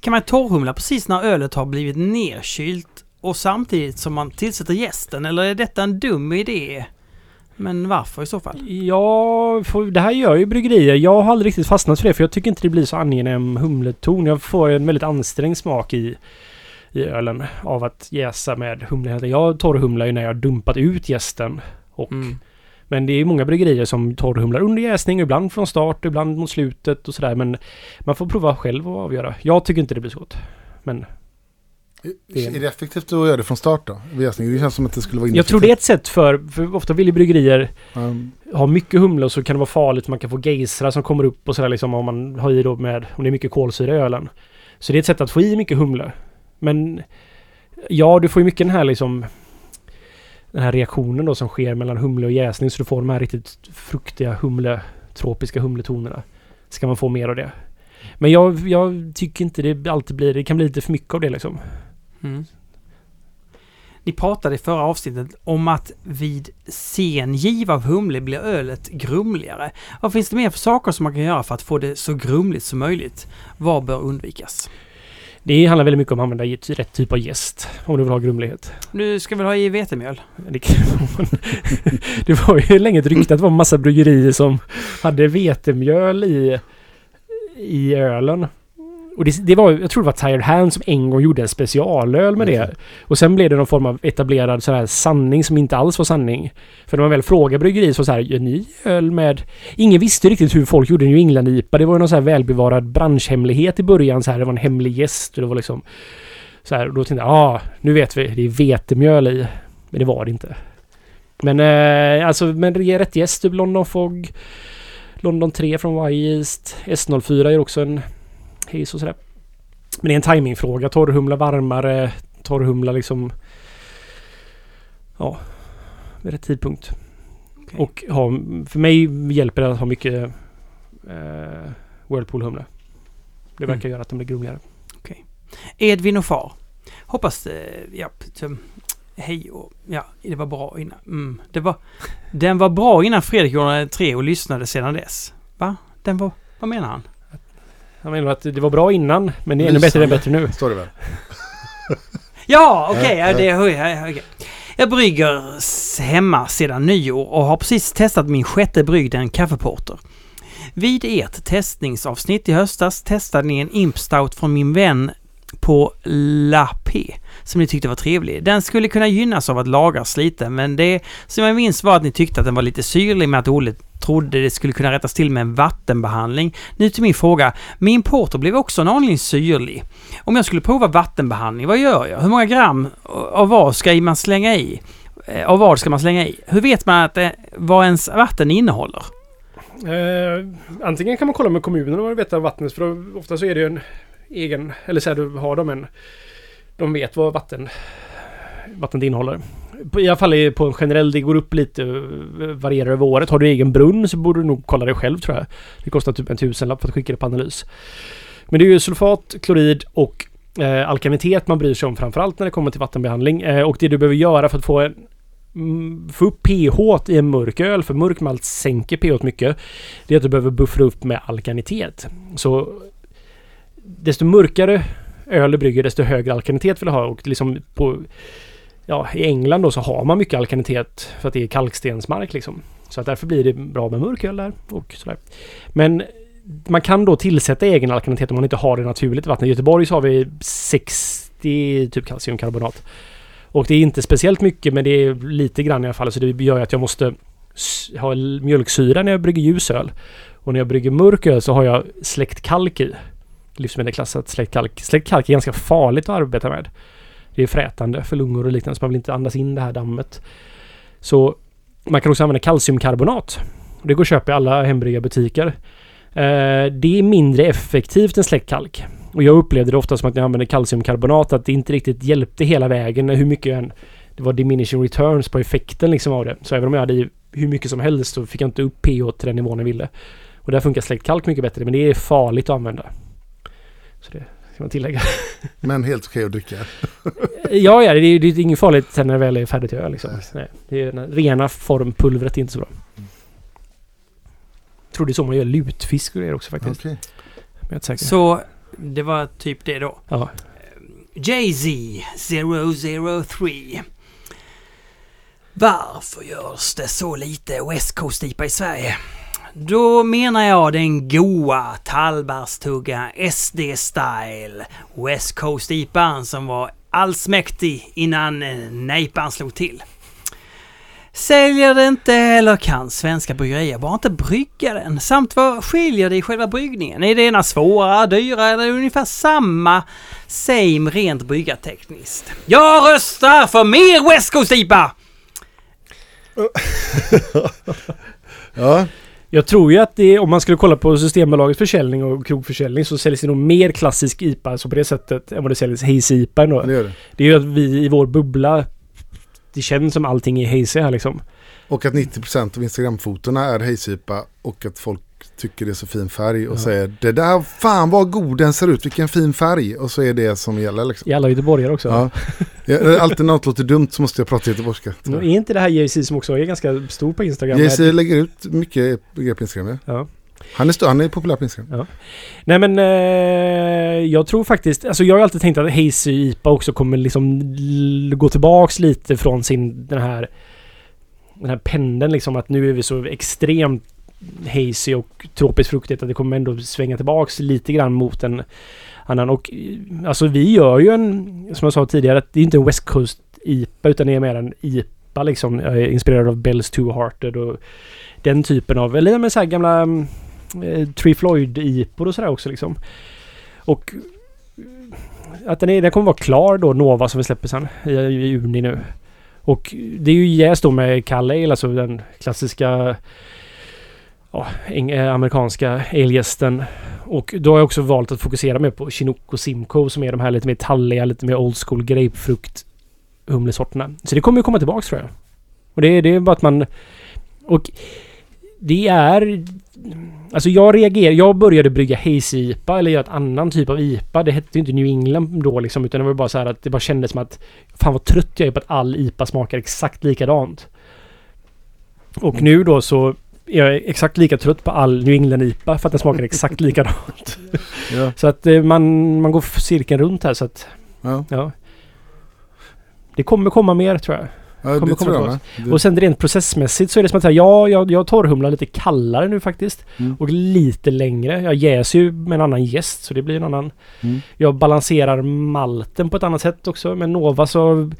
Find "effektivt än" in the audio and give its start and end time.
267.46-268.24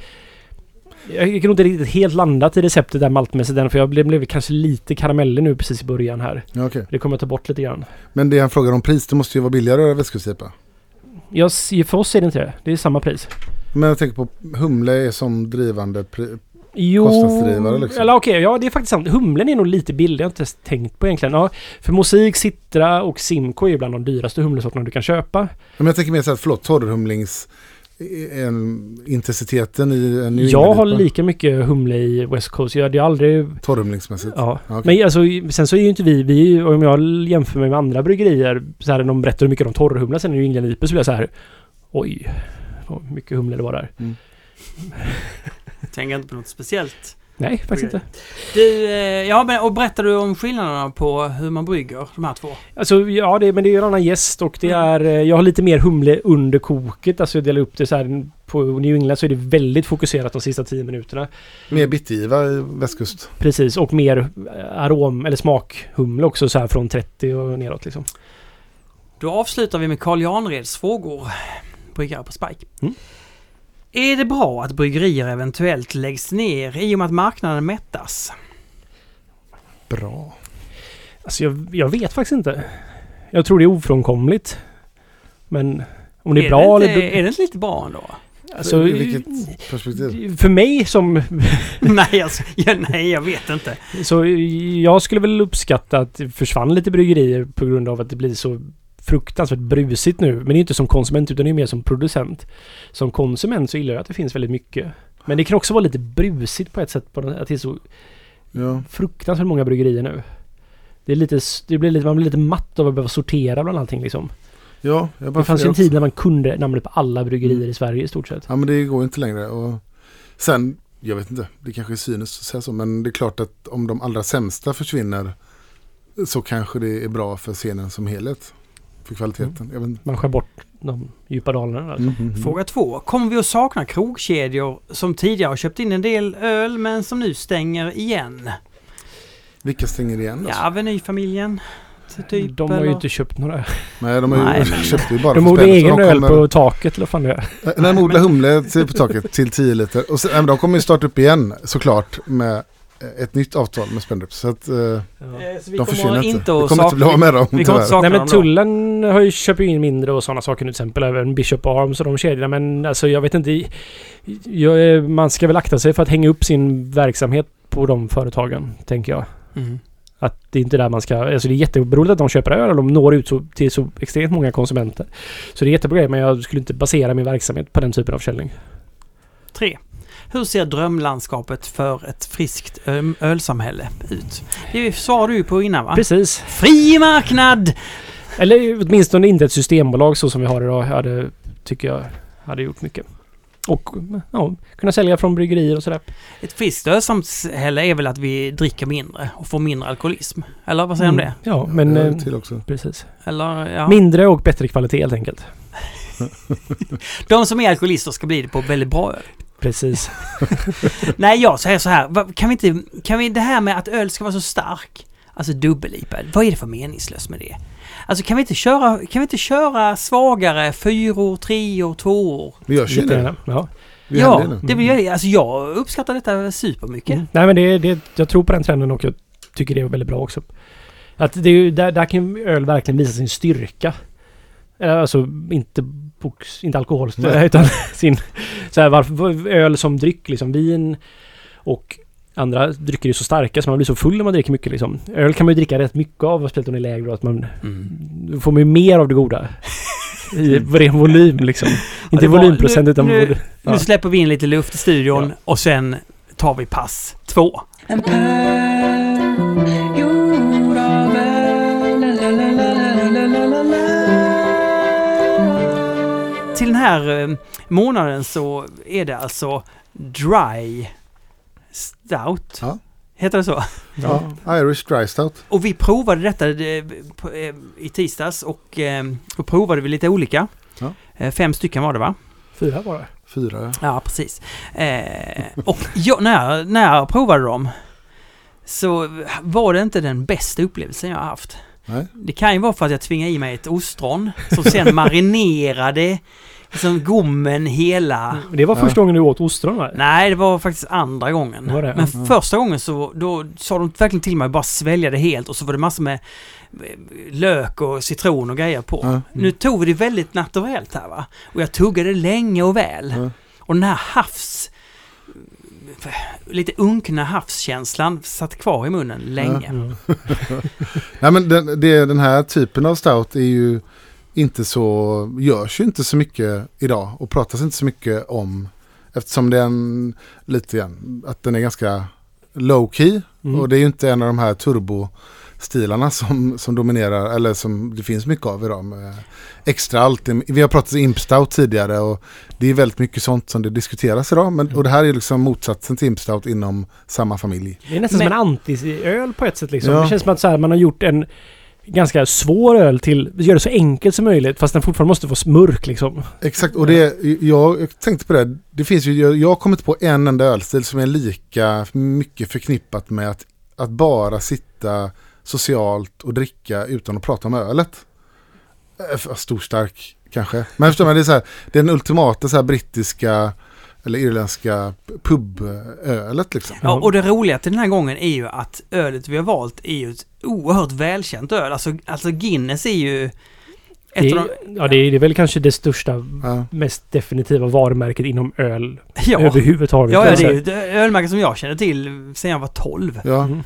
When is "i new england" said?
40.34-40.66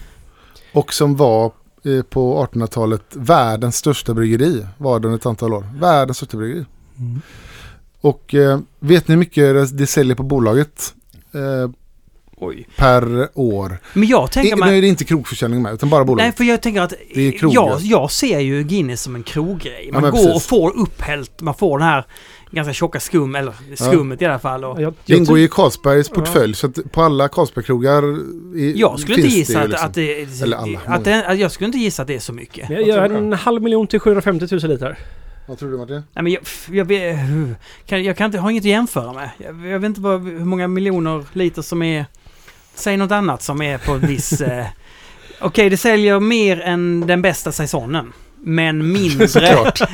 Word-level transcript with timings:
Och 0.72 0.94
som 0.94 1.16
var 1.16 1.44
eh, 1.84 2.02
på 2.02 2.46
1800-talet 2.52 3.02
världens 3.12 3.76
största 3.76 4.14
bryggeri. 4.14 4.66
Var 4.78 5.00
det 5.00 5.06
under 5.08 5.18
ett 5.18 5.26
antal 5.26 5.54
år. 5.54 5.64
Världens 5.80 6.16
största 6.16 6.36
bryggeri. 6.36 6.64
Mm. 6.98 7.20
Och 8.02 8.34
eh, 8.34 8.60
vet 8.80 9.08
ni 9.08 9.12
hur 9.12 9.18
mycket 9.18 9.54
det, 9.54 9.66
det 9.66 9.86
säljer 9.86 10.16
på 10.16 10.22
bolaget 10.22 10.94
eh, 11.34 11.70
Oj. 12.36 12.68
per 12.76 13.28
år? 13.34 13.78
Men 13.92 14.08
jag 14.08 14.28
I, 14.28 14.32
tänker 14.32 14.56
Nu 14.56 14.78
är 14.78 14.82
det 14.82 14.88
inte 14.88 15.04
krogförsäljning 15.04 15.62
med 15.62 15.74
utan 15.74 15.90
bara 15.90 16.00
Nej, 16.00 16.06
bolaget. 16.06 16.36
för 16.36 16.44
jag 16.44 16.62
tänker 16.62 16.80
att 16.80 16.94
Det 17.14 17.28
är 17.28 17.54
jag, 17.54 17.80
jag 17.80 18.10
ser 18.10 18.40
ju 18.40 18.62
Guinness 18.62 19.02
som 19.02 19.14
en 19.14 19.22
kroggrej. 19.22 19.90
Man 19.92 20.02
men 20.02 20.10
går 20.10 20.18
precis. 20.18 20.34
och 20.36 20.42
får 20.42 20.76
upphällt, 20.76 21.40
man 21.40 21.54
får 21.54 21.78
den 21.78 21.88
här 21.88 22.06
ganska 22.50 22.72
tjocka 22.72 23.00
skum, 23.00 23.34
eller 23.34 23.54
skummet 23.76 24.22
i 24.22 24.26
alla 24.26 24.38
fall. 24.38 24.64
Och 24.64 24.82
Jag, 24.82 24.92
det 24.92 24.98
jag, 25.12 25.16
ingår 25.16 25.26
tror- 25.26 25.38
i 25.38 25.48
Carlsbergs 25.48 26.08
portfölj 26.08 26.54
så 26.54 26.66
att 26.66 26.92
på 26.92 27.02
alla 27.02 27.28
Carlsbergkrogar 27.28 28.02
i, 28.56 28.74
jag 28.76 29.00
skulle 29.00 29.16
inte 29.16 29.28
finns 29.28 29.48
gissa 29.48 29.52
ju 29.52 29.58
att, 29.58 29.70
liksom. 29.70 29.86
att 29.88 29.94
det... 29.94 30.42
Eller 30.42 30.56
alla, 30.56 30.80
att 30.86 31.04
det 31.04 31.26
att 31.26 31.38
jag 31.38 31.52
skulle 31.52 31.66
inte 31.66 31.78
gissa 31.78 32.02
att 32.02 32.08
det 32.08 32.14
är 32.14 32.18
så 32.20 32.32
mycket. 32.32 32.70
jag 32.70 32.82
gör 32.82 33.10
en 33.10 33.32
halv 33.32 33.62
miljon 33.62 33.86
till 33.86 34.00
750 34.00 34.46
000 34.50 34.60
liter. 34.60 34.98
Vad 35.46 35.58
tror 35.58 35.70
du 35.70 35.78
Martin? 35.78 36.02
Nej 36.12 36.22
men 36.22 36.32
jag, 36.32 36.42
jag, 36.70 36.84
vet- 36.84 37.18
kan, 37.86 38.04
jag 38.04 38.16
kan 38.16 38.26
inte, 38.26 38.38
har 38.38 38.50
inget 38.50 38.60
att 38.62 38.64
jämföra 38.66 39.12
med. 39.12 39.30
Jag, 39.38 39.66
jag 39.66 39.78
vet 39.78 39.88
inte 39.88 40.00
vad, 40.00 40.22
hur 40.22 40.44
många 40.44 40.68
miljoner 40.68 41.24
liter 41.32 41.62
som 41.62 41.82
är... 41.82 42.06
Säg 42.74 42.96
något 42.96 43.12
annat 43.12 43.42
som 43.42 43.62
är 43.62 43.78
på 43.78 43.92
en 43.92 44.00
viss... 44.00 44.40
Eh, 44.40 44.66
Okej, 45.40 45.70
det 45.70 45.76
säljer 45.76 46.20
mer 46.20 46.60
än 46.60 47.06
den 47.06 47.22
bästa 47.22 47.52
säsongen. 47.52 48.12
Men 48.36 48.92
mindre... 48.92 49.28
Såklart. 49.28 49.80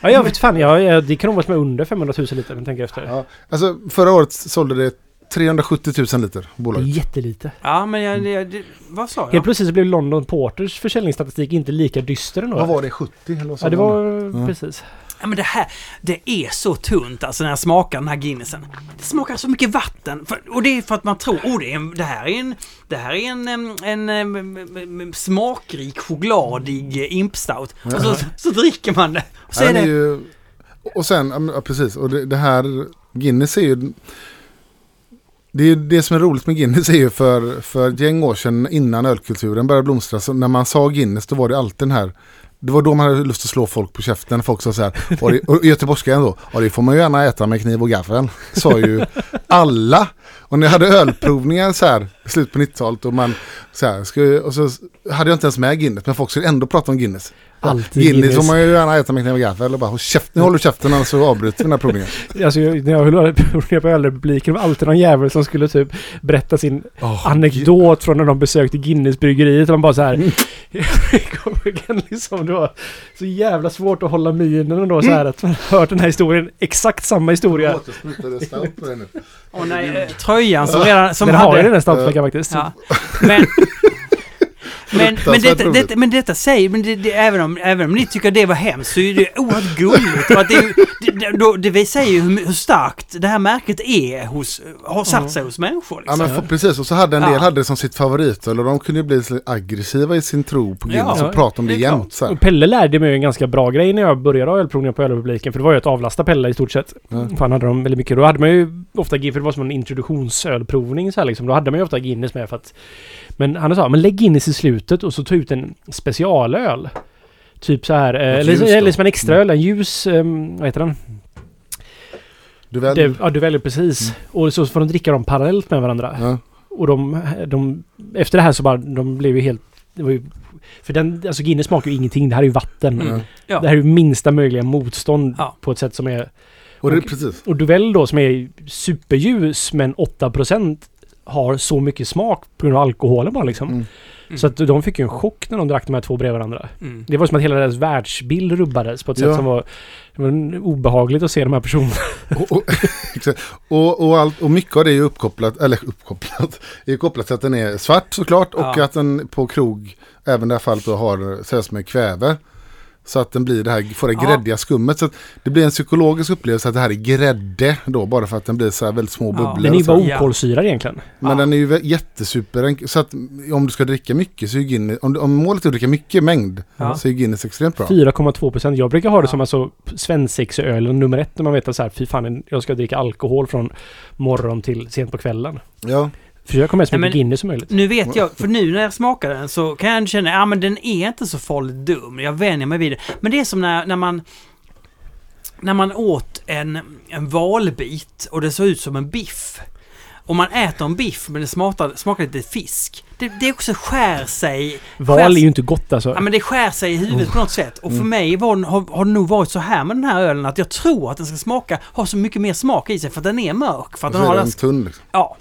Ja, 0.00 0.10
jag 0.10 0.24
vet 0.24 0.38
fan. 0.38 0.56
Jag, 0.58 0.82
jag, 0.82 1.04
det 1.04 1.16
kan 1.16 1.28
nog 1.28 1.34
vara 1.34 1.44
som 1.44 1.54
är 1.54 1.58
under 1.58 1.84
500 1.84 2.14
000 2.18 2.26
liter, 2.30 2.52
om 2.52 2.58
jag 2.58 2.66
tänker 2.66 2.84
efter. 2.84 3.02
Ja. 3.02 3.24
Alltså 3.48 3.76
förra 3.90 4.12
året 4.12 4.32
sålde 4.32 4.74
det 4.74 4.90
370 5.34 5.92
000 6.12 6.20
liter 6.22 6.40
Det 6.40 6.46
är 6.60 6.62
bolaget. 6.62 6.88
jättelite. 6.96 7.50
Ja, 7.62 7.86
men 7.86 8.02
jag, 8.02 8.22
det, 8.22 8.44
det, 8.44 8.62
vad 8.88 9.10
sa 9.10 9.20
Helt 9.22 9.34
jag? 9.34 9.44
plötsligt 9.44 9.68
så 9.68 9.72
blev 9.72 9.86
London 9.86 10.24
Porters 10.24 10.80
försäljningsstatistik 10.80 11.52
inte 11.52 11.72
lika 11.72 12.00
dyster 12.00 12.42
ändå. 12.42 12.56
Vad 12.56 12.68
var 12.68 12.82
det? 12.82 12.90
70? 12.90 13.12
Eller 13.32 13.44
vad 13.44 13.58
Ja, 13.62 13.68
det 13.70 13.76
de? 13.76 14.32
var 14.32 14.40
Ja. 14.40 14.46
precis. 14.46 14.82
Ja, 15.20 15.26
men 15.26 15.36
det 15.36 15.42
här, 15.42 15.66
det 16.00 16.20
är 16.30 16.48
så 16.52 16.74
tunt 16.74 17.24
alltså 17.24 17.42
när 17.44 17.50
jag 17.50 17.58
smakar 17.58 17.98
den 17.98 18.08
här 18.08 18.16
Guinnessen. 18.16 18.66
Det 18.98 19.04
smakar 19.04 19.36
så 19.36 19.48
mycket 19.48 19.70
vatten. 19.70 20.26
För, 20.26 20.40
och 20.50 20.62
det 20.62 20.78
är 20.78 20.82
för 20.82 20.94
att 20.94 21.04
man 21.04 21.18
tror, 21.18 21.36
oh 21.44 21.58
det, 21.58 21.72
är 21.72 21.76
en, 21.76 21.94
det 21.94 22.04
här 22.04 22.26
är 22.26 22.40
en, 22.40 22.54
det 22.88 22.96
här 22.96 23.12
är 23.14 23.30
en, 23.30 23.48
en, 23.82 24.08
em, 24.08 25.12
smakrik, 25.12 25.98
chokladig 25.98 26.96
eh, 27.02 27.16
impstout. 27.16 27.74
Och 27.84 27.92
så, 27.92 28.16
så 28.36 28.50
dricker 28.50 28.92
man 28.94 29.12
det. 29.12 29.24
Och 29.36 29.54
så 29.54 29.64
Ja, 29.64 29.68
är 29.68 29.74
det... 29.74 29.80
ju, 29.80 30.20
och 30.94 31.06
sen, 31.06 31.50
ja, 31.54 31.60
precis, 31.60 31.96
och 31.96 32.10
det, 32.10 32.24
det 32.26 32.36
här 32.36 32.64
Guinness 33.12 33.56
är 33.56 33.62
ju 33.62 33.92
det, 35.56 35.64
är 35.64 35.76
det 35.76 36.02
som 36.02 36.16
är 36.16 36.20
roligt 36.20 36.46
med 36.46 36.56
Guinness 36.56 36.88
är 36.88 36.92
ju 36.92 37.10
för, 37.10 37.60
för 37.60 37.88
ett 37.88 38.00
gäng 38.00 38.22
år 38.22 38.34
sedan 38.34 38.68
innan 38.70 39.06
ölkulturen 39.06 39.66
började 39.66 39.84
blomstra. 39.84 40.20
Så 40.20 40.32
när 40.32 40.48
man 40.48 40.66
sa 40.66 40.88
Guinness 40.88 41.26
då 41.26 41.36
var 41.36 41.48
det 41.48 41.58
alltid 41.58 41.78
den 41.78 41.90
här 41.90 42.12
det 42.60 42.72
var 42.72 42.82
då 42.82 42.94
man 42.94 43.08
hade 43.08 43.24
lust 43.24 43.44
att 43.44 43.50
slå 43.50 43.66
folk 43.66 43.92
på 43.92 44.02
käften. 44.02 44.42
Folk 44.42 44.62
sa 44.62 44.72
så 44.72 44.82
här, 44.82 44.92
och, 45.20 45.32
det, 45.32 45.40
och 45.40 45.64
göteborgskan 45.64 46.22
då, 46.22 46.36
ja 46.52 46.60
det 46.60 46.70
får 46.70 46.82
man 46.82 46.94
ju 46.94 47.00
gärna 47.00 47.24
äta 47.24 47.46
med 47.46 47.60
kniv 47.60 47.82
och 47.82 47.90
gaffel. 47.90 48.28
Sa 48.52 48.78
ju 48.78 49.04
alla. 49.46 50.08
Och 50.40 50.58
när 50.58 50.66
jag 50.66 50.72
hade 50.72 50.88
ölprovningar 50.88 51.72
så 51.72 51.86
här, 51.86 52.08
i 52.24 52.28
slutet 52.28 52.52
på 52.52 52.58
90-talet 52.58 53.04
och 53.04 53.14
man 53.14 53.34
så 53.72 53.86
här, 53.86 54.00
och 54.42 54.54
så 54.54 54.68
hade 55.10 55.30
jag 55.30 55.36
inte 55.36 55.46
ens 55.46 55.58
med 55.58 55.80
Guinness, 55.80 56.06
men 56.06 56.14
folk 56.14 56.30
skulle 56.30 56.48
ändå 56.48 56.66
prata 56.66 56.92
om 56.92 56.98
Guinness. 56.98 57.32
Alltid 57.70 58.02
Guinness 58.02 58.20
Guinness. 58.20 58.36
får 58.36 58.52
man 58.52 58.60
ju 58.62 58.66
gärna 58.72 58.96
äta 58.96 59.12
med 59.12 59.22
kniv 59.22 59.32
och 59.34 59.40
gaffel 59.40 59.72
och 59.72 59.78
bara 59.78 59.90
håll 59.90 59.98
käften, 59.98 60.30
nu 60.34 60.40
håller 60.42 60.58
du 60.58 60.62
käften 60.62 60.94
annars 60.94 61.08
så 61.08 61.24
avbryter 61.24 61.58
vi 61.58 61.62
den 61.64 61.72
här 61.72 61.78
provningen. 61.78 62.08
Alltså, 62.44 62.60
jag- 62.60 62.84
när 62.84 62.92
jag 62.92 63.04
höll 63.04 63.34
på 63.34 63.80
på 63.80 63.88
ölrepubliken 63.88 64.54
var 64.54 64.60
alltid 64.60 64.88
någon 64.88 64.98
jävel 64.98 65.30
som 65.30 65.44
skulle 65.44 65.68
typ 65.68 65.88
berätta 66.20 66.58
sin 66.58 66.82
Oh, 67.00 67.26
anekdot 67.30 68.04
från 68.04 68.16
när 68.16 68.24
de 68.24 68.38
besökte 68.38 68.78
Guinnessbryggeriet. 68.78 69.68
Man 69.68 69.80
bara 69.80 69.94
så 69.94 70.02
här... 70.02 70.14
Ihåg 70.74 72.02
liksom, 72.08 72.46
det 72.46 72.52
var 72.52 72.72
så 73.18 73.24
jävla 73.24 73.70
svårt 73.70 74.02
att 74.02 74.10
hålla 74.10 74.32
minen 74.32 74.72
och 74.80 74.88
då 74.88 75.02
så 75.02 75.10
här 75.10 75.24
att 75.24 75.42
man 75.42 75.54
har 75.68 75.78
hört 75.78 75.88
den 75.88 75.98
här 76.00 76.06
historien. 76.06 76.50
Exakt 76.58 77.04
samma 77.04 77.30
historia. 77.32 77.80
Åh 79.52 79.66
nej, 79.66 79.96
eh, 79.96 80.08
tröjan 80.08 80.68
som 80.68 80.80
redan... 80.80 81.14
Som 81.14 81.26
Den 81.26 81.36
har 81.36 81.44
hade, 81.46 81.56
ju 81.58 81.62
den 81.62 81.72
här 81.72 81.80
stamfläckan 81.80 82.24
faktiskt. 82.24 82.54
Ja. 82.54 82.72
Men... 83.22 83.46
Men, 84.96 85.16
men, 85.26 85.40
detta, 85.40 85.70
detta, 85.70 85.96
men 85.96 86.10
detta 86.10 86.34
säger, 86.34 86.68
men 86.68 86.82
det, 86.82 86.96
det, 86.96 87.12
även, 87.12 87.40
om, 87.40 87.58
även 87.62 87.86
om 87.86 87.94
ni 87.94 88.06
tycker 88.06 88.30
det 88.30 88.46
var 88.46 88.54
hemskt 88.54 88.92
så 88.92 89.00
är 89.00 89.14
det 89.14 89.38
oerhört 89.38 89.76
gulligt. 89.78 90.24
För 90.26 90.36
att 90.36 90.48
det, 90.48 90.74
det, 91.00 91.10
det, 91.10 91.36
då- 91.38 91.56
det 91.56 91.70
visar 91.70 92.02
ju 92.02 92.20
hur, 92.20 92.46
hur 92.46 92.52
starkt 92.52 93.20
det 93.20 93.28
här 93.28 93.38
märket 93.38 93.80
är 93.80 94.26
hos, 94.26 94.60
har 94.84 95.04
satt 95.04 95.30
sig 95.30 95.42
hos 95.42 95.58
människor. 95.58 96.02
Ja 96.06 96.12
Liksom. 96.12 96.26
men 96.26 96.34
för, 96.42 96.48
precis, 96.48 96.78
och 96.78 96.86
så 96.86 96.94
hade 96.94 97.16
en 97.16 97.22
del 97.22 97.32
Ja. 97.32 97.38
hade 97.38 97.60
det 97.60 97.64
som 97.64 97.76
sitt 97.76 97.94
favoritöl 97.94 98.58
och 98.58 98.64
de 98.64 98.78
kunde 98.78 99.00
ju 99.00 99.06
bli 99.06 99.22
så 99.22 99.40
aggressiva 99.46 100.16
i 100.16 100.22
sin 100.22 100.44
tro 100.44 100.76
på 100.76 100.88
Guinness 100.88 101.18
Ja, 101.20 101.26
och 101.28 101.34
prata 101.34 101.62
om 101.62 101.66
det, 101.66 101.74
det 101.74 101.80
jämt. 101.80 102.12
Så. 102.12 102.28
Och 102.32 102.40
Pelle 102.40 102.66
lärde 102.66 102.98
mig 102.98 103.14
en 103.14 103.20
ganska 103.20 103.46
bra 103.46 103.70
grej 103.70 103.92
när 103.92 104.02
jag 104.02 104.18
började 104.18 104.50
ha 104.50 104.58
ölprovningar 104.58 104.92
på 104.92 105.02
ölrepubliken. 105.02 105.52
För 105.52 105.60
det 105.60 105.64
var 105.64 105.72
ju 105.72 105.78
att 105.78 105.86
avlasta 105.86 106.24
Pelle 106.24 106.48
i 106.48 106.54
stort 106.54 106.70
sett. 106.72 106.94
Ja. 107.08 107.28
För 107.28 107.36
han 107.38 107.52
hade 107.52 107.66
dem 107.66 107.82
väldigt 107.82 107.98
mycket. 107.98 108.16
Då 108.16 108.24
hade 108.24 108.38
man 108.38 108.50
ju 108.50 108.68
ofta 108.94 109.16
Guinness, 109.18 109.32
för 109.34 109.40
det 109.40 109.44
var 109.44 109.52
som 109.52 109.62
en 109.62 109.70
introduktionsölprovning 109.70 111.12
så 111.12 111.20
här 111.20 111.24
liksom. 111.24 111.46
Då 111.46 111.52
hade 111.52 111.70
man 111.70 111.78
ju 111.80 111.84
ofta 111.84 111.98
Guinness 111.98 112.34
med 112.34 112.48
för 112.48 112.56
att... 112.56 112.74
Men 113.36 113.56
han 113.56 113.76
sa, 113.76 113.88
men 113.88 114.02
lägg 114.02 114.14
Guinness 114.16 114.48
i 114.48 114.52
slutet 114.52 114.83
och 114.92 115.14
så 115.14 115.24
ta 115.24 115.34
ut 115.34 115.50
en 115.52 115.74
specialöl. 115.88 116.88
Typ 117.60 117.86
så 117.86 117.94
här, 117.94 118.14
eh, 118.14 118.20
eller, 118.20 118.52
ljus 118.52 118.62
eller 118.62 118.92
som 118.92 119.00
en 119.00 119.06
extra 119.06 119.36
öl, 119.36 119.50
en 119.50 119.60
ljus, 119.60 120.06
um, 120.06 120.56
vad 120.56 120.66
heter 120.66 120.80
den? 120.80 120.94
Du 122.68 122.80
väl? 122.80 122.96
Det, 122.96 123.14
ja, 123.20 123.30
du 123.30 123.40
väljer 123.40 123.60
precis. 123.60 124.14
Och 124.30 124.54
så 124.54 124.66
får 124.66 124.80
de 124.80 124.88
dricka 124.88 125.12
dem 125.12 125.24
parallellt 125.24 125.70
med 125.70 125.82
varandra. 125.82 126.16
Ja. 126.20 126.38
Och 126.70 126.86
de, 126.86 127.20
de... 127.46 127.84
Efter 128.14 128.38
det 128.38 128.42
här 128.42 128.52
så 128.52 128.62
bara, 128.62 128.76
de 128.76 129.18
blev 129.18 129.36
ju 129.36 129.42
helt... 129.42 129.60
Det 129.94 130.02
var 130.02 130.10
ju, 130.10 130.22
för 130.82 130.92
den, 130.92 131.22
alltså 131.26 131.42
Guinness 131.42 131.66
smakar 131.66 131.90
ju 131.90 131.96
ingenting. 131.96 132.28
Det 132.28 132.34
här 132.34 132.42
är 132.42 132.46
ju 132.46 132.52
vatten. 132.52 133.00
Mm. 133.00 133.20
Ja. 133.46 133.60
Det 133.60 133.68
här 133.68 133.74
är 133.74 133.78
ju 133.78 133.84
minsta 133.84 134.30
möjliga 134.30 134.62
motstånd 134.62 135.34
Ja. 135.38 135.56
på 135.60 135.72
ett 135.72 135.78
sätt 135.78 135.94
som 135.94 136.06
är... 136.06 136.30
Och 136.80 136.90
det 136.90 136.96
Och- 136.98 137.06
precis. 137.08 137.42
Och 137.46 137.56
Duvel 137.56 137.92
då 137.92 138.06
som 138.06 138.18
är 138.18 138.48
superljus 138.66 139.72
men 139.72 139.94
8% 139.94 140.78
har 141.24 141.56
så 141.56 141.80
mycket 141.80 142.08
smak 142.08 142.44
på 142.56 142.66
grund 142.66 142.76
av 142.76 142.82
alkoholen 142.82 143.32
bara 143.32 143.44
liksom. 143.44 143.68
Mm. 143.68 143.84
Mm. 144.34 144.38
Så 144.38 144.46
att 144.46 144.56
de 144.56 144.82
fick 144.82 144.98
ju 144.98 145.02
en 145.02 145.08
chock 145.08 145.50
när 145.50 145.58
de 145.58 145.68
drack 145.68 145.86
de 145.86 145.94
här 145.94 146.00
två 146.00 146.16
bredvid 146.16 146.32
varandra. 146.38 146.68
Mm. 146.80 147.04
Det 147.08 147.16
var 147.16 147.26
som 147.26 147.36
att 147.36 147.42
hela 147.42 147.54
deras 147.54 147.74
världsbild 147.74 148.52
rubbades 148.52 149.02
på 149.02 149.12
ett 149.12 149.18
Ja. 149.18 149.26
sätt 149.26 149.36
som 149.36 149.44
var, 149.44 149.64
var 150.16 150.58
obehagligt 150.58 151.22
att 151.22 151.30
se 151.30 151.44
de 151.44 151.52
här 151.52 151.60
personerna. 151.60 151.92
Och, 152.36 152.52
och, 152.52 152.62
och, 153.68 154.08
och, 154.08 154.18
allt, 154.18 154.42
och 154.42 154.50
mycket 154.50 154.76
av 154.76 154.84
det 154.84 154.90
är 154.90 154.94
ju 154.94 155.02
uppkopplat, 155.02 155.56
eller 155.56 155.78
uppkopplat, 155.86 156.60
är 156.86 156.96
kopplat 156.96 157.26
till 157.26 157.34
att 157.34 157.40
den 157.40 157.54
är 157.54 157.76
svart 157.76 158.14
såklart 158.14 158.54
och 158.54 158.60
Ja. 158.60 158.84
att 158.84 158.92
den 158.92 159.28
på 159.28 159.46
krog, 159.46 159.96
även 160.26 160.42
i 160.42 160.48
det 160.48 160.54
här 160.54 160.58
fallet 160.58 160.84
då 160.84 160.96
har 160.96 161.42
säljs 161.42 161.70
med 161.70 161.86
kväve. 161.86 162.36
Så 163.06 163.18
att 163.20 163.32
den 163.32 163.44
blir 163.44 163.64
det 163.64 163.70
här, 163.70 163.82
får 163.94 164.08
det 164.08 164.14
Ja. 164.14 164.28
gräddiga 164.28 164.56
skummet. 164.56 164.98
Så 164.98 165.04
att 165.04 165.12
det 165.42 165.50
blir 165.50 165.64
en 165.64 165.70
psykologisk 165.70 166.30
upplevelse 166.30 166.68
att 166.68 166.74
det 166.74 166.80
här 166.80 166.90
är 166.90 166.94
grädde 166.94 167.76
då, 167.86 168.06
bara 168.06 168.26
för 168.26 168.36
att 168.36 168.44
den 168.44 168.56
blir 168.56 168.70
så 168.70 168.84
här 168.84 168.92
väldigt 168.92 169.12
små 169.12 169.26
Ja. 169.26 169.32
bubblor. 169.32 169.62
Den 169.62 169.74
är 169.74 169.78
ju 169.78 169.84
bara 169.84 170.16
okolsyrad 170.16 170.64
egentligen. 170.64 171.00
Men 171.20 171.30
Ja. 171.30 171.36
den 171.36 171.52
är 171.52 171.56
ju 171.56 171.80
jättesuper, 171.82 172.86
så 172.86 173.00
att 173.00 173.14
om 173.52 173.66
du 173.66 173.70
ska 173.72 173.84
dricka 173.84 174.14
mycket 174.14 174.50
så 174.50 174.58
är 174.58 174.62
Guinness, 174.62 174.98
om, 175.02 175.16
om 175.20 175.34
målet 175.34 175.64
är 175.64 175.68
att 175.68 175.72
dricka 175.72 175.88
mycket 175.88 176.24
mängd 176.24 176.62
Ja. 176.76 176.94
så 176.94 177.08
är 177.08 177.12
Guinness 177.12 177.44
extremt 177.44 177.76
bra. 177.76 177.86
4,2%. 177.86 178.74
Jag 178.76 178.90
brukar 178.90 179.08
ha 179.10 179.22
det 179.22 179.28
som 179.28 179.40
alltså 179.40 179.70
svensexölen 179.96 180.98
nummer 180.98 181.18
ett 181.18 181.38
när 181.38 181.42
man 181.44 181.52
vet 181.52 181.68
att 181.68 181.76
så 181.76 181.82
här, 181.82 181.90
fy 181.90 182.06
fan, 182.06 182.42
jag 182.46 182.62
ska 182.62 182.74
dricka 182.74 182.96
alkohol 182.96 183.46
från 183.46 183.70
morgon 184.16 184.62
till 184.62 184.86
sent 184.90 185.10
på 185.12 185.18
kvällen. 185.18 185.58
Ja, 185.86 186.10
Försök 186.44 186.70
ha 186.70 186.76
med 186.76 186.88
så 186.88 186.94
mycket 186.94 187.00
men- 187.00 187.12
Guinness 187.12 187.40
som 187.40 187.48
möjligt. 187.48 187.70
Nu 187.70 187.86
vet 187.86 188.16
jag, 188.16 188.30
för 188.36 188.48
nu 188.48 188.72
när 188.72 188.82
jag 188.82 188.92
smakar 188.92 189.30
den 189.30 189.48
så 189.48 189.76
kan 189.76 189.90
jag 189.90 190.08
känna, 190.08 190.30
ja 190.30 190.46
men 190.46 190.60
den 190.60 190.78
är 190.78 191.08
inte 191.08 191.26
så 191.26 191.38
farligt 191.38 191.76
dum. 191.76 192.18
Jag 192.18 192.32
vänjer 192.32 192.66
mig 192.66 192.78
vid 192.78 192.92
det. 192.92 192.98
Men 193.20 193.32
det 193.32 193.40
är 193.40 193.44
som 193.44 193.60
när, 193.60 193.86
när 193.86 193.96
man... 193.96 194.22
När 195.60 195.74
man 195.74 195.92
åt 195.92 196.42
en, 196.46 196.78
en 197.08 197.28
valbit 197.28 198.28
och 198.30 198.40
det 198.40 198.50
såg 198.50 198.66
ut 198.66 198.80
som 198.80 198.96
en 198.96 199.10
biff. 199.10 199.60
Och 200.26 200.36
man 200.36 200.52
äter 200.52 200.84
en 200.84 200.96
biff 200.96 201.28
men 201.28 201.40
det 201.40 201.46
smakar, 201.46 201.92
smakar 201.96 202.24
lite 202.24 202.48
fisk. 202.48 203.04
Det, 203.18 203.32
det 203.40 203.52
också 203.52 203.72
skär 203.76 204.24
sig. 204.24 204.78
Val 204.96 205.36
är 205.36 205.40
ju 205.40 205.46
inte 205.46 205.62
gott 205.62 205.92
alltså. 205.92 206.10
Ja 206.14 206.20
men 206.20 206.32
det 206.32 206.40
skär 206.40 206.70
sig 206.70 206.92
i 206.92 206.96
huvudet 206.96 207.28
på 207.28 207.38
något 207.38 207.50
sätt. 207.50 207.78
Och 207.78 207.92
för 207.92 208.04
mig 208.04 208.36
var, 208.36 208.56
har, 208.64 208.96
har 208.96 209.04
det 209.04 209.10
nog 209.10 209.28
varit 209.28 209.50
så 209.50 209.58
här 209.58 209.84
med 209.84 209.96
den 209.96 210.04
här 210.04 210.22
ölen 210.22 210.46
att 210.46 210.58
jag 210.58 210.68
tror 210.68 211.10
att 211.10 211.16
den 211.16 211.26
ska 211.26 211.36
smaka, 211.36 211.78
ha 211.92 212.06
så 212.06 212.16
mycket 212.16 212.42
mer 212.42 212.52
smak 212.52 212.90
i 212.90 212.98
sig 212.98 213.10
för 213.10 213.20
att 213.20 213.24
den 213.24 213.38
är 213.38 213.52
mörk. 213.52 213.98
För 213.98 214.06
att 214.06 214.12
den 214.12 214.22
har 214.22 214.36
den, 214.36 214.50
tunn. 214.50 214.84
Liksom. 214.84 215.04
ja. 215.12 215.36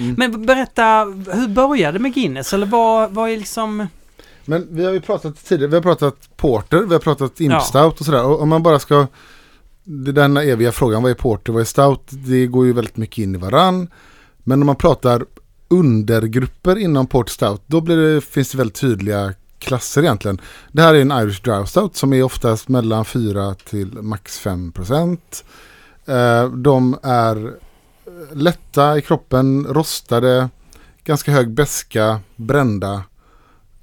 Mm. 0.00 0.14
Men 0.18 0.46
berätta, 0.46 1.04
hur 1.32 1.48
började 1.48 1.98
det 1.98 2.02
med 2.02 2.14
Guinness? 2.14 2.52
Eller 2.52 2.66
vad, 2.66 3.10
vad 3.10 3.30
är 3.30 3.36
liksom... 3.36 3.86
Men 4.44 4.66
vi 4.70 4.84
har 4.84 4.92
ju 4.92 5.00
pratat 5.00 5.44
tidigare, 5.44 5.70
vi 5.70 5.76
har 5.76 5.82
pratat 5.82 6.36
porter, 6.36 6.78
vi 6.82 6.92
har 6.92 7.00
pratat 7.00 7.40
imp 7.40 7.52
Ja. 7.52 7.60
stout 7.60 8.00
och 8.00 8.06
sådär. 8.06 8.24
Och 8.24 8.42
om 8.42 8.48
man 8.48 8.62
bara 8.62 8.78
ska, 8.78 9.06
den 10.12 10.36
eviga 10.36 10.72
frågan, 10.72 11.02
vad 11.02 11.10
är 11.10 11.14
porter, 11.14 11.52
vad 11.52 11.60
är 11.60 11.64
stout? 11.64 12.02
Det 12.10 12.46
går 12.46 12.66
ju 12.66 12.72
väldigt 12.72 12.96
mycket 12.96 13.18
in 13.18 13.34
i 13.34 13.38
varann. 13.38 13.88
Men 14.38 14.60
om 14.62 14.66
man 14.66 14.76
pratar 14.76 15.24
undergrupper 15.68 16.78
inom 16.78 17.06
porter 17.06 17.32
stout, 17.32 17.62
då 17.66 17.80
blir 17.80 17.96
det, 17.96 18.20
finns 18.20 18.50
det 18.50 18.58
väldigt 18.58 18.80
tydliga 18.80 19.34
klasser 19.58 20.02
egentligen. 20.02 20.40
Det 20.72 20.82
här 20.82 20.94
är 20.94 21.00
en 21.00 21.12
Irish 21.12 21.42
Dry 21.42 21.66
Stout 21.66 21.96
som 21.96 22.12
är 22.12 22.22
oftast 22.22 22.68
mellan 22.68 23.04
4 23.04 23.54
till 23.54 23.92
max 24.02 24.38
5 24.38 24.72
procent. 24.72 25.44
Eh, 26.06 26.48
de 26.50 26.98
är 27.02 27.52
lätta 28.32 28.98
i 28.98 29.02
kroppen, 29.02 29.66
rostade, 29.66 30.48
ganska 31.04 31.32
hög 31.32 31.50
beska, 31.50 32.20
brända, 32.36 33.02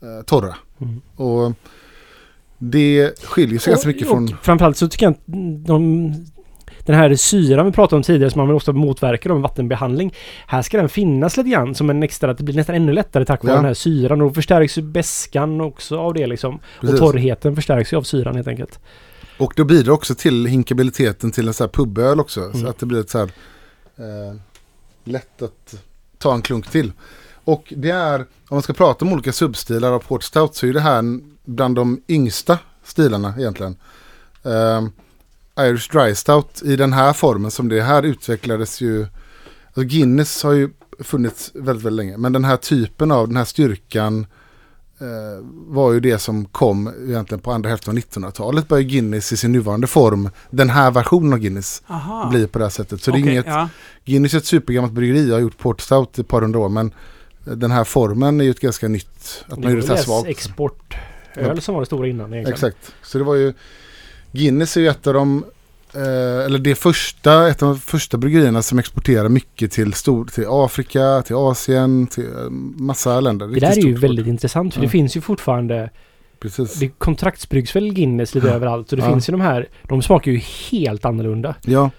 eh, 0.01 0.25
torra. 0.25 0.55
Mm. 0.81 1.01
Och 1.15 1.53
det 2.57 3.23
skiljer 3.23 3.59
sig 3.59 3.71
ganska 3.71 3.87
mycket 3.87 4.03
och, 4.07 4.09
från... 4.09 4.23
och 4.23 4.45
framförallt 4.45 4.77
så 4.77 4.87
tycker 4.87 5.05
jag 5.05 5.11
att 5.13 5.19
de, 5.65 6.13
den 6.79 6.95
här 6.95 7.15
syran 7.15 7.65
vi 7.65 7.71
pratade 7.71 7.95
om 7.97 8.03
tidigare 8.03 8.31
som 8.31 8.39
man 8.39 8.47
vill 8.47 8.55
ofta 8.55 8.71
motverka 8.71 9.33
med 9.33 9.41
vattenbehandling. 9.41 10.13
Här 10.47 10.61
ska 10.61 10.77
den 10.77 10.89
finnas 10.89 11.37
lite 11.37 11.49
grann 11.49 11.75
som 11.75 11.89
en 11.89 12.03
extra, 12.03 12.31
att 12.31 12.37
det 12.37 12.43
blir 12.43 12.55
nästan 12.55 12.75
ännu 12.75 12.93
lättare 12.93 13.25
tack 13.25 13.43
vare 13.43 13.51
Ja. 13.51 13.55
den 13.55 13.65
här 13.65 13.73
syran. 13.73 14.21
Och 14.21 14.27
då 14.27 14.33
förstärks 14.33 14.77
ju 14.77 14.81
beskan 14.81 15.61
också 15.61 15.97
av 15.99 16.13
det 16.13 16.27
liksom. 16.27 16.59
Precis. 16.81 17.01
Och 17.01 17.07
torrheten 17.07 17.55
förstärks 17.55 17.93
ju 17.93 17.97
av 17.97 18.03
syran 18.03 18.35
helt 18.35 18.47
enkelt. 18.47 18.79
Och 19.37 19.53
det 19.55 19.65
bidrar 19.65 19.93
också 19.93 20.15
till 20.15 20.45
hinkabiliteten 20.45 21.31
till 21.31 21.47
en 21.47 21.53
sån 21.53 21.65
här 21.65 21.69
puböl 21.71 22.19
också. 22.19 22.51
Så 22.51 22.57
Mm. 22.57 22.69
att 22.69 22.79
det 22.79 22.85
blir 22.85 22.99
ett 22.99 23.09
så 23.09 23.17
här 23.19 23.31
eh, 23.97 24.35
lätt 25.03 25.41
att 25.41 25.75
ta 26.17 26.33
en 26.33 26.41
klunk 26.41 26.71
till. 26.71 26.91
Och 27.43 27.73
det 27.77 27.89
är, 27.89 28.19
om 28.19 28.25
man 28.49 28.61
ska 28.61 28.73
prata 28.73 29.05
om 29.05 29.13
olika 29.13 29.33
substilar 29.33 29.91
av 29.91 29.99
Port 29.99 30.23
Stout 30.23 30.55
så 30.55 30.67
är 30.67 30.73
det 30.73 30.79
här 30.79 31.19
bland 31.45 31.75
de 31.75 32.01
yngsta 32.07 32.59
stilarna 32.83 33.33
egentligen. 33.37 33.75
Eh, 34.43 34.87
Irish 35.59 35.91
Dry 35.91 36.15
Stout 36.15 36.61
i 36.63 36.75
den 36.75 36.93
här 36.93 37.13
formen 37.13 37.51
som 37.51 37.69
det 37.69 37.81
här 37.81 38.03
utvecklades 38.03 38.81
ju. 38.81 39.07
Alltså 39.65 39.81
Guinness 39.81 40.43
har 40.43 40.53
ju 40.53 40.69
funnits 40.99 41.51
väldigt, 41.53 41.85
väldigt 41.85 41.93
länge. 41.93 42.17
Men 42.17 42.33
den 42.33 42.45
här 42.45 42.57
typen 42.57 43.11
av 43.11 43.27
den 43.27 43.37
här 43.37 43.45
styrkan 43.45 44.19
eh, 44.19 44.27
var 45.51 45.93
ju 45.93 45.99
det 45.99 46.19
som 46.19 46.45
kom 46.45 46.93
egentligen 47.07 47.41
på 47.41 47.51
andra 47.51 47.69
hälften 47.69 47.97
av 47.97 48.03
1900-talet. 48.03 48.67
Började 48.67 48.89
Guinness 48.89 49.31
i 49.31 49.37
sin 49.37 49.51
nuvarande 49.51 49.87
form, 49.87 50.29
den 50.49 50.69
här 50.69 50.91
versionen 50.91 51.33
av 51.33 51.39
Guinness, 51.39 51.81
Aha. 51.87 52.29
blir 52.29 52.47
på 52.47 52.59
det 52.59 52.65
här 52.65 52.69
sättet. 52.69 53.01
Så 53.01 53.11
det 53.11 53.17
är 53.17 53.19
inget, 53.19 53.45
ja. 53.45 53.69
Guinness 54.05 54.33
är 54.33 54.37
ett 54.37 54.45
supergammalt 54.45 54.93
bryggeri, 54.93 55.31
har 55.31 55.39
gjort 55.39 55.57
Port 55.57 55.81
Stout 55.81 56.17
i 56.17 56.21
ett 56.21 56.27
par 56.27 56.41
hundra 56.41 56.59
år, 56.59 56.69
men 56.69 56.91
den 57.43 57.71
här 57.71 57.83
formen 57.83 58.41
är 58.41 58.45
ju 58.45 58.51
ett 58.51 58.59
ganska 58.59 58.87
nytt, 58.87 59.45
att 59.47 59.59
man 59.59 59.71
gjorde 59.71 59.81
det 59.81 59.87
så 59.87 59.95
här 59.95 60.03
svagt. 60.03 60.27
exportöl 60.27 61.61
som 61.61 61.73
var 61.73 61.81
det 61.81 61.85
stora 61.85 62.07
innan 62.07 62.33
egentligen. 62.33 62.53
Exakt, 62.53 62.93
så 63.01 63.17
det 63.17 63.23
var 63.23 63.35
ju, 63.35 63.53
Guinness 64.31 64.77
är 64.77 64.81
ju 64.81 64.87
ett 64.87 65.07
av 65.07 65.13
de, 65.13 65.37
eh, 65.43 65.49
eller 65.93 66.59
det 66.59 66.75
första, 66.75 67.49
ett 67.49 67.63
av 67.63 67.69
de 67.69 67.79
första 67.79 68.17
bryggerierna 68.17 68.61
som 68.61 68.79
exporterar 68.79 69.29
mycket 69.29 69.71
till, 69.71 69.93
stor, 69.93 70.25
till 70.25 70.45
Afrika, 70.47 71.21
till 71.25 71.35
Asien, 71.35 72.07
till 72.07 72.23
eh, 72.37 72.49
massa 72.79 73.19
länder. 73.19 73.47
Det 73.47 73.59
där 73.59 73.77
är 73.77 73.81
ju 73.81 73.95
väldigt 73.95 74.27
intressant 74.27 74.73
för 74.73 74.81
Ja. 74.81 74.85
det 74.85 74.89
finns 74.89 75.17
ju 75.17 75.21
fortfarande 75.21 75.89
Precis. 76.39 76.73
Det 76.73 76.87
kontraktsbryggs 76.89 77.75
väl 77.75 77.93
Guinness 77.93 78.35
lite 78.35 78.47
Ja. 78.47 78.53
överallt 78.53 78.91
och 78.91 78.97
det 78.97 79.03
Ja. 79.03 79.09
finns 79.09 79.29
ju 79.29 79.31
de 79.31 79.41
här, 79.41 79.67
de 79.83 80.01
smakar 80.01 80.31
ju 80.31 80.37
helt 80.71 81.05
annorlunda. 81.05 81.55
Ja. 81.65 81.89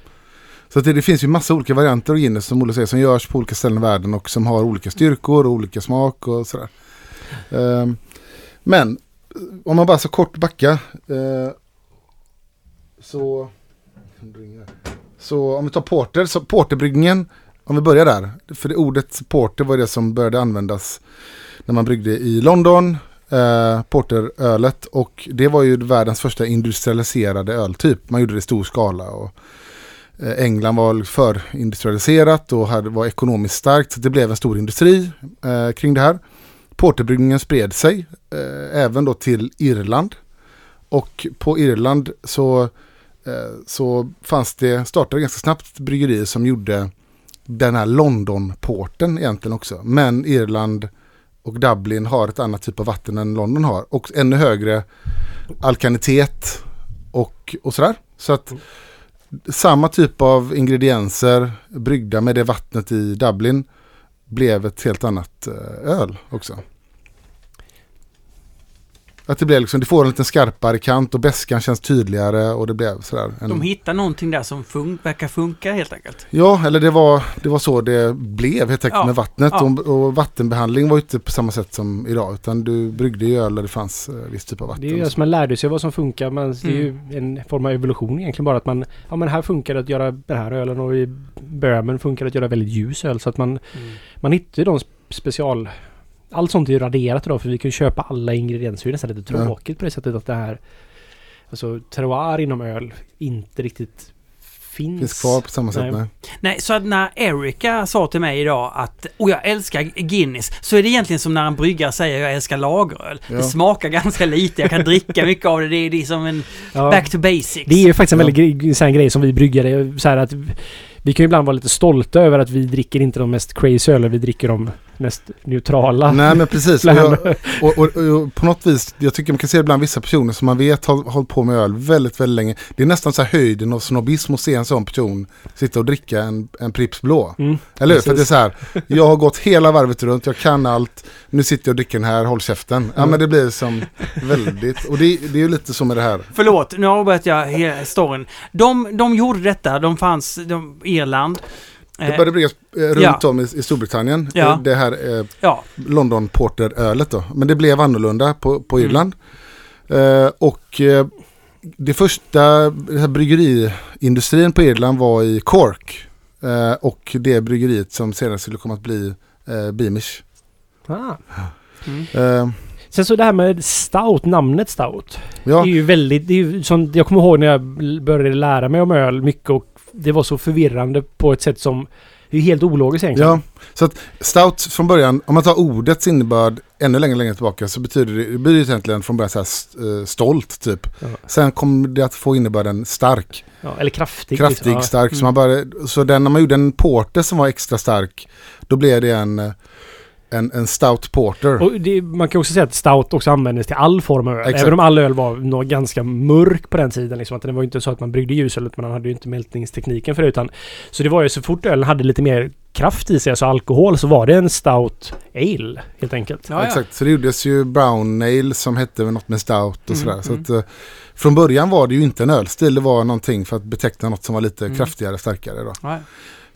Så 0.68 0.78
att 0.78 0.84
det, 0.84 0.92
det 0.92 1.02
finns 1.02 1.24
ju 1.24 1.28
massa 1.28 1.54
olika 1.54 1.74
varianter 1.74 2.12
av 2.12 2.18
Guinness 2.18 2.46
som 2.46 2.62
Olle 2.62 2.72
säger 2.74 2.86
som 2.86 2.98
görs 3.00 3.26
på 3.26 3.38
olika 3.38 3.54
ställen 3.54 3.78
i 3.78 3.80
världen 3.80 4.14
och 4.14 4.30
som 4.30 4.46
har 4.46 4.62
olika 4.62 4.90
styrkor 4.90 5.46
och 5.46 5.52
olika 5.52 5.80
smak 5.80 6.28
och 6.28 6.46
sådär. 6.46 6.68
Ehm, 7.50 7.96
men 8.62 8.98
om 9.64 9.76
man 9.76 9.86
bara 9.86 9.98
så 9.98 10.08
kort 10.08 10.36
backa 10.36 10.70
eh, 10.70 11.52
så 13.00 13.48
så 15.18 15.56
om 15.56 15.64
vi 15.64 15.70
tar 15.70 15.80
porter, 15.80 16.24
så 16.24 16.40
porterbryggningen 16.40 17.26
om 17.64 17.76
vi 17.76 17.82
börjar 17.82 18.04
där. 18.04 18.30
För 18.54 18.68
det 18.68 18.76
ordet 18.76 19.20
porter 19.28 19.64
var 19.64 19.76
det 19.76 19.86
som 19.86 20.14
började 20.14 20.40
användas 20.40 21.00
när 21.64 21.74
man 21.74 21.84
bryggde 21.84 22.10
i 22.10 22.40
London. 22.40 22.96
Eh, 23.28 23.82
porterölet 23.82 24.84
och 24.86 25.28
det 25.32 25.48
var 25.48 25.62
ju 25.62 25.76
världens 25.76 26.20
första 26.20 26.46
industrialiserade 26.46 27.54
öltyp. 27.54 28.10
Man 28.10 28.20
gjorde 28.20 28.34
det 28.34 28.38
i 28.38 28.42
stor 28.42 28.64
skala 28.64 29.10
och 29.10 29.30
Eh, 30.18 30.44
England 30.44 30.76
var 30.76 30.94
liksom 30.94 31.12
för 31.12 31.42
industrialiserat 31.58 32.52
och 32.52 32.68
hade, 32.68 32.90
var 32.90 33.06
ekonomiskt 33.06 33.54
starkt. 33.54 33.92
Så 33.92 34.00
det 34.00 34.10
blev 34.10 34.30
en 34.30 34.36
stor 34.36 34.58
industri 34.58 35.10
eh, 35.44 35.72
kring 35.72 35.94
det 35.94 36.00
här. 36.00 36.18
Porterbryggningen 36.76 37.38
spred 37.38 37.72
sig 37.72 38.06
eh, 38.30 38.80
även 38.82 39.04
då 39.04 39.14
till 39.14 39.50
Irland. 39.58 40.14
Och 40.88 41.26
på 41.38 41.58
Irland 41.58 42.10
så, 42.24 42.68
så 43.66 44.12
fanns 44.22 44.54
det, 44.54 44.88
startade 44.88 45.20
ganska 45.20 45.38
snabbt 45.38 45.78
bryggerier 45.78 46.24
som 46.24 46.46
gjorde 46.46 46.90
den 47.44 47.74
här 47.74 47.86
London-porten 47.86 49.18
egentligen 49.18 49.52
också. 49.52 49.80
Men 49.84 50.24
Irland 50.24 50.88
och 51.42 51.60
Dublin 51.60 52.06
har 52.06 52.28
ett 52.28 52.38
annat 52.38 52.62
typ 52.62 52.80
av 52.80 52.86
vatten 52.86 53.18
än 53.18 53.34
London 53.34 53.64
har. 53.64 53.94
Och 53.94 54.10
ännu 54.14 54.36
högre 54.36 54.84
alkanitet 55.60 56.64
och, 57.10 57.56
och 57.62 57.74
sådär. 57.74 57.94
Så 58.16 58.32
att 58.32 58.52
samma 59.48 59.88
typ 59.88 60.22
av 60.22 60.56
ingredienser 60.56 61.52
bryggda 61.68 62.20
med 62.20 62.34
det 62.34 62.44
vattnet 62.44 62.92
i 62.92 63.14
Dublin 63.14 63.64
blev 64.24 64.66
ett 64.66 64.82
helt 64.82 65.04
annat 65.04 65.46
eh, 65.46 65.90
öl 65.90 66.16
också. 66.30 66.58
Att 69.30 69.38
det 69.38 69.46
blev 69.46 69.60
liksom, 69.60 69.80
det 69.80 69.86
får 69.86 70.02
en 70.04 70.08
lite 70.10 70.24
skarpare 70.24 70.78
kant 70.78 71.14
och 71.14 71.20
bäskan 71.20 71.60
känns 71.60 71.80
tydligare 71.80 72.52
och 72.52 72.66
det 72.66 72.74
blev 72.74 73.00
sådär. 73.00 73.32
En, 73.40 73.48
De 73.48 73.62
hittar 73.62 73.94
någonting 73.94 74.30
där 74.30 74.42
som 74.42 74.64
fun 74.64 74.98
verkar 75.02 75.28
funka 75.28 75.72
helt 75.72 75.92
enkelt. 75.92 76.26
Ja, 76.30 76.66
eller 76.66 76.80
det 76.80 76.90
var, 76.90 77.22
det 77.42 77.48
var 77.48 77.58
så 77.58 77.80
det 77.80 78.14
blev 78.14 78.68
helt 78.68 78.84
enkelt 78.84 79.00
Ja, 79.00 79.06
med 79.06 79.14
vattnet. 79.14 79.52
ja. 79.56 79.62
Och, 79.64 79.78
och 80.06 80.14
vattenbehandling 80.14 80.88
var 80.88 80.96
ju 80.96 81.00
inte 81.00 81.18
på 81.18 81.30
samma 81.30 81.52
sätt 81.52 81.74
som 81.74 82.06
idag. 82.06 82.34
Utan 82.34 82.64
du 82.64 82.90
bryggde 82.90 83.24
ju 83.26 83.36
öl 83.42 83.54
där 83.54 83.62
det 83.62 83.68
fanns 83.68 84.08
eh, 84.08 84.14
viss 84.14 84.44
typ 84.44 84.60
av 84.60 84.68
vatten. 84.68 84.80
Det 84.82 84.88
är 84.90 84.96
ju 84.96 85.02
att 85.02 85.12
så. 85.12 85.20
man 85.20 85.30
lärde 85.30 85.56
sig 85.56 85.70
vad 85.70 85.80
som 85.80 85.92
funkar. 85.92 86.30
Men 86.30 86.52
det 86.52 86.68
är 86.68 86.72
ju 86.72 86.88
Mm. 86.88 87.36
en 87.36 87.44
form 87.48 87.66
av 87.66 87.72
evolution 87.72 88.20
egentligen 88.20 88.44
bara 88.44 88.56
att 88.56 88.66
man... 88.66 88.84
Ja 89.08 89.16
men 89.16 89.28
här 89.28 89.42
funkar 89.42 89.74
det 89.74 89.80
att 89.80 89.88
göra 89.88 90.10
den 90.10 90.36
här 90.36 90.52
ölen 90.52 90.80
och 90.80 90.94
i 90.96 91.06
Böhmen 91.40 91.98
funkar 91.98 92.24
det 92.24 92.28
att 92.28 92.34
göra 92.34 92.48
väldigt 92.48 92.68
ljus 92.68 93.04
öl. 93.04 93.20
Så 93.20 93.28
att 93.28 93.36
man, 93.36 93.58
man 94.16 94.32
hittar 94.32 94.60
ju 94.60 94.64
de 94.64 94.78
special... 95.10 95.68
Allt 96.30 96.50
sånt 96.50 96.68
är 96.68 96.72
ju 96.72 96.78
raderat 96.78 97.26
idag 97.26 97.42
för 97.42 97.48
vi 97.48 97.58
kan 97.58 97.68
ju 97.68 97.72
köpa 97.72 98.02
alla 98.02 98.34
ingredienser. 98.34 98.84
Det 98.86 98.90
är 98.90 98.92
nästan 98.92 99.10
lite 99.10 99.32
Ja. 99.34 99.44
tråkigt 99.44 99.78
på 99.78 99.84
det 99.84 99.90
sättet 99.90 100.14
att 100.14 100.26
det 100.26 100.34
här... 100.34 100.60
Alltså 101.50 101.80
terroir 101.90 102.38
inom 102.40 102.60
öl 102.60 102.94
inte 103.18 103.62
riktigt 103.62 104.12
finns. 104.72 105.00
Finns 105.00 105.20
kvar 105.20 105.40
på 105.40 105.48
samma 105.48 105.72
sätt. 105.72 105.82
Nej. 105.82 105.92
Nej. 105.92 106.06
Nej, 106.40 106.60
så 106.60 106.74
att 106.74 106.84
när 106.84 107.10
Erika 107.16 107.86
sa 107.86 108.06
till 108.06 108.20
mig 108.20 108.40
idag 108.40 108.72
att 108.74 109.06
och 109.16 109.30
jag 109.30 109.46
älskar 109.46 109.82
Guinness 109.82 110.50
så 110.60 110.76
är 110.76 110.82
det 110.82 110.88
egentligen 110.88 111.20
som 111.20 111.34
när 111.34 111.44
en 111.46 111.54
bryggare 111.56 111.92
säger 111.92 112.20
jag 112.20 112.34
älskar 112.34 112.56
lageröl. 112.56 113.20
Ja. 113.28 113.36
Det 113.36 113.42
smakar 113.42 113.88
ganska 113.88 114.26
lite, 114.26 114.62
jag 114.62 114.70
kan 114.70 114.84
dricka 114.84 115.26
mycket 115.26 115.46
av 115.46 115.60
det. 115.60 115.68
Det 115.68 115.76
är 115.76 115.90
liksom 115.90 116.26
en 116.26 116.42
Ja. 116.74 116.90
back 116.90 117.10
to 117.10 117.18
basics. 117.18 117.64
Det 117.66 117.74
är 117.74 117.86
ju 117.86 117.92
faktiskt 117.94 118.12
en 118.12 118.18
Ja. 118.18 118.24
väldigt 118.26 118.60
grej, 118.62 118.74
sån 118.74 118.84
här 118.86 118.92
grej 118.92 119.10
som 119.10 119.22
vi 119.22 119.32
bryggare, 119.32 119.98
så 119.98 120.08
här 120.08 120.16
att 120.16 120.32
vi 121.02 121.12
kan 121.12 121.22
ju 121.22 121.24
ibland 121.24 121.46
vara 121.46 121.54
lite 121.54 121.68
stolta 121.68 122.20
över 122.20 122.38
att 122.38 122.50
vi 122.50 122.64
dricker 122.66 123.00
inte 123.00 123.18
de 123.20 123.30
mest 123.30 123.54
crazy 123.54 123.92
öl, 123.92 124.08
vi 124.08 124.18
dricker 124.18 124.48
de 124.48 124.70
mest 124.98 125.22
neutrala. 125.44 126.12
Nej 126.12 126.34
men 126.36 126.46
precis. 126.46 126.84
Och, 126.84 126.90
jag, 126.90 127.18
och, 127.62 127.78
och, 127.78 127.96
och 127.96 128.34
på 128.34 128.46
något 128.46 128.66
vis, 128.66 128.94
jag 128.98 129.14
tycker 129.14 129.32
man 129.32 129.38
kan 129.38 129.48
se 129.48 129.58
ibland 129.58 129.80
vissa 129.80 130.00
personer 130.00 130.32
som 130.32 130.46
man 130.46 130.58
vet 130.58 130.84
har 130.86 131.10
hållit 131.10 131.28
på 131.28 131.42
med 131.44 131.56
öl 131.56 131.76
väldigt, 131.76 132.20
väldigt 132.20 132.36
länge. 132.36 132.54
Det 132.76 132.82
är 132.82 132.86
nästan 132.86 133.12
så 133.12 133.22
här 133.22 133.28
höjden 133.32 133.72
av 133.72 133.78
snobbism 133.78 134.34
att 134.34 134.40
se 134.40 134.54
en 134.54 134.64
sån 134.64 134.84
person 134.84 135.26
sitta 135.54 135.78
och 135.78 135.84
dricka 135.84 136.20
en, 136.22 136.48
en 136.60 136.72
Pripps 136.72 137.02
blå. 137.02 137.34
Mm, 137.38 137.58
Eller 137.80 137.94
hur? 137.94 138.02
För 138.02 138.14
det 138.14 138.20
är 138.20 138.24
så 138.24 138.34
här, 138.34 138.56
jag 138.86 139.06
har 139.06 139.16
gått 139.16 139.36
hela 139.36 139.72
varvet 139.72 140.02
runt, 140.02 140.26
jag 140.26 140.36
kan 140.36 140.66
allt, 140.66 141.04
nu 141.30 141.42
sitter 141.42 141.68
jag 141.68 141.72
och 141.72 141.76
dricker 141.76 141.98
den 141.98 142.08
här, 142.08 142.24
håll 142.24 142.40
käften. 142.40 142.92
Ja 142.96 142.98
Mm. 143.02 143.10
men 143.10 143.20
det 143.20 143.28
blir 143.28 143.50
som 143.50 143.84
väldigt, 144.22 144.84
och 144.84 144.98
det, 144.98 145.16
det 145.16 145.38
är 145.38 145.42
ju 145.42 145.48
lite 145.48 145.74
så 145.74 145.84
med 145.84 145.96
det 145.96 146.02
här. 146.02 146.20
Förlåt, 146.34 146.78
nu 146.78 146.86
avbröt 146.86 147.26
jag 147.26 147.86
storyn. 147.86 148.26
De, 148.52 148.88
de 148.96 149.14
gjorde 149.14 149.40
detta, 149.40 149.78
de 149.78 149.96
fanns, 149.96 150.38
de, 150.46 150.80
Irland. 150.84 151.38
Det 151.98 152.04
Eh, 152.04 152.10
började 152.10 152.32
bryggas 152.32 152.54
eh, 152.76 152.80
runt 152.80 153.22
ja. 153.22 153.28
om 153.28 153.40
i, 153.40 153.42
i 153.42 153.62
Storbritannien, 153.62 154.30
Ja. 154.34 154.52
eh, 154.52 154.62
det 154.62 154.74
här 154.74 155.18
eh, 155.18 155.24
ja, 155.40 155.64
London 155.74 156.28
Porter-ölet 156.28 157.10
då. 157.10 157.24
Men 157.34 157.48
det 157.48 157.54
blev 157.56 157.80
annorlunda 157.80 158.34
på, 158.34 158.60
på 158.60 158.76
Mm. 158.78 158.88
Irland. 158.90 159.14
Eh, 159.88 160.30
och 160.38 160.80
eh, 160.80 161.06
det 161.60 161.94
första 161.94 162.70
det 162.70 162.98
här 163.00 163.08
bryggeriindustrin 163.08 164.52
på 164.52 164.62
Irland 164.62 164.98
var 164.98 165.22
i 165.22 165.40
Cork. 165.40 165.98
Eh, 166.42 166.72
och 166.72 167.16
det 167.20 167.40
bryggeriet 167.40 167.92
som 167.92 168.12
senare 168.12 168.38
skulle 168.38 168.56
komma 168.58 168.74
att 168.74 168.80
bli 168.80 169.14
eh, 169.48 169.72
Beamish. 169.72 170.22
Ah. 170.86 171.12
mm. 171.86 172.52
Sen 172.90 173.04
så 173.04 173.16
det 173.16 173.24
här 173.24 173.32
med 173.32 173.64
stout, 173.64 174.24
namnet 174.24 174.70
stout. 174.70 175.18
ja, 175.44 175.62
Det 175.62 175.68
är 175.70 175.72
ju 175.74 175.82
väldigt, 175.82 176.26
det 176.28 176.34
är 176.34 176.36
ju 176.36 176.62
som, 176.62 176.92
jag 176.94 177.06
kommer 177.06 177.20
ihåg 177.20 177.38
när 177.38 177.46
jag 177.46 177.60
började 178.02 178.34
lära 178.34 178.68
mig 178.68 178.80
om 178.80 178.90
öl 178.90 179.22
mycket 179.22 179.50
och 179.50 179.64
det 179.92 180.12
var 180.12 180.22
så 180.22 180.38
förvirrande 180.38 181.02
på 181.02 181.32
ett 181.32 181.42
sätt 181.42 181.60
som 181.60 181.86
det 182.30 182.36
är 182.36 182.40
helt 182.40 182.62
ologiskt 182.62 183.04
egentligen. 183.04 183.30
ja, 183.30 183.40
så 183.74 183.84
att 183.84 183.94
stout 184.20 184.60
från 184.62 184.86
början, 184.86 185.20
om 185.26 185.34
man 185.34 185.42
tar 185.42 185.58
ordets 185.58 186.06
innebörd 186.06 186.60
ännu 186.80 186.98
längre, 186.98 187.16
längre 187.16 187.34
tillbaka 187.34 187.68
så 187.68 187.80
betyder 187.80 188.12
det, 188.14 188.24
det 188.24 188.38
betyder 188.38 188.60
egentligen 188.70 189.02
från 189.02 189.16
början 189.16 189.30
så 189.30 189.38
här 189.38 190.00
eh, 190.00 190.04
stolt 190.04 190.60
typ. 190.60 190.86
Ja. 191.00 191.06
Sen 191.26 191.52
kom 191.52 191.94
det 191.94 192.02
att 192.02 192.14
få 192.14 192.36
innebörden 192.36 192.84
stark. 192.84 193.44
Ja, 193.60 193.74
eller 193.78 193.90
kraftig. 193.90 194.38
Kraftig, 194.38 194.56
liksom. 194.56 194.72
Ja. 194.72 194.82
stark. 194.82 195.10
Så, 195.10 195.16
Mm. 195.16 195.24
man 195.24 195.34
började, 195.34 195.88
så 195.88 196.04
den, 196.04 196.24
när 196.24 196.30
man 196.30 196.40
gjorde 196.40 196.54
en 196.54 196.72
porter 196.72 197.22
som 197.22 197.38
var 197.38 197.48
extra 197.48 197.78
stark, 197.78 198.28
då 198.60 198.76
blev 198.76 199.00
det 199.00 199.10
en, 199.10 199.38
eh, 199.38 199.50
en, 200.30 200.50
en 200.54 200.66
stout 200.66 201.12
porter. 201.12 201.62
Och 201.62 201.80
det, 201.80 202.02
man 202.02 202.28
kan 202.28 202.38
också 202.38 202.52
säga 202.52 202.64
att 202.64 202.74
stout 202.74 203.14
också 203.14 203.30
användes 203.30 203.66
till 203.66 203.76
all 203.76 204.00
form 204.00 204.28
av 204.28 204.34
öl. 204.34 204.40
Exakt. 204.40 204.62
Även 204.62 204.72
om 204.72 204.80
all 204.80 204.98
öl 204.98 205.14
var 205.14 205.36
nog 205.36 205.66
ganska 205.66 206.02
mörk 206.02 206.70
på 206.70 206.76
den 206.76 206.90
tiden. 206.90 207.18
Liksom, 207.18 207.36
att 207.36 207.42
det 207.42 207.52
var 207.52 207.62
ju 207.62 207.64
inte 207.64 207.80
så 207.80 207.90
att 207.90 208.00
man 208.00 208.12
bryggde 208.12 208.34
ljusöl, 208.34 208.70
men 208.76 208.82
man 208.84 208.92
hade 208.92 209.08
ju 209.08 209.12
inte 209.12 209.28
mältningstekniken 209.28 210.14
för 210.14 210.22
det. 210.22 210.28
Utan, 210.28 210.50
så 210.90 211.02
det 211.02 211.08
var 211.08 211.22
ju 211.22 211.28
så 211.28 211.42
fort 211.42 211.66
ölen 211.66 211.84
hade 211.84 212.04
lite 212.04 212.22
mer 212.22 212.50
kraft 212.72 213.10
i 213.10 213.20
sig, 213.20 213.30
alltså 213.30 213.46
alkohol, 213.46 213.98
så 213.98 214.06
var 214.06 214.26
det 214.26 214.34
en 214.34 214.50
stout 214.50 215.14
ale 215.34 215.82
helt 216.00 216.12
enkelt. 216.12 216.48
Ja, 216.48 216.60
ja. 216.60 216.66
Exakt, 216.66 216.94
så 216.94 217.04
det 217.04 217.10
gjordes 217.10 217.46
ju 217.46 217.64
brown 217.64 218.22
ale 218.22 218.54
som 218.54 218.76
hette 218.76 219.10
något 219.10 219.28
med 219.28 219.40
stout 219.40 219.80
och 219.90 219.96
Mm, 219.96 219.98
sådär. 219.98 220.22
Så 220.22 220.32
mm. 220.32 220.42
att, 220.42 220.50
eh, 220.50 220.60
från 221.14 221.34
början 221.34 221.70
var 221.70 221.86
det 221.86 221.94
ju 221.94 222.02
inte 222.02 222.22
en 222.22 222.30
ölstil, 222.30 222.74
det 222.74 222.80
var 222.80 223.04
någonting 223.04 223.44
för 223.44 223.56
att 223.56 223.64
beteckna 223.64 224.08
något 224.08 224.24
som 224.24 224.34
var 224.34 224.40
lite 224.40 224.66
Mm. 224.66 224.76
kraftigare, 224.76 225.18
starkare. 225.18 225.62
Då. 225.62 225.72
Ja, 225.82 225.98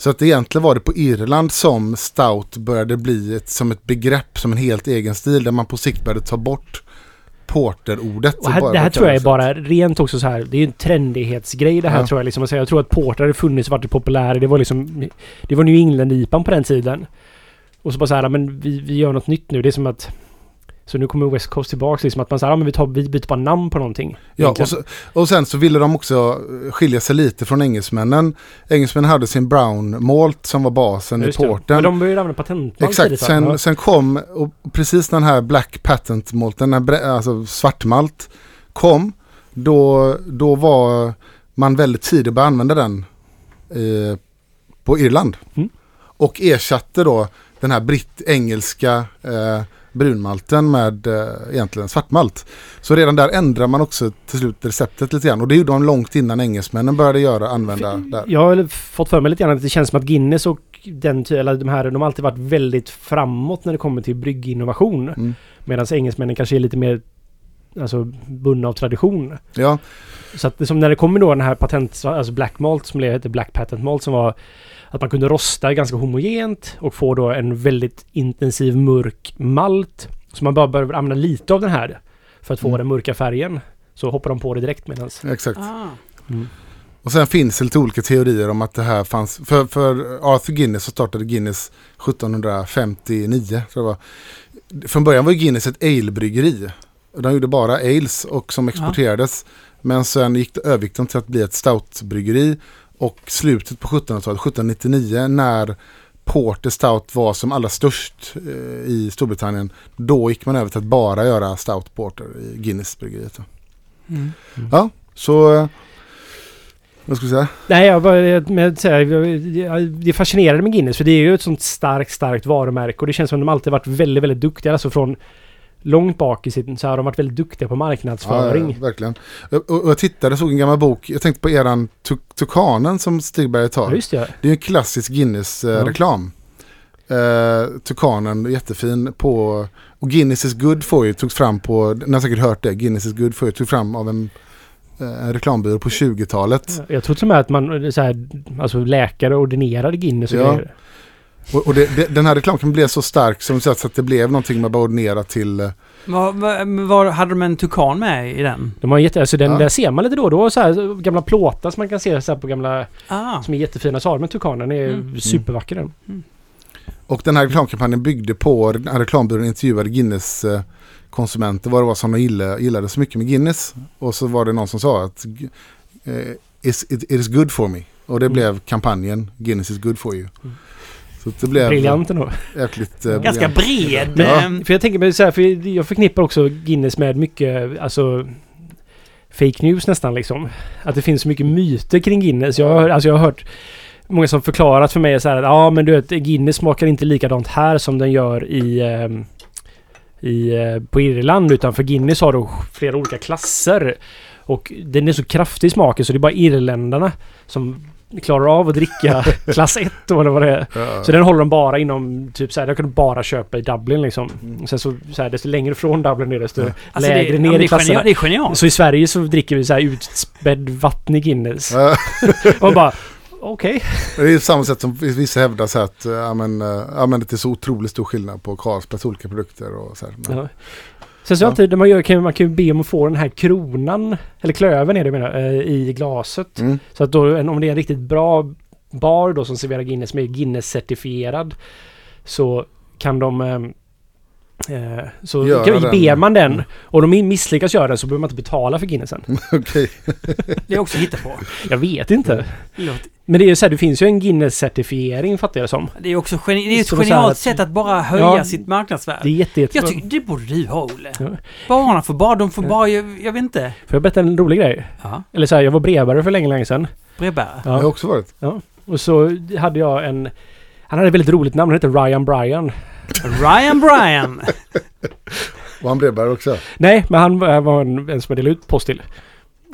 Så 0.02 0.10
att 0.10 0.22
egentligen 0.22 0.62
var 0.62 0.74
det 0.74 0.80
på 0.80 0.92
Irland 0.96 1.52
som 1.52 1.96
stout 1.96 2.56
började 2.56 2.96
bli 2.96 3.36
ett, 3.36 3.48
som 3.48 3.72
ett 3.72 3.84
begrepp, 3.84 4.38
som 4.38 4.52
en 4.52 4.58
helt 4.58 4.86
egen 4.86 5.14
stil, 5.14 5.44
där 5.44 5.52
man 5.52 5.66
på 5.66 5.76
sikt 5.76 6.04
började 6.04 6.26
ta 6.26 6.36
bort 6.36 6.82
porterordet. 7.46 8.34
Och 8.38 8.50
här, 8.50 8.72
det 8.72 8.78
här 8.78 8.90
tror 8.90 9.06
jag 9.06 9.16
är 9.16 9.20
bara 9.20 9.54
rent 9.54 10.00
också 10.00 10.18
så 10.18 10.26
här. 10.26 10.44
Det 10.50 10.56
är 10.56 10.58
ju 10.58 10.66
en 10.66 10.72
trendighetsgrej 10.72 11.80
det 11.80 11.88
här 11.88 12.00
Ja. 12.00 12.06
tror 12.06 12.20
jag. 12.20 12.24
Liksom, 12.24 12.46
jag 12.50 12.68
tror 12.68 12.80
att 12.80 12.88
portar 12.88 13.24
hade 13.24 13.34
funnits 13.34 13.68
och 13.68 13.70
varit 13.78 13.90
populär. 13.90 14.34
Det 14.34 14.46
var 14.46 14.58
liksom... 14.58 15.08
Det 15.42 15.54
var 15.54 15.64
New 15.64 15.74
England-IPan 15.74 16.44
på 16.44 16.50
den 16.50 16.64
tiden. 16.64 17.06
Och 17.82 17.92
så 17.92 17.98
bara 17.98 18.06
så 18.06 18.14
här, 18.14 18.28
men 18.28 18.60
vi, 18.60 18.80
vi 18.80 18.94
gör 18.94 19.12
något 19.12 19.26
nytt 19.26 19.50
nu. 19.50 19.62
Det 19.62 19.68
är 19.68 19.70
som 19.70 19.86
att... 19.86 20.08
Så 20.86 20.98
nu 20.98 21.06
kommer 21.06 21.26
West 21.26 21.46
Coast 21.46 21.70
tillbaks 21.70 22.02
liksom 22.04 22.22
att 22.22 22.30
man 22.30 22.38
säger, 22.38 22.50
ja 22.52 22.56
men 22.56 22.66
vi, 22.66 22.72
tar, 22.72 22.86
vi 22.86 23.08
byter 23.08 23.26
bara 23.28 23.38
namn 23.38 23.70
på 23.70 23.78
någonting. 23.78 24.16
Ja, 24.36 24.48
och, 24.48 24.68
så, 24.68 24.82
och 25.12 25.28
sen 25.28 25.46
så 25.46 25.58
ville 25.58 25.78
de 25.78 25.94
också 25.94 26.40
eh, 26.66 26.72
skilja 26.72 27.00
sig 27.00 27.16
lite 27.16 27.44
från 27.44 27.62
engelsmännen. 27.62 28.34
Engelsmännen 28.68 29.10
hade 29.10 29.26
sin 29.26 29.48
brown 29.48 30.04
malt 30.06 30.46
som 30.46 30.62
var 30.62 30.70
basen 30.70 31.24
i 31.28 31.32
porten. 31.32 31.76
Men 31.76 31.82
de 31.82 31.98
började 31.98 32.20
använda 32.20 32.36
patentnamn 32.42 32.90
Exakt, 32.90 33.06
tidigt, 33.08 33.20
sen, 33.20 33.44
Ja. 33.44 33.58
sen 33.58 33.76
kom 33.76 34.20
och 34.34 34.72
precis 34.72 35.08
den 35.08 35.22
här 35.22 35.40
Black 35.42 35.82
Patent 35.82 36.32
malten, 36.32 36.70
den 36.70 36.88
här, 36.88 36.94
bre- 36.94 37.10
alltså 37.10 37.46
svartmalt 37.46 38.30
kom, 38.72 39.12
då, 39.54 40.16
då 40.26 40.54
var 40.54 41.14
man 41.54 41.76
väldigt 41.76 42.02
tidig 42.02 42.28
att 42.28 42.34
börja 42.34 42.46
använda 42.46 42.74
den 42.74 43.04
eh, 43.70 44.18
på 44.84 44.98
Irland. 44.98 45.36
Mm. 45.54 45.68
Och 46.16 46.40
ersatte 46.40 47.04
då 47.04 47.28
den 47.60 47.70
här 47.70 47.80
britt-engelska 47.80 49.04
eh, 49.22 49.62
brunmalten 49.92 50.70
med 50.70 51.06
eh, 51.06 51.52
egentligen 51.52 51.88
svartmalt. 51.88 52.46
Så 52.80 52.94
redan 52.94 53.16
där 53.16 53.28
ändrar 53.28 53.66
man 53.66 53.80
också 53.80 54.12
till 54.26 54.38
slut 54.38 54.64
receptet 54.64 55.12
lite 55.12 55.28
grann. 55.28 55.40
Och 55.40 55.48
det 55.48 55.54
gjorde 55.54 55.72
de 55.72 55.82
långt 55.82 56.14
innan 56.14 56.40
engelsmännen 56.40 56.96
började 56.96 57.20
göra, 57.20 57.48
använda 57.48 57.96
där. 57.96 58.24
Jag 58.26 58.40
har 58.40 58.66
fått 58.66 59.08
för 59.08 59.20
mig 59.20 59.30
lite 59.30 59.42
grann 59.42 59.56
att 59.56 59.62
det 59.62 59.68
känns 59.68 59.88
som 59.88 59.98
att 59.98 60.04
Guinness 60.04 60.46
och 60.46 60.60
den 60.84 61.24
eller 61.30 61.54
de 61.54 61.68
här, 61.68 61.90
de 61.90 62.02
har 62.02 62.06
alltid 62.06 62.22
varit 62.22 62.38
väldigt 62.38 62.90
framåt 62.90 63.64
när 63.64 63.72
det 63.72 63.78
kommer 63.78 64.02
till 64.02 64.14
brygginnovation. 64.14 65.08
Mm. 65.08 65.34
Medan 65.64 65.86
engelsmännen 65.90 66.36
kanske 66.36 66.56
är 66.56 66.60
lite 66.60 66.76
mer 66.76 67.00
alltså, 67.80 68.04
bundna 68.26 68.68
av 68.68 68.72
tradition. 68.72 69.38
Ja, 69.54 69.78
Så 70.36 70.46
att 70.48 70.58
det 70.58 70.66
som 70.66 70.80
när 70.80 70.88
det 70.88 70.96
kommer 70.96 71.20
då 71.20 71.28
den 71.28 71.40
här 71.40 71.54
patent, 71.54 72.02
alltså 72.04 72.32
Black 72.32 72.58
Malt 72.58 72.86
som 72.86 73.00
heter 73.00 73.28
Black 73.28 73.52
Patent 73.52 73.84
Malt 73.84 74.02
som 74.02 74.12
var 74.12 74.34
att 74.92 75.00
man 75.00 75.10
kunde 75.10 75.28
rosta 75.28 75.74
ganska 75.74 75.96
homogent 75.96 76.76
och 76.80 76.94
få 76.94 77.14
då 77.14 77.30
en 77.30 77.56
väldigt 77.56 78.06
intensiv 78.12 78.76
mörk 78.76 79.34
malt. 79.36 80.08
Så 80.32 80.44
man 80.44 80.54
bara 80.54 80.68
börjar 80.68 80.92
använda 80.92 81.14
lite 81.22 81.54
av 81.54 81.60
den 81.60 81.70
här 81.70 82.00
för 82.42 82.54
att 82.54 82.60
få 82.60 82.68
Mm. 82.68 82.78
den 82.78 82.86
mörka 82.86 83.14
färgen. 83.14 83.60
Så 83.94 84.10
hoppar 84.10 84.30
de 84.30 84.40
på 84.40 84.54
det 84.54 84.60
direkt 84.60 84.88
medans. 84.88 85.24
exakt. 85.24 85.58
Ah. 85.58 85.86
Och 87.02 87.12
sen 87.12 87.26
finns 87.26 87.58
det 87.58 87.64
lite 87.64 87.78
olika 87.78 88.02
teorier 88.02 88.48
om 88.50 88.62
att 88.62 88.74
det 88.74 88.82
här 88.82 89.04
fanns. 89.04 89.40
För, 89.44 89.66
för 89.66 90.18
Arthur 90.34 90.52
Guinness 90.54 90.84
så 90.84 90.90
startade 90.90 91.24
Guinness 91.24 91.72
1759. 92.08 93.46
Tror 93.46 93.62
jag 93.74 93.82
var. 93.82 93.96
Från 94.88 95.04
början 95.04 95.24
var 95.24 95.32
Guinness 95.32 95.66
ett 95.66 95.82
alebryggeri. 95.84 96.68
De 97.18 97.32
gjorde 97.32 97.46
bara 97.46 97.74
ales 97.74 98.24
och 98.24 98.52
som 98.52 98.68
exporterades. 98.68 99.44
Men 99.80 100.04
sen 100.04 100.34
gick 100.34 100.54
det, 100.54 100.60
övergick 100.60 100.94
de 100.96 101.06
till 101.06 101.18
att 101.18 101.26
bli 101.26 101.42
ett 101.42 101.52
stoutbryggeri. 101.54 102.56
Och 103.02 103.18
slutet 103.26 103.80
på 103.80 103.88
1700-talet, 103.88 104.40
1799, 104.40 105.28
när 105.28 105.74
Porter 106.24 106.70
Stout 106.70 107.14
var 107.14 107.32
som 107.32 107.52
allra 107.52 107.68
störst 107.68 108.34
eh, 108.36 108.90
i 108.90 109.10
Storbritannien. 109.12 109.72
Då 109.96 110.30
gick 110.30 110.46
man 110.46 110.56
över 110.56 110.68
till 110.68 110.78
att 110.78 110.84
bara 110.84 111.24
göra 111.26 111.56
Stout 111.56 111.94
Porter 111.94 112.24
i 112.54 112.56
Guinness-bryggeriet. 112.58 113.40
Mm. 114.08 114.32
Ja, 114.72 114.88
så... 115.14 115.54
eh, 115.54 115.66
Vad 117.04 117.16
ska 117.16 117.26
vi 117.26 117.30
säga? 117.30 117.48
Nej, 117.66 117.86
jag 117.86 118.02
bara, 118.02 118.40
med, 118.54 118.78
så 118.80 118.88
här, 118.88 119.00
jag- 119.00 119.82
det 119.88 120.08
är 120.08 120.12
fascinerande 120.12 120.62
med 120.62 120.72
Guinness 120.72 120.96
för 120.96 121.04
det 121.04 121.10
är 121.10 121.16
ju 121.20 121.34
ett 121.34 121.42
sånt 121.42 121.62
starkt, 121.62 122.10
starkt 122.12 122.46
varumärke 122.46 122.98
och 122.98 123.06
det 123.06 123.12
känns 123.12 123.30
som 123.30 123.38
att 123.38 123.46
de 123.46 123.48
alltid 123.48 123.70
varit 123.70 123.86
väldigt, 123.86 124.22
väldigt 124.22 124.40
duktiga. 124.40 124.72
Alltså 124.72 124.90
från 124.90 125.16
långt 125.82 126.18
bak 126.18 126.46
i 126.46 126.50
sitt, 126.50 126.80
så 126.80 126.88
har 126.88 126.96
de 126.96 127.04
varit 127.06 127.18
väldigt 127.18 127.36
duktiga 127.36 127.68
på 127.68 127.76
marknadsföring. 127.76 128.64
Ja, 128.68 128.74
ja, 128.78 128.82
verkligen. 128.86 129.14
Och, 129.50 129.70
och 129.70 129.90
jag 129.90 129.98
tittade, 129.98 130.36
såg 130.36 130.50
en 130.50 130.56
gammal 130.56 130.78
bok. 130.78 131.10
Jag 131.10 131.22
tänkte 131.22 131.40
på 131.40 131.50
eran 131.50 131.88
Tuk- 132.08 132.34
Tukanen 132.38 132.98
som 132.98 133.20
Stigberg 133.20 133.68
tar. 133.68 133.88
Ja, 133.90 133.94
just 133.94 134.10
det. 134.10 134.28
Det 134.42 134.48
är 134.48 134.52
en 134.52 134.58
klassisk 134.58 135.12
Guinness-reklam. 135.12 136.32
Eh, 137.08 137.78
Tukanen, 137.84 138.50
jättefin 138.52 139.12
på... 139.16 139.66
Och 139.98 140.10
Guinness 140.10 140.44
is 140.44 140.54
good 140.54 140.84
for 140.84 141.04
you 141.06 141.14
togs 141.14 141.34
fram 141.34 141.60
på, 141.60 141.94
ni 142.06 142.12
har 142.12 142.20
säkert 142.20 142.38
hört 142.38 142.62
det, 142.62 142.74
Guinness 142.74 143.06
is 143.06 143.12
good 143.12 143.34
for 143.34 143.48
you 143.48 143.52
togs 143.52 143.70
fram 143.70 143.94
av 143.96 144.08
en, 144.08 144.30
eh, 145.00 145.24
en 145.26 145.32
reklambyrå 145.32 145.78
på 145.78 145.88
20-talet. 145.88 146.82
Jag 146.88 147.04
tror 147.04 147.16
till 147.16 147.24
och 147.24 147.28
med 147.28 147.38
att 147.38 147.48
man, 147.48 147.92
så 147.92 148.00
här, 148.02 148.28
alltså 148.60 148.78
läkare 148.78 149.36
ordinerade 149.36 149.96
Guinness 149.96 150.32
och 150.32 150.38
Ja. 150.40 150.60
Och, 151.52 151.66
och 151.66 151.74
det, 151.74 151.96
det, 151.96 152.06
den 152.14 152.26
här 152.26 152.34
reklamen 152.34 152.72
blev 152.72 152.86
så 152.86 153.02
stark 153.02 153.42
som 153.42 153.60
så 153.60 153.70
att, 153.70 153.84
att 153.84 153.94
det 153.94 154.02
blev 154.02 154.30
någonting 154.32 154.60
man 154.60 154.72
bara 154.72 154.82
ordinerade 154.82 155.24
till... 155.24 155.60
eh, 155.60 155.70
Var, 156.06 156.32
var, 156.32 156.86
var, 156.86 157.06
hade 157.10 157.30
de 157.30 157.42
en 157.42 157.56
tukan 157.56 157.98
med 157.98 158.38
i 158.38 158.42
den? 158.42 158.72
De 158.80 158.90
har 158.90 158.98
jätte, 158.98 159.20
alltså 159.20 159.36
den 159.36 159.52
Ja. 159.52 159.58
där 159.58 159.68
ser 159.68 159.90
man 159.90 160.04
lite 160.04 160.16
då 160.16 160.22
och 160.24 160.30
då, 160.30 160.50
så 160.50 160.60
här, 160.60 161.02
gamla 161.02 161.22
plåtar 161.22 161.70
som 161.70 161.80
man 161.80 161.88
kan 161.88 162.00
se 162.00 162.20
så 162.22 162.32
här 162.32 162.38
på 162.40 162.46
gamla, 162.46 162.86
Ah. 163.08 163.42
som 163.42 163.54
är 163.54 163.58
jättefina. 163.58 164.00
Så 164.00 164.08
har 164.08 164.18
de 164.18 164.22
en 164.22 164.28
tukanen, 164.28 164.72
är 164.72 164.88
Mm. 164.88 165.20
supervacker 165.20 165.74
den. 165.76 165.92
Och 167.06 167.20
den 167.24 167.36
här 167.36 167.46
reklamkampanjen 167.46 168.02
byggde 168.02 168.34
på, 168.34 168.72
den 168.72 168.88
här 168.88 168.98
reklambyrån 168.98 169.44
intervjuade 169.44 169.88
Guinness 169.90 170.44
konsumenter 171.10 171.70
vad 171.70 171.82
det 171.82 171.86
var 171.86 171.94
som 171.94 172.12
de 172.12 172.20
gillade, 172.20 172.62
gillade 172.62 172.88
så 172.88 173.00
mycket 173.00 173.16
med 173.16 173.26
Guinness. 173.28 173.74
Och 173.98 174.14
så 174.14 174.26
var 174.26 174.44
det 174.44 174.52
någon 174.52 174.68
som 174.68 174.80
sa 174.80 175.04
att 175.04 175.26
eh, 176.04 176.14
it 176.62 177.04
is 177.12 177.28
good 177.28 177.50
for 177.52 177.68
me. 177.68 177.82
Och 178.06 178.20
det 178.20 178.26
Mm. 178.26 178.32
blev 178.34 178.58
kampanjen 178.60 179.30
Guinness 179.38 179.70
is 179.70 179.78
good 179.78 179.98
for 179.98 180.14
you. 180.14 180.28
Mm. 180.44 180.56
Så 181.24 181.30
det 181.40 181.46
blev 181.46 181.68
Briljant 181.68 182.10
ändå. 182.10 182.30
jäkligt 182.58 183.04
eh, 183.06 183.18
Ganska 183.22 183.48
bred. 183.48 184.08
Ja. 184.16 184.40
ehm, 184.42 184.64
För 184.64 184.74
jag 184.74 184.80
tänker 184.80 184.98
mig 184.98 185.12
så 185.12 185.24
här, 185.24 185.30
för 185.30 185.68
jag 185.68 185.86
förknippar 185.86 186.22
också 186.22 186.48
Guinness 186.48 186.98
med 186.98 187.16
mycket, 187.16 187.78
alltså 187.80 188.28
fake 189.30 189.66
news 189.66 189.86
nästan 189.86 190.14
liksom. 190.14 190.48
Att 190.82 190.94
det 190.94 191.02
finns 191.02 191.22
så 191.22 191.28
mycket 191.28 191.46
myter 191.46 191.98
kring 191.98 192.20
Guinness. 192.20 192.58
Jag 192.58 192.68
har, 192.68 192.88
alltså 192.88 193.08
jag 193.08 193.14
har 193.16 193.24
hört 193.24 193.44
många 194.06 194.28
som 194.28 194.42
förklarat 194.42 194.92
för 194.92 195.00
mig 195.00 195.20
så 195.20 195.28
här 195.28 195.36
att 195.36 195.42
ja 195.42 195.70
men 195.70 195.84
du 195.84 195.92
vet 195.92 196.08
Guinness 196.08 196.56
smakar 196.56 196.86
inte 196.86 197.04
likadant 197.04 197.46
här 197.46 197.78
som 197.78 197.98
den 197.98 198.12
gör 198.12 198.44
i, 198.44 198.80
ehm, 198.80 199.24
i 200.22 200.54
eh, 200.56 200.82
på 200.90 201.00
Irland 201.00 201.52
utan 201.52 201.74
för 201.74 201.82
Guinness 201.82 202.20
har 202.20 202.32
då 202.32 202.50
flera 202.72 202.96
olika 202.96 203.18
klasser. 203.18 203.94
Och 204.44 204.72
den 204.84 205.08
är 205.08 205.12
så 205.12 205.24
kraftig 205.24 205.66
i 205.66 205.70
smaken 205.70 206.04
så 206.04 206.12
det 206.12 206.16
är 206.16 206.20
bara 206.20 206.32
irländarna 206.32 207.12
som 207.46 207.86
klarar 208.22 208.58
av 208.60 208.68
att 208.68 208.74
dricka 208.74 209.24
klass 209.52 209.76
1 209.76 209.92
då 210.06 210.20
eller 210.20 210.30
vad 210.30 210.42
det 210.42 210.50
är. 210.50 210.66
Ja. 210.74 211.04
Så 211.04 211.12
den 211.12 211.22
håller 211.22 211.38
de 211.38 211.48
bara 211.48 211.78
inom, 211.78 212.30
typ 212.34 212.52
såhär, 212.52 212.74
kan 212.74 212.86
du 212.86 212.92
bara 212.92 213.22
köpa 213.22 213.58
i 213.58 213.62
Dublin 213.62 214.02
liksom. 214.02 214.30
Mm. 214.42 214.66
Sen 214.66 214.78
så, 214.78 214.94
såhär, 215.12 215.30
desto 215.30 215.48
längre 215.48 215.74
från 215.74 216.02
Dublin 216.02 216.32
är 216.32 216.38
det, 216.38 216.44
desto 216.44 216.62
Ja. 216.62 216.68
alltså 216.92 217.10
det, 217.10 217.16
lägre 217.16 217.34
ja, 217.34 217.40
ner 217.40 217.60
i 217.60 217.68
klasserna. 217.68 217.88
genialt, 217.88 218.04
det 218.04 218.10
är 218.10 218.14
genialt. 218.14 218.58
Så 218.58 218.66
i 218.66 218.70
Sverige 218.70 219.06
så 219.06 219.18
dricker 219.18 219.56
vi 219.56 219.64
såhär 219.64 219.80
utspädd 219.80 220.70
vatten 220.70 221.16
i 221.16 221.20
Guinness. 221.20 221.72
Ja. 221.72 221.96
Och 222.60 222.72
bara, 222.74 222.92
okej. 223.42 223.82
Det 224.16 224.32
är 224.34 224.38
samma 224.38 224.64
sätt 224.64 224.80
som 224.80 224.92
vissa 224.94 225.40
hävdar 225.40 225.66
så 225.66 225.78
att 225.78 226.06
eh, 226.06 226.12
ja, 226.12 226.34
men, 226.34 226.62
eh, 226.62 226.82
ja, 226.96 227.06
men 227.06 227.20
det 227.20 227.32
är 227.32 227.36
så 227.36 227.50
otroligt 227.50 227.90
stor 227.90 228.04
skillnad 228.04 228.42
på 228.42 228.56
Carlsbergs 228.56 229.04
olika 229.04 229.28
produkter. 229.28 229.74
Och 229.76 229.96
så 229.96 230.06
här. 230.06 230.14
Men, 230.28 230.36
Ja. 230.38 230.48
Sen 231.24 231.36
så 231.36 231.44
Ja. 231.44 231.48
alltid, 231.48 231.78
man, 231.78 231.88
gör, 231.88 232.02
kan, 232.02 232.22
man 232.22 232.32
kan 232.32 232.46
ju 232.48 232.54
be 232.54 232.70
om 232.70 232.80
att 232.80 232.86
få 232.86 233.06
den 233.08 233.16
här 233.16 233.28
kronan, 233.28 234.16
eller 234.40 234.52
klöven 234.54 234.96
är 234.96 235.04
det 235.04 235.08
jag 235.08 235.20
menar, 235.20 235.38
eh, 235.38 235.60
i 235.60 235.92
glaset. 235.92 236.58
Mm. 236.60 236.78
Så 236.92 237.04
att 237.04 237.12
då, 237.12 237.38
om 237.38 237.60
det 237.60 237.66
är 237.66 237.70
en 237.70 237.76
riktigt 237.76 237.98
bra 237.98 238.50
bar 238.90 239.32
då 239.32 239.44
som 239.44 239.56
serverar 239.56 239.82
Guinness 239.82 240.10
som 240.10 240.18
är 240.18 240.22
Guinness-certifierad 240.24 241.54
så 242.24 242.64
kan 242.98 243.18
de... 243.18 243.72
Eh, 244.68 245.04
så 245.22 245.46
Göra 245.48 245.90
ber 245.90 246.16
man 246.16 246.34
den 246.34 246.52
Mm. 246.52 246.64
och 246.84 247.02
de 247.02 247.10
misslyckas 247.28 247.74
göra 247.74 247.88
den 247.88 247.98
så 247.98 248.06
behöver 248.06 248.20
man 248.20 248.30
inte 248.30 248.42
betala 248.42 248.78
för 248.78 248.86
Guinnessen. 248.86 249.22
Okej. 249.52 249.90
Det 250.66 250.74
är 250.74 250.78
också 250.78 250.98
hitta 250.98 251.16
på. 251.16 251.30
Jag 251.70 251.78
vet 251.78 252.10
inte. 252.10 252.44
Låt- 252.74 252.94
Men 253.24 253.38
det 253.38 253.44
är 253.44 253.46
ju 253.48 253.56
så 253.56 253.64
här, 253.66 253.70
det 253.70 253.76
finns 253.78 254.02
ju 254.02 254.06
en 254.06 254.20
Guinness-certifiering 254.20 255.38
fattar 255.38 255.60
jag 255.60 255.64
det 255.64 255.68
som. 255.68 255.88
Det 256.00 256.08
är 256.08 256.16
också 256.16 256.36
geni- 256.36 256.68
det 256.68 256.76
är 256.76 256.80
ett 256.80 256.90
här 256.90 256.98
genialt 256.98 257.30
att- 257.32 257.38
sätt 257.38 257.60
att 257.60 257.68
bara 257.68 258.00
höja 258.02 258.22
Ja, 258.36 258.44
sitt 258.44 258.66
marknadsvärde. 258.66 259.20
Det 259.22 259.28
är 259.28 259.32
jätte, 259.32 259.60
jätte 259.60 259.78
Jag 259.78 259.86
tycker, 259.86 260.08
det 260.08 260.20
borde 260.20 260.44
du 260.44 260.66
ha 260.66 260.82
Olle. 260.84 261.12
Ja. 261.18 261.26
Barnen 261.68 262.02
får 262.02 262.14
bara, 262.14 262.34
de 262.34 262.50
får 262.50 262.64
Ja. 262.64 262.70
bara, 262.70 262.88
jag, 262.88 263.04
jag 263.22 263.32
vet 263.32 263.42
inte. 263.42 263.72
Får 263.86 263.94
jag 263.96 264.02
berätta 264.02 264.20
en 264.20 264.38
rolig 264.38 264.58
grej? 264.58 264.86
Ja, 265.02 265.22
Eller 265.32 265.46
så 265.46 265.54
här, 265.54 265.62
jag 265.62 265.70
var 265.70 265.80
brevbärare 265.80 266.22
för 266.22 266.30
länge, 266.30 266.48
länge 266.48 266.64
sedan. 266.64 266.86
brevbärare. 267.18 267.60
Jag 267.64 267.70
har 267.72 267.80
Ja. 267.80 267.86
också 267.86 268.06
varit. 268.06 268.34
Och 268.84 269.00
så 269.00 269.36
hade 269.58 269.78
jag 269.78 270.04
en... 270.08 270.28
Han 270.82 270.98
hade 270.98 271.08
ett 271.08 271.14
väldigt 271.14 271.30
roligt 271.30 271.54
namn, 271.54 271.70
han 271.70 271.74
hette 271.76 271.88
Ryan 271.88 272.24
Bryan. 272.24 272.72
Ryan 273.40 273.80
Bryan. 273.80 274.40
Var 275.82 275.88
han 275.88 275.98
brevbärare 275.98 276.30
också? 276.30 276.56
Nej, 276.78 277.04
men 277.08 277.20
han 277.20 277.38
var 277.38 277.60
var 277.60 277.80
en, 277.80 278.08
en 278.08 278.22
som 278.22 278.32
jag 278.32 278.36
delade 278.36 278.50
ut 278.56 278.66
post 278.66 278.86
till. 278.86 279.02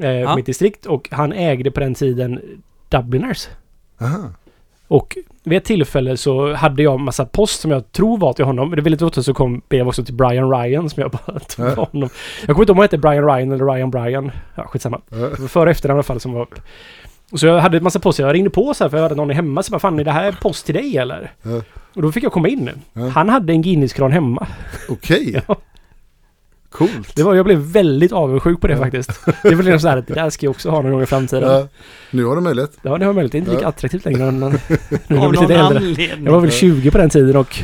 Eh, 0.02 0.10
Ja. 0.10 0.36
Mitt 0.36 0.47
distrikt. 0.47 0.86
Och 0.86 1.09
han 1.10 1.32
ägde 1.32 1.70
på 1.70 1.81
den 1.81 1.94
tiden 1.94 2.40
Dubliners. 2.89 3.48
Aha. 4.01 4.19
Och 4.89 5.16
vid 5.44 5.59
ett 5.59 5.65
tillfälle 5.65 6.16
så 6.16 6.52
hade 6.55 6.82
jag 6.82 7.01
massa 7.01 7.24
post 7.27 7.60
som 7.60 7.70
jag 7.70 7.93
tror 7.93 8.19
var 8.19 8.32
till 8.32 8.44
honom. 8.44 8.70
Det 8.70 8.82
väldigt 8.82 9.02
ofta 9.02 9.23
så 9.23 9.35
kom 9.35 9.62
brev 9.69 9.89
också 9.89 10.05
till 10.05 10.15
Brian 10.15 10.51
Ryan 10.51 10.90
som 10.90 11.01
jag 11.01 11.10
bara 11.10 11.39
tog 11.48 11.66
av 11.66 11.77
honom. 11.93 12.09
Jag 12.47 12.56
kommer 12.56 12.60
inte 12.62 12.70
ihåg 12.70 12.70
om 12.70 12.77
han 12.77 12.82
hette 12.85 12.98
Brian 12.98 13.24
Ryan 13.27 13.52
eller 13.52 13.65
Ryan 13.74 13.90
Bryan. 13.90 14.31
Ja, 14.55 14.62
skitsamma. 14.66 15.01
Var 15.09 15.48
före 15.48 15.65
och 15.65 15.70
efter 15.70 15.89
i 15.89 15.93
alla 15.93 16.02
fall 16.02 16.20
som 16.20 16.32
var 16.32 16.43
upp. 16.43 16.55
Och 17.31 17.41
så 17.41 17.47
jag 17.47 17.61
hade 17.61 17.77
en 17.77 17.83
massa 17.83 17.99
post. 18.01 18.19
Jag 18.19 18.35
ringde 18.35 18.51
på 18.51 18.75
så 18.75 18.85
här 18.85 18.89
för 18.89 18.97
jag 18.97 19.03
hade 19.03 19.15
någon 19.15 19.31
hemma. 19.31 19.63
Så 19.63 19.71
bara, 19.71 19.79
fan 19.79 19.99
är 20.01 20.05
det 20.05 20.13
här 20.13 20.33
post 20.43 20.67
till 20.67 20.75
dig 20.75 20.97
eller? 20.97 21.33
Ja. 21.43 21.63
Och 21.95 22.03
då 22.03 22.13
fick 22.13 22.25
jag 22.25 22.33
komma 22.33 22.49
in. 22.49 22.71
Ja. 22.93 23.09
Han 23.09 23.29
hade 23.29 23.53
en 23.53 23.63
Guinness-kran 23.63 24.13
hemma. 24.13 24.47
Okej, 24.89 25.43
Ja. 25.49 25.57
coolt. 26.71 27.17
Det 27.17 27.23
var, 27.23 27.35
jag 27.35 27.45
blev 27.45 27.59
väldigt 27.59 28.13
avundsjuk 28.13 28.61
på 28.61 28.67
det 28.67 28.73
Ja. 28.75 28.79
faktiskt. 28.79 29.11
Det 29.43 29.55
var 29.55 29.63
liksom 29.63 29.81
så 29.81 29.89
här 29.89 29.97
att 29.97 30.07
det 30.07 30.15
där 30.15 30.31
ska 30.31 30.47
jag 30.47 30.51
också 30.51 30.71
ha 30.71 30.83
någon 30.83 30.93
gång 30.93 31.03
i 31.03 31.07
framtiden. 31.07 31.51
Ja, 31.51 31.59
Ja. 31.59 31.69
Nu 32.11 32.25
har 32.25 32.37
du 32.37 32.43
möjlighet. 32.43 32.73
det 32.83 32.89
var 32.89 33.13
möjligt. 33.13 33.33
Det 33.33 33.39
är 33.39 33.41
inte 33.41 33.51
lika 33.51 33.63
Ja. 33.63 33.69
attraktivt 33.69 34.05
längre 34.05 34.25
än 34.29 34.41
när 34.41 34.61
jag 35.09 35.19
Av 35.19 35.25
var 35.35 35.41
lite 35.43 35.55
äldre. 35.55 36.03
Jag 36.25 36.33
var 36.33 36.41
väl 36.41 36.51
Ja. 36.51 36.57
20 36.57 36.91
på 36.91 36.99
den 36.99 37.11
tiden 37.11 37.37
och 37.37 37.59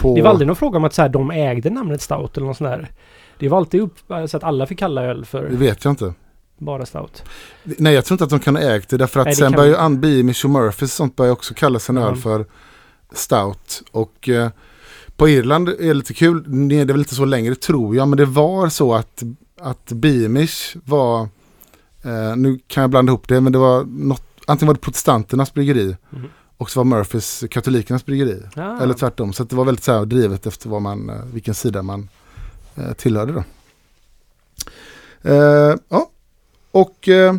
på... 0.00 0.14
Det 0.14 0.22
var 0.22 0.30
aldrig 0.30 0.46
någon 0.46 0.56
fråga 0.56 0.76
om 0.78 0.84
att 0.84 0.94
så 0.94 1.02
här, 1.02 1.08
de 1.08 1.30
ägde 1.30 1.70
namnet 1.70 2.02
stout 2.02 2.36
eller 2.36 2.46
något 2.46 2.56
sånt 2.56 2.70
där. 2.70 2.90
Det 3.38 3.48
var 3.48 3.58
alltid 3.58 3.80
upp 3.80 3.94
så 4.28 4.36
att 4.36 4.44
alla 4.44 4.66
fick 4.66 4.78
kalla 4.78 5.02
öl 5.02 5.20
Det 5.20 5.26
för 5.26 5.42
vet 5.48 5.84
jag 5.84 5.92
inte. 5.92 6.14
bara 6.58 6.86
stout. 6.86 7.22
Nej, 7.62 7.94
jag 7.94 8.04
tror 8.04 8.14
inte 8.14 8.24
att 8.24 8.30
de 8.30 8.40
kan 8.40 8.56
ha 8.56 8.62
ägt 8.62 8.88
det 8.88 8.96
därför 8.96 9.20
att 9.20 9.26
Nej, 9.26 9.32
det 9.34 9.38
sen 9.38 9.52
börjar 9.52 9.68
ju 9.68 9.76
Ann 9.76 10.00
Murphys 10.52 10.82
och 10.82 10.96
sånt 10.96 11.16
börjar 11.16 11.32
också 11.32 11.54
kalla 11.54 11.78
sin 11.78 11.96
öl 11.96 12.08
Mm. 12.08 12.20
för 12.20 12.46
stout. 13.12 13.82
Och 13.90 14.28
eh, 14.28 14.48
på 14.48 14.52
På 15.16 15.28
Irland 15.28 15.68
är 15.68 15.74
det 15.88 15.94
lite 15.94 16.14
kul, 16.14 16.68
det 16.68 16.80
är 16.80 16.84
väl 16.84 16.98
inte 16.98 17.14
så 17.14 17.24
längre 17.24 17.54
tror 17.54 17.96
jag, 17.96 18.08
men 18.08 18.16
det 18.16 18.24
var 18.24 18.68
så 18.68 18.94
att, 18.94 19.22
att 19.62 19.92
Beamish 19.92 20.76
var, 20.84 21.20
eh, 22.02 22.36
nu 22.36 22.58
kan 22.66 22.80
jag 22.80 22.90
blanda 22.90 23.10
ihop 23.10 23.28
det, 23.28 23.40
men 23.40 23.52
det 23.52 23.58
var 23.58 23.84
något, 23.84 24.22
antingen 24.46 24.66
var 24.66 24.74
det 24.74 24.80
protestanternas 24.80 25.54
bryggeri 25.54 25.96
Mhm. 26.10 26.28
och 26.56 26.70
så 26.70 26.80
var 26.80 26.84
Murphys 26.84 27.44
katolikernas 27.50 28.06
bryggeri. 28.06 28.42
Ah. 28.56 28.82
Eller 28.82 28.94
tvärtom, 28.94 29.32
så 29.32 29.44
det 29.44 29.56
var 29.56 29.64
väldigt 29.64 29.84
så 29.84 29.92
här 29.92 30.04
drivet 30.04 30.46
efter 30.46 30.68
vad 30.68 30.82
man, 30.82 31.10
eh, 31.10 31.24
vilken 31.32 31.54
sida 31.54 31.82
man 31.82 32.08
eh, 32.74 32.92
tillhörde 32.92 33.32
då. 33.32 33.44
Eh, 35.22 35.76
ja, 35.88 36.10
och 36.70 37.08
eh, 37.08 37.34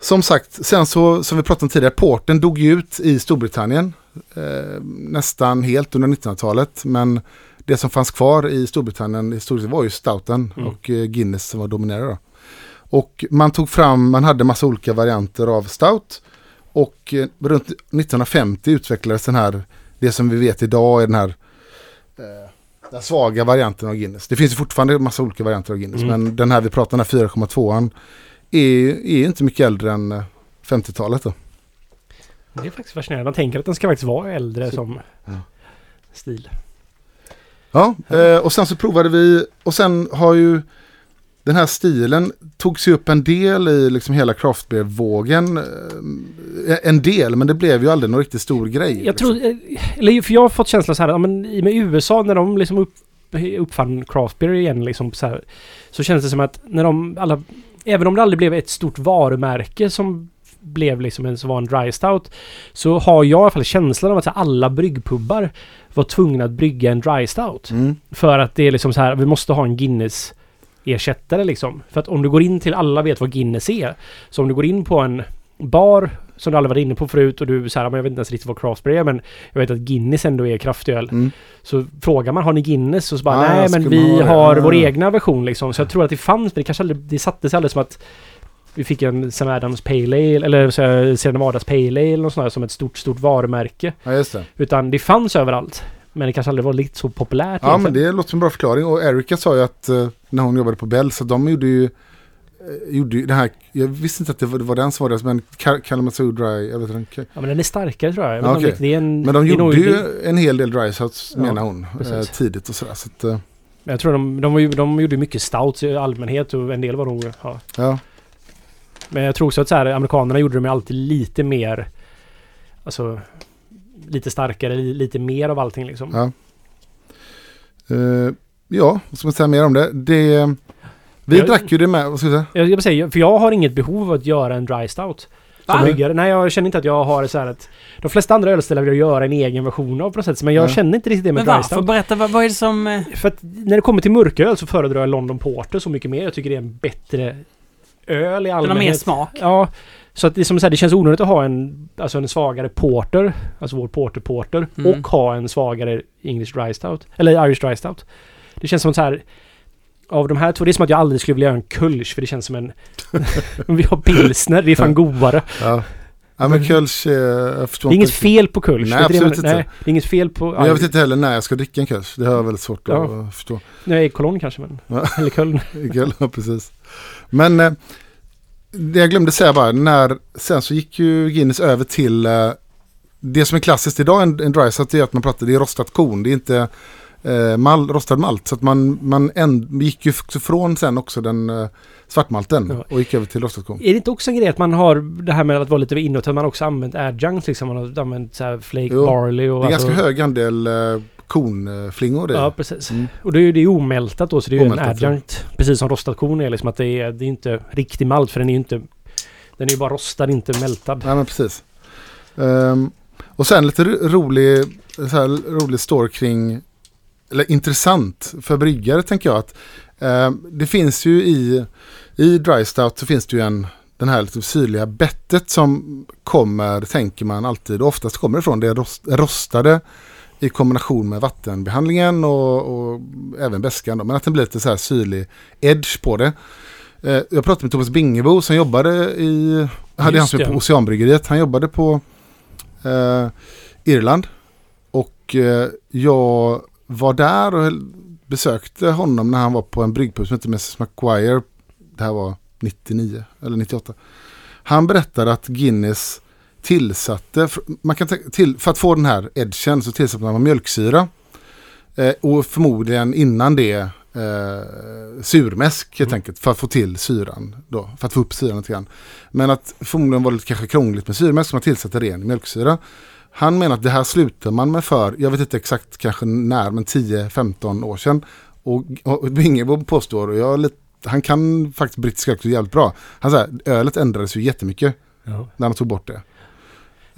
som 0.00 0.22
sagt, 0.22 0.66
sen 0.66 0.86
så, 0.86 1.24
som 1.24 1.38
vi 1.38 1.44
pratade 1.44 1.64
om 1.64 1.68
tidigare, 1.68 1.94
porten 1.94 2.40
dog 2.40 2.58
ut 2.58 3.00
i 3.00 3.18
Storbritannien 3.18 3.92
eh, 4.34 4.80
nästan 4.84 5.62
helt 5.62 5.94
under 5.94 6.08
1900-talet. 6.08 6.84
Men 6.84 7.20
det 7.64 7.76
som 7.76 7.90
fanns 7.90 8.10
kvar 8.10 8.48
i 8.48 8.66
Storbritannien 8.66 9.32
i 9.32 9.40
stort 9.40 9.60
sett 9.60 9.70
var 9.70 9.82
ju 9.82 9.90
stouten 9.90 10.52
Mm. 10.56 10.68
och 10.68 10.90
eh, 10.90 11.04
Guinness 11.04 11.48
som 11.48 11.60
var 11.60 11.68
dominerade. 11.68 12.18
Och 12.92 13.24
man 13.30 13.50
tog 13.50 13.68
fram, 13.68 14.10
man 14.10 14.24
hade 14.24 14.44
massa 14.44 14.66
olika 14.66 14.92
varianter 14.92 15.46
av 15.46 15.62
stout. 15.62 16.22
Och 16.72 17.14
eh, 17.14 17.26
runt 17.38 17.66
1950 17.70 18.70
utvecklades 18.70 19.24
den 19.24 19.34
här, 19.34 19.62
det 19.98 20.12
som 20.12 20.28
vi 20.28 20.36
vet 20.36 20.62
idag 20.62 21.02
är 21.02 21.06
den 21.06 21.14
här 21.14 21.28
eh, 22.18 22.50
den 22.90 23.02
svaga 23.02 23.44
varianten 23.44 23.88
av 23.88 23.94
Guinness. 23.94 24.28
Det 24.28 24.36
finns 24.36 24.54
fortfarande 24.56 24.98
massa 24.98 25.22
olika 25.22 25.44
varianter 25.44 25.72
av 25.72 25.78
Guinness. 25.78 26.02
Mm. 26.02 26.22
Men 26.24 26.36
den 26.36 26.50
här 26.50 26.60
vi 26.60 26.70
pratar 26.70 26.96
om, 26.98 27.04
den 27.10 27.20
här 27.20 27.28
4,2an, 27.28 27.90
är, 28.50 28.88
är 29.06 29.26
inte 29.26 29.44
mycket 29.44 29.66
äldre 29.66 29.92
än 29.92 30.12
eh, 30.12 30.22
50-talet 30.66 31.22
då. 31.22 31.32
Det 32.52 32.66
är 32.66 32.70
faktiskt 32.70 32.94
fascinerande. 32.94 33.24
Man 33.24 33.34
tänker 33.34 33.58
att 33.58 33.64
den 33.64 33.74
ska 33.74 33.88
faktiskt 33.88 34.06
vara 34.06 34.32
äldre 34.32 34.70
som 34.70 35.00
Ja. 35.24 35.32
stil. 36.12 36.48
Ja, 37.72 37.94
eh, 38.08 38.36
och 38.36 38.52
sen 38.52 38.66
så 38.66 38.76
provade 38.76 39.08
vi 39.08 39.44
och 39.62 39.74
sen 39.74 40.08
har 40.12 40.34
ju 40.34 40.60
den 41.44 41.56
här 41.56 41.66
stilen 41.66 42.32
tog 42.56 42.80
sig 42.80 42.92
upp 42.92 43.08
en 43.08 43.24
del 43.24 43.68
i 43.68 43.90
liksom 43.90 44.14
hela 44.14 44.34
craftbeer-vågen. 44.34 45.56
Eh, 46.68 46.76
en 46.82 47.02
del, 47.02 47.36
men 47.36 47.46
det 47.46 47.54
blev 47.54 47.82
ju 47.82 47.90
aldrig 47.90 48.10
någon 48.10 48.20
riktigt 48.20 48.40
stor 48.40 48.66
grej. 48.66 49.04
Jag 49.04 49.12
liksom. 49.12 49.40
tror, 49.40 49.46
eh, 49.46 49.98
eller 49.98 50.22
för 50.22 50.34
jag 50.34 50.40
har 50.40 50.48
fått 50.48 50.68
känslan 50.68 50.94
så 50.96 51.02
här, 51.02 51.10
ja, 51.10 51.18
men 51.18 51.46
i 51.46 51.62
med 51.62 51.74
USA 51.74 52.22
när 52.22 52.34
de 52.34 52.58
liksom 52.58 52.78
upp, 52.78 52.94
uppfann 53.58 54.04
craft 54.04 54.38
beer 54.38 54.52
igen 54.52 54.84
liksom 54.84 55.12
så 55.12 55.26
här, 55.26 55.44
så 55.90 56.02
känns 56.02 56.24
det 56.24 56.30
som 56.30 56.40
att 56.40 56.60
när 56.64 56.84
de 56.84 57.18
alla, 57.18 57.42
även 57.84 58.06
om 58.06 58.14
det 58.14 58.22
aldrig 58.22 58.38
blev 58.38 58.54
ett 58.54 58.68
stort 58.68 58.98
varumärke 58.98 59.90
som 59.90 60.30
blev 60.60 61.00
liksom 61.00 61.26
en, 61.26 61.38
som 61.38 61.48
var 61.48 61.58
en 61.58 61.64
dry 61.64 61.92
stout, 61.92 62.30
så 62.72 62.98
har 62.98 63.24
jag 63.24 63.40
i 63.40 63.42
alla 63.42 63.50
fall 63.50 63.64
känslan 63.64 64.12
av 64.12 64.18
att 64.18 64.26
här, 64.26 64.32
alla 64.32 64.70
bryggpubbar 64.70 65.50
var 65.94 66.04
tvungna 66.04 66.44
att 66.44 66.50
brygga 66.50 66.92
en 66.92 67.00
dry 67.00 67.26
stout. 67.26 67.70
Mm. 67.70 67.96
För 68.10 68.38
att 68.38 68.54
det 68.54 68.64
är 68.64 68.70
liksom 68.70 68.92
så 68.92 69.00
här, 69.00 69.16
vi 69.16 69.26
måste 69.26 69.52
ha 69.52 69.64
en 69.64 69.76
Guinness 69.76 70.34
ersättare 70.84 71.44
liksom. 71.44 71.82
För 71.88 72.00
att 72.00 72.08
om 72.08 72.22
du 72.22 72.30
går 72.30 72.42
in 72.42 72.60
till, 72.60 72.74
alla 72.74 73.02
vet 73.02 73.20
vad 73.20 73.32
Guinness 73.32 73.70
är. 73.70 73.94
Så 74.30 74.42
om 74.42 74.48
du 74.48 74.54
går 74.54 74.64
in 74.64 74.84
på 74.84 75.00
en 75.00 75.22
bar 75.58 76.10
som 76.36 76.50
du 76.50 76.56
aldrig 76.56 76.68
varit 76.68 76.82
inne 76.82 76.94
på 76.94 77.08
förut 77.08 77.40
och 77.40 77.46
du 77.46 77.68
så 77.68 77.78
här, 77.80 77.90
men 77.90 77.98
jag 77.98 78.02
vet 78.02 78.10
inte 78.10 78.18
ens 78.18 78.30
riktigt 78.30 78.46
vad 78.46 78.58
craft 78.58 78.84
beer 78.84 78.96
är 78.96 79.04
men 79.04 79.20
jag 79.52 79.60
vet 79.60 79.70
att 79.70 79.78
Guinness 79.78 80.24
ändå 80.24 80.46
är 80.46 80.58
kraftöl. 80.58 81.08
Mm. 81.12 81.30
Så 81.62 81.84
frågar 82.02 82.32
man 82.32 82.42
har 82.42 82.52
ni 82.52 82.62
Guinness 82.62 83.12
och 83.12 83.18
så 83.18 83.24
bara 83.24 83.36
Ah, 83.36 83.54
nej 83.54 83.68
men 83.70 83.88
vi 83.88 84.22
ha 84.22 84.34
har 84.34 84.56
Ah. 84.56 84.60
vår 84.60 84.74
egna 84.74 85.10
version 85.10 85.44
liksom. 85.44 85.72
Så 85.72 85.80
jag 85.80 85.88
tror 85.88 86.04
att 86.04 86.10
det 86.10 86.16
fanns 86.16 86.54
men 86.54 86.60
det 86.60 86.64
kanske 86.64 86.82
aldrig, 86.82 86.98
det 86.98 87.18
satte 87.18 87.50
sig 87.50 87.56
aldrig 87.56 87.70
som 87.70 87.82
att 87.82 88.02
vi 88.74 88.84
fick 88.84 89.02
en 89.02 89.32
Sam 89.32 89.48
Adams 89.48 89.80
Pale 89.80 90.16
Ale 90.16 90.46
eller 90.46 90.70
Sierra 91.16 91.32
Nevadas 91.32 91.64
Pale 91.64 91.86
Ale 91.88 92.00
eller 92.12 92.22
något 92.22 92.32
sånt 92.32 92.44
där 92.44 92.50
som 92.50 92.62
ett 92.62 92.70
stort, 92.70 92.98
stort 92.98 93.20
varumärke. 93.20 93.92
Ja, 94.02 94.12
just 94.12 94.32
det. 94.32 94.44
Utan 94.56 94.90
det 94.90 94.98
fanns 94.98 95.36
överallt. 95.36 95.82
Men 96.12 96.26
det 96.26 96.32
kanske 96.32 96.50
aldrig 96.50 96.64
var 96.64 96.72
lite 96.72 96.98
så 96.98 97.08
populärt 97.08 97.60
Ja, 97.62 97.68
men 97.70 97.80
egentligen. 97.80 98.06
det 98.10 98.16
låter 98.16 98.30
som 98.30 98.36
en 98.36 98.40
bra 98.40 98.50
förklaring. 98.50 98.84
Och 98.84 99.02
Erika 99.02 99.36
sa 99.36 99.56
ju 99.56 99.62
att 99.62 99.88
eh, 99.88 100.08
när 100.30 100.42
hon 100.42 100.56
jobbade 100.56 100.76
på 100.76 100.86
Bell 100.86 101.12
så 101.12 101.24
de 101.24 101.48
gjorde 101.48 101.66
ju, 101.66 101.84
eh, 101.84 101.90
gjorde 102.96 103.16
ju 103.16 103.26
det 103.26 103.34
här, 103.34 103.50
jag 103.72 103.86
visste 103.88 104.22
inte 104.22 104.32
att 104.32 104.38
det 104.38 104.46
var, 104.46 104.58
det 104.58 104.64
var 104.64 104.76
den 104.76 104.92
som 104.92 105.04
var 105.04 105.08
deras, 105.08 105.22
men 105.24 105.42
Kal- 105.56 105.80
Kalamazoo 105.80 106.32
Dry, 106.32 106.70
jag 106.70 106.78
vet 106.78 106.90
inte. 106.90 107.20
Ja 107.20 107.40
men 107.40 107.48
den 107.48 107.58
är 107.58 107.62
starkare 107.62 108.12
tror 108.12 108.26
jag. 108.26 108.36
jag 108.36 108.44
Ja, 108.44 108.56
okej. 108.56 108.74
det 108.78 108.92
är 108.94 108.96
en, 108.98 109.22
Men 109.22 109.34
de 109.34 109.46
nog- 109.46 109.46
gjorde 109.74 109.76
ju 109.76 109.92
det- 109.92 110.28
en 110.28 110.36
hel 110.36 110.56
del 110.56 110.70
dry 110.70 110.92
souts 110.92 111.32
Ja, 111.36 111.42
menar 111.42 111.62
hon, 111.62 111.86
eh, 112.12 112.20
tidigt 112.22 112.68
och 112.68 112.74
sådär. 112.74 112.94
Så 112.94 113.08
att, 113.16 113.24
eh, 113.24 113.30
Men 113.84 113.92
Jag 113.92 114.00
tror 114.00 114.12
de, 114.12 114.40
de, 114.40 114.52
var 114.52 114.60
ju, 114.60 114.68
de 114.68 115.00
gjorde 115.00 115.16
mycket 115.16 115.42
stouts 115.42 115.82
i 115.82 115.96
allmänhet 115.96 116.54
och 116.54 116.74
en 116.74 116.80
del 116.80 116.96
var 116.96 117.04
nog... 117.06 117.24
Ja. 117.42 117.60
ja. 117.76 117.98
Men 119.10 119.22
jag 119.22 119.34
tror 119.34 119.46
också 119.46 119.60
att 119.60 119.68
så 119.68 119.74
här, 119.74 119.86
amerikanerna 119.86 120.38
gjorde 120.38 120.54
de 120.54 120.64
ju 120.64 120.70
alltid 120.70 120.96
lite 120.96 121.42
mer... 121.42 121.88
Alltså... 122.84 123.20
Lite 124.08 124.30
starkare, 124.30 124.74
li- 124.76 124.94
lite 124.94 125.18
mer 125.18 125.48
av 125.48 125.58
allting 125.58 125.86
liksom. 125.86 126.10
Ja. 126.12 126.30
Eh, 127.96 128.32
ja, 128.68 129.00
vad 129.10 129.18
ska 129.18 129.26
man 129.28 129.32
säga 129.32 129.46
mer 129.46 129.64
om 129.64 129.72
det? 129.72 129.90
det 129.92 130.54
vi 131.24 131.38
Jag- 131.38 131.46
drack 131.46 131.72
ju 131.72 131.78
det 131.78 131.86
med, 131.86 132.10
vad 132.10 132.18
ska 132.18 132.28
jag 132.28 132.44
säga? 132.52 132.66
Jag, 132.66 132.82
säga, 132.82 133.10
för 133.10 133.18
jag 133.18 133.38
har 133.38 133.52
inget 133.52 133.72
behov 133.72 134.02
av 134.02 134.12
att 134.12 134.26
göra 134.26 134.54
en 134.54 134.64
dry 134.66 134.88
stout. 134.88 135.28
Som 135.66 135.78
Va? 135.78 135.82
bryggare. 135.84 136.14
Nej, 136.14 136.30
jag 136.30 136.52
känner 136.52 136.66
inte 136.68 136.78
att 136.78 136.84
jag 136.84 137.04
har 137.04 137.26
så 137.26 137.38
här 137.38 137.46
att... 137.46 137.68
De 138.02 138.08
flesta 138.08 138.34
andra 138.34 138.50
ölställen 138.50 138.84
vill 138.84 138.98
jag 138.98 139.08
göra 139.08 139.24
en 139.24 139.32
egen 139.32 139.64
version 139.64 140.00
av 140.00 140.10
på 140.10 140.18
något 140.18 140.24
sätt. 140.24 140.42
Men 140.42 140.54
jag 140.54 140.64
Ja. 140.64 140.68
känner 140.68 140.96
inte 140.96 141.10
riktigt 141.10 141.24
det 141.24 141.32
med 141.32 141.34
Men 141.34 141.44
dry 141.44 141.52
varför? 141.56 141.74
stout. 141.76 141.86
Berätta, 141.86 142.14
vad, 142.14 142.30
vad 142.30 142.44
är 142.44 142.48
det 142.48 142.54
som... 142.54 142.86
eh, 142.86 143.02
För 143.14 143.28
att 143.28 143.38
när 143.42 143.76
det 143.76 143.80
kommer 143.82 144.02
till 144.02 144.10
mörköl 144.10 144.56
så 144.56 144.66
föredrar 144.66 145.00
jag 145.00 145.08
London 145.08 145.38
Porter 145.38 145.78
så 145.78 145.90
mycket 145.90 146.10
mer. 146.10 146.22
Jag 146.24 146.34
tycker 146.34 146.50
det 146.50 146.56
är 146.56 146.60
en 146.60 146.76
bättre 146.76 147.36
öl 148.10 148.46
i 148.46 148.48
Den 148.48 148.54
har 148.58 148.62
mer 148.62 148.70
allmänhet. 148.70 149.00
smak? 149.00 149.30
Ja, 149.40 149.68
så 150.14 150.26
att 150.26 150.34
det, 150.34 150.44
som 150.44 150.60
så 150.60 150.66
här, 150.66 150.70
det 150.70 150.76
känns 150.76 150.92
onödigt 150.92 151.20
att 151.20 151.26
ha 151.26 151.44
en, 151.44 151.88
alltså 151.96 152.18
en 152.18 152.28
svagare 152.28 152.68
porter, 152.68 153.32
alltså 153.58 153.76
vår 153.76 153.88
porter 153.88 154.20
porter, 154.20 154.66
Mm. 154.78 154.90
och 154.94 155.06
ha 155.06 155.34
en 155.36 155.48
svagare 155.48 156.02
English 156.22 156.52
dry 156.54 156.74
stout, 156.74 157.06
eller 157.16 157.46
Irish 157.48 157.60
dry 157.66 157.76
stout. 157.76 158.04
Det 158.54 158.68
känns 158.68 158.82
som 158.82 158.94
så 158.94 159.00
här, 159.02 159.22
av 160.08 160.28
de 160.28 160.36
här 160.36 160.52
två, 160.52 160.64
det 160.64 160.70
är 160.70 160.72
som 160.72 160.84
att 160.84 160.90
jag 160.90 161.00
aldrig 161.00 161.20
skulle 161.20 161.34
vilja 161.34 161.48
göra 161.48 161.56
en 161.56 161.62
kulsch 161.62 162.14
för 162.14 162.20
det 162.20 162.26
känns 162.26 162.46
som 162.46 162.56
en... 162.56 162.72
Vi 163.66 163.82
har 163.82 163.96
pilsner, 163.96 164.62
det 164.62 164.70
är 164.72 164.76
fan 164.76 164.94
godare. 164.94 165.42
Ja. 165.62 165.82
ja, 166.36 166.48
men 166.48 166.64
Kölsch, 166.64 167.06
eh, 167.06 167.12
jag 167.60 167.70
förstår 167.70 167.88
Det 167.90 167.94
är 167.94 167.96
inget 167.96 168.10
fel 168.10 168.48
på 168.48 168.60
kulsch. 168.60 168.88
Nej, 168.90 169.04
absolut 169.04 169.36
inte. 169.36 169.52
Nej, 169.54 169.68
det 169.84 169.88
är 169.88 169.90
inget 169.90 170.04
fel 170.04 170.28
på... 170.30 170.52
Men 170.52 170.66
jag 170.66 170.74
vet 170.74 170.82
inte 170.82 170.98
heller 170.98 171.16
när 171.16 171.34
jag 171.34 171.44
ska 171.44 171.54
dricka 171.54 171.80
en 171.80 171.86
Kölsch. 171.86 172.14
Det 172.16 172.26
har 172.26 172.34
jag 172.34 172.42
väldigt 172.42 172.60
svårt 172.62 172.88
Ja. 172.88 173.04
att 173.28 173.34
förstå. 173.34 173.60
Nej, 173.84 174.08
Cologne 174.10 174.40
kanske 174.40 174.60
men... 174.60 174.78
Ja. 174.86 175.04
Eller 175.18 175.30
Köln. 175.30 175.60
Ikväll, 175.84 176.12
ja, 176.18 176.28
precis. 176.28 176.72
Men 177.30 177.60
eh, 177.60 177.72
det 178.70 178.98
jag 179.00 179.10
glömde 179.10 179.32
säga 179.32 179.52
bara, 179.52 179.72
när, 179.72 180.18
sen 180.34 180.62
så 180.62 180.74
gick 180.74 180.98
ju 180.98 181.28
Guinness 181.30 181.60
över 181.60 181.84
till 181.84 182.26
eh, 182.26 182.50
det 183.20 183.44
som 183.44 183.56
är 183.56 183.60
klassiskt 183.60 184.00
idag, 184.00 184.22
en, 184.22 184.40
en 184.40 184.52
dry 184.52 184.70
stout, 184.70 184.94
är 184.94 185.02
att 185.02 185.12
man 185.12 185.22
pratar, 185.22 185.46
det 185.46 185.54
är 185.54 185.58
rostat 185.58 185.92
korn, 185.92 186.22
det 186.22 186.30
är 186.30 186.32
inte 186.32 186.68
eh, 187.22 187.56
mal, 187.56 187.88
rostad 187.88 188.16
malt. 188.16 188.48
Så 188.48 188.54
att 188.54 188.62
man, 188.62 188.98
man 189.02 189.30
en, 189.34 189.80
gick 189.80 190.06
ju 190.06 190.12
från 190.12 190.76
sen 190.76 190.98
också 190.98 191.20
den 191.20 191.50
eh, 191.50 191.68
svartmalten 192.08 192.72
Ja. 192.76 192.84
och 192.94 192.98
gick 192.98 193.14
över 193.14 193.26
till 193.26 193.40
rostat 193.40 193.66
korn. 193.66 193.78
Är 193.80 193.90
det 193.90 193.96
inte 193.96 194.10
också 194.10 194.30
en 194.30 194.36
grej 194.36 194.48
att 194.48 194.58
man 194.58 194.72
har 194.72 195.22
det 195.22 195.32
här 195.32 195.44
med 195.44 195.62
att 195.62 195.68
vara 195.68 195.78
lite 195.78 196.00
inåt, 196.00 196.28
att 196.28 196.34
man 196.34 196.44
också 196.44 196.64
använt 196.64 196.94
adjunct 196.94 197.46
liksom? 197.46 197.68
Man 197.68 197.76
har 197.76 198.00
använt 198.00 198.34
så 198.34 198.58
flake 198.62 198.88
Jo, 198.94 199.06
barley 199.06 199.48
och... 199.48 199.64
Det 199.64 199.70
är 199.70 199.72
alltså- 199.72 199.88
ganska 199.88 200.04
hög 200.04 200.20
andel 200.20 200.66
eh, 200.66 200.72
kornflingor 201.30 202.30
i. 202.30 202.34
Ja, 202.34 202.50
precis. 202.50 202.90
Mm. 202.90 203.06
Och 203.22 203.32
det 203.32 203.38
är 203.38 203.42
ju 203.42 203.52
det 203.52 203.60
är 203.60 203.66
omältat 203.66 204.30
då, 204.30 204.40
så 204.40 204.50
det 204.50 204.56
är 204.56 204.60
ju 204.60 204.66
en 204.66 204.72
Omältat, 204.72 205.00
ja. 205.00 205.08
adjunct. 205.08 205.44
Precis 205.56 205.78
som 205.78 205.88
rostat 205.88 206.16
korn 206.16 206.40
är 206.40 206.50
liksom 206.50 206.68
att 206.68 206.76
det 206.76 206.86
är, 206.86 207.12
det 207.12 207.24
är 207.24 207.26
inte 207.26 207.62
riktig 207.70 208.06
malt 208.06 208.30
för 208.30 208.40
den 208.40 208.48
är 208.48 208.52
ju 208.52 208.58
inte... 208.58 208.80
Den 209.56 209.68
är 209.68 209.72
ju 209.72 209.76
bara 209.76 209.92
rostad, 209.94 210.30
inte 210.30 210.60
mältad. 210.60 211.02
Ja 211.06 211.14
men 211.14 211.26
precis. 211.26 211.62
Ehm, 212.36 212.90
och 213.26 213.46
sen 213.46 213.66
lite 213.66 213.84
ro- 213.84 214.08
rolig, 214.08 214.80
så 214.96 215.02
här, 215.04 215.28
rolig 215.60 215.80
story 215.80 216.08
kring, 216.10 216.60
eller 217.30 217.50
intressant 217.50 218.34
för 218.42 218.56
bryggare 218.56 219.02
tänker 219.02 219.30
jag 219.30 219.38
att 219.38 219.54
ehm, 219.98 220.46
det 220.50 220.66
finns 220.66 221.06
ju 221.06 221.22
i, 221.22 221.64
i 222.16 222.38
dry 222.38 222.64
stout 222.64 222.98
så 222.98 223.06
finns 223.06 223.26
det 223.26 223.36
ju 223.36 223.42
en, 223.42 223.66
den 223.96 224.08
här 224.08 224.22
lite 224.22 224.42
syrliga 224.42 224.86
bettet 224.86 225.50
som 225.50 226.04
kommer, 226.24 226.80
tänker 226.80 227.24
man 227.24 227.44
alltid, 227.44 227.82
och 227.82 227.88
oftast 227.88 228.16
kommer 228.16 228.38
det 228.38 228.42
från 228.42 228.60
det 228.60 228.74
rost, 228.74 229.02
rostade 229.06 229.80
i 230.40 230.48
kombination 230.48 231.08
med 231.08 231.20
vattenbehandlingen 231.20 232.24
och, 232.24 232.92
och 232.92 233.00
även 233.38 233.62
beskan 233.62 233.98
då, 233.98 234.04
men 234.04 234.16
att 234.16 234.22
den 234.22 234.32
blir 234.32 234.42
lite 234.42 234.60
så 234.60 234.68
här 234.68 234.76
syrlig 234.76 235.26
edge 235.60 236.02
på 236.02 236.16
det. 236.16 236.32
Eh, 237.02 237.22
jag 237.30 237.44
pratade 237.44 237.64
med 237.64 237.72
Thomas 237.72 237.90
Bingebo 237.90 238.42
som 238.42 238.56
jobbade 238.56 239.14
i, 239.14 239.68
hade 239.96 240.18
Just 240.18 240.32
han 240.32 240.40
som 240.40 240.52
på 240.52 240.58
Oceanbryggeriet, 240.58 241.26
han 241.26 241.38
jobbade 241.38 241.68
på 241.68 242.00
eh, 242.82 243.28
Irland. 243.84 244.26
Och 244.90 245.34
eh, 245.34 245.68
jag 245.88 246.62
var 246.86 247.12
där 247.12 247.54
och 247.54 247.72
besökte 248.26 248.90
honom 248.90 249.30
när 249.30 249.38
han 249.38 249.52
var 249.52 249.62
på 249.62 249.82
en 249.82 249.92
bryggpub 249.92 250.26
som 250.26 250.34
heter 250.34 250.48
Mrs. 250.48 250.78
Maguire. 250.78 251.42
Det 251.96 252.04
här 252.04 252.12
var 252.12 252.34
99 252.60 253.24
eller 253.42 253.56
98. 253.56 253.94
Han 254.62 254.86
berättade 254.86 255.32
att 255.32 255.46
Guinness 255.46 256.20
tillsatte, 256.62 257.48
man 257.82 257.96
kan 257.96 258.08
till, 258.32 258.58
för 258.58 258.70
att 258.70 258.78
få 258.78 258.94
den 258.94 259.06
här 259.06 259.30
edgen 259.34 259.82
så 259.82 259.92
tillsatte 259.92 260.24
man 260.24 260.42
mjölksyra. 260.42 261.08
Eh, 261.96 262.12
och 262.20 262.46
förmodligen 262.46 263.14
innan 263.14 263.56
det 263.56 263.72
eh, 264.14 265.22
surmäsk 265.22 265.98
helt 265.98 266.10
Mm. 266.10 266.14
enkelt 266.18 266.38
för 266.38 266.50
att 266.50 266.58
få 266.58 266.66
till 266.66 266.96
syran 266.96 267.56
då, 267.68 267.90
för 267.98 268.06
att 268.06 268.12
få 268.12 268.20
upp 268.20 268.34
syran 268.34 268.56
lite 268.56 268.72
grann. 268.72 268.86
Men 269.30 269.50
att 269.50 269.74
förmodligen 269.80 270.22
var 270.22 270.32
det 270.32 270.44
kanske 270.44 270.66
krångligt 270.66 271.06
med 271.06 271.16
surmäsk 271.16 271.50
så 271.50 271.56
man 271.56 271.62
tillsatte 271.62 272.00
ren 272.00 272.26
mjölksyra. 272.26 272.78
Han 273.32 273.58
menar 273.58 273.74
att 273.74 273.82
det 273.82 273.90
här 273.90 274.04
slutar 274.04 274.50
man 274.50 274.70
med 274.70 274.84
för, 274.84 275.14
jag 275.18 275.30
vet 275.30 275.40
inte 275.40 275.56
exakt 275.56 275.96
kanske 275.98 276.26
när, 276.26 276.70
men 276.70 276.84
10-15 276.84 277.84
år 277.84 277.96
sedan. 277.96 278.24
Och, 278.62 278.84
och 279.04 279.32
Bingebo 279.32 279.84
påstår, 279.84 280.28
och 280.28 280.36
jag 280.36 280.60
lite, 280.60 280.76
han 281.04 281.22
kan 281.22 281.72
faktiskt 281.72 281.98
brittiska 281.98 282.32
också 282.32 282.48
jävligt 282.48 282.72
bra. 282.72 282.94
Han 283.20 283.30
säger 283.30 283.48
ölet 283.64 283.96
ändrades 283.96 284.36
ju 284.36 284.42
jättemycket 284.42 284.94
Ja. 285.24 285.48
när 285.56 285.66
han 285.66 285.74
tog 285.74 285.86
bort 285.86 286.06
det. 286.06 286.22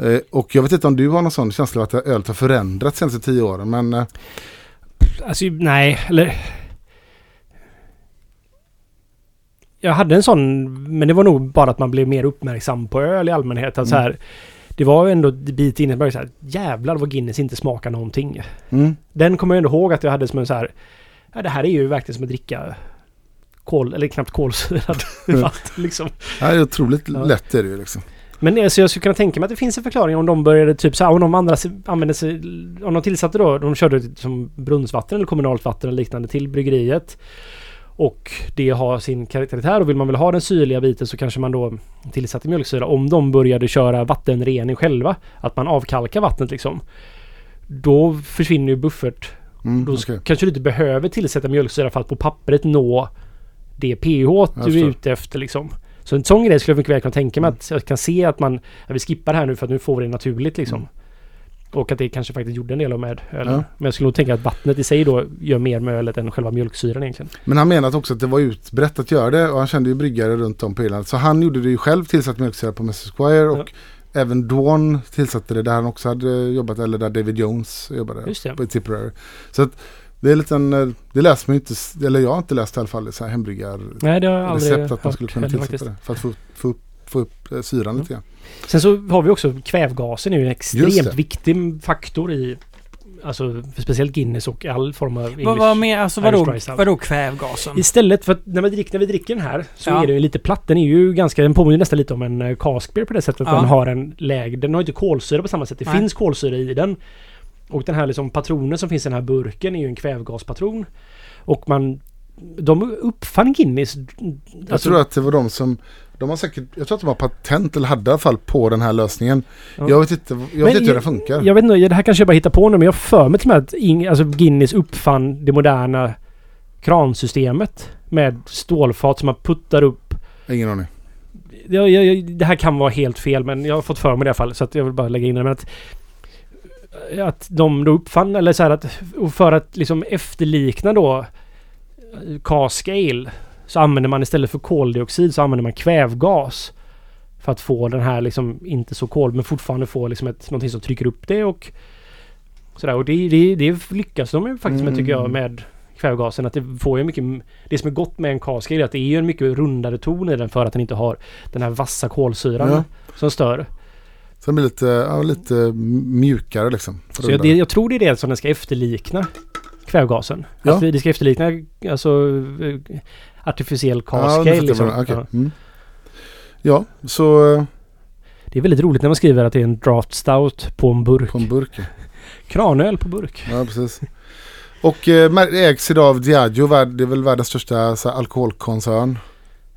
Eh, 0.03 0.19
och 0.31 0.55
jag 0.55 0.62
vet 0.62 0.73
inte 0.73 0.87
om 0.87 0.97
du 0.97 1.09
har 1.09 1.23
någon 1.23 1.31
sån 1.31 1.53
känsla 1.53 1.81
av 1.81 1.85
att 1.85 1.95
ölet 2.07 2.27
har 2.27 2.35
förändrats 2.35 2.99
senaste 2.99 3.20
tio 3.20 3.43
åren, 3.43 3.70
men 3.70 3.95
eh, 3.95 4.05
Alltså 5.27 5.45
nej, 5.45 5.99
eller... 6.09 6.35
Jag 9.81 9.93
hade 9.93 10.15
en 10.15 10.23
sån, 10.23 10.73
men 10.99 11.09
det 11.09 11.15
var 11.15 11.24
nog 11.24 11.53
bara 11.53 11.70
att 11.70 11.79
man 11.79 11.91
blev 11.91 12.09
mer 12.09 12.24
uppmärksam 12.24 12.89
på 12.89 13.01
öl 13.03 13.29
i 13.29 13.33
allmänhet. 13.33 13.79
Alltså 13.79 13.95
Mm. 13.95 14.03
här, 14.05 14.19
det 14.77 14.85
var 14.85 15.07
ju 15.07 15.12
ändå 15.12 15.31
bit 15.33 15.81
innan 15.81 15.91
jag 15.91 15.99
började 15.99 16.12
så 16.12 16.19
här, 16.19 16.29
jävlar 16.41 16.97
vad 16.97 17.11
Guinness 17.11 17.39
inte 17.39 17.57
smakar 17.57 17.91
någonting. 17.91 18.43
mm, 18.70 18.97
Den 19.12 19.37
kommer 19.37 19.55
jag 19.55 19.59
ändå 19.59 19.69
ihåg 19.70 19.93
att 19.93 20.03
jag 20.05 20.11
hade 20.11 20.29
som 20.29 20.39
en 20.39 20.47
så 20.47 20.55
här, 20.55 20.70
ja 21.35 21.43
det 21.43 21.49
här 21.49 21.65
är 21.65 21.69
ju 21.70 21.87
verkligen 21.87 22.15
som 22.15 22.24
att 22.24 22.29
dricka 22.29 22.74
kol, 23.65 23.95
eller 23.95 24.07
knappt 24.09 24.31
kolsyrad 24.31 25.03
vatten 25.27 25.83
liksom. 25.83 26.09
ja, 26.41 26.47
det 26.51 26.57
är 26.57 26.62
otroligt 26.62 27.09
Ja. 27.09 27.24
lätt 27.24 27.55
är 27.55 27.62
det 27.62 27.69
ju 27.69 27.77
liksom. 27.77 28.03
Men 28.43 28.59
alltså, 28.64 28.81
jag 28.81 28.90
skulle 28.90 29.02
kunna 29.02 29.14
tänka 29.14 29.40
mig 29.40 29.44
att 29.44 29.51
det 29.51 29.56
finns 29.56 29.78
en 29.78 29.85
förklaring 29.85 30.16
om 30.16 30.27
de 30.27 30.44
började 30.44 30.74
typ 30.74 30.97
så 30.97 31.05
här, 31.05 31.10
om 31.12 31.20
de 31.20 31.35
andra 31.35 31.56
använde 31.86 32.14
sig, 32.14 32.40
om 32.82 32.94
de 32.94 33.02
tillsatte 33.02 33.39
då, 33.39 33.59
de 33.59 33.74
körde 33.74 34.02
som 34.16 34.51
brunnsvatten 34.56 35.16
eller 35.16 35.27
kommunalt 35.27 35.64
vatten 35.64 35.90
eller 35.90 35.97
liknande 35.97 36.28
till 36.28 36.48
bryggeriet. 36.48 37.19
Och 37.97 38.31
det 38.56 38.70
har 38.70 38.98
sin 38.98 39.27
karaktär 39.27 39.81
och 39.81 39.89
vill 39.89 39.97
man 39.97 40.06
väl 40.06 40.16
ha 40.16 40.32
den 40.32 40.40
syrliga 40.40 40.81
biten 40.81 41.06
så 41.06 41.16
kanske 41.16 41.40
man 41.40 41.52
då 41.52 41.73
tillsatte 42.12 42.48
mjölksyra. 42.48 42.86
Om 42.86 43.10
de 43.10 43.32
började 43.32 43.69
köra 43.69 44.05
vattenrening 44.05 44.77
själva, 44.77 45.16
att 45.40 45.56
man 45.56 45.69
avkalkar 45.69 46.20
vattnet 46.20 46.51
liksom. 46.51 46.81
Då 47.66 48.14
försvinner 48.14 48.73
ju 48.73 48.77
buffert 48.77 49.31
Mm, 49.64 49.85
då 49.85 49.93
okej. 49.93 50.20
kanske 50.24 50.47
du 50.47 50.51
inte 50.51 50.60
behöver 50.60 51.09
tillsätta 51.09 51.48
mjölksyra 51.48 51.90
för 51.90 52.01
att 52.01 52.09
på 52.09 52.16
pappret 52.16 52.64
nå 52.64 53.09
det 53.77 53.97
pH 53.97 54.62
du 54.64 54.81
är 54.81 54.85
ute 54.85 55.12
efter 55.12 55.39
liksom. 55.39 55.70
Så 56.05 56.16
en 56.16 56.24
sån 56.24 56.45
grej 56.45 56.61
skulle 56.61 56.73
jag 56.73 56.77
mycket 56.77 56.95
väl 56.95 57.01
kunna 57.01 57.12
tänka 57.12 57.41
mig 57.41 57.49
Mm. 57.49 57.55
att 57.59 57.70
jag 57.70 57.85
kan 57.85 57.97
se 57.97 58.24
att 58.24 58.39
man, 58.41 58.55
att 58.87 58.95
vi 58.95 58.99
skippar 58.99 59.35
här 59.35 59.47
nu 59.47 59.57
för 59.57 59.66
att 59.66 59.70
nu 59.70 59.79
får 59.79 59.97
vi 59.97 60.05
det 60.05 60.11
naturligt 60.11 60.59
liksom. 60.59 60.79
Mm. 60.79 60.89
Och 61.73 61.93
att 61.93 61.99
det 61.99 62.09
kanske 62.09 62.33
faktiskt 62.33 62.57
gjorde 62.57 62.74
en 62.74 62.79
del 62.79 62.99
med 62.99 63.20
ölen. 63.31 63.53
Ja. 63.55 63.65
Men 63.79 63.85
jag 63.85 63.95
skulle 63.95 64.07
nog 64.07 64.15
tänka 64.15 64.35
att 64.35 64.45
vattnet 64.45 64.79
i 64.79 64.85
sig 64.85 65.05
då 65.05 65.24
gör 65.41 65.59
mer 65.59 65.81
med 65.81 65.95
ölet 65.95 66.16
än 66.19 66.31
själva 66.31 66.51
mjölksyran 66.51 67.03
egentligen. 67.03 67.31
Men 67.45 67.59
han 67.59 67.69
menade 67.69 67.97
också 67.97 68.15
att 68.15 68.20
det 68.20 68.27
var 68.27 68.41
utbrett 68.41 68.99
att 68.99 69.11
göra 69.11 69.31
det 69.31 69.49
och 69.49 69.59
han 69.59 69.66
kände 69.66 69.89
ju 69.91 69.95
bryggare 69.95 70.37
runt 70.37 70.62
om 70.62 70.74
på 70.74 70.83
Irland. 70.85 71.07
Så 71.07 71.16
han 71.16 71.43
gjorde 71.43 71.61
det 71.61 71.69
ju 71.69 71.77
själv, 71.77 72.05
tillsatt 72.05 72.39
mjölksyra 72.39 72.73
på 72.73 72.83
Mrs 72.83 73.11
Squire 73.16 73.49
och 73.49 73.73
även 74.12 74.49
Dawn 74.49 75.01
tillsatte 75.15 75.55
det 75.55 75.62
där 75.62 75.73
han 75.73 75.87
också 75.87 76.09
hade 76.09 76.49
jobbat, 76.49 76.79
eller 76.79 76.99
där 76.99 77.11
David 77.11 77.39
Jones 77.39 77.91
jobbade 77.97 78.20
det. 78.45 78.57
på 78.57 78.66
Tipperary. 78.66 79.11
Så 79.51 79.62
att 79.62 79.70
det 80.23 80.32
är 80.32 80.36
lite 80.36 80.55
en, 80.55 80.73
eh, 80.73 80.89
det 81.12 81.23
läser 81.23 81.51
man 81.51 81.55
inte, 81.55 81.74
eller 82.07 82.20
jag 82.20 82.31
har 82.31 82.39
inte 82.39 82.55
läst 82.55 82.77
i 82.77 82.81
alla 82.81 82.86
fall, 82.86 83.12
så 83.12 83.24
här 83.24 83.31
hembryggarrecept 83.31 84.03
Nej, 84.03 84.20
det 84.20 84.27
har 84.27 84.39
jag 84.39 84.49
aldrig 84.51 84.93
att 84.93 85.05
man 85.05 85.12
skulle 85.12 85.28
kunna 85.28 85.49
tillsätta 85.49 85.66
faktiskt. 85.66 85.85
det. 85.85 85.94
För 86.03 86.12
att 86.12 86.19
få, 86.19 86.32
få 86.55 86.69
upp, 86.69 86.81
få 87.07 87.19
upp 87.19 87.53
eh, 87.53 87.61
syran 87.61 87.97
lite 87.99 88.12
grann. 88.12 88.23
Sen 88.66 88.81
så 88.81 88.97
har 88.97 89.23
vi 89.23 89.31
också 89.31 89.55
kvävgasen 89.65 90.32
är 90.32 90.39
ju 90.39 90.44
en 90.44 90.51
extremt 90.51 91.15
viktig 91.15 91.82
faktor 91.82 92.32
i 92.32 92.57
Alltså 93.24 93.62
speciellt 93.78 94.12
Guinness 94.12 94.49
och 94.49 94.66
all 94.66 94.93
form 94.93 95.16
av 95.16 95.35
Vad, 95.44 95.59
vad, 95.59 95.77
mer, 95.77 95.99
alltså, 95.99 96.20
vadå, 96.20 96.55
vadå 96.77 96.97
kvävgasen? 96.97 97.78
Istället 97.78 98.24
för 98.24 98.32
att 98.32 98.47
när, 98.47 98.62
man 98.62 98.70
dricker, 98.70 98.93
när 98.93 98.99
vi 99.01 99.07
dricker 99.07 99.35
den 99.35 99.44
här 99.44 99.65
så 99.77 99.90
Ja. 99.90 100.03
är 100.03 100.07
den 100.07 100.16
ju 100.16 100.20
lite 100.23 100.39
platt. 100.39 100.66
Den 100.66 100.78
är 100.78 100.86
ju 100.86 101.12
ganska, 101.12 101.43
den 101.43 101.55
påminner 101.55 101.78
nästan 101.78 101.97
lite 101.97 102.15
om 102.15 102.23
en 102.23 102.43
uh, 102.43 102.57
cask 102.57 102.94
beer 102.94 103.05
på 103.05 103.12
det 103.12 103.23
sättet 103.23 103.40
att 103.40 103.53
Ja. 103.53 103.61
den 103.61 103.65
har 103.65 103.86
en 103.86 104.15
lägre, 104.19 104.57
den 104.57 104.74
har 104.74 104.81
ju 104.81 104.82
inte 104.82 104.93
kolsyra 104.93 105.43
på 105.43 105.49
samma 105.49 105.66
sätt. 105.66 105.78
Det 105.78 105.85
Nej. 105.85 105.99
finns 105.99 106.15
kolsyra 106.15 106.57
i 106.57 106.74
den. 106.74 106.97
Och 107.73 107.82
den 107.85 107.94
här 107.94 108.07
liksom 108.07 108.31
patronen 108.31 108.78
som 108.78 108.89
finns 108.89 109.07
i 109.07 109.09
den 109.09 109.15
här 109.15 109.23
burken 109.23 109.77
är 109.77 109.81
ju 109.81 109.86
en 109.86 109.94
kvävgaspatron. 109.97 110.86
Och 111.39 111.69
man, 111.69 112.01
de 112.59 112.97
uppfann 113.03 113.53
Guinness. 113.53 113.94
Jag 113.97 114.73
alltså- 114.73 114.89
tror 114.89 115.01
att 115.01 115.11
det 115.11 115.20
var 115.20 115.32
de 115.32 115.51
som, 115.51 115.77
de 116.19 116.28
har 116.31 116.36
säkert, 116.36 116.65
jag 116.74 116.86
tror 116.89 116.97
att 116.97 117.01
de 117.01 117.07
har 117.07 117.15
patent 117.15 117.77
eller 117.77 117.89
hade 117.89 118.11
i 118.11 118.12
alla 118.12 118.19
fall 118.19 118.39
på 118.47 118.69
den 118.69 118.81
här 118.81 118.93
lösningen. 118.93 119.43
Ja. 119.78 119.89
Jag 119.89 120.01
vet 120.01 120.11
inte, 120.11 120.35
jag 120.35 120.39
vet 120.39 120.53
Men 120.55 120.69
inte 120.69 120.78
hur 120.81 120.86
jag- 120.86 120.94
den 120.97 121.03
funkar. 121.03 121.43
Jag 121.43 121.55
vet 121.55 121.65
inte, 121.65 121.77
det 121.89 121.94
här 121.94 122.03
kanske 122.03 122.20
jag 122.20 122.27
bara 122.28 122.32
hittar 122.35 122.51
på 122.51 122.69
nu 122.69 122.78
men 122.78 122.85
jag 122.86 122.94
för 122.94 123.28
mig 123.28 123.40
till 123.40 123.51
och 123.51 123.55
med 123.57 123.62
att 123.65 123.74
Ing, 123.74 124.07
alltså 124.07 124.24
Guinness 124.24 124.73
uppfann 124.73 125.44
det 125.44 125.53
moderna 125.53 126.15
kransystemet. 126.81 127.90
Med 128.09 128.40
stålfat 128.47 129.19
som 129.19 129.27
man 129.27 129.35
puttar 129.43 129.82
upp 129.82 130.15
Ingen 130.49 130.69
aning. 130.69 130.86
jag, 131.69 131.90
jag, 131.90 132.05
jag, 132.05 132.24
det 132.36 132.44
här 132.44 132.57
kan 132.57 132.78
vara 132.78 132.90
helt 132.90 133.19
fel 133.19 133.44
men 133.44 133.65
jag 133.65 133.74
har 133.74 133.82
fått 133.82 133.99
för 133.99 134.16
mig 134.16 134.24
det 134.24 134.28
i 134.28 134.28
alla 134.28 134.35
fall 134.35 134.55
så 134.55 134.65
att 134.65 134.74
jag 134.74 134.85
vill 134.85 134.93
bara 134.93 135.09
lägga 135.09 135.27
in 135.27 135.35
det. 135.35 135.43
Men 135.43 135.53
att, 135.53 135.66
att 137.23 137.47
de 137.51 137.85
då 137.85 137.93
uppfann, 137.93 138.36
eller 138.36 138.52
så 138.52 138.62
här 138.62 138.70
att 138.70 139.01
för 139.32 139.52
att 139.52 139.77
liksom 139.77 140.05
efterlikna 140.10 140.93
då 140.93 141.19
eh, 141.19 142.40
cask 142.44 142.89
ale 142.89 143.31
så 143.66 143.81
använder 143.81 144.09
man 144.10 144.23
istället 144.23 144.51
för 144.51 144.59
koldioxid 144.59 145.35
så 145.35 145.43
använder 145.43 145.62
man 145.62 145.73
kvävgas. 145.73 146.73
För 147.40 147.52
att 147.52 147.60
få 147.60 147.89
den 147.89 148.01
här 148.01 148.20
liksom 148.20 148.59
inte 148.64 148.94
så 148.94 149.06
kol 149.06 149.32
men 149.32 149.44
fortfarande 149.44 149.86
få 149.86 150.09
liksom 150.09 150.28
ett, 150.28 150.51
någonting 150.51 150.70
som 150.70 150.81
trycker 150.81 151.06
upp 151.06 151.28
det 151.28 151.44
och 151.44 151.73
sådär. 152.77 152.94
Och 152.94 153.05
det, 153.05 153.28
det, 153.28 153.55
det 153.55 153.90
lyckas 153.90 154.31
de 154.31 154.47
ju 154.47 154.59
faktiskt 154.59 154.85
med 154.85 154.97
tycker 154.97 155.10
jag 155.12 155.20
Mm. 155.24 155.32
med 155.32 155.62
kvävgasen. 155.97 156.47
Att 156.47 156.52
det 156.52 156.64
får 156.81 156.98
ju 156.98 157.05
mycket... 157.05 157.24
Det 157.69 157.78
som 157.78 157.89
är 157.89 157.93
gott 157.94 158.19
med 158.19 158.31
en 158.32 158.40
cask 158.40 158.70
ale 158.70 158.81
är 158.81 158.85
att 158.85 158.93
det 158.93 158.98
är 158.98 159.02
ju 159.02 159.16
en 159.16 159.27
mycket 159.27 159.56
rundare 159.59 159.98
ton 159.98 160.28
i 160.28 160.36
den 160.36 160.48
för 160.48 160.64
att 160.66 160.73
den 160.73 160.81
inte 160.81 160.94
har 160.94 161.16
den 161.52 161.62
här 161.62 161.70
vassa 161.70 162.09
kolsyran 162.09 162.69
Ja. 162.69 162.85
som 163.16 163.31
stör. 163.31 163.66
Så 164.44 164.51
den 164.51 164.55
blir 164.55 164.64
lite, 164.64 164.86
ja, 164.86 165.23
lite 165.23 165.55
mjukare 166.06 166.70
liksom. 166.70 167.01
Så 167.10 167.31
jag, 167.31 167.43
det, 167.43 167.48
jag 167.55 167.69
tror 167.69 167.89
det 167.89 167.94
är 167.94 167.98
det 167.98 168.16
som 168.16 168.31
den 168.31 168.36
ska 168.36 168.48
efterlikna 168.48 169.27
kvävgasen. 169.86 170.44
Ja. 170.62 170.77
Att 170.77 170.82
vi- 170.82 170.90
det 170.90 170.98
ska 170.98 171.10
efterlikna 171.10 171.51
alltså 171.90 172.28
eh, 172.60 172.98
artificiell 173.44 174.02
cask 174.02 174.47
ja, 174.47 174.55
liksom. 174.55 174.86
jag. 174.89 175.01
Okej. 175.02 175.14
Ja. 175.14 175.27
Mm. 175.32 175.51
ja, 176.62 176.85
så 177.05 177.55
eh, 177.55 177.64
Det 178.47 178.59
är 178.59 178.62
väldigt 178.62 178.81
roligt 178.81 179.02
när 179.02 179.09
man 179.09 179.16
skriver 179.16 179.44
att 179.44 179.52
det 179.52 179.59
är 179.60 179.64
en 179.64 179.78
draft 179.78 180.14
stout 180.14 180.69
på 180.77 180.90
en 180.90 181.05
burk. 181.05 181.32
på 181.32 181.39
en 181.39 181.48
burk. 181.48 181.70
ja. 181.77 181.85
Kranöl 182.48 182.98
på 182.98 183.09
burk. 183.09 183.44
Ja, 183.51 183.64
precis. 183.64 184.01
Och 184.82 185.09
eh, 185.09 185.39
ägs 185.55 185.90
idag 185.90 186.05
av 186.06 186.20
Diageo, 186.20 186.66
det 186.85 187.05
är 187.05 187.06
väl 187.06 187.24
världens 187.24 187.48
största 187.48 187.97
så 187.97 188.09
här, 188.09 188.16
alkoholkoncern. 188.16 189.19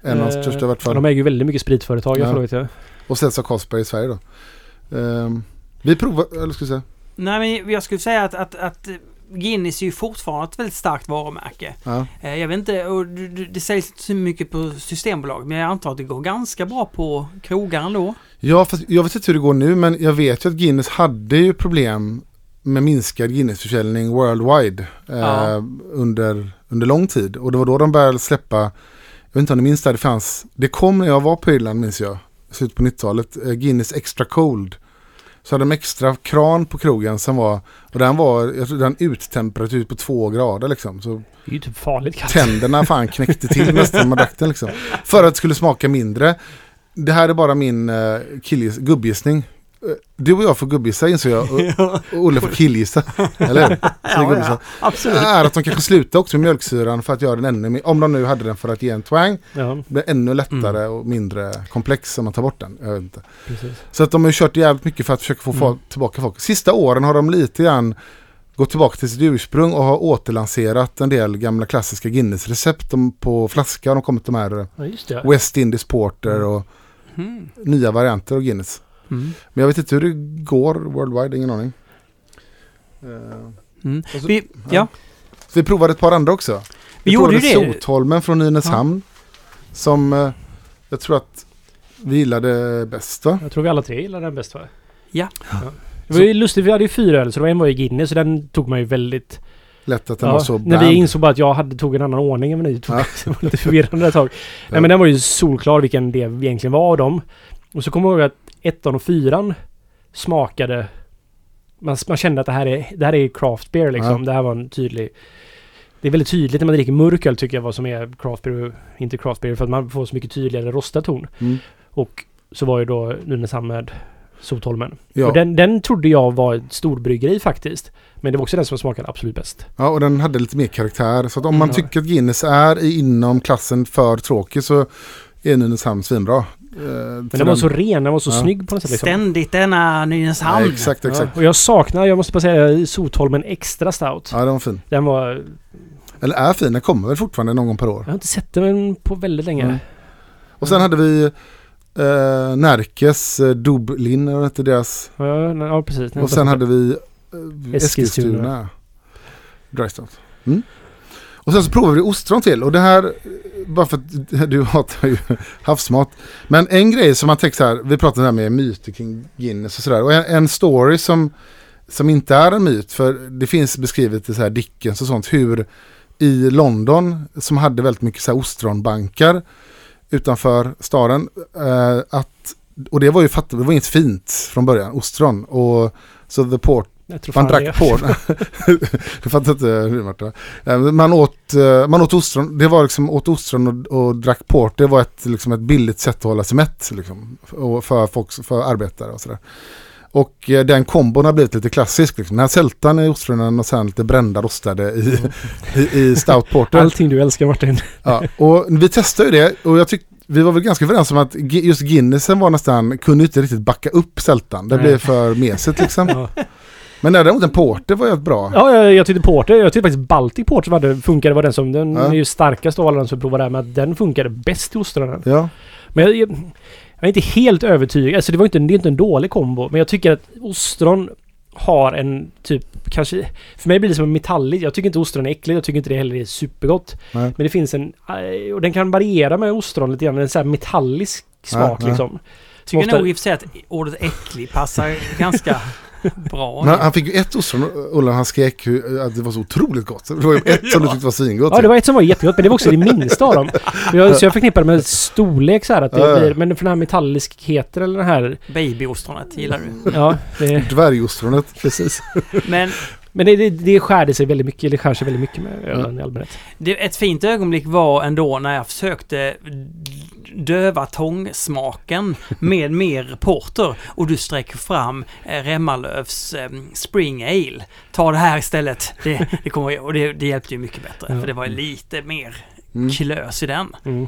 En 0.01 0.21
av 0.21 0.29
de 0.29 0.35
Eh, 0.35 0.41
största 0.41 0.65
i 0.65 0.67
vart 0.67 0.81
fall. 0.81 0.95
De 0.95 1.05
äger 1.05 1.15
ju 1.15 1.23
väldigt 1.23 1.45
mycket 1.45 1.61
spritföretag. 1.61 2.19
Ja. 2.19 2.45
Jag. 2.51 2.67
Och 3.07 3.17
säljs 3.17 3.39
av 3.39 3.43
Carlsberg 3.43 3.81
i 3.81 3.85
Sverige 3.85 4.07
då. 4.07 4.19
Ehm, 4.91 5.43
vi 5.81 5.95
provar, 5.95 6.25
eller 6.43 6.53
ska 6.53 6.65
vi 6.65 6.69
säga. 6.69 6.81
Nej 7.15 7.59
men 7.63 7.71
jag 7.73 7.83
skulle 7.83 7.99
säga 7.99 8.23
att, 8.23 8.33
att, 8.35 8.55
att 8.55 8.87
Guinness 9.29 9.81
är 9.81 9.85
ju 9.85 9.91
fortfarande 9.91 10.47
ett 10.53 10.59
väldigt 10.59 10.75
starkt 10.75 11.07
varumärke. 11.07 11.75
Ja. 11.83 12.05
Eh, 12.21 12.35
Jag 12.35 12.47
vet 12.47 12.57
inte, 12.59 12.85
och 12.85 13.05
det- 13.05 13.59
säljs 13.59 13.89
inte 13.89 14.03
så 14.03 14.13
mycket 14.13 14.51
på 14.51 14.71
Systembolag, 14.79 15.47
men 15.47 15.57
jag 15.57 15.71
antar 15.71 15.91
att 15.91 15.97
det 15.97 16.03
går 16.03 16.21
ganska 16.21 16.65
bra 16.65 16.85
på 16.85 17.27
krogar 17.41 17.81
ändå. 17.81 18.13
ja, 18.39 18.65
fast 18.65 18.83
jag 18.87 19.03
vet 19.03 19.15
inte 19.15 19.27
hur 19.31 19.33
det 19.33 19.39
går 19.39 19.53
nu 19.53 19.75
men 19.75 19.97
jag 20.03 20.13
vet 20.13 20.45
ju 20.45 20.49
att 20.49 20.55
Guinness 20.55 20.87
hade 20.89 21.37
ju 21.37 21.53
problem 21.53 22.21
med 22.61 22.83
minskad 22.83 23.29
Guinness-försäljning 23.29 24.09
worldwide 24.11 24.87
eh, 25.09 25.17
Ja. 25.19 25.63
under, 25.91 26.51
under 26.69 26.87
lång 26.87 27.07
tid. 27.07 27.37
Och 27.37 27.51
det 27.51 27.57
var 27.57 27.65
då 27.65 27.77
de 27.77 27.91
började 27.91 28.19
släppa, 28.19 28.57
jag 28.57 28.71
vet 29.33 29.39
inte 29.39 29.53
om 29.53 29.57
ni 29.59 29.63
minns 29.63 29.81
det, 29.81 29.91
det 29.91 29.97
fanns, 29.97 30.45
det 30.53 30.67
kom 30.67 30.97
när 30.97 31.07
jag 31.07 31.21
var 31.21 31.35
på 31.35 31.51
Irland 31.51 31.79
minns 31.79 32.01
jag, 32.01 32.17
slutet 32.55 32.75
på 32.77 32.83
90-talet, 32.83 33.37
eh, 33.45 33.51
Guinness 33.51 33.93
Extra 33.93 34.25
Cold. 34.25 34.75
Så 35.43 35.55
hade 35.55 35.61
de 35.65 35.71
extra 35.71 36.15
kran 36.15 36.65
på 36.65 36.77
krogen 36.77 37.19
som 37.19 37.35
var, 37.35 37.59
och 37.93 37.99
den 37.99 38.17
var, 38.17 38.53
jag 38.53 38.67
tror 38.67 38.77
den 38.77 38.95
uttemperatur 38.99 39.83
på 39.85 39.95
två 39.95 40.29
grader 40.29 40.67
liksom. 40.67 41.01
Så 41.01 41.09
Det 41.45 41.51
är 41.51 41.53
ju 41.53 41.59
typ 41.59 41.77
farligt 41.77 42.15
kallt. 42.15 42.33
tänderna 42.33 42.85
fan 42.85 43.07
knäckte 43.07 43.47
till 43.47 43.73
nästan 43.73 44.01
när 44.01 44.07
man 44.07 44.17
drack 44.17 44.33
den 44.37 44.49
liksom. 44.49 44.69
För 45.03 45.23
att 45.23 45.33
det 45.33 45.37
skulle 45.37 45.55
smaka 45.55 45.89
mindre. 45.89 46.35
Det 46.93 47.11
här 47.11 47.29
är 47.29 47.33
bara 47.33 47.55
min 47.55 47.89
uh, 47.89 48.19
killgis- 48.43 48.79
gubbgissning. 48.79 49.43
Eh, 49.81 49.89
Du 50.15 50.33
och 50.33 50.43
jag 50.43 50.57
får 50.57 50.67
gubbgissa 50.67 51.09
inser 51.09 51.29
jag 51.29 51.43
och, 51.51 51.99
Olle 52.13 52.41
får 52.41 52.47
killgissa. 52.47 53.03
Eller 53.37 53.69
Ja, 54.01 54.35
ja, 54.37 54.59
absolut. 54.79 55.17
är 55.17 55.45
att 55.45 55.53
de 55.53 55.63
kanske 55.63 55.81
slutar 55.81 56.19
också 56.19 56.37
med 56.37 56.41
mjölksyran 56.41 57.03
för 57.03 57.13
att 57.13 57.21
göra 57.21 57.35
den 57.35 57.45
ännu 57.45 57.69
mer, 57.69 57.87
om 57.87 57.99
de 57.99 58.11
nu 58.11 58.25
hade 58.25 58.43
den 58.43 58.55
för 58.57 58.69
att 58.69 58.81
ge 58.81 58.89
en 58.89 59.01
twang, 59.01 59.37
Ja, 59.53 59.77
blir 59.87 60.03
ännu 60.07 60.33
lättare 60.33 60.79
Mm. 60.85 60.91
och 60.91 61.05
mindre 61.05 61.51
komplex 61.69 62.17
om 62.17 62.23
man 62.25 62.33
tar 62.33 62.41
bort 62.41 62.59
den. 62.59 62.77
Jag 62.83 62.93
vet 62.93 63.01
inte. 63.01 63.21
precis. 63.47 63.71
Så 63.91 64.03
att 64.03 64.11
de 64.11 64.23
har 64.23 64.29
ju 64.29 64.33
kört 64.35 64.57
jävligt 64.57 64.85
mycket 64.85 65.05
för 65.05 65.13
att 65.13 65.19
försöka 65.19 65.41
få 65.41 65.51
Mm. 65.65 65.79
tillbaka 65.89 66.21
folk. 66.21 66.39
Sista 66.39 66.73
åren 66.73 67.03
har 67.03 67.13
de 67.13 67.29
lite 67.29 67.63
grann 67.63 67.95
gått 68.55 68.69
tillbaka 68.69 68.97
till 68.97 69.09
sitt 69.09 69.21
ursprung 69.21 69.73
och 69.73 69.83
har 69.83 70.03
återlanserat 70.03 71.01
en 71.01 71.09
del 71.09 71.37
gamla 71.37 71.65
klassiska 71.65 72.09
Guinness-recept 72.09 72.93
på 73.19 73.47
flaska. 73.47 73.89
De 73.89 73.95
har 73.97 74.01
kommit 74.01 74.25
de 74.25 74.35
här 74.35 74.67
Ja, 74.75 74.85
just 74.85 75.07
det. 75.07 75.21
West 75.25 75.57
Indies 75.57 75.83
Porter 75.83 76.43
och 76.43 76.63
Mm. 77.17 77.49
nya 77.63 77.91
varianter 77.91 78.35
av 78.35 78.41
Guinness. 78.41 78.81
Mm. 79.11 79.33
Men 79.53 79.61
jag 79.61 79.67
vet 79.67 79.77
inte 79.77 79.95
hur 79.95 80.01
det 80.01 80.13
går 80.43 80.75
worldwide, 80.75 81.37
ingen 81.37 81.49
aning. 81.49 81.73
Eh, 83.03 83.49
Mm. 83.83 84.03
Och 84.15 84.21
så- 84.21 84.27
Vi, 84.27 84.47
ja, 84.71 84.87
Så 85.47 85.59
vi 85.59 85.63
provade 85.63 85.91
ett 85.93 85.99
par 85.99 86.11
andra 86.11 86.33
också. 86.33 86.61
vi 87.03 87.11
gjorde 87.11 87.35
ju 87.35 87.39
provade 87.53 87.67
det. 87.67 87.73
Sotholmen 87.73 88.21
från 88.21 88.39
Nynäshamn. 88.39 89.01
Som 89.71 90.13
eh, 90.13 90.29
jag 90.89 90.99
tror 90.99 91.17
att 91.17 91.45
vi 92.03 92.17
gillade 92.17 92.85
bäst 92.85 93.25
va? 93.25 93.39
Jag 93.41 93.51
tror 93.51 93.63
vi 93.63 93.69
alla 93.69 93.81
tre 93.81 94.01
gillar 94.01 94.21
den 94.21 94.35
bäst 94.35 94.53
va? 94.53 94.61
Ja. 95.11 95.27
Det 96.07 96.13
var 96.13 96.21
ju 96.21 96.33
lustigt, 96.33 96.65
vi 96.65 96.71
hade 96.71 96.83
ju 96.83 96.87
fyra 96.87 97.21
öl 97.21 97.33
så 97.33 97.39
det 97.39 97.41
var 97.41 97.49
en 97.49 97.57
var 97.59 97.67
ju 97.67 97.73
Guinness 97.73 98.09
så 98.09 98.15
den 98.15 98.47
tog 98.47 98.67
man 98.67 98.79
ju 98.79 98.85
väldigt... 98.85 99.39
Lätt 99.87 100.09
att 100.09 100.19
den 100.19 100.27
Ja, 100.29 100.33
var 100.33 100.39
så 100.39 100.53
när 100.53 100.63
vi 100.63 100.67
bland. 100.67 100.91
insåg 100.93 101.21
bara 101.21 101.31
att 101.31 101.37
jag 101.37 101.53
hade 101.53 101.75
tog 101.75 101.95
en 101.95 102.01
annan 102.01 102.19
ordning 102.19 102.51
än 102.51 102.59
vad 102.63 102.71
ni 102.71 102.79
tog. 102.79 102.95
Ja. 102.95 103.03
det 103.25 103.29
var 103.29 103.37
lite 103.41 103.57
förvirrande 103.57 104.07
ett 104.07 104.13
tag. 104.13 104.27
Ja. 104.33 104.37
Nej 104.71 104.81
men 104.81 104.89
den 104.89 104.99
var 104.99 105.05
ju 105.05 105.19
solklar 105.19 105.81
vilken 105.81 106.11
det 106.11 106.19
egentligen 106.19 106.71
var 106.71 106.91
av 106.91 106.97
dem. 106.97 107.21
Och 107.73 107.83
så 107.83 107.91
kommer 107.91 108.09
jag 108.09 108.19
ihåg 108.19 108.25
att 108.25 108.44
ettan 108.65 108.95
och 108.95 109.01
fyran 109.01 109.53
smakade... 110.13 110.87
Man, 111.79 111.97
man 112.07 112.17
kände 112.17 112.41
att 112.41 112.45
det 112.45 112.51
här 112.51 112.65
är, 112.65 112.87
det 112.97 113.05
här 113.05 113.15
är 113.15 113.27
craft 113.27 113.71
beer 113.71 113.91
liksom. 113.91 114.11
Ja. 114.11 114.25
Det 114.25 114.31
här 114.33 114.41
var 114.41 114.51
en 114.51 114.69
tydlig... 114.69 115.09
Det 116.01 116.07
är 116.07 116.11
väldigt 116.11 116.29
tydligt 116.29 116.61
när 116.61 116.65
man 116.65 116.75
dricker 116.75 116.91
mörk 116.91 117.25
öl 117.25 117.35
tycker 117.37 117.57
jag 117.57 117.61
vad 117.61 117.75
som 117.75 117.85
är 117.85 118.13
craft 118.19 118.43
beer 118.43 118.63
och 118.65 118.71
inte 118.97 119.17
craft 119.17 119.41
beer. 119.41 119.55
För 119.55 119.63
att 119.63 119.69
man 119.69 119.89
får 119.89 120.05
så 120.05 120.15
mycket 120.15 120.31
tydligare 120.31 120.71
rostad 120.71 121.01
ton. 121.01 121.27
Mm. 121.39 121.57
Och 121.89 122.23
så 122.51 122.65
var 122.65 122.79
ju 122.79 122.85
då 122.85 123.13
Nynäshamn 123.25 123.67
med 123.67 123.91
Sotholmen. 124.39 124.97
Ja. 125.13 125.27
Och 125.27 125.33
den, 125.33 125.55
den 125.55 125.81
trodde 125.81 126.07
jag 126.07 126.35
var 126.35 126.55
ett 126.55 126.63
storbryggeri 126.73 127.39
faktiskt. 127.39 127.91
Men 128.15 128.31
det 128.31 128.37
var 128.37 128.43
också 128.43 128.55
den 128.55 128.65
som 128.65 128.77
smakade 128.77 129.09
absolut 129.09 129.35
bäst. 129.35 129.65
ja, 129.77 129.89
och 129.89 129.99
den 129.99 130.19
hade 130.21 130.39
lite 130.39 130.57
mer 130.57 130.67
karaktär. 130.67 131.27
Så 131.27 131.39
att 131.39 131.45
om 131.45 131.55
man 131.57 131.69
Mm. 131.69 131.75
tycker 131.75 131.99
att 131.99 132.05
Guinness 132.05 132.43
är 132.43 132.97
inom 132.99 133.39
klassen 133.39 133.85
för 133.85 134.17
tråkig 134.17 134.63
så 134.63 134.85
är 135.43 135.57
Nynäshamn 135.57 136.03
svinbra. 136.03 136.45
Eh, 136.75 136.81
Men 136.81 137.29
den 137.31 137.47
var 137.47 137.55
så 137.55 137.69
ren, 137.69 138.03
den 138.03 138.13
var 138.13 138.19
så 138.19 138.29
Ja. 138.29 138.41
snygg 138.41 138.67
på 138.69 138.75
något 138.75 138.81
sätt. 138.81 138.91
Liksom. 138.91 139.07
Ständigt 139.07 139.51
denna 139.51 139.99
Ja, 139.99 140.05
Nynäshamn. 140.05 140.65
exakt, 140.71 141.05
exakt. 141.05 141.31
Ja, 141.33 141.39
och 141.39 141.43
jag 141.43 141.55
saknar, 141.55 142.05
jag 142.05 142.17
måste 142.17 142.31
bara 142.33 142.39
säga, 142.39 142.85
Sotholmen 142.85 143.43
Extra 143.45 143.91
Stout. 143.91 144.29
Ja, 144.33 144.37
den 144.39 144.47
var 144.53 144.59
fin. 144.59 144.81
Den 144.89 145.05
var... 145.05 145.43
Eller 146.21 146.35
är 146.35 146.53
fin, 146.53 146.73
den 146.73 146.81
kommer 146.81 147.07
väl 147.07 147.17
fortfarande 147.17 147.53
någon 147.53 147.67
gång 147.67 147.77
per 147.77 147.87
år. 147.87 147.99
Jag 147.99 148.05
har 148.05 148.13
inte 148.13 148.27
sett 148.27 148.53
den 148.53 148.95
på 148.95 149.15
väldigt 149.15 149.45
länge. 149.45 149.63
Mm. 149.63 149.77
Och 150.51 150.67
sen 150.67 150.81
hade 150.81 150.95
vi 150.95 151.23
eh, 151.99 152.55
Närkes 152.55 153.39
eh, 153.39 153.49
Dublin, 153.49 154.27
eller 154.27 154.43
hette 154.43 154.63
deras. 154.63 155.11
Ja, 155.17 155.25
ja, 155.53 155.67
ja, 155.67 155.81
precis. 155.83 156.15
Och 156.15 156.29
sen 156.29 156.47
hade 156.47 156.65
vi 156.65 156.89
eh, 156.89 156.95
Eskilstuna. 157.75 157.75
Eskilstuna. 157.75 158.69
Dry 159.69 159.89
Stout. 159.89 160.19
Mm. 160.45 160.61
Och 161.45 161.53
sen 161.53 161.63
så 161.63 161.71
provade 161.71 161.95
vi 161.95 162.01
ostron 162.01 162.41
till 162.41 162.63
och 162.63 162.71
det 162.71 162.79
här, 162.79 163.13
bara 163.67 163.85
för 163.85 163.97
att 163.97 164.49
du 164.49 164.63
hatar 164.63 165.07
ju 165.07 165.17
havsmat. 165.61 166.09
Men 166.47 166.67
en 166.69 166.91
grej 166.91 167.15
som 167.15 167.27
man 167.27 167.37
tänker 167.37 167.57
så 167.57 167.63
här, 167.63 167.81
vi 167.83 167.97
pratade 167.97 168.25
här 168.25 168.31
med 168.31 168.51
myter 168.51 168.91
kring 168.91 169.27
Guinness 169.37 169.77
och 169.77 169.83
sådär. 169.83 170.03
Och 170.03 170.13
en, 170.13 170.25
en 170.25 170.47
story 170.47 170.97
som, 170.97 171.33
som 171.87 172.09
inte 172.09 172.35
är 172.35 172.51
en 172.51 172.63
myt, 172.63 172.91
för 172.91 173.13
det 173.13 173.47
finns 173.47 173.77
beskrivet 173.77 174.29
i 174.29 174.33
så 174.33 174.41
här 174.41 174.49
Dickens 174.49 175.01
och 175.01 175.07
sånt, 175.07 175.33
hur 175.33 175.67
i 176.19 176.49
London, 176.49 177.25
som 177.37 177.57
hade 177.57 177.81
väldigt 177.83 178.01
mycket 178.01 178.21
så 178.21 178.31
här 178.31 178.39
ostronbankar 178.39 179.41
utanför 180.09 180.75
staden, 180.79 181.29
eh, 181.55 181.97
att, 182.09 182.55
och 182.91 182.99
det 182.99 183.09
var 183.09 183.21
ju 183.21 183.27
fattigt, 183.27 183.59
det 183.59 183.65
var 183.65 183.71
inget 183.71 183.85
fint 183.85 184.31
från 184.31 184.65
början, 184.65 184.91
ostron. 184.91 185.45
Och 185.45 185.95
så 186.27 186.45
the 186.49 186.57
port 186.57 186.94
jag 187.07 187.21
tror 187.21 187.35
man 187.35 187.47
drack 187.47 187.77
porn. 187.77 188.15
du 189.23 189.29
fattar 189.29 189.51
inte 189.51 189.65
hur 189.65 190.03
Marta. 190.03 190.31
Men 190.63 190.95
Man 190.95 191.13
åt, 191.13 191.53
eh, 191.53 191.87
man 191.87 192.01
åt 192.01 192.13
ostron, 192.13 192.57
det 192.57 192.67
var 192.67 192.83
liksom 192.83 193.09
åt 193.09 193.27
ostron 193.27 193.67
och, 193.67 193.99
och 193.99 194.15
drack 194.15 194.47
port. 194.47 194.77
Det 194.77 194.87
var 194.87 195.01
ett, 195.01 195.25
liksom 195.25 195.51
ett 195.51 195.59
billigt 195.59 195.99
sätt 195.99 196.17
att 196.17 196.23
hålla 196.23 196.43
sig 196.43 196.55
mätt. 196.55 196.91
Liksom, 196.93 197.37
för, 197.81 198.07
folk, 198.07 198.45
för 198.45 198.61
arbetare 198.61 199.11
och 199.11 199.21
sådär. 199.21 199.37
Och 200.11 200.49
eh, 200.49 200.65
den 200.65 200.85
kombon 200.85 201.25
har 201.25 201.33
blivit 201.33 201.53
lite 201.53 201.69
klassisk. 201.69 202.17
Liksom. 202.17 202.37
Den 202.37 202.41
här 202.41 202.47
sältan 202.47 202.99
i 202.99 203.07
ostronen 203.07 203.59
och 203.59 203.65
sen 203.65 203.85
lite 203.85 204.03
brända 204.03 204.41
rostade 204.41 204.91
i, 204.91 205.19
i, 205.75 205.99
i 205.99 206.15
stout 206.15 206.49
porter. 206.49 206.79
Allting 206.79 207.09
du 207.09 207.21
älskar 207.21 207.45
Martin. 207.45 207.79
Ja, 208.03 208.23
och 208.37 208.65
vi 208.69 208.89
testade 208.89 209.29
ju 209.29 209.35
det 209.35 209.55
och 209.63 209.79
jag 209.79 209.87
tyckte 209.87 210.15
vi 210.27 210.41
var 210.41 210.51
väl 210.51 210.63
ganska 210.63 210.85
överens 210.85 211.11
om 211.11 211.17
att 211.17 211.35
just 211.35 211.81
Guinnessen 211.81 212.39
var 212.39 212.49
nästan, 212.49 212.97
kunde 212.97 213.23
inte 213.23 213.41
riktigt 213.41 213.59
backa 213.59 213.89
upp 213.89 214.19
sältan. 214.19 214.67
Det 214.67 214.77
blev 214.77 214.97
för 214.97 215.35
mesigt 215.35 215.79
liksom. 215.79 216.27
Men 217.01 217.13
däremot 217.13 217.43
en 217.43 217.49
porter 217.49 217.95
var 217.95 218.07
ju 218.07 218.15
bra. 218.15 218.51
ja 218.53 218.75
jag, 218.75 218.93
jag 218.93 219.05
tyckte 219.05 219.21
Porter, 219.21 219.53
jag 219.55 219.73
tyckte 219.73 219.89
faktiskt 219.89 220.07
Baltic 220.07 220.45
Porter 220.45 220.71
hade, 220.71 220.95
funkade 220.95 221.35
var 221.35 221.43
den 221.43 221.53
som, 221.53 221.71
den 221.71 221.93
Ja. 221.93 222.05
är 222.05 222.13
ju 222.13 222.25
starkast 222.25 222.79
av 222.79 222.87
alla 222.87 222.97
de 222.97 223.07
som 223.07 223.19
provade 223.19 223.43
där, 223.43 223.49
men 223.49 223.61
att 223.61 223.75
den 223.75 223.95
funkade 223.95 224.29
bäst 224.29 224.75
i 224.75 224.77
ostronen. 224.77 225.21
Ja. 225.25 225.49
Men 225.89 226.05
jag, 226.05 226.15
jag, 226.15 226.29
jag 226.29 227.03
är 227.03 227.07
inte 227.07 227.19
helt 227.19 227.63
övertygad. 227.63 228.15
Alltså 228.15 228.31
det 228.31 228.37
var 228.37 228.45
inte, 228.45 228.59
det 228.59 228.73
är 228.73 228.75
inte 228.75 228.89
en 228.89 228.95
dålig 228.97 229.31
kombo. 229.31 229.69
Men 229.71 229.77
jag 229.77 229.87
tycker 229.87 230.11
att 230.11 230.21
ostron 230.41 231.09
har 231.53 231.93
en 231.93 232.31
typ, 232.43 232.65
kanske... 232.89 233.25
För 233.57 233.67
mig 233.69 233.79
blir 233.79 233.89
det 233.89 233.95
som 233.95 234.03
en 234.03 234.11
metallig. 234.11 234.63
Jag 234.63 234.73
tycker 234.73 234.87
inte 234.89 234.99
ostron 234.99 235.25
är 235.25 235.29
äckligt. 235.31 235.55
Jag 235.55 235.63
tycker 235.63 235.77
inte 235.77 235.89
det 235.89 235.97
heller 235.97 236.15
är 236.15 236.25
supergott. 236.25 236.95
Nej. 237.11 237.33
Men 237.37 237.43
det 237.43 237.49
finns 237.49 237.73
en... 237.73 237.93
eh, 238.09 238.53
Och 238.53 238.61
den 238.61 238.73
kan 238.73 238.91
variera 238.91 239.37
med 239.37 239.51
ostron 239.51 239.91
lite 239.91 240.05
grann. 240.05 240.17
En 240.17 240.29
sån 240.29 240.39
här 240.39 240.45
metallisk 240.45 241.25
smak 241.43 241.61
Ja, 241.63 241.77
ja. 241.81 241.87
liksom. 241.87 242.09
Som 242.09 242.19
Tycker 242.65 242.85
ofta- 242.87 242.97
nog 242.97 243.09
i 243.09 243.13
och 243.13 243.17
för 243.17 243.21
sig 243.21 243.31
att 243.33 243.43
ordet 243.67 243.95
äcklig 243.99 244.51
passar 244.51 244.95
ganska 245.17 245.61
bra. 246.31 246.63
Men 246.65 246.79
han 246.79 246.93
fick 246.93 247.07
ju 247.07 247.11
ett 247.11 247.35
ostron, 247.35 247.71
Ola 247.91 248.11
han 248.11 248.25
skrek 248.25 248.67
hur- 248.67 248.99
att 248.99 249.15
det 249.15 249.21
var 249.21 249.31
så 249.31 249.39
otroligt 249.39 249.85
gott. 249.85 250.07
Det 250.07 250.13
var 250.13 250.33
ju 250.33 250.37
ett 250.45 250.71
som 250.71 250.81
du 250.81 250.87
tyckte 250.87 251.05
var 251.05 251.11
svingott. 251.11 251.53
Ja, 251.55 251.61
det 251.61 251.67
var 251.67 251.75
ett 251.75 251.85
som 251.85 251.95
var 251.95 252.01
jättegott, 252.01 252.37
men 252.37 252.43
det 252.43 252.49
var 252.49 252.53
också 252.53 252.71
det 252.71 252.77
minsta 252.77 253.25
av 253.25 253.35
dem. 253.35 253.49
Jag, 253.93 254.15
så 254.15 254.25
jag 254.25 254.33
förknippar 254.33 254.61
det 254.61 254.67
med 254.67 254.85
storlek 254.85 255.65
så 255.65 255.73
här, 255.73 255.81
att 255.81 255.91
det 255.91 255.99
ja. 255.99 256.19
blir... 256.19 256.33
Men 256.33 256.55
för 256.55 256.65
den 256.65 256.71
här 256.71 256.75
metalliskheten 256.75 257.83
eller 257.83 257.97
den 257.97 258.07
här... 258.07 258.37
Babyostronet 258.53 259.37
gillar 259.37 259.59
du. 259.83 259.91
Ja, 259.91 260.17
det, 260.39 260.69
Dvärgostronet. 260.69 261.45
precis. 261.61 262.01
Men 262.47 262.69
Men 263.17 263.25
det, 263.25 263.49
det, 263.49 263.79
skärde 263.79 264.13
sig 264.13 264.25
väldigt 264.25 264.45
mycket, 264.45 264.71
det 264.71 264.77
skär 264.77 264.93
sig 264.93 265.05
väldigt 265.05 265.21
mycket 265.21 265.43
med 265.43 265.63
ölen 265.63 265.99
i 265.99 266.01
allmänhet. 266.01 266.37
det, 266.57 266.85
ett 266.85 266.95
fint 266.95 267.23
ögonblick 267.23 267.65
var 267.65 268.03
ändå 268.03 268.39
när 268.39 268.55
jag 268.55 268.67
försökte 268.67 269.35
döva 270.35 270.85
tångsmaken 270.85 272.15
med 272.39 272.71
mer 272.83 273.17
porter 273.19 273.75
och 273.85 274.07
du 274.07 274.17
sträcker 274.17 274.57
fram 274.57 275.05
eh, 275.25 275.43
Remmalövs 275.43 276.33
eh, 276.33 276.49
Spring 276.73 277.23
Ale. 277.23 277.63
Ta 277.91 278.11
det 278.11 278.17
här 278.17 278.37
istället. 278.37 278.93
Det, 279.03 279.27
det, 279.43 279.49
kommer, 279.49 279.79
och 279.79 279.93
det, 279.93 280.13
det 280.13 280.27
hjälpte 280.27 280.53
ju 280.53 280.57
mycket 280.59 280.83
bättre 280.83 281.13
Ja. 281.13 281.19
för 281.19 281.27
det 281.27 281.33
var 281.33 281.47
lite 281.47 282.01
mer 282.01 282.35
Mm. 282.75 282.89
klös 282.89 283.43
i 283.43 283.45
den. 283.45 283.75
Mm. 283.85 284.07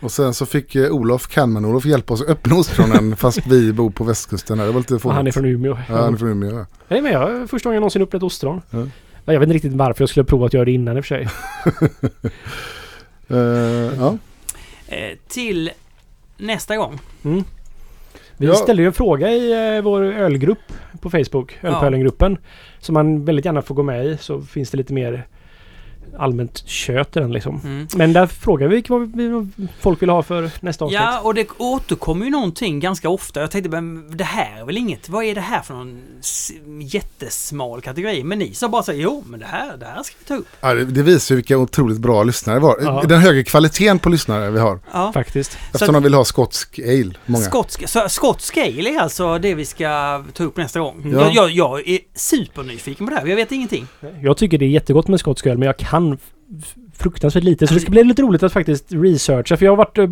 Och 0.00 0.12
sen 0.12 0.34
så 0.34 0.46
fick 0.46 0.74
eh, 0.74 0.90
Olof, 0.90 1.28
Kanman-Olof, 1.28 1.84
hjälpa 1.86 2.14
oss 2.14 2.22
att 2.22 2.28
öppna 2.28 2.56
ostronen 2.56 3.16
fast 3.16 3.46
vi 3.46 3.72
bor 3.72 3.90
på 3.90 4.04
västkusten. 4.04 4.58
här. 4.58 4.66
Det 4.66 4.72
var 4.72 4.80
lite 4.80 4.98
fånigt. 4.98 5.16
han 5.16 5.26
är 5.26 5.30
från 5.32 5.44
Umeå. 5.44 5.78
Ja, 5.88 5.96
han 5.96 6.14
är 6.14 6.18
från 6.18 6.28
Umeå. 6.28 6.58
ja. 6.58 6.66
Nej 6.88 7.02
men 7.02 7.12
jag 7.12 7.50
första 7.50 7.68
gången 7.68 7.74
jag 7.74 7.80
någonsin 7.80 8.02
öppnat 8.02 8.22
ostron. 8.22 8.62
Ja. 8.70 8.78
Ja, 9.24 9.32
Jag 9.32 9.40
vet 9.40 9.46
inte 9.46 9.54
riktigt 9.54 9.72
varför 9.72 10.02
jag 10.02 10.08
skulle 10.08 10.24
prova 10.24 10.46
att 10.46 10.54
göra 10.54 10.64
det 10.64 10.72
innan 10.72 10.96
i 10.96 11.00
och 11.00 11.04
för 11.04 11.14
sig. 11.14 11.28
Eh, 13.28 13.36
ja. 13.98 14.18
Eh, 14.88 15.16
till 15.28 15.70
nästa 16.36 16.76
gång. 16.76 16.98
Mm. 17.24 17.44
Vi 18.36 18.46
Ja. 18.46 18.54
ställde 18.54 18.82
ju 18.82 18.86
en 18.86 18.92
fråga 18.92 19.30
i 19.30 19.74
eh, 19.76 19.82
vår 19.82 20.02
ölgrupp 20.02 20.72
på 21.00 21.10
Facebook, 21.10 21.58
Ja. 21.60 21.68
Ölpölen-gruppen. 21.68 22.38
Som 22.80 22.94
man 22.94 23.24
väldigt 23.24 23.44
gärna 23.44 23.62
får 23.62 23.74
gå 23.74 23.82
med 23.82 24.06
i 24.06 24.16
så 24.20 24.40
finns 24.42 24.70
det 24.70 24.76
lite 24.76 24.92
mer 24.92 25.26
allmänt 26.18 26.66
kött 26.66 27.16
i 27.16 27.20
den 27.20 27.32
liksom. 27.32 27.60
Mm. 27.64 27.88
Men 27.96 28.12
där 28.12 28.26
frågar 28.26 28.68
vi 28.68 28.84
vad 28.88 29.50
folk 29.80 30.02
vill 30.02 30.10
ha 30.10 30.22
för 30.22 30.50
nästa 30.60 30.84
avsnitt. 30.84 31.00
Ja, 31.00 31.20
och 31.20 31.34
det 31.34 31.48
återkommer 31.58 32.24
ju 32.24 32.30
någonting 32.30 32.80
ganska 32.80 33.08
ofta. 33.08 33.40
Jag 33.40 33.50
tänkte, 33.50 33.70
men 33.70 34.16
det 34.16 34.24
här 34.24 34.60
är 34.60 34.64
väl 34.64 34.76
inget, 34.76 35.08
vad 35.08 35.24
är 35.24 35.34
det 35.34 35.40
här 35.40 35.62
för 35.62 35.74
någon 35.74 36.00
jättesmal 36.80 37.80
kategori? 37.80 38.22
Men 38.24 38.38
ni 38.38 38.54
sa 38.54 38.68
bara 38.68 38.82
så 38.82 38.92
här, 38.92 38.98
jo, 38.98 39.24
men 39.26 39.40
det 39.40 39.46
här, 39.46 39.76
det 39.76 39.86
här 39.86 40.02
ska 40.02 40.14
vi 40.18 40.24
ta 40.24 40.34
upp. 40.34 40.46
Ja, 40.60 40.74
det, 40.74 40.84
det 40.84 41.02
visar 41.02 41.34
ju 41.34 41.36
vilka 41.36 41.58
otroligt 41.58 41.98
bra 41.98 42.22
lyssnare 42.22 42.58
vi 42.58 42.66
har. 42.66 42.76
Ja. 42.82 43.02
Den 43.08 43.20
högre 43.20 43.44
kvaliteten 43.44 43.98
på 43.98 44.08
lyssnare 44.08 44.50
vi 44.50 44.58
har. 44.58 44.80
Ja. 44.92 45.12
Faktiskt. 45.12 45.58
Eftersom 45.74 45.94
de 45.94 46.02
vill 46.02 46.14
ha 46.14 46.24
skotsk 46.24 46.78
ale. 46.78 47.12
Många. 47.26 47.44
Skotsk, 47.44 47.88
så 47.88 48.08
skotsk 48.08 48.56
ale 48.56 48.90
är 48.90 49.00
alltså 49.00 49.38
det 49.38 49.54
vi 49.54 49.64
ska 49.64 50.24
ta 50.32 50.44
upp 50.44 50.56
nästa 50.56 50.80
gång. 50.80 51.12
Ja. 51.12 51.20
Jag, 51.20 51.34
jag, 51.34 51.50
jag 51.50 51.88
är 51.88 51.98
supernyfiken 52.14 53.06
på 53.06 53.10
det 53.10 53.20
här, 53.20 53.26
jag 53.26 53.36
vet 53.36 53.52
ingenting. 53.52 53.86
Jag 54.22 54.36
tycker 54.36 54.58
det 54.58 54.64
är 54.64 54.68
jättegott 54.68 55.08
med 55.08 55.20
skotsk 55.20 55.46
öl 55.46 55.58
men 55.58 55.66
jag 55.66 55.76
kan 55.76 55.95
f- 56.62 56.74
fruktansvärt 56.98 57.44
lite. 57.44 57.66
Så 57.66 57.74
det 57.74 57.80
ska 57.80 57.90
bli 57.90 58.04
lite 58.04 58.22
roligt 58.22 58.42
att 58.42 58.52
faktiskt 58.52 58.84
researcha. 58.88 59.56
För 59.56 59.64
jag 59.64 59.72
har 59.72 59.76
varit... 59.76 59.98
eh, 59.98 60.08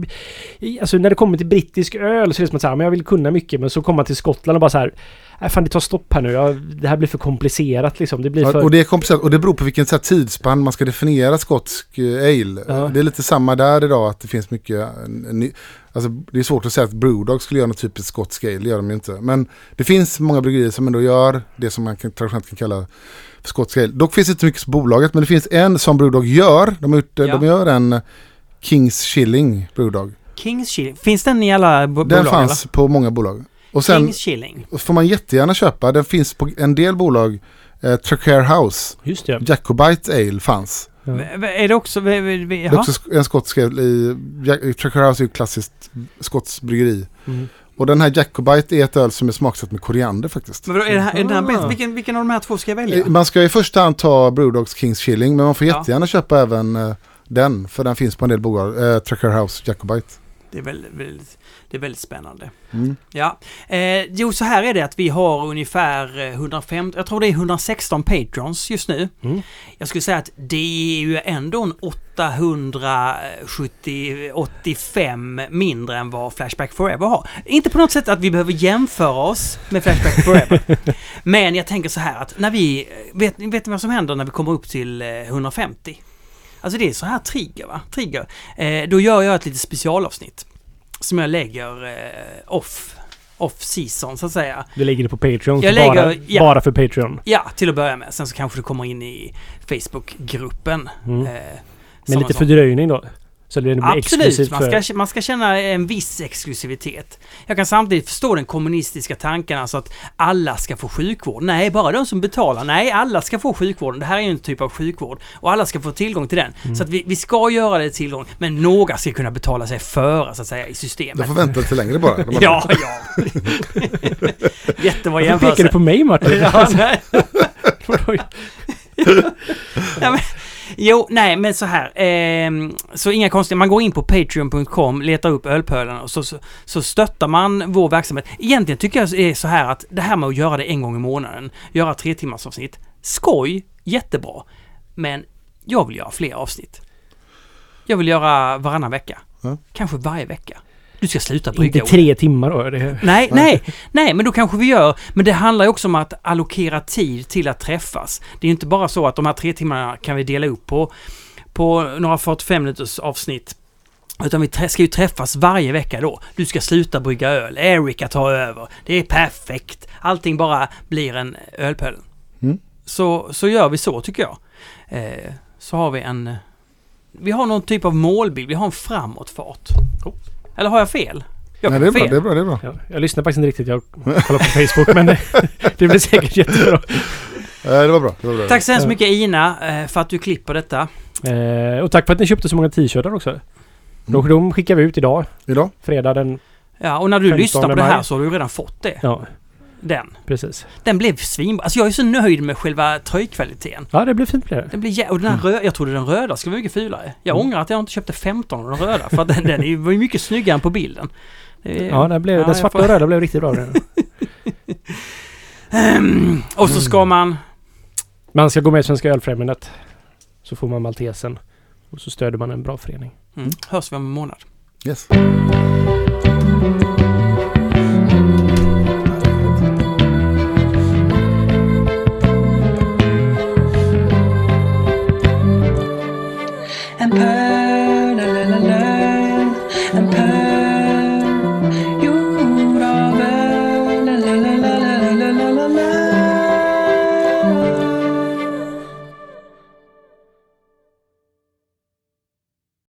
Alltså 0.80 0.98
när 0.98 1.10
det 1.10 1.16
kommer 1.16 1.38
till 1.38 1.46
brittisk 1.46 1.94
öl 1.94 2.34
så 2.34 2.40
är 2.42 2.44
det 2.44 2.48
som 2.48 2.56
att 2.56 2.62
säga, 2.62 2.76
men 2.76 2.84
jag 2.84 2.90
vill 2.90 3.04
kunna 3.04 3.30
mycket. 3.30 3.60
Men 3.60 3.70
så 3.70 3.82
kommer 3.82 3.96
man 3.96 4.04
till 4.04 4.16
Skottland 4.16 4.56
och 4.56 4.60
bara 4.60 4.70
så 4.70 4.78
här... 4.78 4.94
Nej 5.40 5.50
fan 5.50 5.64
det 5.64 5.70
tar 5.70 5.80
stopp 5.80 6.12
här 6.12 6.22
nu. 6.22 6.30
Jag, 6.32 6.56
det 6.56 6.88
här 6.88 6.96
blir 6.96 7.08
för 7.08 7.18
komplicerat 7.18 8.00
liksom. 8.00 8.22
Det 8.22 8.30
blir 8.30 8.42
Ja, 8.42 8.52
för... 8.52 8.62
och 8.64 8.70
det 8.70 8.80
är 8.80 8.84
komplicerat 8.84 9.20
och 9.22 9.30
det 9.30 9.38
beror 9.38 9.54
på 9.54 9.64
vilken 9.64 9.86
så 9.86 9.94
här, 9.94 10.00
tidsspann 10.00 10.60
man 10.60 10.72
ska 10.72 10.84
definiera 10.84 11.38
skotsk 11.38 11.98
eh, 11.98 12.04
ale. 12.18 12.64
Ja. 12.68 12.90
Det 12.94 13.00
är 13.00 13.02
lite 13.02 13.22
samma 13.22 13.56
där 13.56 13.84
idag 13.84 14.08
att 14.10 14.20
det 14.20 14.28
finns 14.28 14.50
mycket 14.50 14.80
eh, 14.80 14.88
ny, 15.32 15.52
Alltså 15.96 16.08
det 16.08 16.38
är 16.38 16.42
svårt 16.42 16.66
att 16.66 16.72
säga 16.72 16.84
att 16.84 16.92
Brewdog 16.92 17.42
skulle 17.42 17.58
göra 17.60 17.66
något 17.68 17.78
typiskt 17.78 18.08
skotsk 18.08 18.44
ale, 18.44 18.58
det 18.58 18.68
gör 18.68 18.76
de 18.76 18.88
ju 18.88 18.94
inte. 18.94 19.12
Men 19.12 19.46
det 19.76 19.84
finns 19.84 20.20
många 20.20 20.40
bryggerier 20.40 20.70
som 20.70 20.86
ändå 20.86 21.00
gör 21.02 21.42
det 21.56 21.70
som 21.70 21.84
man 21.84 21.96
kan, 21.96 22.10
traditionellt 22.10 22.48
kan 22.48 22.56
kalla 22.56 22.86
för 23.42 23.48
skotsk 23.48 23.76
ale. 23.76 23.86
Dock 23.86 24.14
finns 24.14 24.26
det 24.28 24.30
inte 24.32 24.46
mycket 24.46 24.64
på 24.64 24.70
bolaget 24.70 25.14
men 25.14 25.20
det 25.20 25.26
finns 25.26 25.48
en 25.50 25.78
som 25.78 25.96
Brewdog 25.96 26.26
gör. 26.26 26.74
De, 26.80 26.92
har 26.92 26.98
gjort, 27.00 27.18
eh, 27.18 27.26
Ja. 27.26 27.36
de 27.38 27.46
gör 27.46 27.66
en 27.66 28.00
Kings 28.60 29.00
Shilling 29.02 29.68
Brewdog. 29.76 30.12
Kings 30.34 30.68
Chilling, 30.68 30.96
finns 30.96 31.24
den 31.24 31.42
i 31.42 31.54
alla 31.54 31.86
bo- 31.88 32.04
Den 32.04 32.18
bolag? 32.18 32.30
fanns 32.32 32.66
på 32.72 32.88
många 32.88 33.10
bolag. 33.10 33.44
Och 33.72 33.72
eller? 33.72 33.80
sen 33.82 34.02
Kings 34.06 34.16
Chilling. 34.16 34.66
får 34.78 34.94
man 34.94 35.06
jättegärna 35.06 35.54
köpa, 35.54 35.92
den 35.92 36.04
finns 36.04 36.34
på 36.34 36.48
en 36.56 36.74
del 36.74 36.96
bolag. 36.96 37.38
Eh, 37.80 37.96
Tracare 37.96 38.42
House, 38.42 38.96
Just 39.02 39.26
det. 39.26 39.38
Jacobite 39.46 40.12
Ale 40.14 40.40
fanns. 40.40 40.90
Ja. 41.04 41.20
Är 41.48 41.68
det 41.68 41.74
också... 41.74 42.00
v- 42.00 42.20
v- 42.20 42.44
v- 42.44 42.68
Det 42.70 42.76
är 42.76 42.78
också 42.78 42.92
en 43.12 43.24
skotsk 43.24 43.58
i, 43.58 44.16
Ja- 44.44 44.54
House 45.08 45.22
är 45.22 45.24
ju 45.24 45.28
klassiskt 45.28 45.90
skotsk 46.20 46.62
bryggeri. 46.62 47.06
Mm. 47.26 47.48
Och 47.76 47.86
den 47.86 48.00
här 48.00 48.12
Jacobite 48.16 48.76
är 48.76 48.84
ett 48.84 48.96
öl 48.96 49.10
som 49.10 49.28
är 49.28 49.32
smaksatt 49.32 49.70
med 49.72 49.80
koriander 49.80 50.28
faktiskt. 50.28 50.66
Men 50.66 50.76
vadå, 50.76 50.86
är 50.88 50.94
det 50.94 51.00
här, 51.00 51.14
är 51.18 51.24
det 51.24 51.34
här 51.34 51.42
Ah. 51.42 51.46
bäst? 51.46 51.70
Vilken, 51.70 51.94
vilken 51.94 52.16
av 52.16 52.20
de 52.20 52.30
här 52.30 52.40
två 52.40 52.58
ska 52.58 52.70
jag 52.70 52.76
välja? 52.76 52.98
Eh, 52.98 53.06
Man 53.06 53.24
ska 53.24 53.42
i 53.42 53.48
första 53.48 53.80
hand 53.80 53.96
ta 53.98 54.30
Brewdogs 54.30 54.76
Kings 54.76 54.98
Chilling 54.98 55.36
men 55.36 55.44
man 55.46 55.54
får 55.54 55.66
Ja. 55.66 55.78
jättegärna 55.78 56.06
köpa 56.06 56.40
även 56.40 56.76
eh, 56.76 56.94
den. 57.28 57.68
För 57.68 57.84
den 57.84 57.96
finns 57.96 58.16
på 58.16 58.24
en 58.24 58.28
del 58.28 58.40
bolag. 58.40 58.92
Eh, 58.94 58.98
Tracker 58.98 59.28
House 59.40 59.62
Jacobite. 59.66 60.06
Det 60.54 60.60
är 60.60 60.62
väldigt, 60.62 60.92
väldigt, 60.92 61.38
det 61.70 61.76
är 61.76 61.80
väldigt 61.80 62.00
spännande. 62.00 62.50
Mm. 62.70 62.96
Ja, 63.12 63.38
eh, 63.68 64.04
jo 64.04 64.32
så 64.32 64.44
här 64.44 64.62
är 64.62 64.74
det 64.74 64.80
att 64.80 64.98
vi 64.98 65.08
har 65.08 65.46
ungefär 65.46 66.18
eh, 66.18 66.32
150, 66.32 66.98
jag 66.98 67.06
tror 67.06 67.20
det 67.20 67.26
är 67.26 67.30
116 67.30 68.02
patrons 68.02 68.70
just 68.70 68.88
nu. 68.88 69.08
Mm. 69.22 69.42
Jag 69.78 69.88
skulle 69.88 70.02
säga 70.02 70.16
att 70.16 70.30
det 70.36 70.96
är 70.96 71.00
ju 71.00 71.20
ändå 71.24 71.62
en 71.62 71.72
870, 71.72 74.30
85 74.34 75.40
mindre 75.50 75.98
än 75.98 76.10
vad 76.10 76.32
Flashback 76.32 76.72
Forever 76.72 77.06
har. 77.06 77.28
Inte 77.44 77.70
på 77.70 77.78
något 77.78 77.92
sätt 77.92 78.08
att 78.08 78.20
vi 78.20 78.30
behöver 78.30 78.52
jämföra 78.52 79.22
oss 79.22 79.58
med 79.68 79.82
Flashback 79.82 80.24
Forever. 80.24 80.78
Men 81.22 81.54
jag 81.54 81.66
tänker 81.66 81.88
så 81.88 82.00
här 82.00 82.22
att 82.22 82.38
när 82.38 82.50
vi, 82.50 82.88
vet, 83.14 83.34
vet 83.38 83.66
ni 83.66 83.70
vad 83.70 83.80
som 83.80 83.90
händer 83.90 84.14
när 84.14 84.24
vi 84.24 84.30
kommer 84.30 84.52
upp 84.52 84.68
till 84.68 85.02
eh, 85.02 85.08
150? 85.08 85.98
Alltså 86.64 86.78
det 86.78 86.88
är 86.88 86.92
så 86.92 87.06
här 87.06 87.18
trigger 87.18 87.66
va? 87.66 87.80
Trigger. 87.90 88.26
Eh, 88.56 88.88
då 88.88 89.00
gör 89.00 89.22
jag 89.22 89.34
ett 89.34 89.44
litet 89.44 89.60
specialavsnitt. 89.60 90.46
Som 91.00 91.18
jag 91.18 91.30
lägger 91.30 91.84
eh, 91.86 91.92
off, 92.46 92.96
off 93.38 93.62
season 93.62 94.18
så 94.18 94.26
att 94.26 94.32
säga. 94.32 94.64
Du 94.74 94.84
lägger 94.84 95.02
det 95.02 95.08
på 95.08 95.16
Patreon. 95.16 95.60
Jag 95.60 95.74
så 95.74 95.80
bara, 95.86 96.04
lägger- 96.06 96.22
ja. 96.28 96.42
bara 96.42 96.60
för 96.60 96.72
Patreon. 96.72 97.20
Ja, 97.24 97.50
till 97.56 97.68
att 97.68 97.74
börja 97.74 97.96
med. 97.96 98.14
Sen 98.14 98.26
så 98.26 98.34
kanske 98.36 98.58
du 98.58 98.62
kommer 98.62 98.84
in 98.84 99.02
i 99.02 99.34
Facebookgruppen. 99.68 100.88
Mm. 101.06 101.26
Eh, 101.26 101.32
Med 101.32 101.42
som 102.04 102.12
en 102.14 102.18
lite 102.18 102.34
fördröjning 102.34 102.88
då. 102.88 103.04
Så 103.54 103.60
det 103.60 103.74
blir 103.74 103.84
Absolut, 103.98 104.50
man 104.50 104.60
för... 104.60 104.80
ska, 104.80 104.94
man 104.94 105.06
ska 105.06 105.20
känna 105.20 105.58
en 105.60 105.86
viss 105.86 106.20
exklusivitet. 106.20 107.18
Jag 107.46 107.56
kan 107.56 107.66
samtidigt 107.66 108.08
förstå 108.08 108.34
den 108.34 108.44
kommunistiska 108.44 109.16
tanken, 109.16 109.58
alltså 109.58 109.76
att 109.76 109.92
alla 110.16 110.56
ska 110.56 110.76
få 110.76 110.88
sjukvård. 110.88 111.42
Nej, 111.42 111.70
bara 111.70 111.92
de 111.92 112.06
som 112.06 112.20
betalar. 112.20 112.64
Nej, 112.64 112.90
alla 112.90 113.22
ska 113.22 113.38
få 113.38 113.54
sjukvården. 113.54 114.00
Det 114.00 114.06
här 114.06 114.16
är 114.18 114.20
ju 114.22 114.30
en 114.30 114.38
typ 114.38 114.60
av 114.60 114.70
sjukvård. 114.70 115.20
Och 115.34 115.52
alla 115.52 115.66
ska 115.66 115.80
få 115.80 115.90
tillgång 115.90 116.28
till 116.28 116.38
den. 116.38 116.52
Mm. 116.62 116.76
Så 116.76 116.82
att 116.82 116.88
vi, 116.88 117.04
vi 117.06 117.16
ska 117.16 117.50
göra 117.50 117.78
det 117.78 117.90
tillgång, 117.90 118.24
men 118.38 118.62
några 118.62 118.96
ska 118.96 119.12
kunna 119.12 119.30
betala 119.30 119.66
sig 119.66 119.78
före, 119.78 120.34
så 120.34 120.42
att 120.42 120.48
säga, 120.48 120.66
i 120.66 120.68
Du 120.68 120.74
systemet. 120.74 121.26
får 121.26 121.34
vänta 121.34 121.60
lite 121.60 121.74
längre 121.74 121.98
bara. 121.98 122.16
De. 122.16 122.36
Ja, 122.40 122.68
ja. 122.68 123.24
Jättebra 124.82 125.12
Varför 125.12 125.26
jämförelse. 125.26 125.56
pekar 125.56 125.64
du 125.64 125.68
på 125.68 125.78
mig 125.78 126.04
Martin? 126.04 126.38
Ja, 126.40 126.68
nej. 126.76 127.02
ja, 130.00 130.10
men, 130.10 130.20
jo, 130.76 131.06
nej 131.10 131.36
men 131.36 131.54
så 131.54 131.66
här. 131.66 131.92
ehm, 131.94 132.76
så 132.94 133.10
inga 133.10 133.30
konstigheter. 133.30 133.58
Man 133.58 133.68
går 133.68 133.82
in 133.82 133.92
på 133.92 134.02
patreon.com, 134.02 135.02
letar 135.02 135.30
upp 135.30 135.46
ölpölen 135.46 135.96
och 135.96 136.10
så, 136.10 136.22
så, 136.22 136.38
så 136.64 136.82
stöttar 136.82 137.28
man 137.28 137.72
vår 137.72 137.88
verksamhet. 137.88 138.26
Egentligen 138.38 138.78
tycker 138.78 139.00
jag 139.00 139.14
är 139.14 139.34
så 139.34 139.48
här 139.48 139.64
att 139.70 139.84
det 139.90 140.02
här 140.02 140.16
med 140.16 140.28
att 140.28 140.36
göra 140.36 140.56
det 140.56 140.64
en 140.64 140.82
gång 140.82 140.96
i 140.96 140.98
månaden, 140.98 141.50
göra 141.72 141.94
tre 141.94 142.14
timmars 142.14 142.46
avsnitt, 142.46 142.78
skoj, 143.02 143.66
jättebra. 143.84 144.42
Men 144.94 145.24
jag 145.64 145.86
vill 145.88 145.96
göra 145.96 146.10
fler 146.10 146.34
avsnitt. 146.34 146.80
Jag 147.86 147.96
vill 147.96 148.08
göra 148.08 148.58
varannan 148.58 148.90
vecka. 148.90 149.18
Ja. 149.40 149.56
Kanske 149.72 149.96
varje 149.96 150.26
vecka. 150.26 150.58
Du 151.04 151.08
ska 151.08 151.20
sluta 151.20 151.52
brygga 151.52 151.80
Inte 151.80 151.90
tre 151.90 152.14
timmar 152.14 152.50
då. 152.50 152.70
Det... 152.70 152.98
Nej, 153.02 153.28
nej, 153.32 153.62
nej, 153.92 154.14
men 154.14 154.24
då 154.24 154.32
kanske 154.32 154.56
vi 154.56 154.66
gör. 154.66 154.94
Men 155.12 155.24
det 155.24 155.32
handlar 155.32 155.64
ju 155.64 155.68
också 155.68 155.88
om 155.88 155.94
att 155.94 156.12
allokera 156.22 156.80
tid 156.80 157.28
till 157.28 157.48
att 157.48 157.60
träffas. 157.60 158.20
Det 158.40 158.46
är 158.46 158.48
ju 158.48 158.52
inte 158.52 158.66
bara 158.66 158.88
så 158.88 159.06
att 159.06 159.16
de 159.16 159.26
här 159.26 159.32
tre 159.32 159.52
timmarna 159.52 159.96
kan 159.96 160.16
vi 160.16 160.22
dela 160.22 160.46
upp 160.46 160.66
på, 160.66 160.92
på 161.52 161.82
några 161.82 162.18
45 162.18 162.62
minuters 162.62 162.98
avsnitt. 162.98 163.56
Utan 164.24 164.40
vi 164.40 164.68
ska 164.68 164.82
ju 164.82 164.88
träffas 164.88 165.36
varje 165.36 165.72
vecka 165.72 166.00
då. 166.00 166.20
Du 166.36 166.46
ska 166.46 166.60
sluta 166.60 167.00
brygga 167.00 167.30
öl, 167.30 167.58
Erika 167.58 168.08
tar 168.08 168.32
över. 168.32 168.68
Det 168.84 168.94
är 168.94 169.02
perfekt. 169.02 169.88
Allting 170.00 170.36
bara 170.36 170.68
blir 170.88 171.16
en 171.16 171.36
ölpöl. 171.52 171.96
Mm. 172.42 172.58
Så, 172.84 173.32
så 173.32 173.48
gör 173.48 173.68
vi 173.68 173.78
så 173.78 174.00
tycker 174.00 174.22
jag. 174.22 174.36
Eh, 174.88 175.32
så 175.58 175.76
har 175.76 175.90
vi 175.90 176.00
en... 176.00 176.34
Vi 177.12 177.30
har 177.30 177.46
någon 177.46 177.62
typ 177.62 177.84
av 177.84 177.94
målbild, 177.94 178.48
vi 178.48 178.54
har 178.54 178.66
en 178.66 178.72
framåtfart. 178.72 179.68
Eller 180.56 180.70
har 180.70 180.78
jag 180.78 180.90
fel? 180.90 181.24
Jag 181.60 181.70
Nej, 181.70 181.80
det 181.80 181.86
är 181.86 181.90
ha 181.90 181.92
bra. 181.92 182.00
fel. 182.00 182.10
Det 182.10 182.16
är 182.16 182.20
bra. 182.20 182.34
Det 182.34 182.40
är 182.40 182.44
bra. 182.44 182.58
Ja, 182.62 182.72
jag 182.88 183.00
lyssnar 183.00 183.24
faktiskt 183.24 183.36
inte 183.38 183.48
riktigt. 183.48 183.68
Jag 183.68 183.82
kollar 184.04 184.38
på 184.38 184.44
Facebook 184.44 184.94
men 184.94 185.06
det, 185.06 185.18
det 185.78 185.88
blir 185.88 185.98
säkert 185.98 186.36
jättebra. 186.36 186.80
Eh, 187.64 187.70
det 187.82 187.88
var 187.88 188.00
bra. 188.00 188.14
Det 188.20 188.26
var 188.26 188.34
bra. 188.34 188.48
Tack 188.48 188.62
så 188.62 188.72
hemskt 188.72 188.88
mycket 188.88 189.08
Ina 189.08 189.56
eh, 189.80 189.86
för 189.86 190.00
att 190.00 190.08
du 190.08 190.18
klipper 190.18 190.54
detta. 190.54 190.88
Eh, 191.24 191.78
och 191.84 191.90
tack 191.92 192.06
för 192.06 192.12
att 192.12 192.18
ni 192.18 192.26
köpte 192.26 192.48
så 192.48 192.56
många 192.56 192.68
t-shirtar 192.70 193.14
också. 193.14 193.40
De, 194.06 194.28
de 194.28 194.52
skickar 194.52 194.74
vi 194.74 194.82
ut 194.82 194.98
idag, 194.98 195.24
Idag? 195.46 195.70
fredag 195.82 196.14
den... 196.14 196.38
Ja, 196.78 196.98
och 196.98 197.10
när 197.10 197.20
du 197.20 197.28
15 197.28 197.40
lyssnar 197.40 197.68
på 197.68 197.74
det 197.74 197.82
här 197.82 197.94
maj. 197.96 198.04
så 198.04 198.14
har 198.16 198.22
du 198.24 198.30
redan 198.30 198.48
fått 198.48 198.82
det. 198.82 198.98
Ja, 199.02 199.22
Den. 199.86 200.16
precis. 200.26 200.66
Den 200.82 200.98
blev 200.98 201.16
svinbra. 201.16 201.64
Alltså 201.64 201.78
jag 201.78 201.86
är 201.88 201.92
så 201.92 202.02
nöjd 202.02 202.42
med 202.42 202.56
själva 202.58 202.98
tröjkvaliteten. 202.98 203.86
Ja, 203.90 204.04
det 204.04 204.14
blir 204.14 204.26
fint 204.26 204.44
blir 204.44 204.56
det. 204.56 204.68
Den 204.70 204.80
blir 204.80 204.90
jä- 204.90 205.08
och 205.08 205.20
den 205.20 205.30
här 205.32 205.38
röda, 205.38 205.62
jag 205.64 205.74
trodde 205.74 205.92
den 205.92 206.06
röda 206.06 206.36
skulle 206.36 206.50
vara 206.52 206.58
mycket 206.58 206.72
fulare. 206.72 207.14
Jag 207.22 207.36
Mm. 207.36 207.46
ångrar 207.46 207.60
att 207.60 207.70
jag 207.70 207.80
inte 207.80 207.92
köpte 207.92 208.12
15 208.12 208.60
av 208.60 208.70
den 208.78 208.88
röda 208.88 209.08
för 209.08 209.22
att 209.22 209.28
den, 209.28 209.44
den 209.44 209.84
var 209.84 209.92
ju 209.92 209.98
mycket 209.98 210.20
snyggare 210.20 210.54
än 210.54 210.60
på 210.60 210.70
bilden. 210.70 211.08
Är- 211.62 211.88
Ja, 211.88 212.08
den, 212.08 212.22
blev, 212.22 212.38
Ja, 212.40 212.46
den 212.46 212.54
svarta 212.54 212.78
får- 212.78 212.82
och 212.84 212.88
röda 212.90 213.06
blev 213.06 213.20
riktigt 213.20 213.40
bra. 213.40 213.52
Den. 213.52 213.74
Ehm, 215.70 216.42
och 216.56 216.70
så 216.70 216.80
ska 216.80 217.04
man... 217.04 217.36
Man 218.32 218.50
ska 218.50 218.60
gå 218.60 218.70
med 218.70 218.80
i 218.80 218.82
Svenska 218.82 219.08
Ölfrämjandet. 219.10 219.70
Så 220.42 220.56
får 220.56 220.68
man 220.68 220.82
Maltesen. 220.82 221.38
Och 221.90 222.00
så 222.00 222.10
stöder 222.10 222.38
man 222.38 222.50
en 222.50 222.62
bra 222.62 222.76
förening. 222.76 223.10
Mm, 223.36 223.50
hörs 223.68 223.92
vi 223.92 223.96
om 223.96 224.06
en 224.06 224.10
månad. 224.12 224.38
Yes. 224.86 225.08